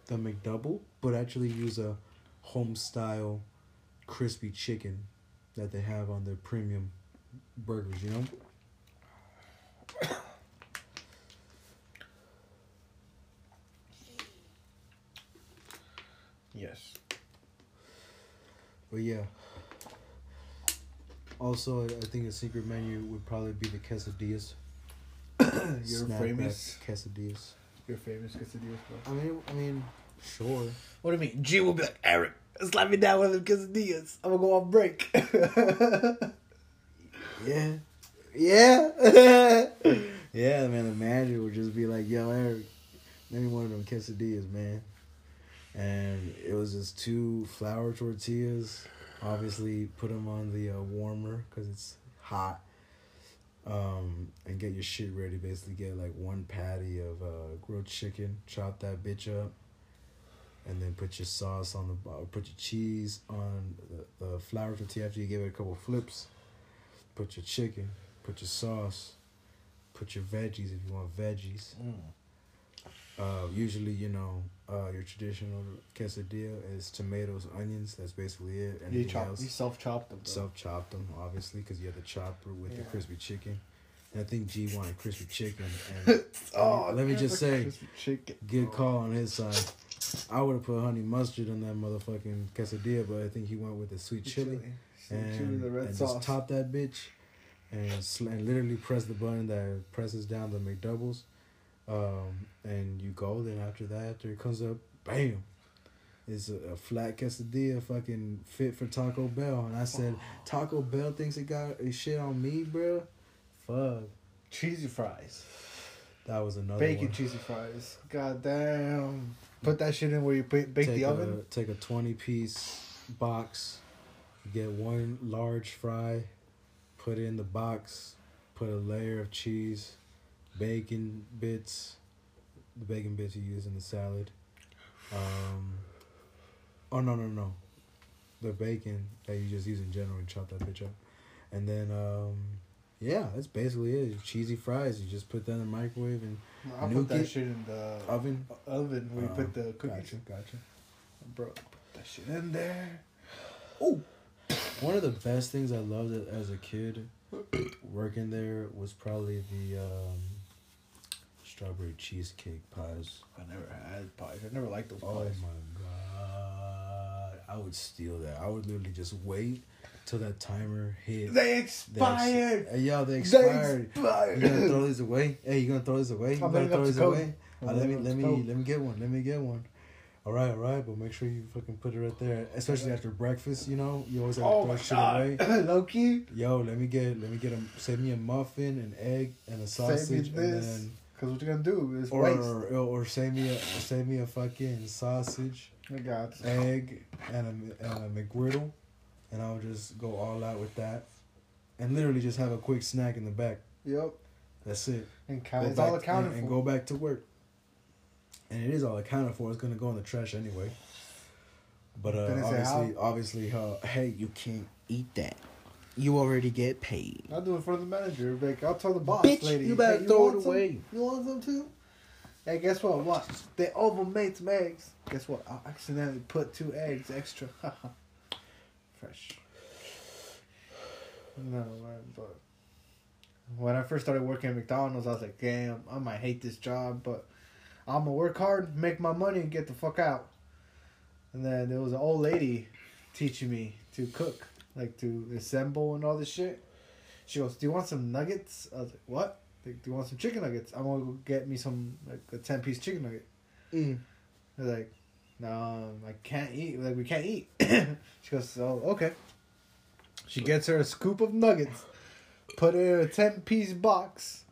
the 0.07 0.17
McDouble, 0.17 0.81
but 1.01 1.15
actually 1.15 1.49
use 1.49 1.79
a 1.79 1.97
home 2.43 2.75
style 2.77 3.41
crispy 4.07 4.51
chicken 4.51 5.01
that 5.57 5.73
they 5.73 5.81
have 5.81 6.11
on 6.11 6.25
their 6.25 6.37
premium 6.37 6.93
burgers. 7.59 8.03
You 8.03 8.11
know. 8.11 8.25
Yes. 16.55 16.98
But 18.91 19.01
yeah. 19.01 19.23
Also, 21.39 21.85
I 21.85 21.89
think 22.07 22.27
a 22.27 22.33
secret 22.33 22.67
menu 22.67 23.01
would 23.05 23.25
probably 23.27 23.53
be 23.53 23.69
the 23.69 23.79
quesadillas. 23.79 24.55
You're 25.41 25.49
Snapback 26.07 26.19
famous. 26.19 26.79
quesadillas. 26.87 27.53
You're 27.87 27.97
famous 27.99 28.35
quesadillas, 28.35 28.79
bro. 28.89 28.99
I 29.07 29.11
mean, 29.13 29.43
I 29.49 29.53
mean, 29.53 29.85
sure. 30.23 30.69
What 31.03 31.13
do 31.13 31.25
you 31.25 31.31
mean? 31.33 31.43
G 31.43 31.61
will 31.61 31.75
be 31.75 31.83
like, 31.83 31.99
Eric, 32.03 32.33
slap 32.61 32.91
me 32.91 32.97
down 32.97 33.21
with 33.21 33.33
them 33.33 33.45
quesadillas. 33.45 34.17
I'm 34.25 34.31
gonna 34.33 34.43
go 34.43 34.55
on 34.55 34.71
break. 34.71 35.09
Yeah, 37.47 37.75
yeah, 38.35 38.91
yeah. 40.33 40.67
Man, 40.67 40.87
the 40.89 40.95
manager 40.97 41.41
would 41.43 41.55
just 41.55 41.75
be 41.75 41.87
like, 41.87 42.09
"Yo, 42.09 42.29
Eric, 42.31 42.65
let 43.31 43.41
me 43.41 43.47
one 43.49 43.65
of 43.67 43.71
them 43.71 43.85
quesadillas, 43.85 44.51
man." 44.51 44.83
And 45.79 46.35
it 46.45 46.55
was 46.55 46.73
just 46.73 46.99
two 46.99 47.47
flour 47.47 47.93
tortillas. 47.93 48.85
Obviously, 49.23 49.87
put 49.97 50.09
them 50.09 50.27
on 50.27 50.53
the 50.53 50.71
uh, 50.71 50.81
warmer 50.81 51.45
because 51.49 51.69
it's 51.69 51.95
hot. 52.21 52.61
Um, 53.65 54.29
and 54.45 54.59
get 54.59 54.73
your 54.73 54.83
shit 54.83 55.11
ready. 55.15 55.37
Basically, 55.37 55.75
get 55.75 55.97
like 55.97 56.15
one 56.17 56.45
patty 56.49 56.99
of 56.99 57.23
uh, 57.23 57.55
grilled 57.65 57.87
chicken. 57.87 58.39
Chop 58.49 58.81
that 58.81 59.05
bitch 59.05 59.29
up. 59.29 59.53
And 60.67 60.83
then 60.83 60.95
put 60.95 61.19
your 61.21 61.27
sauce 61.27 61.77
on 61.77 61.89
the 61.89 62.11
put 62.27 62.47
your 62.47 62.57
cheese 62.57 63.21
on 63.31 63.77
the, 64.21 64.27
the 64.27 64.39
flour 64.39 64.75
tortilla 64.75 65.07
after 65.07 65.21
you 65.21 65.27
give 65.27 65.43
it 65.43 65.47
a 65.47 65.51
couple 65.51 65.77
flips. 65.77 66.27
Put 67.15 67.37
your 67.37 67.45
chicken, 67.45 67.89
put 68.25 68.41
your 68.41 68.49
sauce, 68.49 69.13
put 69.95 70.15
your 70.15 70.25
veggies 70.25 70.67
if 70.67 70.79
you 70.87 70.93
want 70.93 71.17
veggies. 71.17 71.75
Uh, 73.19 73.49
usually, 73.53 73.91
you 73.93 74.09
know, 74.09 74.43
uh, 74.69 74.91
your 74.93 75.03
traditional 75.03 75.65
quesadilla 75.95 76.57
is 76.77 76.91
tomatoes, 76.91 77.47
onions. 77.57 77.95
That's 77.97 78.13
basically 78.13 78.59
it. 78.59 78.81
you 78.81 78.87
Anything 78.87 79.09
chop, 79.09 79.27
else? 79.29 79.43
you 79.43 79.49
self 79.49 79.79
chopped 79.79 80.11
them. 80.11 80.21
Self 80.25 80.55
chopped 80.55 80.93
them, 80.93 81.09
obviously, 81.19 81.61
because 81.61 81.81
you 81.81 81.87
have 81.87 81.97
the 81.97 82.03
chopper 82.03 82.53
with 82.53 82.77
the 82.77 82.83
crispy 82.83 83.17
chicken. 83.17 83.61
And 84.15 84.23
I 84.23 84.25
think 84.25 84.47
G 84.47 84.69
wanted 84.75 84.97
crispy 84.99 85.27
chicken. 85.27 85.67
And 86.07 86.25
oh, 86.57 86.93
let 86.95 87.07
me 87.07 87.15
just 87.17 87.39
say, 87.39 87.71
good 88.47 88.71
call 88.73 88.99
on 88.99 89.13
his 89.13 89.35
side. 89.35 89.57
I 90.31 90.41
would 90.41 90.55
have 90.55 90.63
put 90.63 90.81
honey 90.81 91.01
mustard 91.03 91.51
on 91.51 91.61
that 91.63 91.75
motherfucking 91.77 92.49
quesadilla, 92.55 93.07
but 93.09 93.23
I 93.23 93.29
think 93.29 93.49
he 93.49 93.57
went 93.57 93.75
with 93.75 93.91
the 93.91 93.99
sweet 93.99 94.25
chili 94.25 94.59
Sweet 95.07 95.19
and, 95.19 95.39
chili, 95.39 95.57
the 95.59 95.71
red 95.71 95.87
and 95.89 95.95
sauce. 95.97 96.15
just 96.15 96.27
top 96.27 96.49
that 96.49 96.73
bitch 96.73 97.09
and, 97.73 98.03
sl- 98.03 98.29
and 98.29 98.47
literally 98.47 98.77
press 98.77 99.05
the 99.05 99.13
button 99.13 99.47
that 99.49 99.83
presses 99.93 100.25
down 100.25 100.51
the 100.51 100.59
McDoubles. 100.59 101.23
Um, 101.89 102.47
and 102.65 103.01
you 103.01 103.11
go. 103.11 103.43
Then 103.43 103.61
after 103.67 103.87
that, 103.87 104.11
after 104.11 104.31
it 104.31 104.39
comes 104.39 104.61
up, 104.63 104.77
bam, 105.05 105.43
it's 106.27 106.51
a, 106.51 106.73
a 106.73 106.77
flat 106.77 107.17
quesadilla, 107.17 107.83
fucking 107.83 108.41
fit 108.47 108.75
for 108.75 108.87
Taco 108.87 109.29
Bell. 109.29 109.67
And 109.67 109.77
I 109.77 109.85
said, 109.85 110.15
Taco 110.45 110.83
Bell 110.83 111.13
thinks 111.13 111.39
it 111.39 111.47
got 111.47 111.81
a 111.81 111.91
shit 111.91 112.21
on 112.21 112.41
me, 112.43 112.65
bro. 112.65 113.03
Fuck, 113.67 114.05
cheesy 114.51 114.87
fries, 114.87 115.45
that 116.27 116.39
was 116.41 116.57
another 116.57 116.79
bacon 116.79 117.07
one. 117.07 117.13
cheesy 117.13 117.39
fries. 117.39 117.97
God 118.09 118.43
damn. 118.43 119.35
Put 119.63 119.79
that 119.81 119.95
shit 119.95 120.13
in 120.13 120.23
where 120.23 120.35
you 120.37 120.45
put, 120.45 120.73
bake 120.73 120.87
take 120.87 120.97
the 120.97 121.03
a, 121.03 121.11
oven. 121.11 121.45
Take 121.51 121.69
a 121.69 121.75
twenty 121.75 122.15
piece 122.15 122.87
box, 123.19 123.79
get 124.53 124.71
one 124.71 125.19
large 125.23 125.71
fry, 125.71 126.25
put 126.99 127.19
it 127.19 127.25
in 127.25 127.37
the 127.37 127.43
box, 127.45 128.15
put 128.55 128.69
a 128.69 128.77
layer 128.77 129.21
of 129.21 129.31
cheese, 129.31 129.93
bacon 130.59 131.25
bits, 131.39 131.97
the 132.77 132.85
bacon 132.85 133.15
bits 133.15 133.37
you 133.37 133.43
use 133.43 133.67
in 133.67 133.75
the 133.75 133.81
salad. 133.81 134.31
Um, 135.13 135.75
oh 136.93 137.01
no 137.01 137.15
no 137.15 137.27
no, 137.27 137.55
the 138.43 138.53
bacon 138.53 139.07
that 139.27 139.37
you 139.37 139.49
just 139.49 139.67
use 139.67 139.81
in 139.81 139.91
general 139.93 140.19
and 140.19 140.29
chop 140.29 140.49
that 140.51 140.61
bitch 140.61 140.83
up, 140.83 140.93
and 141.53 141.69
then 141.69 141.91
um, 141.91 142.37
yeah, 143.01 143.27
that's 143.35 143.47
basically 143.47 143.93
it. 143.93 144.23
Cheesy 144.23 144.57
fries. 144.57 145.01
You 145.01 145.09
just 145.09 145.29
put 145.29 145.47
that 145.47 145.53
in 145.53 145.61
the 145.61 145.65
microwave 145.65 146.23
and 146.23 146.39
I 146.81 146.93
put 146.93 147.09
that 147.09 147.21
it. 147.21 147.29
shit 147.29 147.45
in 147.45 147.65
the 147.67 147.99
oven. 148.09 148.47
oven 148.67 149.11
where 149.13 149.25
you 149.25 149.31
put 149.31 149.55
the 149.55 149.73
cookies. 149.75 150.11
Gotcha, 150.11 150.17
gotcha. 150.27 150.57
Bro, 151.35 151.47
put 151.47 151.65
that 151.95 152.07
shit 152.07 152.27
in 152.29 152.53
there. 152.53 153.01
Oh, 153.81 154.01
one 154.81 154.97
of 154.97 155.03
the 155.03 155.11
best 155.11 155.53
things 155.53 155.71
I 155.71 155.79
loved 155.79 156.29
as 156.29 156.51
a 156.51 156.57
kid 156.57 157.09
working 157.93 158.31
there 158.31 158.67
was 158.75 158.93
probably 158.93 159.45
the 159.51 159.79
um, 159.79 160.21
strawberry 161.59 161.93
cheesecake 161.99 162.63
pies. 162.71 163.19
I 163.37 163.43
never 163.53 163.67
had 163.93 164.17
pies. 164.17 164.39
I 164.49 164.55
never 164.55 164.69
liked 164.69 164.91
those 164.91 165.01
Oh 165.03 165.25
pies. 165.25 165.35
Oh 165.43 165.47
my 165.47 165.83
god, 165.83 167.39
I 167.49 167.57
would 167.57 167.75
steal 167.75 168.17
that. 168.21 168.39
I 168.41 168.49
would 168.49 168.67
literally 168.67 168.93
just 168.93 169.13
wait 169.25 169.65
till 170.07 170.21
that 170.21 170.39
timer 170.39 170.97
hit. 171.05 171.35
They 171.35 171.59
expired. 171.59 172.67
shit- 172.67 172.75
Hey, 172.75 172.79
yo, 172.83 173.05
they 173.05 173.15
They 173.15 173.19
expired. 173.19 173.87
expired. 173.87 174.41
You 174.43 174.49
gonna 174.49 174.69
throw 174.69 174.87
these 174.87 175.01
away? 175.01 175.39
Hey, 175.45 175.59
you 175.59 175.69
gonna 175.69 175.81
throw 175.81 175.97
this 175.99 176.11
away? 176.11 176.37
You 176.37 176.45
I'm 176.45 176.53
gonna 176.53 176.69
throw 176.69 176.85
this 176.87 176.99
away? 176.99 177.35
Let 177.61 177.89
me 177.89 177.97
let 177.97 178.17
me 178.17 178.25
let 178.47 178.57
me 178.57 178.63
get 178.63 178.81
one. 178.81 179.01
Let 179.01 179.11
me 179.11 179.23
get 179.23 179.41
one. 179.41 179.65
All 180.25 180.33
right, 180.35 180.51
all 180.51 180.57
right, 180.59 180.85
but 180.87 180.97
make 180.99 181.13
sure 181.13 181.27
you 181.27 181.43
fucking 181.55 181.79
put 181.79 181.95
it 181.95 181.99
right 182.01 182.17
there, 182.21 182.47
especially 182.55 182.93
after 182.93 183.09
breakfast. 183.11 183.67
You 183.67 183.77
know, 183.77 184.05
you 184.09 184.21
always 184.21 184.37
have 184.37 184.45
to 184.45 184.51
Oh 184.51 184.65
throw 184.67 184.77
shit 184.77 184.93
away. 184.99 185.37
god. 185.37 185.65
Low 185.67 185.83
key. 185.83 186.23
Yo, 186.37 186.59
let 186.59 186.79
me 186.79 186.87
get 186.87 187.21
let 187.21 187.31
me 187.31 187.37
get 187.39 187.51
a 187.53 187.59
save 187.79 187.99
me 187.99 188.13
a 188.13 188.17
muffin, 188.17 188.79
an 188.79 188.95
egg, 189.01 189.33
and 189.49 189.61
a 189.63 189.67
sausage, 189.67 190.29
and 190.29 190.37
then 190.37 190.91
Cause 191.21 191.31
what 191.31 191.41
you 191.43 191.49
gonna 191.49 191.63
do 191.63 191.99
is 192.01 192.11
or, 192.11 192.23
waste. 192.23 192.39
or 192.39 192.65
or 192.77 193.05
save 193.05 193.33
me 193.35 193.49
a 193.49 193.59
save 193.59 194.07
me 194.07 194.19
a 194.21 194.27
fucking 194.27 194.87
sausage, 194.87 195.73
I 195.93 195.99
got 195.99 196.33
egg, 196.45 197.05
and 197.33 197.75
a 197.83 197.87
and 197.87 198.19
a 198.19 198.23
McGriddle, 198.23 198.71
and 199.33 199.43
I'll 199.43 199.59
just 199.59 199.99
go 199.99 200.17
all 200.17 200.45
out 200.45 200.61
with 200.61 200.75
that, 200.77 201.07
and 201.81 201.95
literally 201.97 202.21
just 202.21 202.39
have 202.39 202.53
a 202.53 202.59
quick 202.59 202.83
snack 202.83 203.17
in 203.17 203.25
the 203.25 203.33
back. 203.33 203.59
Yep. 203.85 204.13
That's 204.65 204.87
it. 204.89 205.09
And 205.29 205.43
count. 205.45 205.65
Go 205.65 205.71
It's 205.71 205.79
all 205.81 205.93
back- 205.93 206.03
accounted 206.03 206.33
and, 206.33 206.35
for. 206.35 206.39
and 206.41 206.49
go 206.49 206.63
back 206.63 206.87
to 206.87 206.95
work. 206.95 207.25
And 208.51 208.63
it 208.63 208.71
is 208.71 208.85
all 208.85 208.97
accounted 208.99 209.35
for. 209.35 209.51
It's 209.51 209.61
gonna 209.61 209.75
go 209.75 209.91
in 209.91 209.97
the 209.97 210.03
trash 210.03 210.35
anyway. 210.35 210.71
But 212.01 212.15
uh, 212.15 212.43
obviously, 212.45 212.95
obviously, 212.97 213.53
uh, 213.53 213.85
hey, 213.87 214.15
you 214.17 214.29
can't 214.29 214.69
eat 214.89 215.13
that. 215.17 215.37
You 215.99 216.17
already 216.19 216.51
get 216.51 216.81
paid. 216.81 217.25
I'll 217.33 217.41
do 217.41 217.57
it 217.57 217.65
for 217.65 217.77
the 217.77 217.85
manager. 217.85 218.39
Like, 218.41 218.63
I'll 218.63 218.77
tell 218.77 218.95
the 218.95 219.01
boss 219.01 219.25
Bitch, 219.27 219.43
lady. 219.43 219.67
you 219.67 219.75
better 219.75 219.99
"Hey, 219.99 220.07
throw 220.07 220.25
want 220.27 220.37
it 220.37 220.43
some? 220.43 220.51
away." 220.53 220.79
You 220.93 221.01
want 221.03 221.27
some 221.27 221.41
too? 221.43 221.69
Hey, 222.45 222.59
guess 222.61 222.83
what? 222.83 223.01
What? 223.01 223.29
They 223.57 223.71
over 223.75 224.05
made 224.05 224.37
some 224.37 224.49
eggs. 224.49 224.91
Guess 225.11 225.29
what? 225.29 225.43
I 225.51 225.69
accidentally 225.69 226.21
put 226.29 226.55
two 226.55 226.73
eggs 226.75 227.11
extra. 227.11 227.49
Fresh. 229.01 229.33
No, 231.37 231.59
man, 231.59 232.01
but 232.17 232.37
when 233.57 233.75
I 233.77 233.83
first 233.83 234.05
started 234.05 234.23
working 234.23 234.51
at 234.51 234.57
McDonald's, 234.57 235.07
I 235.07 235.13
was 235.13 235.23
like, 235.23 235.39
damn, 235.39 235.83
I 235.91 235.99
might 235.99 236.19
hate 236.19 236.41
this 236.41 236.57
job, 236.57 237.03
but 237.03 237.27
I'm 237.87 238.01
gonna 238.01 238.13
work 238.13 238.39
hard, 238.39 238.77
make 238.77 239.01
my 239.01 239.13
money, 239.13 239.41
and 239.41 239.51
get 239.51 239.67
the 239.67 239.75
fuck 239.75 239.99
out. 239.99 240.29
And 241.33 241.45
then 241.45 241.69
there 241.69 241.81
was 241.81 241.93
an 241.93 241.99
old 241.99 242.21
lady 242.21 242.69
teaching 243.15 243.51
me 243.51 243.77
to 243.95 244.07
cook, 244.07 244.47
like 244.79 244.97
to 244.99 245.27
assemble 245.37 245.97
and 245.97 246.05
all 246.05 246.17
this 246.17 246.29
shit. 246.29 246.65
She 247.27 247.41
goes, 247.41 247.57
"Do 247.57 247.67
you 247.67 247.73
want 247.73 247.89
some 247.89 248.11
nuggets?" 248.13 248.69
I 248.75 248.81
was 248.81 248.93
like, 248.93 249.01
"What? 249.07 249.41
Like, 249.67 249.83
Do 249.83 249.91
you 249.91 249.97
want 249.97 250.09
some 250.09 250.19
chicken 250.19 250.41
nuggets?" 250.41 250.73
I'm 250.75 250.85
gonna 250.85 251.05
go 251.05 251.19
get 251.25 251.49
me 251.49 251.57
some 251.57 251.99
like 252.07 252.23
a 252.33 252.39
ten 252.39 252.63
piece 252.63 252.79
chicken 252.79 253.03
nugget. 253.03 253.27
Mm. 253.73 253.99
They're 254.57 254.79
like, 254.79 254.95
"No, 255.41 255.97
I 256.07 256.13
can't 256.23 256.55
eat. 256.55 256.81
Like 256.81 256.97
we 256.97 257.05
can't 257.05 257.27
eat." 257.27 257.51
she 257.61 258.31
goes, 258.31 258.57
"Oh, 258.57 258.81
okay." 258.93 259.13
She 260.27 260.41
gets 260.41 260.67
her 260.69 260.79
a 260.79 260.85
scoop 260.85 261.21
of 261.21 261.35
nuggets, 261.35 261.85
put 262.57 262.75
it 262.75 262.79
in 262.79 263.01
a 263.01 263.09
ten 263.09 263.41
piece 263.41 263.73
box, 263.73 264.45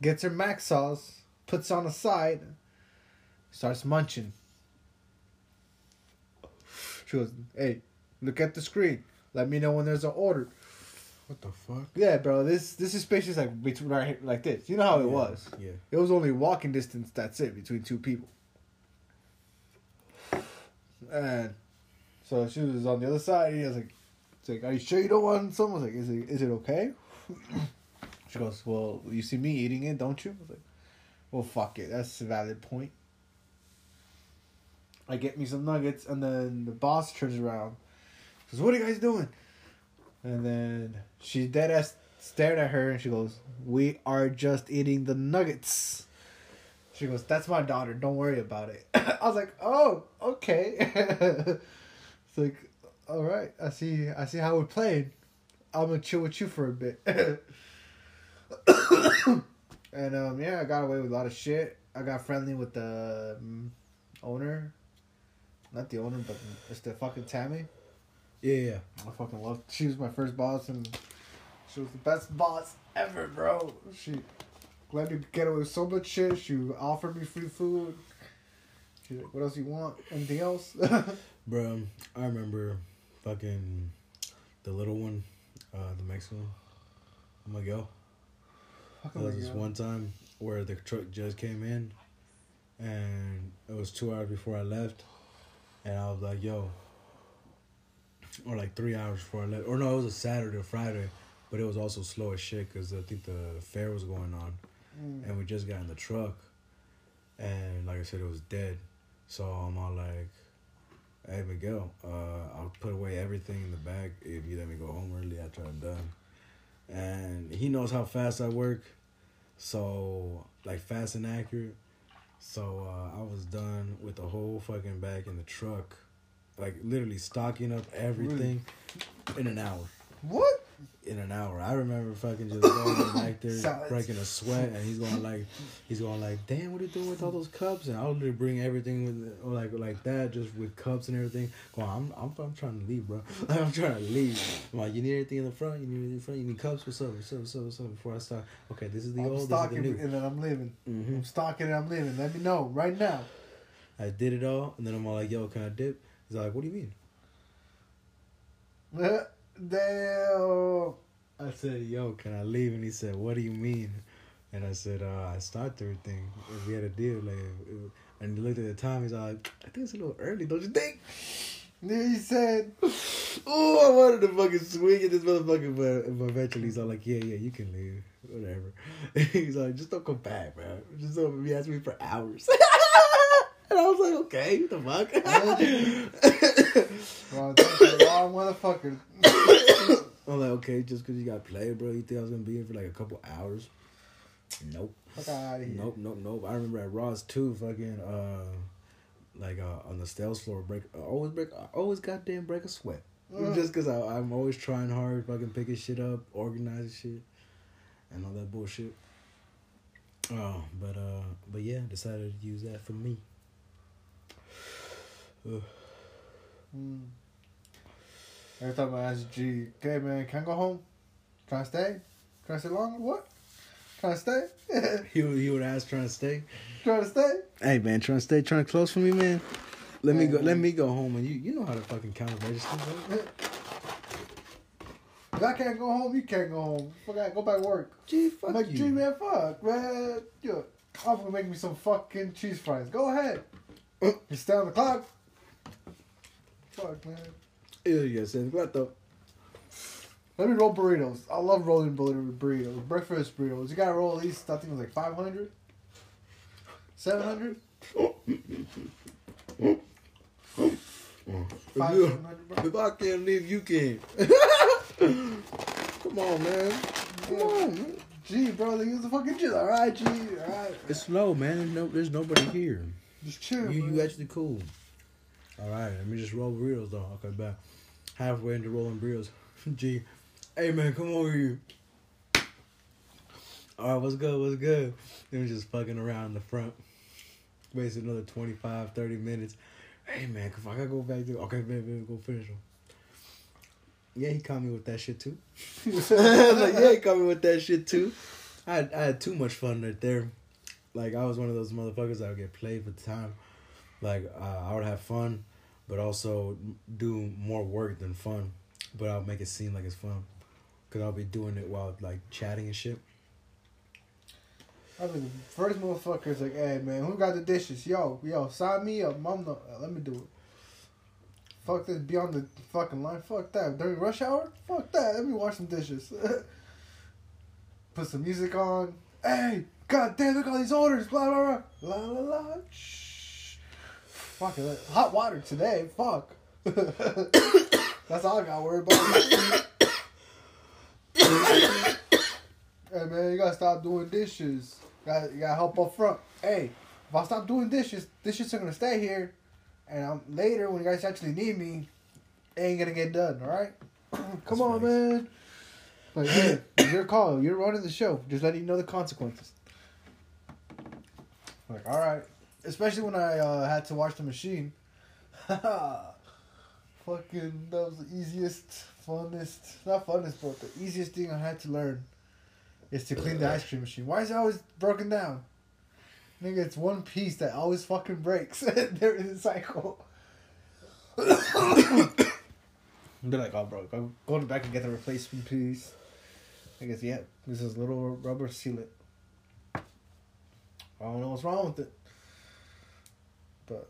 gets 0.00 0.22
her 0.22 0.30
mac 0.30 0.60
sauce, 0.60 1.22
puts 1.46 1.70
on 1.70 1.84
the 1.84 1.92
side, 1.92 2.40
starts 3.50 3.84
munching. 3.84 4.32
She 7.06 7.16
goes, 7.16 7.32
"Hey, 7.56 7.82
look 8.20 8.40
at 8.40 8.54
the 8.54 8.60
screen. 8.62 9.04
Let 9.34 9.48
me 9.48 9.58
know 9.58 9.72
when 9.72 9.86
there's 9.86 10.04
an 10.04 10.12
order." 10.14 10.48
What 11.28 11.40
the 11.40 11.48
fuck? 11.48 11.88
Yeah, 11.94 12.18
bro. 12.18 12.44
This 12.44 12.74
this 12.74 12.94
is 12.94 13.02
spacious 13.02 13.36
like 13.36 13.62
between 13.62 13.88
right 13.88 14.06
here, 14.08 14.18
like 14.22 14.42
this. 14.42 14.68
You 14.68 14.76
know 14.76 14.82
how 14.82 15.00
it 15.00 15.04
Yeah, 15.06 15.10
was. 15.10 15.48
Yeah. 15.58 15.70
It 15.90 15.96
was 15.96 16.10
only 16.10 16.32
walking 16.32 16.72
distance. 16.72 17.10
That's 17.14 17.40
it 17.40 17.54
between 17.54 17.82
two 17.82 17.98
people. 17.98 18.28
And 21.10 21.54
so 22.24 22.48
she 22.48 22.60
was 22.60 22.86
on 22.86 23.00
the 23.00 23.06
other 23.06 23.18
side. 23.18 23.52
And 23.52 23.60
he 23.60 23.66
was 23.66 23.76
like, 23.76 23.94
"It's 24.40 24.48
like, 24.48 24.64
are 24.64 24.72
you 24.72 24.78
sure 24.78 25.00
you 25.00 25.08
don't 25.08 25.22
want 25.22 25.54
some?" 25.54 25.70
I 25.70 25.74
was 25.74 25.82
like, 25.84 25.94
"Is 25.94 26.10
it 26.10 26.28
is 26.28 26.42
it 26.42 26.50
okay?" 26.50 26.90
she 28.28 28.38
goes, 28.38 28.62
"Well, 28.66 29.02
you 29.10 29.22
see 29.22 29.36
me 29.36 29.52
eating 29.52 29.84
it, 29.84 29.98
don't 29.98 30.22
you?" 30.24 30.32
I 30.32 30.40
was 30.40 30.50
like, 30.50 30.60
"Well, 31.30 31.42
fuck 31.42 31.78
it. 31.78 31.90
That's 31.90 32.20
a 32.20 32.24
valid 32.24 32.60
point." 32.60 32.90
I 35.08 35.16
get 35.16 35.38
me 35.38 35.44
some 35.46 35.64
nuggets, 35.64 36.06
and 36.06 36.22
then 36.22 36.64
the 36.64 36.72
boss 36.72 37.12
turns 37.12 37.38
around. 37.38 37.76
Says, 38.52 38.60
"What 38.60 38.74
are 38.74 38.78
you 38.78 38.84
guys 38.84 38.98
doing?" 38.98 39.28
And 40.22 40.44
then 40.44 40.98
she 41.20 41.46
dead 41.46 41.70
ass 41.70 41.96
stared 42.20 42.58
at 42.58 42.70
her, 42.70 42.90
and 42.90 43.00
she 43.00 43.08
goes, 43.08 43.38
"We 43.64 43.98
are 44.04 44.28
just 44.28 44.70
eating 44.70 45.04
the 45.04 45.14
nuggets." 45.14 46.06
She 46.92 47.06
goes, 47.06 47.24
"That's 47.24 47.48
my 47.48 47.62
daughter. 47.62 47.94
Don't 47.94 48.16
worry 48.16 48.40
about 48.40 48.68
it." 48.68 48.86
I 48.94 49.18
was 49.22 49.36
like, 49.36 49.54
"Oh, 49.62 50.04
okay." 50.20 50.74
it's 50.94 52.36
like, 52.36 52.56
all 53.08 53.22
right. 53.22 53.52
I 53.60 53.70
see. 53.70 54.10
I 54.10 54.26
see 54.26 54.36
how 54.36 54.56
we're 54.56 54.64
playing. 54.64 55.12
I'm 55.72 55.86
gonna 55.86 56.00
chill 56.00 56.20
with 56.20 56.38
you 56.38 56.46
for 56.46 56.68
a 56.68 56.72
bit. 56.72 57.00
and 59.94 60.14
um, 60.14 60.38
yeah, 60.38 60.60
I 60.60 60.64
got 60.64 60.84
away 60.84 61.00
with 61.00 61.10
a 61.10 61.14
lot 61.14 61.24
of 61.24 61.32
shit. 61.32 61.78
I 61.94 62.02
got 62.02 62.26
friendly 62.26 62.52
with 62.54 62.74
the 62.74 63.38
um, 63.40 63.72
owner, 64.22 64.74
not 65.72 65.88
the 65.88 65.98
owner, 65.98 66.18
but 66.18 66.36
it's 66.68 66.80
the 66.80 66.92
fucking 66.92 67.24
Tammy. 67.24 67.64
Yeah, 68.42 68.54
yeah. 68.54 68.78
I 69.06 69.10
fucking 69.12 69.40
love. 69.40 69.62
She 69.70 69.86
was 69.86 69.96
my 69.96 70.08
first 70.08 70.36
boss, 70.36 70.68
and 70.68 70.86
she 71.72 71.80
was 71.80 71.88
the 71.90 71.98
best 71.98 72.36
boss 72.36 72.74
ever, 72.96 73.28
bro. 73.28 73.72
She 73.94 74.16
let 74.92 75.10
me 75.10 75.20
get 75.30 75.46
away 75.46 75.58
with 75.58 75.70
so 75.70 75.86
much 75.86 76.06
shit. 76.06 76.36
She 76.38 76.56
offered 76.78 77.16
me 77.16 77.24
free 77.24 77.48
food. 77.48 77.96
She's 79.06 79.18
like, 79.18 79.32
"What 79.32 79.44
else 79.44 79.56
you 79.56 79.64
want? 79.64 79.96
Anything 80.10 80.40
else?" 80.40 80.76
Bro, 81.46 81.82
I 82.14 82.26
remember 82.26 82.76
fucking 83.24 83.90
the 84.62 84.70
little 84.70 84.96
one, 84.96 85.24
uh, 85.74 85.94
the 85.96 86.04
Mexican 86.04 86.46
Miguel. 87.48 87.88
There 89.14 89.24
was 89.24 89.36
this 89.36 89.48
one 89.48 89.72
time 89.72 90.12
where 90.38 90.62
the 90.62 90.76
truck 90.76 91.10
just 91.10 91.36
came 91.36 91.62
in, 91.64 91.92
and 92.78 93.50
it 93.68 93.74
was 93.74 93.90
two 93.90 94.14
hours 94.14 94.28
before 94.28 94.56
I 94.56 94.62
left, 94.62 95.04
and 95.84 95.96
I 95.98 96.10
was 96.10 96.22
like, 96.22 96.42
"Yo," 96.42 96.70
or 98.46 98.56
like 98.56 98.74
three 98.74 98.94
hours 98.94 99.18
before 99.20 99.42
I 99.42 99.46
left, 99.46 99.66
or 99.68 99.76
no, 99.78 99.92
it 99.92 99.96
was 99.96 100.04
a 100.06 100.10
Saturday 100.10 100.56
or 100.58 100.62
Friday, 100.62 101.08
but 101.50 101.60
it 101.60 101.64
was 101.64 101.76
also 101.76 102.02
slow 102.02 102.32
as 102.32 102.40
shit 102.40 102.72
because 102.72 102.92
I 102.92 103.02
think 103.02 103.24
the 103.24 103.60
fair 103.60 103.90
was 103.90 104.04
going 104.04 104.34
on, 104.34 104.52
Mm. 105.02 105.24
and 105.26 105.38
we 105.38 105.44
just 105.44 105.66
got 105.66 105.80
in 105.80 105.88
the 105.88 105.94
truck, 105.94 106.36
and 107.38 107.86
like 107.86 107.98
I 108.00 108.02
said, 108.02 108.20
it 108.20 108.28
was 108.28 108.40
dead, 108.42 108.76
so 109.26 109.44
I'm 109.44 109.78
all 109.78 109.92
like, 109.94 110.28
"Hey 111.28 111.42
Miguel, 111.48 111.90
uh, 112.04 112.08
I'll 112.58 112.72
put 112.80 112.92
away 112.92 113.18
everything 113.18 113.62
in 113.62 113.70
the 113.70 113.76
bag 113.78 114.12
if 114.20 114.44
you 114.46 114.58
let 114.58 114.68
me 114.68 114.74
go 114.76 114.86
home 114.86 115.12
early 115.18 115.38
after 115.38 115.62
I'm 115.62 115.78
done." 115.80 116.10
and 116.88 117.50
he 117.54 117.68
knows 117.70 117.90
how 117.90 118.04
fast 118.04 118.40
I 118.40 118.48
work, 118.48 118.82
so 119.56 120.46
like 120.64 120.80
fast 120.80 121.14
and 121.14 121.26
accurate. 121.26 121.74
So 122.38 122.86
uh, 122.86 123.18
I 123.18 123.22
was 123.22 123.44
done 123.46 123.96
with 124.02 124.16
the 124.16 124.22
whole 124.22 124.60
fucking 124.60 125.00
bag 125.00 125.26
in 125.26 125.36
the 125.36 125.42
truck, 125.44 125.96
like 126.58 126.76
literally 126.84 127.18
stocking 127.18 127.72
up 127.72 127.84
everything 127.94 128.62
in 129.38 129.46
an 129.46 129.58
hour. 129.58 129.80
What? 130.22 130.66
In 131.04 131.18
an 131.18 131.32
hour, 131.32 131.60
I 131.60 131.72
remember 131.72 132.14
fucking 132.14 132.48
just 132.48 132.62
going 132.62 133.12
back 133.12 133.40
there 133.40 133.50
Salads. 133.58 133.88
breaking 133.88 134.16
a 134.18 134.24
sweat, 134.24 134.68
and 134.68 134.84
he's 134.84 135.00
going 135.00 135.20
like, 135.20 135.46
he's 135.88 135.98
going 136.00 136.20
like, 136.20 136.46
"Damn, 136.46 136.70
what 136.70 136.80
are 136.80 136.84
you 136.84 136.90
doing 136.90 137.10
with 137.10 137.24
all 137.24 137.32
those 137.32 137.48
cups?" 137.48 137.88
And 137.88 137.96
I'll 137.96 138.12
literally 138.12 138.30
bring 138.30 138.60
everything 138.60 139.04
with 139.04 139.38
or 139.44 139.50
like 139.52 139.70
like 139.72 140.00
that, 140.04 140.30
just 140.32 140.54
with 140.54 140.76
cups 140.76 141.08
and 141.08 141.16
everything. 141.16 141.50
Going, 141.74 141.88
I'm 141.88 142.14
I'm, 142.16 142.32
I'm 142.38 142.54
trying 142.54 142.80
to 142.80 142.86
leave, 142.86 143.08
bro. 143.08 143.20
I'm 143.48 143.72
trying 143.72 143.94
to 143.96 144.12
leave. 144.12 144.40
I'm 144.72 144.78
like, 144.78 144.94
you 144.94 145.02
need 145.02 145.14
anything 145.16 145.38
in 145.38 145.44
the 145.46 145.50
front? 145.50 145.80
You 145.80 145.86
need 145.86 145.96
anything 145.96 146.10
in 146.12 146.18
the 146.18 146.24
front? 146.24 146.40
You 146.40 146.46
need 146.46 146.58
cups? 146.60 146.86
What's 146.86 147.00
up? 147.00 147.08
What's 147.14 147.32
up? 147.32 147.38
What's 147.40 147.56
up? 147.56 147.62
What's 147.62 147.80
up? 147.80 147.90
Before 147.96 148.14
I 148.14 148.18
start, 148.18 148.44
okay, 148.70 148.86
this 148.86 149.04
is 149.04 149.12
the 149.14 149.22
I'm 149.22 149.26
old, 149.26 149.34
this 149.34 149.42
is 149.42 149.48
the 149.70 149.78
new. 149.80 149.98
and 149.98 150.12
then 150.14 150.24
I'm 150.24 150.40
leaving. 150.40 150.72
hmm 150.86 151.14
I'm 151.16 151.24
stocking 151.24 151.66
and 151.66 151.74
I'm 151.74 151.88
leaving. 151.88 152.16
Let 152.16 152.32
me 152.32 152.40
know 152.42 152.70
right 152.72 152.96
now. 152.96 153.22
I 153.98 154.10
did 154.10 154.32
it 154.34 154.44
all, 154.44 154.74
and 154.78 154.86
then 154.86 154.94
I'm 154.94 155.04
all 155.06 155.14
like, 155.14 155.32
"Yo, 155.32 155.48
can 155.48 155.64
I 155.64 155.68
dip?" 155.68 156.00
He's 156.32 156.40
like, 156.40 156.54
"What 156.54 156.62
do 156.62 156.68
you 156.68 156.72
mean?" 156.72 156.94
Damn. 159.68 160.94
I 161.38 161.50
said, 161.54 161.82
"Yo, 161.82 162.12
can 162.12 162.34
I 162.34 162.42
leave?" 162.42 162.72
And 162.72 162.82
he 162.82 162.90
said, 162.90 163.14
"What 163.16 163.34
do 163.34 163.42
you 163.42 163.50
mean?" 163.50 163.92
And 164.54 164.64
I 164.64 164.72
said, 164.72 165.02
uh, 165.02 165.32
"I 165.34 165.38
stopped 165.40 165.82
everything. 165.82 166.30
If 166.56 166.66
we 166.66 166.72
had 166.72 166.84
a 166.84 166.88
deal, 166.88 167.20
like." 167.20 167.36
If, 167.66 167.92
and 168.20 168.38
he 168.38 168.42
looked 168.42 168.58
at 168.58 168.64
the 168.64 168.72
time. 168.72 169.02
He's 169.02 169.12
like, 169.12 169.52
"I 169.62 169.68
think 169.68 169.84
it's 169.84 169.92
a 169.92 169.98
little 169.98 170.16
early, 170.18 170.46
don't 170.46 170.62
you 170.62 170.68
think?" 170.68 171.00
Then 171.82 172.12
he 172.12 172.16
said, 172.16 172.72
Oh, 173.44 173.86
I 173.86 173.90
wanted 173.90 174.20
to 174.20 174.28
fucking 174.28 174.60
swing 174.60 175.02
at 175.02 175.10
this 175.10 175.24
motherfucker, 175.24 175.74
but, 175.76 176.16
but 176.16 176.30
eventually 176.30 176.64
he's 176.64 176.78
all 176.78 176.86
like, 176.86 177.04
"Yeah, 177.04 177.18
yeah, 177.18 177.36
you 177.36 177.50
can 177.50 177.72
leave, 177.72 178.04
whatever." 178.22 178.72
he's 179.32 179.56
like, 179.56 179.74
"Just 179.74 179.90
don't 179.90 180.04
come 180.04 180.16
back, 180.16 180.54
bro. 180.54 180.64
Just 180.98 181.16
don't 181.16 181.42
be 181.42 181.52
asking 181.52 181.74
me 181.74 181.80
for 181.80 181.96
hours." 182.00 182.48
and 183.72 183.80
I 183.80 183.90
was 183.90 184.00
like, 184.00 184.14
"Okay, 184.26 184.60
what 184.60 184.70
the 184.70 184.80
fuck?" 184.80 185.12
wrong, 187.32 187.54
wrong 188.06 188.32
motherfucker. 188.34 188.96
I'm 190.28 190.40
like, 190.40 190.50
"Okay, 190.50 190.82
just 190.82 191.04
because 191.04 191.18
you 191.18 191.24
got 191.24 191.44
played, 191.44 191.78
bro. 191.78 191.90
You 191.90 192.02
think 192.02 192.18
I 192.18 192.22
was 192.22 192.30
gonna 192.30 192.42
be 192.42 192.56
here 192.56 192.64
for 192.64 192.74
like 192.74 192.86
a 192.86 192.90
couple 192.90 193.20
hours?" 193.24 193.68
Nope. 194.72 194.94
Fuck 195.16 195.28
out 195.28 195.60
of 195.60 195.66
here. 195.66 195.76
Nope, 195.76 195.96
nope, 195.96 196.18
nope. 196.22 196.44
I 196.46 196.54
remember 196.54 196.78
at 196.80 196.92
Ross 196.92 197.22
too, 197.22 197.54
fucking 197.54 198.00
uh, 198.00 198.44
like 199.38 199.58
uh, 199.58 199.88
on 199.88 199.98
the 199.98 200.06
sales 200.06 200.42
floor, 200.42 200.62
break 200.62 200.82
I 200.94 200.98
always 200.98 201.32
break, 201.32 201.48
I 201.52 201.66
always 201.76 202.00
goddamn 202.00 202.44
break 202.44 202.64
a 202.64 202.68
sweat, 202.68 203.02
just 203.54 203.72
cause 203.72 203.88
I, 203.88 204.00
I'm 204.00 204.32
always 204.32 204.56
trying 204.56 204.90
hard, 204.90 205.26
fucking 205.26 205.50
picking 205.50 205.76
shit 205.76 206.00
up, 206.00 206.20
organizing 206.32 206.90
shit, 206.90 207.22
and 208.14 208.24
all 208.24 208.32
that 208.32 208.50
bullshit. 208.50 208.92
Oh, 210.30 210.62
but 210.80 210.96
uh, 210.96 211.24
but 211.50 211.62
yeah, 211.62 211.80
decided 211.88 212.40
to 212.40 212.46
use 212.46 212.62
that 212.62 212.84
for 212.84 212.92
me. 212.92 213.16
Ugh. 215.46 215.62
Mm. 216.76 217.00
Every 218.60 218.74
time 218.74 218.94
I 218.94 219.02
ask 219.02 219.30
G, 219.32 219.66
okay 219.78 219.98
man, 219.98 220.26
can 220.26 220.42
I 220.42 220.44
go 220.44 220.54
home? 220.54 220.80
Can 221.48 221.58
I 221.58 221.62
stay? 221.64 221.96
Can 222.46 222.54
I 222.54 222.58
stay 222.58 222.68
longer? 222.68 222.98
What? 222.98 223.26
Can 224.00 224.10
I 224.10 224.14
stay? 224.14 224.46
He 225.12 225.22
would, 225.22 225.36
he 225.36 225.50
would 225.50 225.62
ask, 225.62 225.88
trying 225.88 226.04
to 226.04 226.08
stay. 226.08 226.42
Trying 226.84 227.02
to 227.02 227.08
stay? 227.08 227.32
Hey 227.60 227.78
man, 227.78 228.00
trying 228.00 228.18
to 228.18 228.22
stay, 228.22 228.40
trying 228.40 228.64
to 228.64 228.70
close 228.70 228.92
for 228.92 229.00
me, 229.00 229.12
man. 229.12 229.40
Let 230.02 230.16
me 230.16 230.26
go. 230.26 230.38
Let 230.38 230.58
me 230.58 230.72
go 230.72 230.88
home, 230.88 231.16
and 231.16 231.26
you 231.26 231.34
you 231.34 231.54
know 231.54 231.64
how 231.64 231.74
to 231.74 231.80
fucking 231.80 232.12
count 232.12 232.32
registers. 232.42 232.80
Right? 233.08 233.22
If 235.34 235.42
I 235.42 235.52
can't 235.54 235.78
go 235.78 235.86
home, 235.86 236.14
you 236.14 236.22
can't 236.22 236.50
go 236.50 236.60
home. 236.60 236.92
Fuck, 237.06 237.18
I 237.18 237.30
go 237.30 237.42
back 237.42 237.62
to 237.62 237.68
work. 237.68 237.92
Gee, 238.06 238.26
I'm 238.26 238.30
fuck 238.32 238.54
like, 238.54 238.70
you. 238.70 238.78
G 238.78 238.84
man, 238.88 239.14
fuck, 239.18 239.62
man. 239.62 240.22
Yo, 240.42 240.64
I'm 241.06 241.16
gonna 241.18 241.30
make 241.30 241.48
me 241.48 241.56
some 241.56 241.76
fucking 241.76 242.32
cheese 242.32 242.58
fries. 242.58 242.88
Go 242.88 243.10
ahead. 243.10 243.44
You 244.02 244.36
stay 244.36 244.54
on 244.54 244.66
the 244.66 244.72
clock. 244.72 245.04
Fuck, 246.72 247.04
man. 247.06 247.16
Yeah, 247.84 248.00
yes, 248.02 248.34
and 248.34 248.52
what 248.52 248.72
the? 248.72 248.88
Let 250.38 250.48
me 250.48 250.54
roll 250.54 250.74
burritos. 250.74 251.20
I 251.30 251.36
love 251.38 251.66
rolling 251.66 251.94
burrito- 251.96 252.36
burritos. 252.38 252.86
Breakfast 252.88 253.36
burritos. 253.38 253.68
You 253.70 253.76
gotta 253.76 253.92
roll 253.92 254.18
at 254.18 254.24
least, 254.24 254.48
I 254.48 254.56
think 254.56 254.72
it 254.72 254.76
was 254.76 254.80
like 254.80 254.92
500? 254.92 255.50
700? 256.96 257.56
If, 259.58 259.78
Five, 261.76 261.96
you, 261.96 262.06
700, 262.08 262.48
bro. 262.48 262.64
if 262.66 262.76
I 262.76 262.90
can't 262.96 263.24
leave, 263.24 263.48
you 263.50 263.60
can. 263.60 264.00
Come 264.98 266.18
on, 266.18 266.42
man. 266.42 266.72
Come 267.22 267.36
on, 267.42 267.74
man. 267.74 267.96
Gee, 268.24 268.50
bro, 268.52 268.76
they 268.78 268.84
use 268.84 269.00
the 269.02 269.08
fucking 269.08 269.38
G. 269.38 269.48
Alright, 269.48 269.94
G. 269.94 270.04
Alright. 270.04 270.74
It's 270.88 271.02
slow, 271.02 271.34
man. 271.34 271.74
No, 271.74 271.86
there's 271.88 272.10
nobody 272.10 272.42
here. 272.46 272.82
Just 273.24 273.40
chill. 273.40 273.70
You, 273.70 273.82
bro. 273.82 273.92
you 273.94 274.00
actually 274.02 274.26
cool. 274.26 274.60
All 275.62 275.70
right, 275.70 275.92
let 275.92 276.06
me 276.06 276.18
just 276.18 276.32
roll 276.32 276.52
burritos 276.52 276.90
though. 276.90 277.06
Okay, 277.22 277.28
back. 277.28 277.54
Halfway 278.14 278.54
into 278.54 278.70
rolling 278.70 278.98
burritos. 278.98 279.28
Gee, 279.76 280.02
hey 280.56 280.72
man, 280.72 280.92
come 280.92 281.14
over 281.14 281.30
here. 281.30 281.60
All 283.78 283.94
right, 283.94 284.02
what's 284.02 284.16
good? 284.16 284.40
What's 284.40 284.56
good? 284.56 284.92
Then 285.30 285.42
we 285.42 285.46
just 285.46 285.68
fucking 285.68 285.98
around 285.98 286.26
in 286.26 286.34
the 286.34 286.40
front. 286.40 286.72
Wasted 287.74 288.04
another 288.04 288.22
25, 288.22 288.92
30 288.92 289.16
minutes. 289.16 289.56
Hey 290.04 290.26
man, 290.26 290.52
if 290.56 290.66
I 290.66 290.74
gotta 290.74 290.86
go 290.86 291.02
back 291.02 291.24
to 291.26 291.38
okay, 291.40 291.60
baby, 291.60 291.80
baby, 291.80 292.04
go 292.08 292.16
finish 292.16 292.48
them. 292.48 292.58
Yeah, 294.16 294.30
he 294.30 294.40
caught 294.40 294.62
me 294.62 294.72
with 294.72 294.84
that 294.86 294.98
shit 294.98 295.20
too. 295.20 295.38
Like, 295.86 296.74
yeah, 296.74 296.90
he 296.90 296.96
caught 296.98 297.18
me 297.18 297.26
with 297.26 297.42
that 297.42 297.60
shit 297.60 297.86
too. 297.86 298.12
I 298.66 298.74
had, 298.74 298.92
I 298.92 299.02
had 299.04 299.20
too 299.20 299.34
much 299.34 299.54
fun 299.54 299.82
right 299.82 300.00
there. 300.00 300.28
Like 300.92 301.14
I 301.14 301.24
was 301.24 301.38
one 301.38 301.48
of 301.48 301.54
those 301.54 301.72
motherfuckers 301.72 302.18
that 302.18 302.28
would 302.28 302.38
get 302.38 302.52
played 302.52 302.84
for 302.84 302.90
the 302.90 303.00
time. 303.00 303.34
Like 304.00 304.30
uh, 304.38 304.68
I 304.68 304.74
would 304.74 304.84
have 304.84 305.00
fun, 305.00 305.44
but 305.88 305.98
also 305.98 306.56
do 306.96 307.32
more 307.38 307.62
work 307.62 307.98
than 307.98 308.14
fun. 308.14 308.52
But 308.98 309.08
I'll 309.08 309.22
make 309.22 309.40
it 309.40 309.48
seem 309.48 309.74
like 309.74 309.84
it's 309.84 309.94
fun. 309.94 310.24
Cause 310.90 311.00
I'll 311.00 311.12
be 311.12 311.24
doing 311.24 311.56
it 311.56 311.68
while 311.68 311.96
like 312.02 312.18
chatting 312.30 312.66
and 312.66 312.76
shit. 312.76 312.98
I 315.02 315.06
mean, 315.06 315.30
first 315.48 315.80
motherfucker's 315.80 316.42
like, 316.42 316.54
hey 316.54 316.80
man, 316.84 317.04
who 317.04 317.14
got 317.14 317.34
the 317.34 317.40
dishes? 317.40 317.86
Yo, 317.86 318.20
yo, 318.22 318.48
sign 318.48 318.84
me 318.84 319.02
up. 319.02 319.18
Mom, 319.18 319.44
no, 319.44 319.58
let 319.80 319.90
me 319.90 320.00
do 320.00 320.12
it. 320.12 320.28
Fuck 321.66 321.86
this, 321.86 321.98
be 321.98 322.16
on 322.16 322.32
the 322.32 322.44
fucking 322.72 323.02
line. 323.02 323.22
Fuck 323.22 323.52
that. 323.52 323.78
During 323.78 323.98
rush 323.98 324.20
hour? 324.20 324.50
Fuck 324.66 324.90
that. 324.92 325.14
Let 325.14 325.24
me 325.24 325.32
wash 325.32 325.56
some 325.56 325.66
dishes. 325.66 326.12
Put 327.94 328.06
some 328.06 328.22
music 328.22 328.54
on. 328.54 328.94
Hey, 329.22 329.64
god 329.86 330.16
damn, 330.16 330.34
look 330.34 330.46
at 330.46 330.52
all 330.52 330.58
these 330.58 330.72
orders. 330.72 331.06
Blah, 331.06 331.26
blah, 331.26 331.62
blah. 331.80 331.96
La, 331.96 332.20
la, 332.20 332.20
la. 332.20 332.56
Shh. 332.70 333.11
Fuck 334.42 334.58
it. 334.58 334.78
Hot 334.90 335.12
water 335.14 335.38
today. 335.38 335.88
Fuck. 335.96 336.28
That's 336.64 338.24
all 338.24 338.40
I 338.40 338.44
got 338.44 338.64
worried 338.64 338.82
about. 338.82 339.66
hey 342.90 343.04
man, 343.04 343.30
you 343.30 343.38
gotta 343.38 343.54
stop 343.54 343.84
doing 343.84 344.08
dishes. 344.08 344.80
You 344.82 345.12
gotta, 345.12 345.32
you 345.32 345.38
gotta 345.38 345.54
help 345.54 345.78
up 345.78 345.94
front. 345.94 346.18
Hey, 346.40 346.70
if 347.08 347.14
I 347.14 347.22
stop 347.22 347.46
doing 347.46 347.68
dishes, 347.68 348.08
dishes 348.24 348.52
are 348.52 348.58
gonna 348.58 348.72
stay 348.72 348.98
here, 348.98 349.32
and 349.88 350.04
I'm 350.04 350.20
later 350.28 350.68
when 350.70 350.82
you 350.82 350.90
guys 350.90 351.04
actually 351.04 351.34
need 351.34 351.56
me, 351.56 351.88
it 352.56 352.62
ain't 352.62 352.80
gonna 352.80 352.90
get 352.90 353.12
done. 353.12 353.40
All 353.44 353.48
right? 353.48 353.72
Mm, 354.12 354.44
Come 354.44 354.58
That's 354.58 354.60
on, 354.60 354.82
nice. 354.82 354.90
man. 354.90 355.28
But 356.16 356.26
hey, 356.26 356.58
your 356.90 357.04
call. 357.04 357.40
You're 357.40 357.58
running 357.58 357.82
the 357.82 357.90
show. 357.90 358.20
Just 358.28 358.42
letting 358.42 358.62
you 358.62 358.66
know 358.66 358.76
the 358.76 358.82
consequences. 358.82 359.52
Like, 361.68 361.88
all 361.88 362.00
right. 362.00 362.24
Especially 362.64 363.02
when 363.02 363.14
I 363.14 363.38
uh, 363.38 363.68
had 363.68 363.84
to 363.86 363.94
wash 363.94 364.14
the 364.14 364.22
machine. 364.22 364.72
Fucking, 365.46 366.12
that 367.70 367.88
was 367.88 367.98
the 367.98 368.16
easiest, 368.16 368.84
funnest, 369.06 369.74
not 369.84 370.06
funnest, 370.06 370.34
but 370.40 370.60
the 370.60 370.68
easiest 370.80 371.12
thing 371.12 371.32
I 371.32 371.38
had 371.38 371.58
to 371.60 371.68
learn 371.68 372.04
is 372.92 373.04
to 373.04 373.16
clean 373.16 373.38
the 373.38 373.48
ice 373.48 373.68
cream 373.68 373.80
machine. 373.80 374.06
Why 374.06 374.20
is 374.20 374.30
it 374.30 374.36
always 374.36 374.58
broken 374.78 375.08
down? 375.08 375.42
Nigga, 376.42 376.58
it's 376.58 376.76
one 376.76 377.02
piece 377.02 377.36
that 377.36 377.54
always 377.54 377.84
fucking 377.84 378.16
breaks 378.16 378.60
there 378.60 379.14
is 379.14 379.26
a 379.26 379.38
cycle. 379.38 380.04
They're 381.16 381.26
like, 383.40 383.54
oh, 383.54 383.64
bro, 383.64 383.84
go, 383.84 384.12
go 384.26 384.40
back 384.40 384.64
and 384.64 384.72
get 384.72 384.82
the 384.82 384.90
replacement 384.90 385.44
piece. 385.44 385.92
I 386.80 386.86
guess, 386.86 387.02
yeah, 387.02 387.18
this 387.46 387.60
is 387.60 387.76
a 387.76 387.80
little 387.80 388.16
rubber 388.16 388.48
sealant. 388.48 388.86
I 389.74 389.80
don't 391.00 391.20
know 391.20 391.28
what's 391.28 391.44
wrong 391.44 391.66
with 391.66 391.78
it. 391.80 391.92
But 393.72 393.88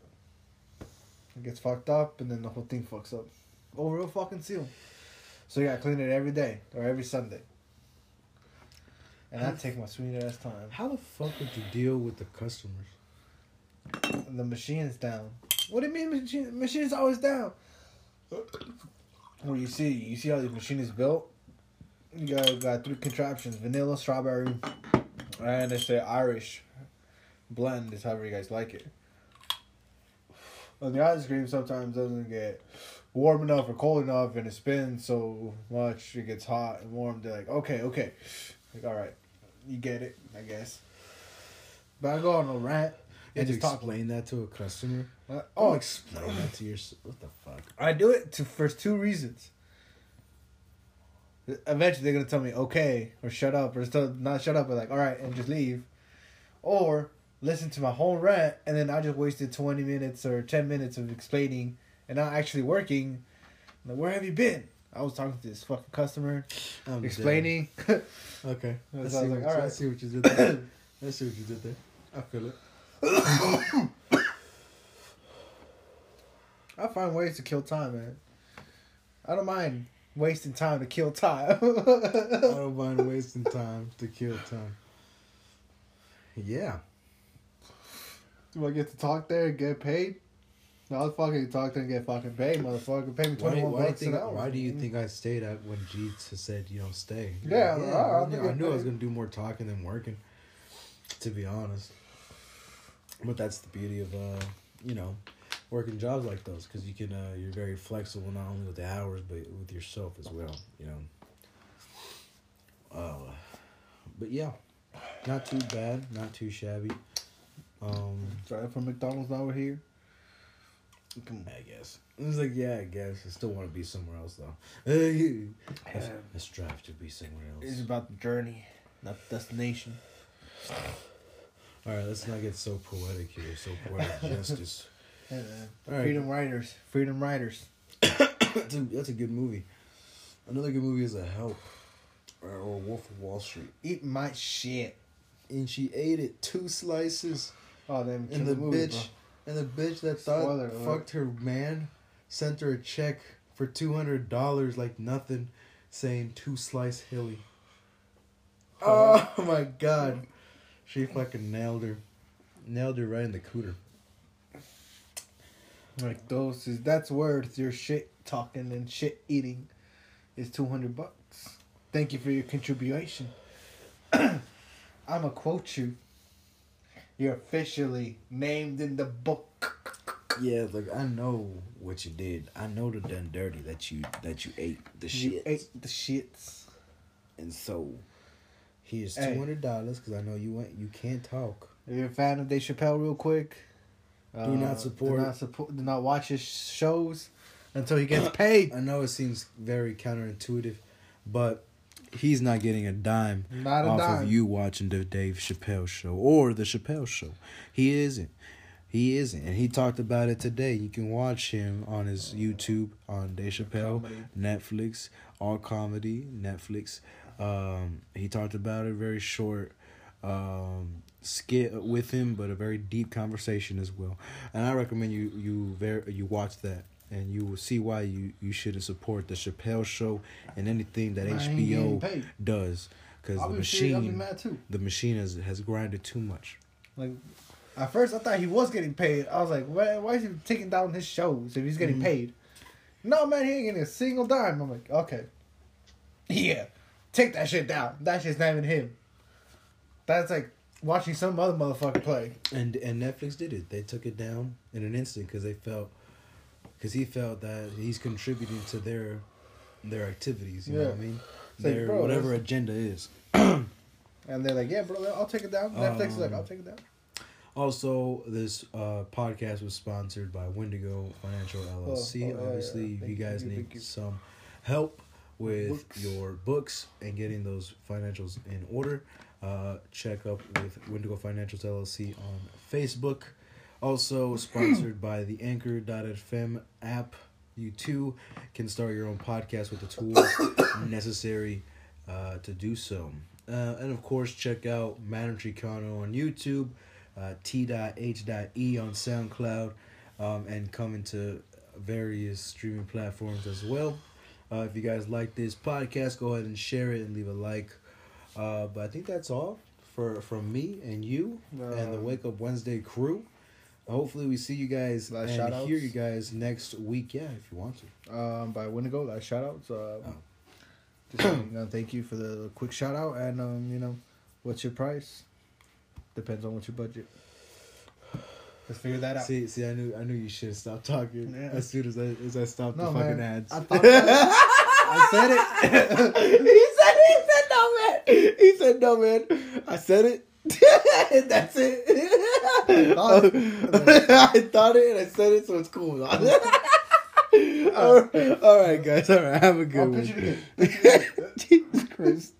it 1.35 1.43
gets 1.43 1.59
fucked 1.59 1.89
up 1.89 2.21
and 2.21 2.29
then 2.29 2.41
the 2.41 2.49
whole 2.49 2.65
thing 2.65 2.87
fucks 2.89 3.13
up. 3.13 3.25
Over 3.77 3.99
a 3.99 4.07
fucking 4.07 4.41
seal. 4.41 4.67
So 5.47 5.61
yeah, 5.61 5.73
I 5.73 5.77
clean 5.77 5.99
it 5.99 6.11
every 6.11 6.31
day 6.31 6.59
or 6.75 6.83
every 6.83 7.03
Sunday. 7.03 7.41
And 9.31 9.43
I 9.43 9.51
take 9.53 9.77
my 9.77 9.87
sweet 9.87 10.15
ass 10.15 10.37
time. 10.37 10.69
How 10.69 10.87
the 10.87 10.97
fuck 10.97 11.31
would 11.39 11.49
you 11.55 11.63
deal 11.71 11.97
with 11.97 12.17
the 12.17 12.25
customers? 12.25 12.85
The 14.29 14.43
machine's 14.43 14.95
down. 14.95 15.29
What 15.69 15.81
do 15.81 15.87
you 15.87 15.93
mean 15.93 16.11
machine 16.11 16.59
machine 16.59 16.83
is 16.83 16.93
always 16.93 17.17
down? 17.17 17.51
Well 19.43 19.57
you 19.57 19.67
see 19.67 19.89
you 19.89 20.15
see 20.15 20.29
how 20.29 20.39
the 20.39 20.49
machine 20.49 20.79
is 20.79 20.91
built? 20.91 21.29
You 22.15 22.35
got 22.35 22.59
got 22.59 22.83
three 22.83 22.95
contraptions, 22.95 23.55
vanilla, 23.55 23.97
strawberry, 23.97 24.55
and 25.41 25.71
they 25.71 25.77
say 25.79 25.99
Irish 25.99 26.61
blend 27.49 27.93
is 27.93 28.03
however 28.03 28.25
you 28.25 28.31
guys 28.31 28.51
like 28.51 28.73
it. 28.75 28.85
The 30.91 31.03
ice 31.03 31.25
cream 31.27 31.47
sometimes 31.47 31.95
doesn't 31.95 32.29
get 32.29 32.61
warm 33.13 33.43
enough 33.43 33.69
or 33.69 33.73
cold 33.73 34.03
enough 34.03 34.35
and 34.35 34.47
it 34.47 34.53
spins 34.53 35.05
so 35.05 35.53
much 35.69 36.15
it 36.15 36.25
gets 36.27 36.45
hot 36.45 36.81
and 36.81 36.91
warm. 36.91 37.21
They're 37.21 37.31
like, 37.37 37.49
okay, 37.49 37.81
okay. 37.81 38.13
Like, 38.73 38.83
all 38.85 38.95
right, 38.95 39.13
you 39.67 39.77
get 39.77 40.01
it, 40.01 40.17
I 40.37 40.41
guess. 40.41 40.79
But 42.01 42.15
I 42.15 42.19
go 42.19 42.31
on 42.33 42.49
a 42.49 42.57
rant 42.57 42.93
And 43.35 43.47
just 43.47 43.61
talk. 43.61 43.75
explain 43.75 44.07
that 44.07 44.25
to 44.27 44.43
a 44.43 44.47
customer. 44.47 45.07
Uh, 45.29 45.33
Oh, 45.55 45.69
oh, 45.69 45.73
explain 45.73 46.35
that 46.35 46.53
to 46.53 46.63
your. 46.65 46.77
What 47.03 47.19
the 47.19 47.27
fuck? 47.45 47.61
I 47.79 47.93
do 47.93 48.09
it 48.11 48.31
to 48.33 48.45
for 48.45 48.67
two 48.67 48.95
reasons. 48.97 49.51
Eventually, 51.67 52.03
they're 52.03 52.13
gonna 52.13 52.25
tell 52.29 52.39
me 52.39 52.53
okay 52.53 53.11
or 53.21 53.29
shut 53.29 53.53
up 53.55 53.75
or 53.75 53.85
still 53.85 54.13
not 54.13 54.41
shut 54.41 54.55
up, 54.55 54.67
but 54.67 54.75
like 54.77 54.91
all 54.91 54.97
right 54.97 55.19
and 55.19 55.35
just 55.35 55.49
leave, 55.49 55.83
or 56.61 57.11
listen 57.43 57.69
to 57.71 57.81
my 57.81 57.91
whole 57.91 58.17
rant 58.17 58.55
and 58.65 58.75
then 58.75 58.89
I 58.89 59.01
just 59.01 59.17
wasted 59.17 59.51
twenty 59.51 59.83
minutes 59.83 60.25
or 60.25 60.41
ten 60.41 60.67
minutes 60.67 60.97
of 60.97 61.11
explaining 61.11 61.77
and 62.09 62.17
not 62.17 62.33
actually 62.33 62.63
working. 62.63 63.23
Like, 63.85 63.97
where 63.97 64.11
have 64.11 64.23
you 64.23 64.31
been? 64.31 64.63
I 64.93 65.01
was 65.01 65.13
talking 65.13 65.37
to 65.39 65.47
this 65.47 65.63
fucking 65.63 65.85
customer, 65.91 66.45
oh, 66.87 66.93
I'm 66.93 67.05
explaining. 67.05 67.67
dead. 67.85 68.03
Okay. 68.45 68.77
So 68.91 68.97
I 68.97 68.99
I 68.99 69.03
was 69.03 69.13
see, 69.13 69.19
like, 69.19 69.43
what, 69.43 69.55
I 69.55 69.59
right. 69.59 69.71
see 69.71 69.87
what 69.87 70.01
you 70.01 70.09
did 70.09 70.23
there. 70.23 70.59
I 71.05 71.09
see 71.09 71.25
what 71.25 71.37
you 71.37 71.43
did 71.43 71.63
there. 71.63 71.75
I 72.15 72.21
feel 72.21 72.47
it. 72.47 72.55
I 76.77 76.87
find 76.87 77.15
ways 77.15 77.35
to 77.37 77.41
kill 77.41 77.61
time, 77.61 77.93
man. 77.93 78.15
I 79.25 79.35
don't 79.35 79.45
mind 79.45 79.85
wasting 80.15 80.53
time 80.53 80.79
to 80.79 80.85
kill 80.85 81.11
time. 81.11 81.57
I 81.61 82.41
don't 82.41 82.75
mind 82.75 83.07
wasting 83.07 83.43
time 83.45 83.91
to 83.97 84.07
kill 84.07 84.37
time. 84.49 84.75
Yeah. 86.35 86.79
Do 88.53 88.67
I 88.67 88.71
get 88.71 88.89
to 88.91 88.97
talk 88.97 89.27
there 89.27 89.47
and 89.47 89.57
get 89.57 89.79
paid? 89.79 90.15
No, 90.89 90.97
I'll 90.97 91.11
fucking 91.11 91.49
talk 91.49 91.73
there 91.73 91.83
and 91.83 91.91
get 91.91 92.05
fucking 92.05 92.33
paid, 92.33 92.59
motherfucker. 92.59 93.15
Pay 93.15 93.29
me 93.29 93.35
twenty 93.35 93.63
one 93.63 93.71
why, 93.71 93.79
do 93.79 93.83
you 93.83 93.87
bucks 93.89 93.99
think, 94.01 94.13
an 94.15 94.21
hour. 94.21 94.31
why 94.33 94.49
do 94.49 94.59
you 94.59 94.71
think 94.73 94.95
I 94.95 95.07
stayed 95.07 95.41
at 95.43 95.63
when 95.63 95.77
Jeets 95.91 96.29
has 96.29 96.39
said, 96.41 96.65
you 96.69 96.79
know, 96.81 96.89
stay? 96.91 97.33
Yeah, 97.43 97.77
yeah 97.79 97.95
I- 97.95 98.23
I 98.23 98.29
knew, 98.29 98.49
I 98.49 98.53
knew 98.53 98.67
I 98.67 98.73
was 98.73 98.83
going 98.83 98.99
to 98.99 99.05
do 99.05 99.09
more 99.09 99.25
talking 99.27 99.67
than 99.67 99.83
working, 99.83 100.17
to 101.21 101.29
be 101.29 101.45
honest. 101.45 101.91
But 103.23 103.37
that's 103.37 103.59
the 103.59 103.69
beauty 103.69 104.01
of, 104.01 104.13
uh, 104.13 104.39
you 104.85 104.93
know, 104.93 105.15
working 105.71 105.97
jobs 105.97 106.25
like 106.25 106.43
those 106.43 106.67
because 106.67 106.85
you 106.85 106.93
can, 106.93 107.13
uh, 107.13 107.33
you're 107.37 107.53
very 107.53 107.75
flexible 107.77 108.29
not 108.31 108.47
only 108.49 108.65
with 108.67 108.75
the 108.75 108.85
hours 108.85 109.21
but 109.27 109.37
with 109.37 109.71
yourself 109.71 110.13
as 110.19 110.29
well, 110.29 110.55
you 110.79 110.85
know. 110.85 110.97
Uh, 112.93 113.31
but 114.19 114.29
yeah, 114.29 114.51
not 115.25 115.45
too 115.45 115.57
bad, 115.73 116.05
not 116.11 116.31
too 116.33 116.51
shabby. 116.51 116.91
Um, 117.83 118.27
Sorry 118.47 118.67
from 118.67 118.85
McDonald's 118.85 119.29
now 119.29 119.43
we're 119.43 119.53
here. 119.53 119.79
Come 121.25 121.45
I 121.47 121.61
guess. 121.61 121.99
It 122.17 122.25
was 122.25 122.39
like, 122.39 122.51
yeah, 122.55 122.77
I 122.77 122.85
guess. 122.85 123.17
I 123.25 123.29
still 123.29 123.49
want 123.49 123.67
to 123.67 123.73
be 123.73 123.83
somewhere 123.83 124.17
else, 124.17 124.35
though. 124.35 124.55
Let's, 124.85 126.07
Yeah. 126.07 126.09
let's 126.33 126.43
strive 126.45 126.81
to 126.83 126.91
be 126.91 127.09
somewhere 127.09 127.45
else. 127.55 127.71
It's 127.71 127.81
about 127.81 128.07
the 128.07 128.15
journey, 128.15 128.65
not 129.03 129.15
the 129.29 129.35
destination. 129.35 129.95
All 131.85 131.93
right, 131.93 132.05
let's 132.05 132.27
not 132.27 132.41
get 132.41 132.55
so 132.55 132.79
poetic 132.83 133.29
here. 133.31 133.55
So 133.57 133.71
poetic 133.87 134.21
justice. 134.21 134.87
Yeah, 135.29 135.37
man. 135.37 135.69
All 135.87 135.93
right. 135.95 136.03
Freedom 136.03 136.27
Riders. 136.27 136.73
Freedom 136.89 137.21
Riders. 137.21 137.65
that's, 138.01 138.73
a, 138.75 138.79
that's 138.79 139.09
a 139.09 139.13
good 139.13 139.31
movie. 139.31 139.65
Another 140.49 140.71
good 140.71 140.81
movie 140.83 141.03
is 141.03 141.13
A 141.15 141.25
Help 141.25 141.57
or, 142.41 142.49
or 142.49 142.79
Wolf 142.79 143.09
of 143.09 143.19
Wall 143.19 143.39
Street. 143.39 143.69
Eat 143.83 144.03
my 144.03 144.31
shit. 144.31 144.95
And 145.49 145.69
she 145.69 145.91
ate 145.93 146.19
it 146.19 146.41
two 146.41 146.67
slices. 146.69 147.51
Oh, 147.89 148.03
then 148.03 148.29
And 148.31 148.47
the 148.47 148.55
bitch, 148.55 149.07
and 149.45 149.57
the 149.57 149.63
bitch 149.63 149.99
that 150.01 150.19
thought 150.19 150.43
Spoiler 150.43 150.69
alert. 150.69 150.85
fucked 150.85 151.09
her 151.11 151.25
man, 151.25 151.89
sent 152.29 152.61
her 152.61 152.71
a 152.73 152.77
check 152.81 153.19
for 153.55 153.65
two 153.65 153.93
hundred 153.93 154.29
dollars 154.29 154.77
like 154.77 154.99
nothing, 154.99 155.49
saying 155.89 156.33
two 156.35 156.55
slice 156.57 157.01
hilly. 157.01 157.39
Oh. 158.85 159.31
oh 159.37 159.45
my 159.45 159.63
god, 159.63 160.27
she 160.85 161.05
fucking 161.05 161.49
nailed 161.49 161.83
her, 161.83 161.99
nailed 162.67 162.97
her 162.97 163.07
right 163.07 163.23
in 163.23 163.31
the 163.31 163.39
cooter. 163.39 163.75
Like 166.01 166.27
those 166.27 166.67
is 166.67 166.81
that's 166.81 167.09
worth 167.09 167.57
your 167.57 167.71
shit 167.71 168.11
talking 168.25 168.73
and 168.73 168.89
shit 168.89 169.23
eating 169.29 169.69
is 170.35 170.49
two 170.49 170.65
hundred 170.65 170.97
bucks. 170.97 171.55
Thank 171.93 172.11
you 172.11 172.19
for 172.19 172.29
your 172.31 172.43
contribution. 172.43 173.29
I'ma 174.13 175.29
quote 175.29 175.77
you. 175.77 175.95
You're 177.23 177.35
officially 177.35 178.17
named 178.29 178.81
in 178.81 178.97
the 178.97 179.05
book. 179.05 179.77
Yeah, 180.41 180.65
like 180.73 180.93
I 180.93 181.03
know 181.05 181.49
what 181.79 182.03
you 182.03 182.11
did. 182.11 182.49
I 182.53 182.67
know 182.67 182.91
the 182.91 182.99
done 182.99 183.29
dirty 183.31 183.59
that 183.61 183.91
you 183.91 184.01
that 184.23 184.43
you 184.45 184.51
ate 184.57 184.79
the 184.99 185.07
You 185.07 185.29
shit. 185.31 185.43
ate 185.45 185.69
the 185.81 185.87
shits. 185.87 186.63
And 187.37 187.53
so, 187.53 187.93
here's 188.83 189.15
two 189.15 189.21
hundred 189.39 189.61
dollars 189.61 189.99
because 189.99 190.13
I 190.13 190.21
know 190.21 190.35
you 190.35 190.51
went. 190.51 190.71
You 190.77 190.87
can't 190.91 191.23
talk. 191.23 191.69
If 191.87 191.95
you're 191.95 192.07
a 192.07 192.09
fan 192.09 192.41
of 192.41 192.49
Dave 192.49 192.61
Chappelle, 192.61 193.01
real 193.01 193.15
quick, 193.15 193.55
uh, 194.37 194.47
not 194.47 194.81
support- 194.81 195.19
Do 195.19 195.25
not 195.25 195.37
support. 195.37 195.77
Do 195.77 195.81
not 195.81 196.03
watch 196.03 196.27
his 196.27 196.41
shows 196.41 197.29
until 197.73 197.95
he 197.95 198.05
gets 198.05 198.29
paid. 198.35 198.73
I 198.73 198.81
know 198.81 198.99
it 199.01 199.07
seems 199.09 199.45
very 199.57 199.95
counterintuitive, 199.95 200.75
but 201.25 201.63
he's 202.17 202.41
not 202.41 202.59
getting 202.61 202.85
a 202.87 202.91
dime 202.93 203.45
Not 203.51 203.85
a 203.85 203.87
off 203.89 203.99
dime. 203.99 204.23
of 204.23 204.31
you 204.31 204.45
watching 204.45 204.89
the 204.89 205.03
Dave 205.05 205.35
Chappelle 205.35 205.87
show 205.87 206.13
or 206.13 206.53
the 206.53 206.63
Chappelle 206.63 207.07
show. 207.07 207.31
He 207.71 207.91
isn't. 207.93 208.29
He 208.87 209.17
isn't, 209.17 209.43
and 209.43 209.55
he 209.55 209.67
talked 209.67 209.97
about 209.97 210.29
it 210.29 210.39
today. 210.39 210.73
You 210.73 210.87
can 210.89 211.09
watch 211.09 211.49
him 211.49 211.83
on 211.87 212.05
his 212.05 212.35
YouTube 212.37 212.91
on 213.09 213.33
Dave 213.33 213.53
Chappelle, 213.53 214.03
Comedy. 214.03 214.23
Netflix, 214.39 215.09
all 215.39 215.57
comedy, 215.57 216.27
Netflix. 216.31 216.99
Um, 217.39 218.03
he 218.13 218.27
talked 218.27 218.53
about 218.53 218.85
it 218.85 218.93
very 218.93 219.19
short 219.19 219.71
um, 220.23 221.01
skit 221.23 221.73
with 221.83 222.11
him, 222.11 222.35
but 222.35 222.51
a 222.51 222.55
very 222.55 222.77
deep 222.77 223.09
conversation 223.09 223.79
as 223.79 223.91
well. 223.91 224.17
And 224.53 224.63
I 224.65 224.73
recommend 224.73 225.11
you 225.11 225.31
you 225.35 225.75
very 225.79 226.13
you 226.13 226.25
watch 226.27 226.59
that, 226.61 226.83
and 227.13 227.33
you 227.33 227.45
will 227.45 227.57
see 227.57 227.79
why 227.79 228.01
you 228.01 228.33
you 228.41 228.51
shouldn't 228.51 228.83
support 228.83 229.27
the 229.27 229.35
Chappelle 229.35 229.85
Show 229.85 230.21
and 230.57 230.67
anything 230.67 231.13
that 231.15 231.27
I 231.27 231.31
HBO 231.31 232.23
does, 232.43 232.89
because 233.21 233.41
the 233.41 233.49
machine 233.49 234.17
mad 234.17 234.37
too. 234.37 234.57
the 234.69 234.79
machine 234.79 235.17
has 235.17 235.35
has 235.35 235.61
grinded 235.61 236.03
too 236.03 236.19
much. 236.19 236.57
Like, 236.97 237.11
at 237.77 237.91
first 237.91 238.13
I 238.13 238.19
thought 238.19 238.39
he 238.39 238.47
was 238.47 238.69
getting 238.69 238.93
paid. 238.93 239.27
I 239.27 239.41
was 239.41 239.49
like, 239.49 239.65
why, 239.65 239.97
why 239.97 240.13
is 240.15 240.23
he 240.23 240.29
taking 240.45 240.69
down 240.69 240.93
his 240.93 241.05
shows 241.05 241.55
if 241.57 241.63
he's 241.63 241.77
getting 241.77 241.99
Mhm. 241.99 242.03
paid? 242.03 242.33
No, 243.03 243.25
man, 243.25 243.45
he 243.45 243.51
ain't 243.51 243.65
getting 243.65 243.81
a 243.81 243.85
single 243.85 244.25
dime. 244.25 244.61
I'm 244.61 244.69
like, 244.69 244.89
okay. 244.89 245.25
Yeah, 246.29 246.65
take 247.11 247.33
that 247.33 247.49
shit 247.49 247.67
down. 247.67 247.95
That 248.01 248.21
shit's 248.21 248.39
not 248.39 248.51
even 248.51 248.63
him. 248.63 248.95
That's 250.05 250.31
like 250.31 250.49
watching 250.81 251.13
some 251.13 251.39
other 251.39 251.57
motherfucker 251.57 252.03
play. 252.03 252.33
And 252.53 252.75
and 252.77 253.01
Netflix 253.01 253.37
did 253.37 253.53
it. 253.53 253.69
They 253.69 253.81
took 253.81 254.05
it 254.05 254.17
down 254.17 254.55
in 254.73 254.83
an 254.85 254.95
instant 254.95 255.27
because 255.27 255.43
they 255.43 255.53
felt, 255.53 255.89
because 256.83 256.91
he 256.91 257.05
felt 257.05 257.39
that 257.39 257.69
he's 257.79 257.97
contributing 257.97 258.59
to 258.67 258.77
their, 258.77 259.21
their 259.85 260.05
activities. 260.05 260.67
You 260.67 260.73
know 260.73 260.81
Yeah. 260.81 260.87
what 260.89 260.97
I 260.97 260.99
mean? 261.01 261.19
It's 261.55 261.63
like, 261.63 261.73
their 261.75 261.85
bro, 261.87 262.01
whatever 262.01 262.27
that's- 262.31 262.41
agenda 262.41 262.73
is. 262.73 263.07
And 264.27 264.45
they're 264.45 264.53
like, 264.55 264.69
yeah, 264.69 264.81
bro, 264.83 265.03
I'll 265.15 265.25
take 265.25 265.43
it 265.43 265.51
down. 265.51 265.75
Netflix 265.75 266.07
is 266.09 266.17
like, 266.17 266.31
Um, 266.31 266.35
I'll 266.37 266.43
take 266.45 266.59
it 266.59 266.65
down. 266.65 266.77
Also, 267.55 268.23
this 268.27 268.63
uh, 268.73 269.03
podcast 269.11 269.61
was 269.61 269.73
sponsored 269.73 270.31
by 270.33 270.47
Wendigo 270.49 271.09
Financial 271.21 271.61
LLC. 271.61 272.23
oh, 272.23 272.27
yeah, 272.27 272.47
Obviously, 272.47 272.85
yeah. 272.85 272.95
if 272.95 273.01
you 273.01 273.07
you, 273.07 273.15
guys 273.15 273.43
you, 273.43 273.49
need 273.51 273.73
you. 273.73 273.79
some 273.81 274.19
help 274.63 275.01
with 275.39 275.69
Books. 275.69 276.03
your 276.03 276.31
books 276.45 276.87
and 277.01 277.15
getting 277.17 277.43
those 277.43 277.73
financials 277.89 278.37
in 278.49 278.65
order, 278.71 279.03
uh, 279.41 279.77
check 279.91 280.25
up 280.25 280.41
with 280.61 280.79
Wendigo 280.89 281.15
Financials 281.17 281.63
LLC 281.65 282.13
on 282.17 282.39
Facebook. 282.71 283.23
Also 283.83 284.37
sponsored 284.37 285.01
by 285.01 285.25
the 285.25 285.37
Anchor.fm 285.41 286.61
app. 286.81 287.15
You 287.57 287.69
too 287.69 288.15
can 288.53 288.69
start 288.69 288.95
your 288.95 289.07
own 289.07 289.17
podcast 289.17 289.71
with 289.71 289.81
the 289.81 289.87
tools 289.87 290.25
necessary 290.89 291.63
uh, 292.07 292.37
to 292.43 292.53
do 292.53 292.77
so. 292.77 293.11
Uh, 293.45 293.75
and 293.81 293.91
of 293.91 294.01
course, 294.01 294.33
check 294.33 294.65
out 294.65 295.01
Madam 295.05 295.37
Chicano 295.37 296.01
on 296.01 296.13
YouTube, 296.13 296.69
uh, 297.17 297.33
T.H.E 297.43 298.77
on 298.77 298.91
SoundCloud, 298.91 299.73
um, 300.17 300.45
and 300.47 300.71
coming 300.71 301.03
to 301.03 301.43
various 301.77 302.39
streaming 302.39 302.85
platforms 302.85 303.45
as 303.45 303.65
well. 303.65 303.97
Uh, 304.49 304.61
if 304.61 304.73
you 304.77 304.81
guys 304.81 305.09
like 305.09 305.35
this 305.35 305.55
podcast, 305.55 306.19
go 306.19 306.35
ahead 306.35 306.45
and 306.45 306.57
share 306.57 306.93
it 306.93 307.01
and 307.01 307.13
leave 307.13 307.27
a 307.27 307.33
like. 307.33 307.69
Uh, 308.37 308.67
but 308.67 308.85
I 308.85 308.87
think 308.87 309.07
that's 309.07 309.29
all 309.29 309.59
for 309.93 310.21
from 310.21 310.51
me 310.53 310.79
and 310.83 311.03
you 311.03 311.39
and 311.51 311.91
the 311.91 311.97
Um, 311.97 312.03
Wake 312.05 312.23
Up 312.23 312.39
Wednesday 312.39 312.79
crew. 312.79 313.25
Hopefully, 313.87 314.27
we 314.27 314.37
see 314.37 314.55
you 314.55 314.67
guys 314.67 315.11
Last 315.11 315.29
and 315.29 315.37
shout-outs? 315.37 315.67
hear 315.67 315.77
you 315.77 315.89
guys 315.89 316.31
next 316.31 316.73
week. 316.75 317.13
Yeah, 317.13 317.23
if 317.23 317.51
you 317.51 317.57
want 317.57 317.75
to. 318.07 318.15
Um, 318.17 318.51
by 318.53 318.67
Wendigo, 318.67 319.03
last 319.03 319.23
shout 319.23 319.43
outs. 319.43 319.69
Uh, 319.69 319.99
Oh. 320.05 320.13
just 321.19 321.71
thank 321.71 321.93
you 321.93 322.01
for 322.01 322.15
the 322.15 322.49
quick 322.55 322.71
shout 322.71 322.95
out. 322.95 323.17
And, 323.17 323.39
um, 323.41 323.69
you 323.71 323.79
know, 323.79 323.97
what's 324.43 324.63
your 324.63 324.71
price? 324.73 325.23
Depends 326.15 326.45
on 326.45 326.55
what 326.55 326.67
your 326.67 326.75
budget. 326.75 327.05
Let's 328.69 328.79
figure 328.81 328.99
that 328.99 329.17
out. 329.17 329.25
See, 329.25 329.45
see, 329.47 329.65
I 329.65 329.73
knew, 329.73 329.93
I 329.95 330.05
knew 330.05 330.13
you 330.13 330.29
should 330.29 330.47
have 330.49 330.57
stopped 330.57 330.85
talking 330.85 331.33
Yeah. 331.35 331.49
as 331.51 331.67
soon 331.69 331.85
as 331.85 331.97
I, 331.97 332.15
as 332.25 332.37
I 332.37 332.45
stopped 332.45 332.77
No, 332.77 332.93
the 332.93 332.99
fucking 332.99 333.17
man. 333.17 333.45
ads. 333.49 333.51
I 333.51 333.57
I 334.85 335.07
said 335.11 335.31
it. 335.31 336.15
he 336.47 336.65
said, 336.79 336.95
he 337.07 337.15
said 337.27 337.45
no, 337.51 337.61
man. 337.75 338.35
He 338.39 338.57
said 338.57 338.79
no, 338.79 338.97
man. 338.97 339.63
I 339.67 339.75
said 339.75 340.05
it. 340.05 340.25
That's 341.29 341.55
it. 341.57 341.83
Thought 342.95 343.25
it. 343.25 344.09
I 344.09 344.41
thought 344.41 344.75
it 344.75 344.91
and 344.91 344.99
I 344.99 345.05
said 345.05 345.33
it, 345.33 345.47
so 345.47 345.57
it's 345.57 345.69
cool. 345.69 346.03
all, 347.75 348.01
right, 348.01 348.41
all 348.41 348.59
right, 348.59 348.83
guys. 348.83 349.09
All 349.09 349.21
right, 349.23 349.41
have 349.41 349.59
a 349.59 349.65
good 349.65 349.81
I'll 349.81 349.89
one. 349.89 350.01
pitch 350.05 350.11
it 350.15 350.39
again. 350.57 351.31
Jesus 351.37 351.83
Christ. 351.89 352.33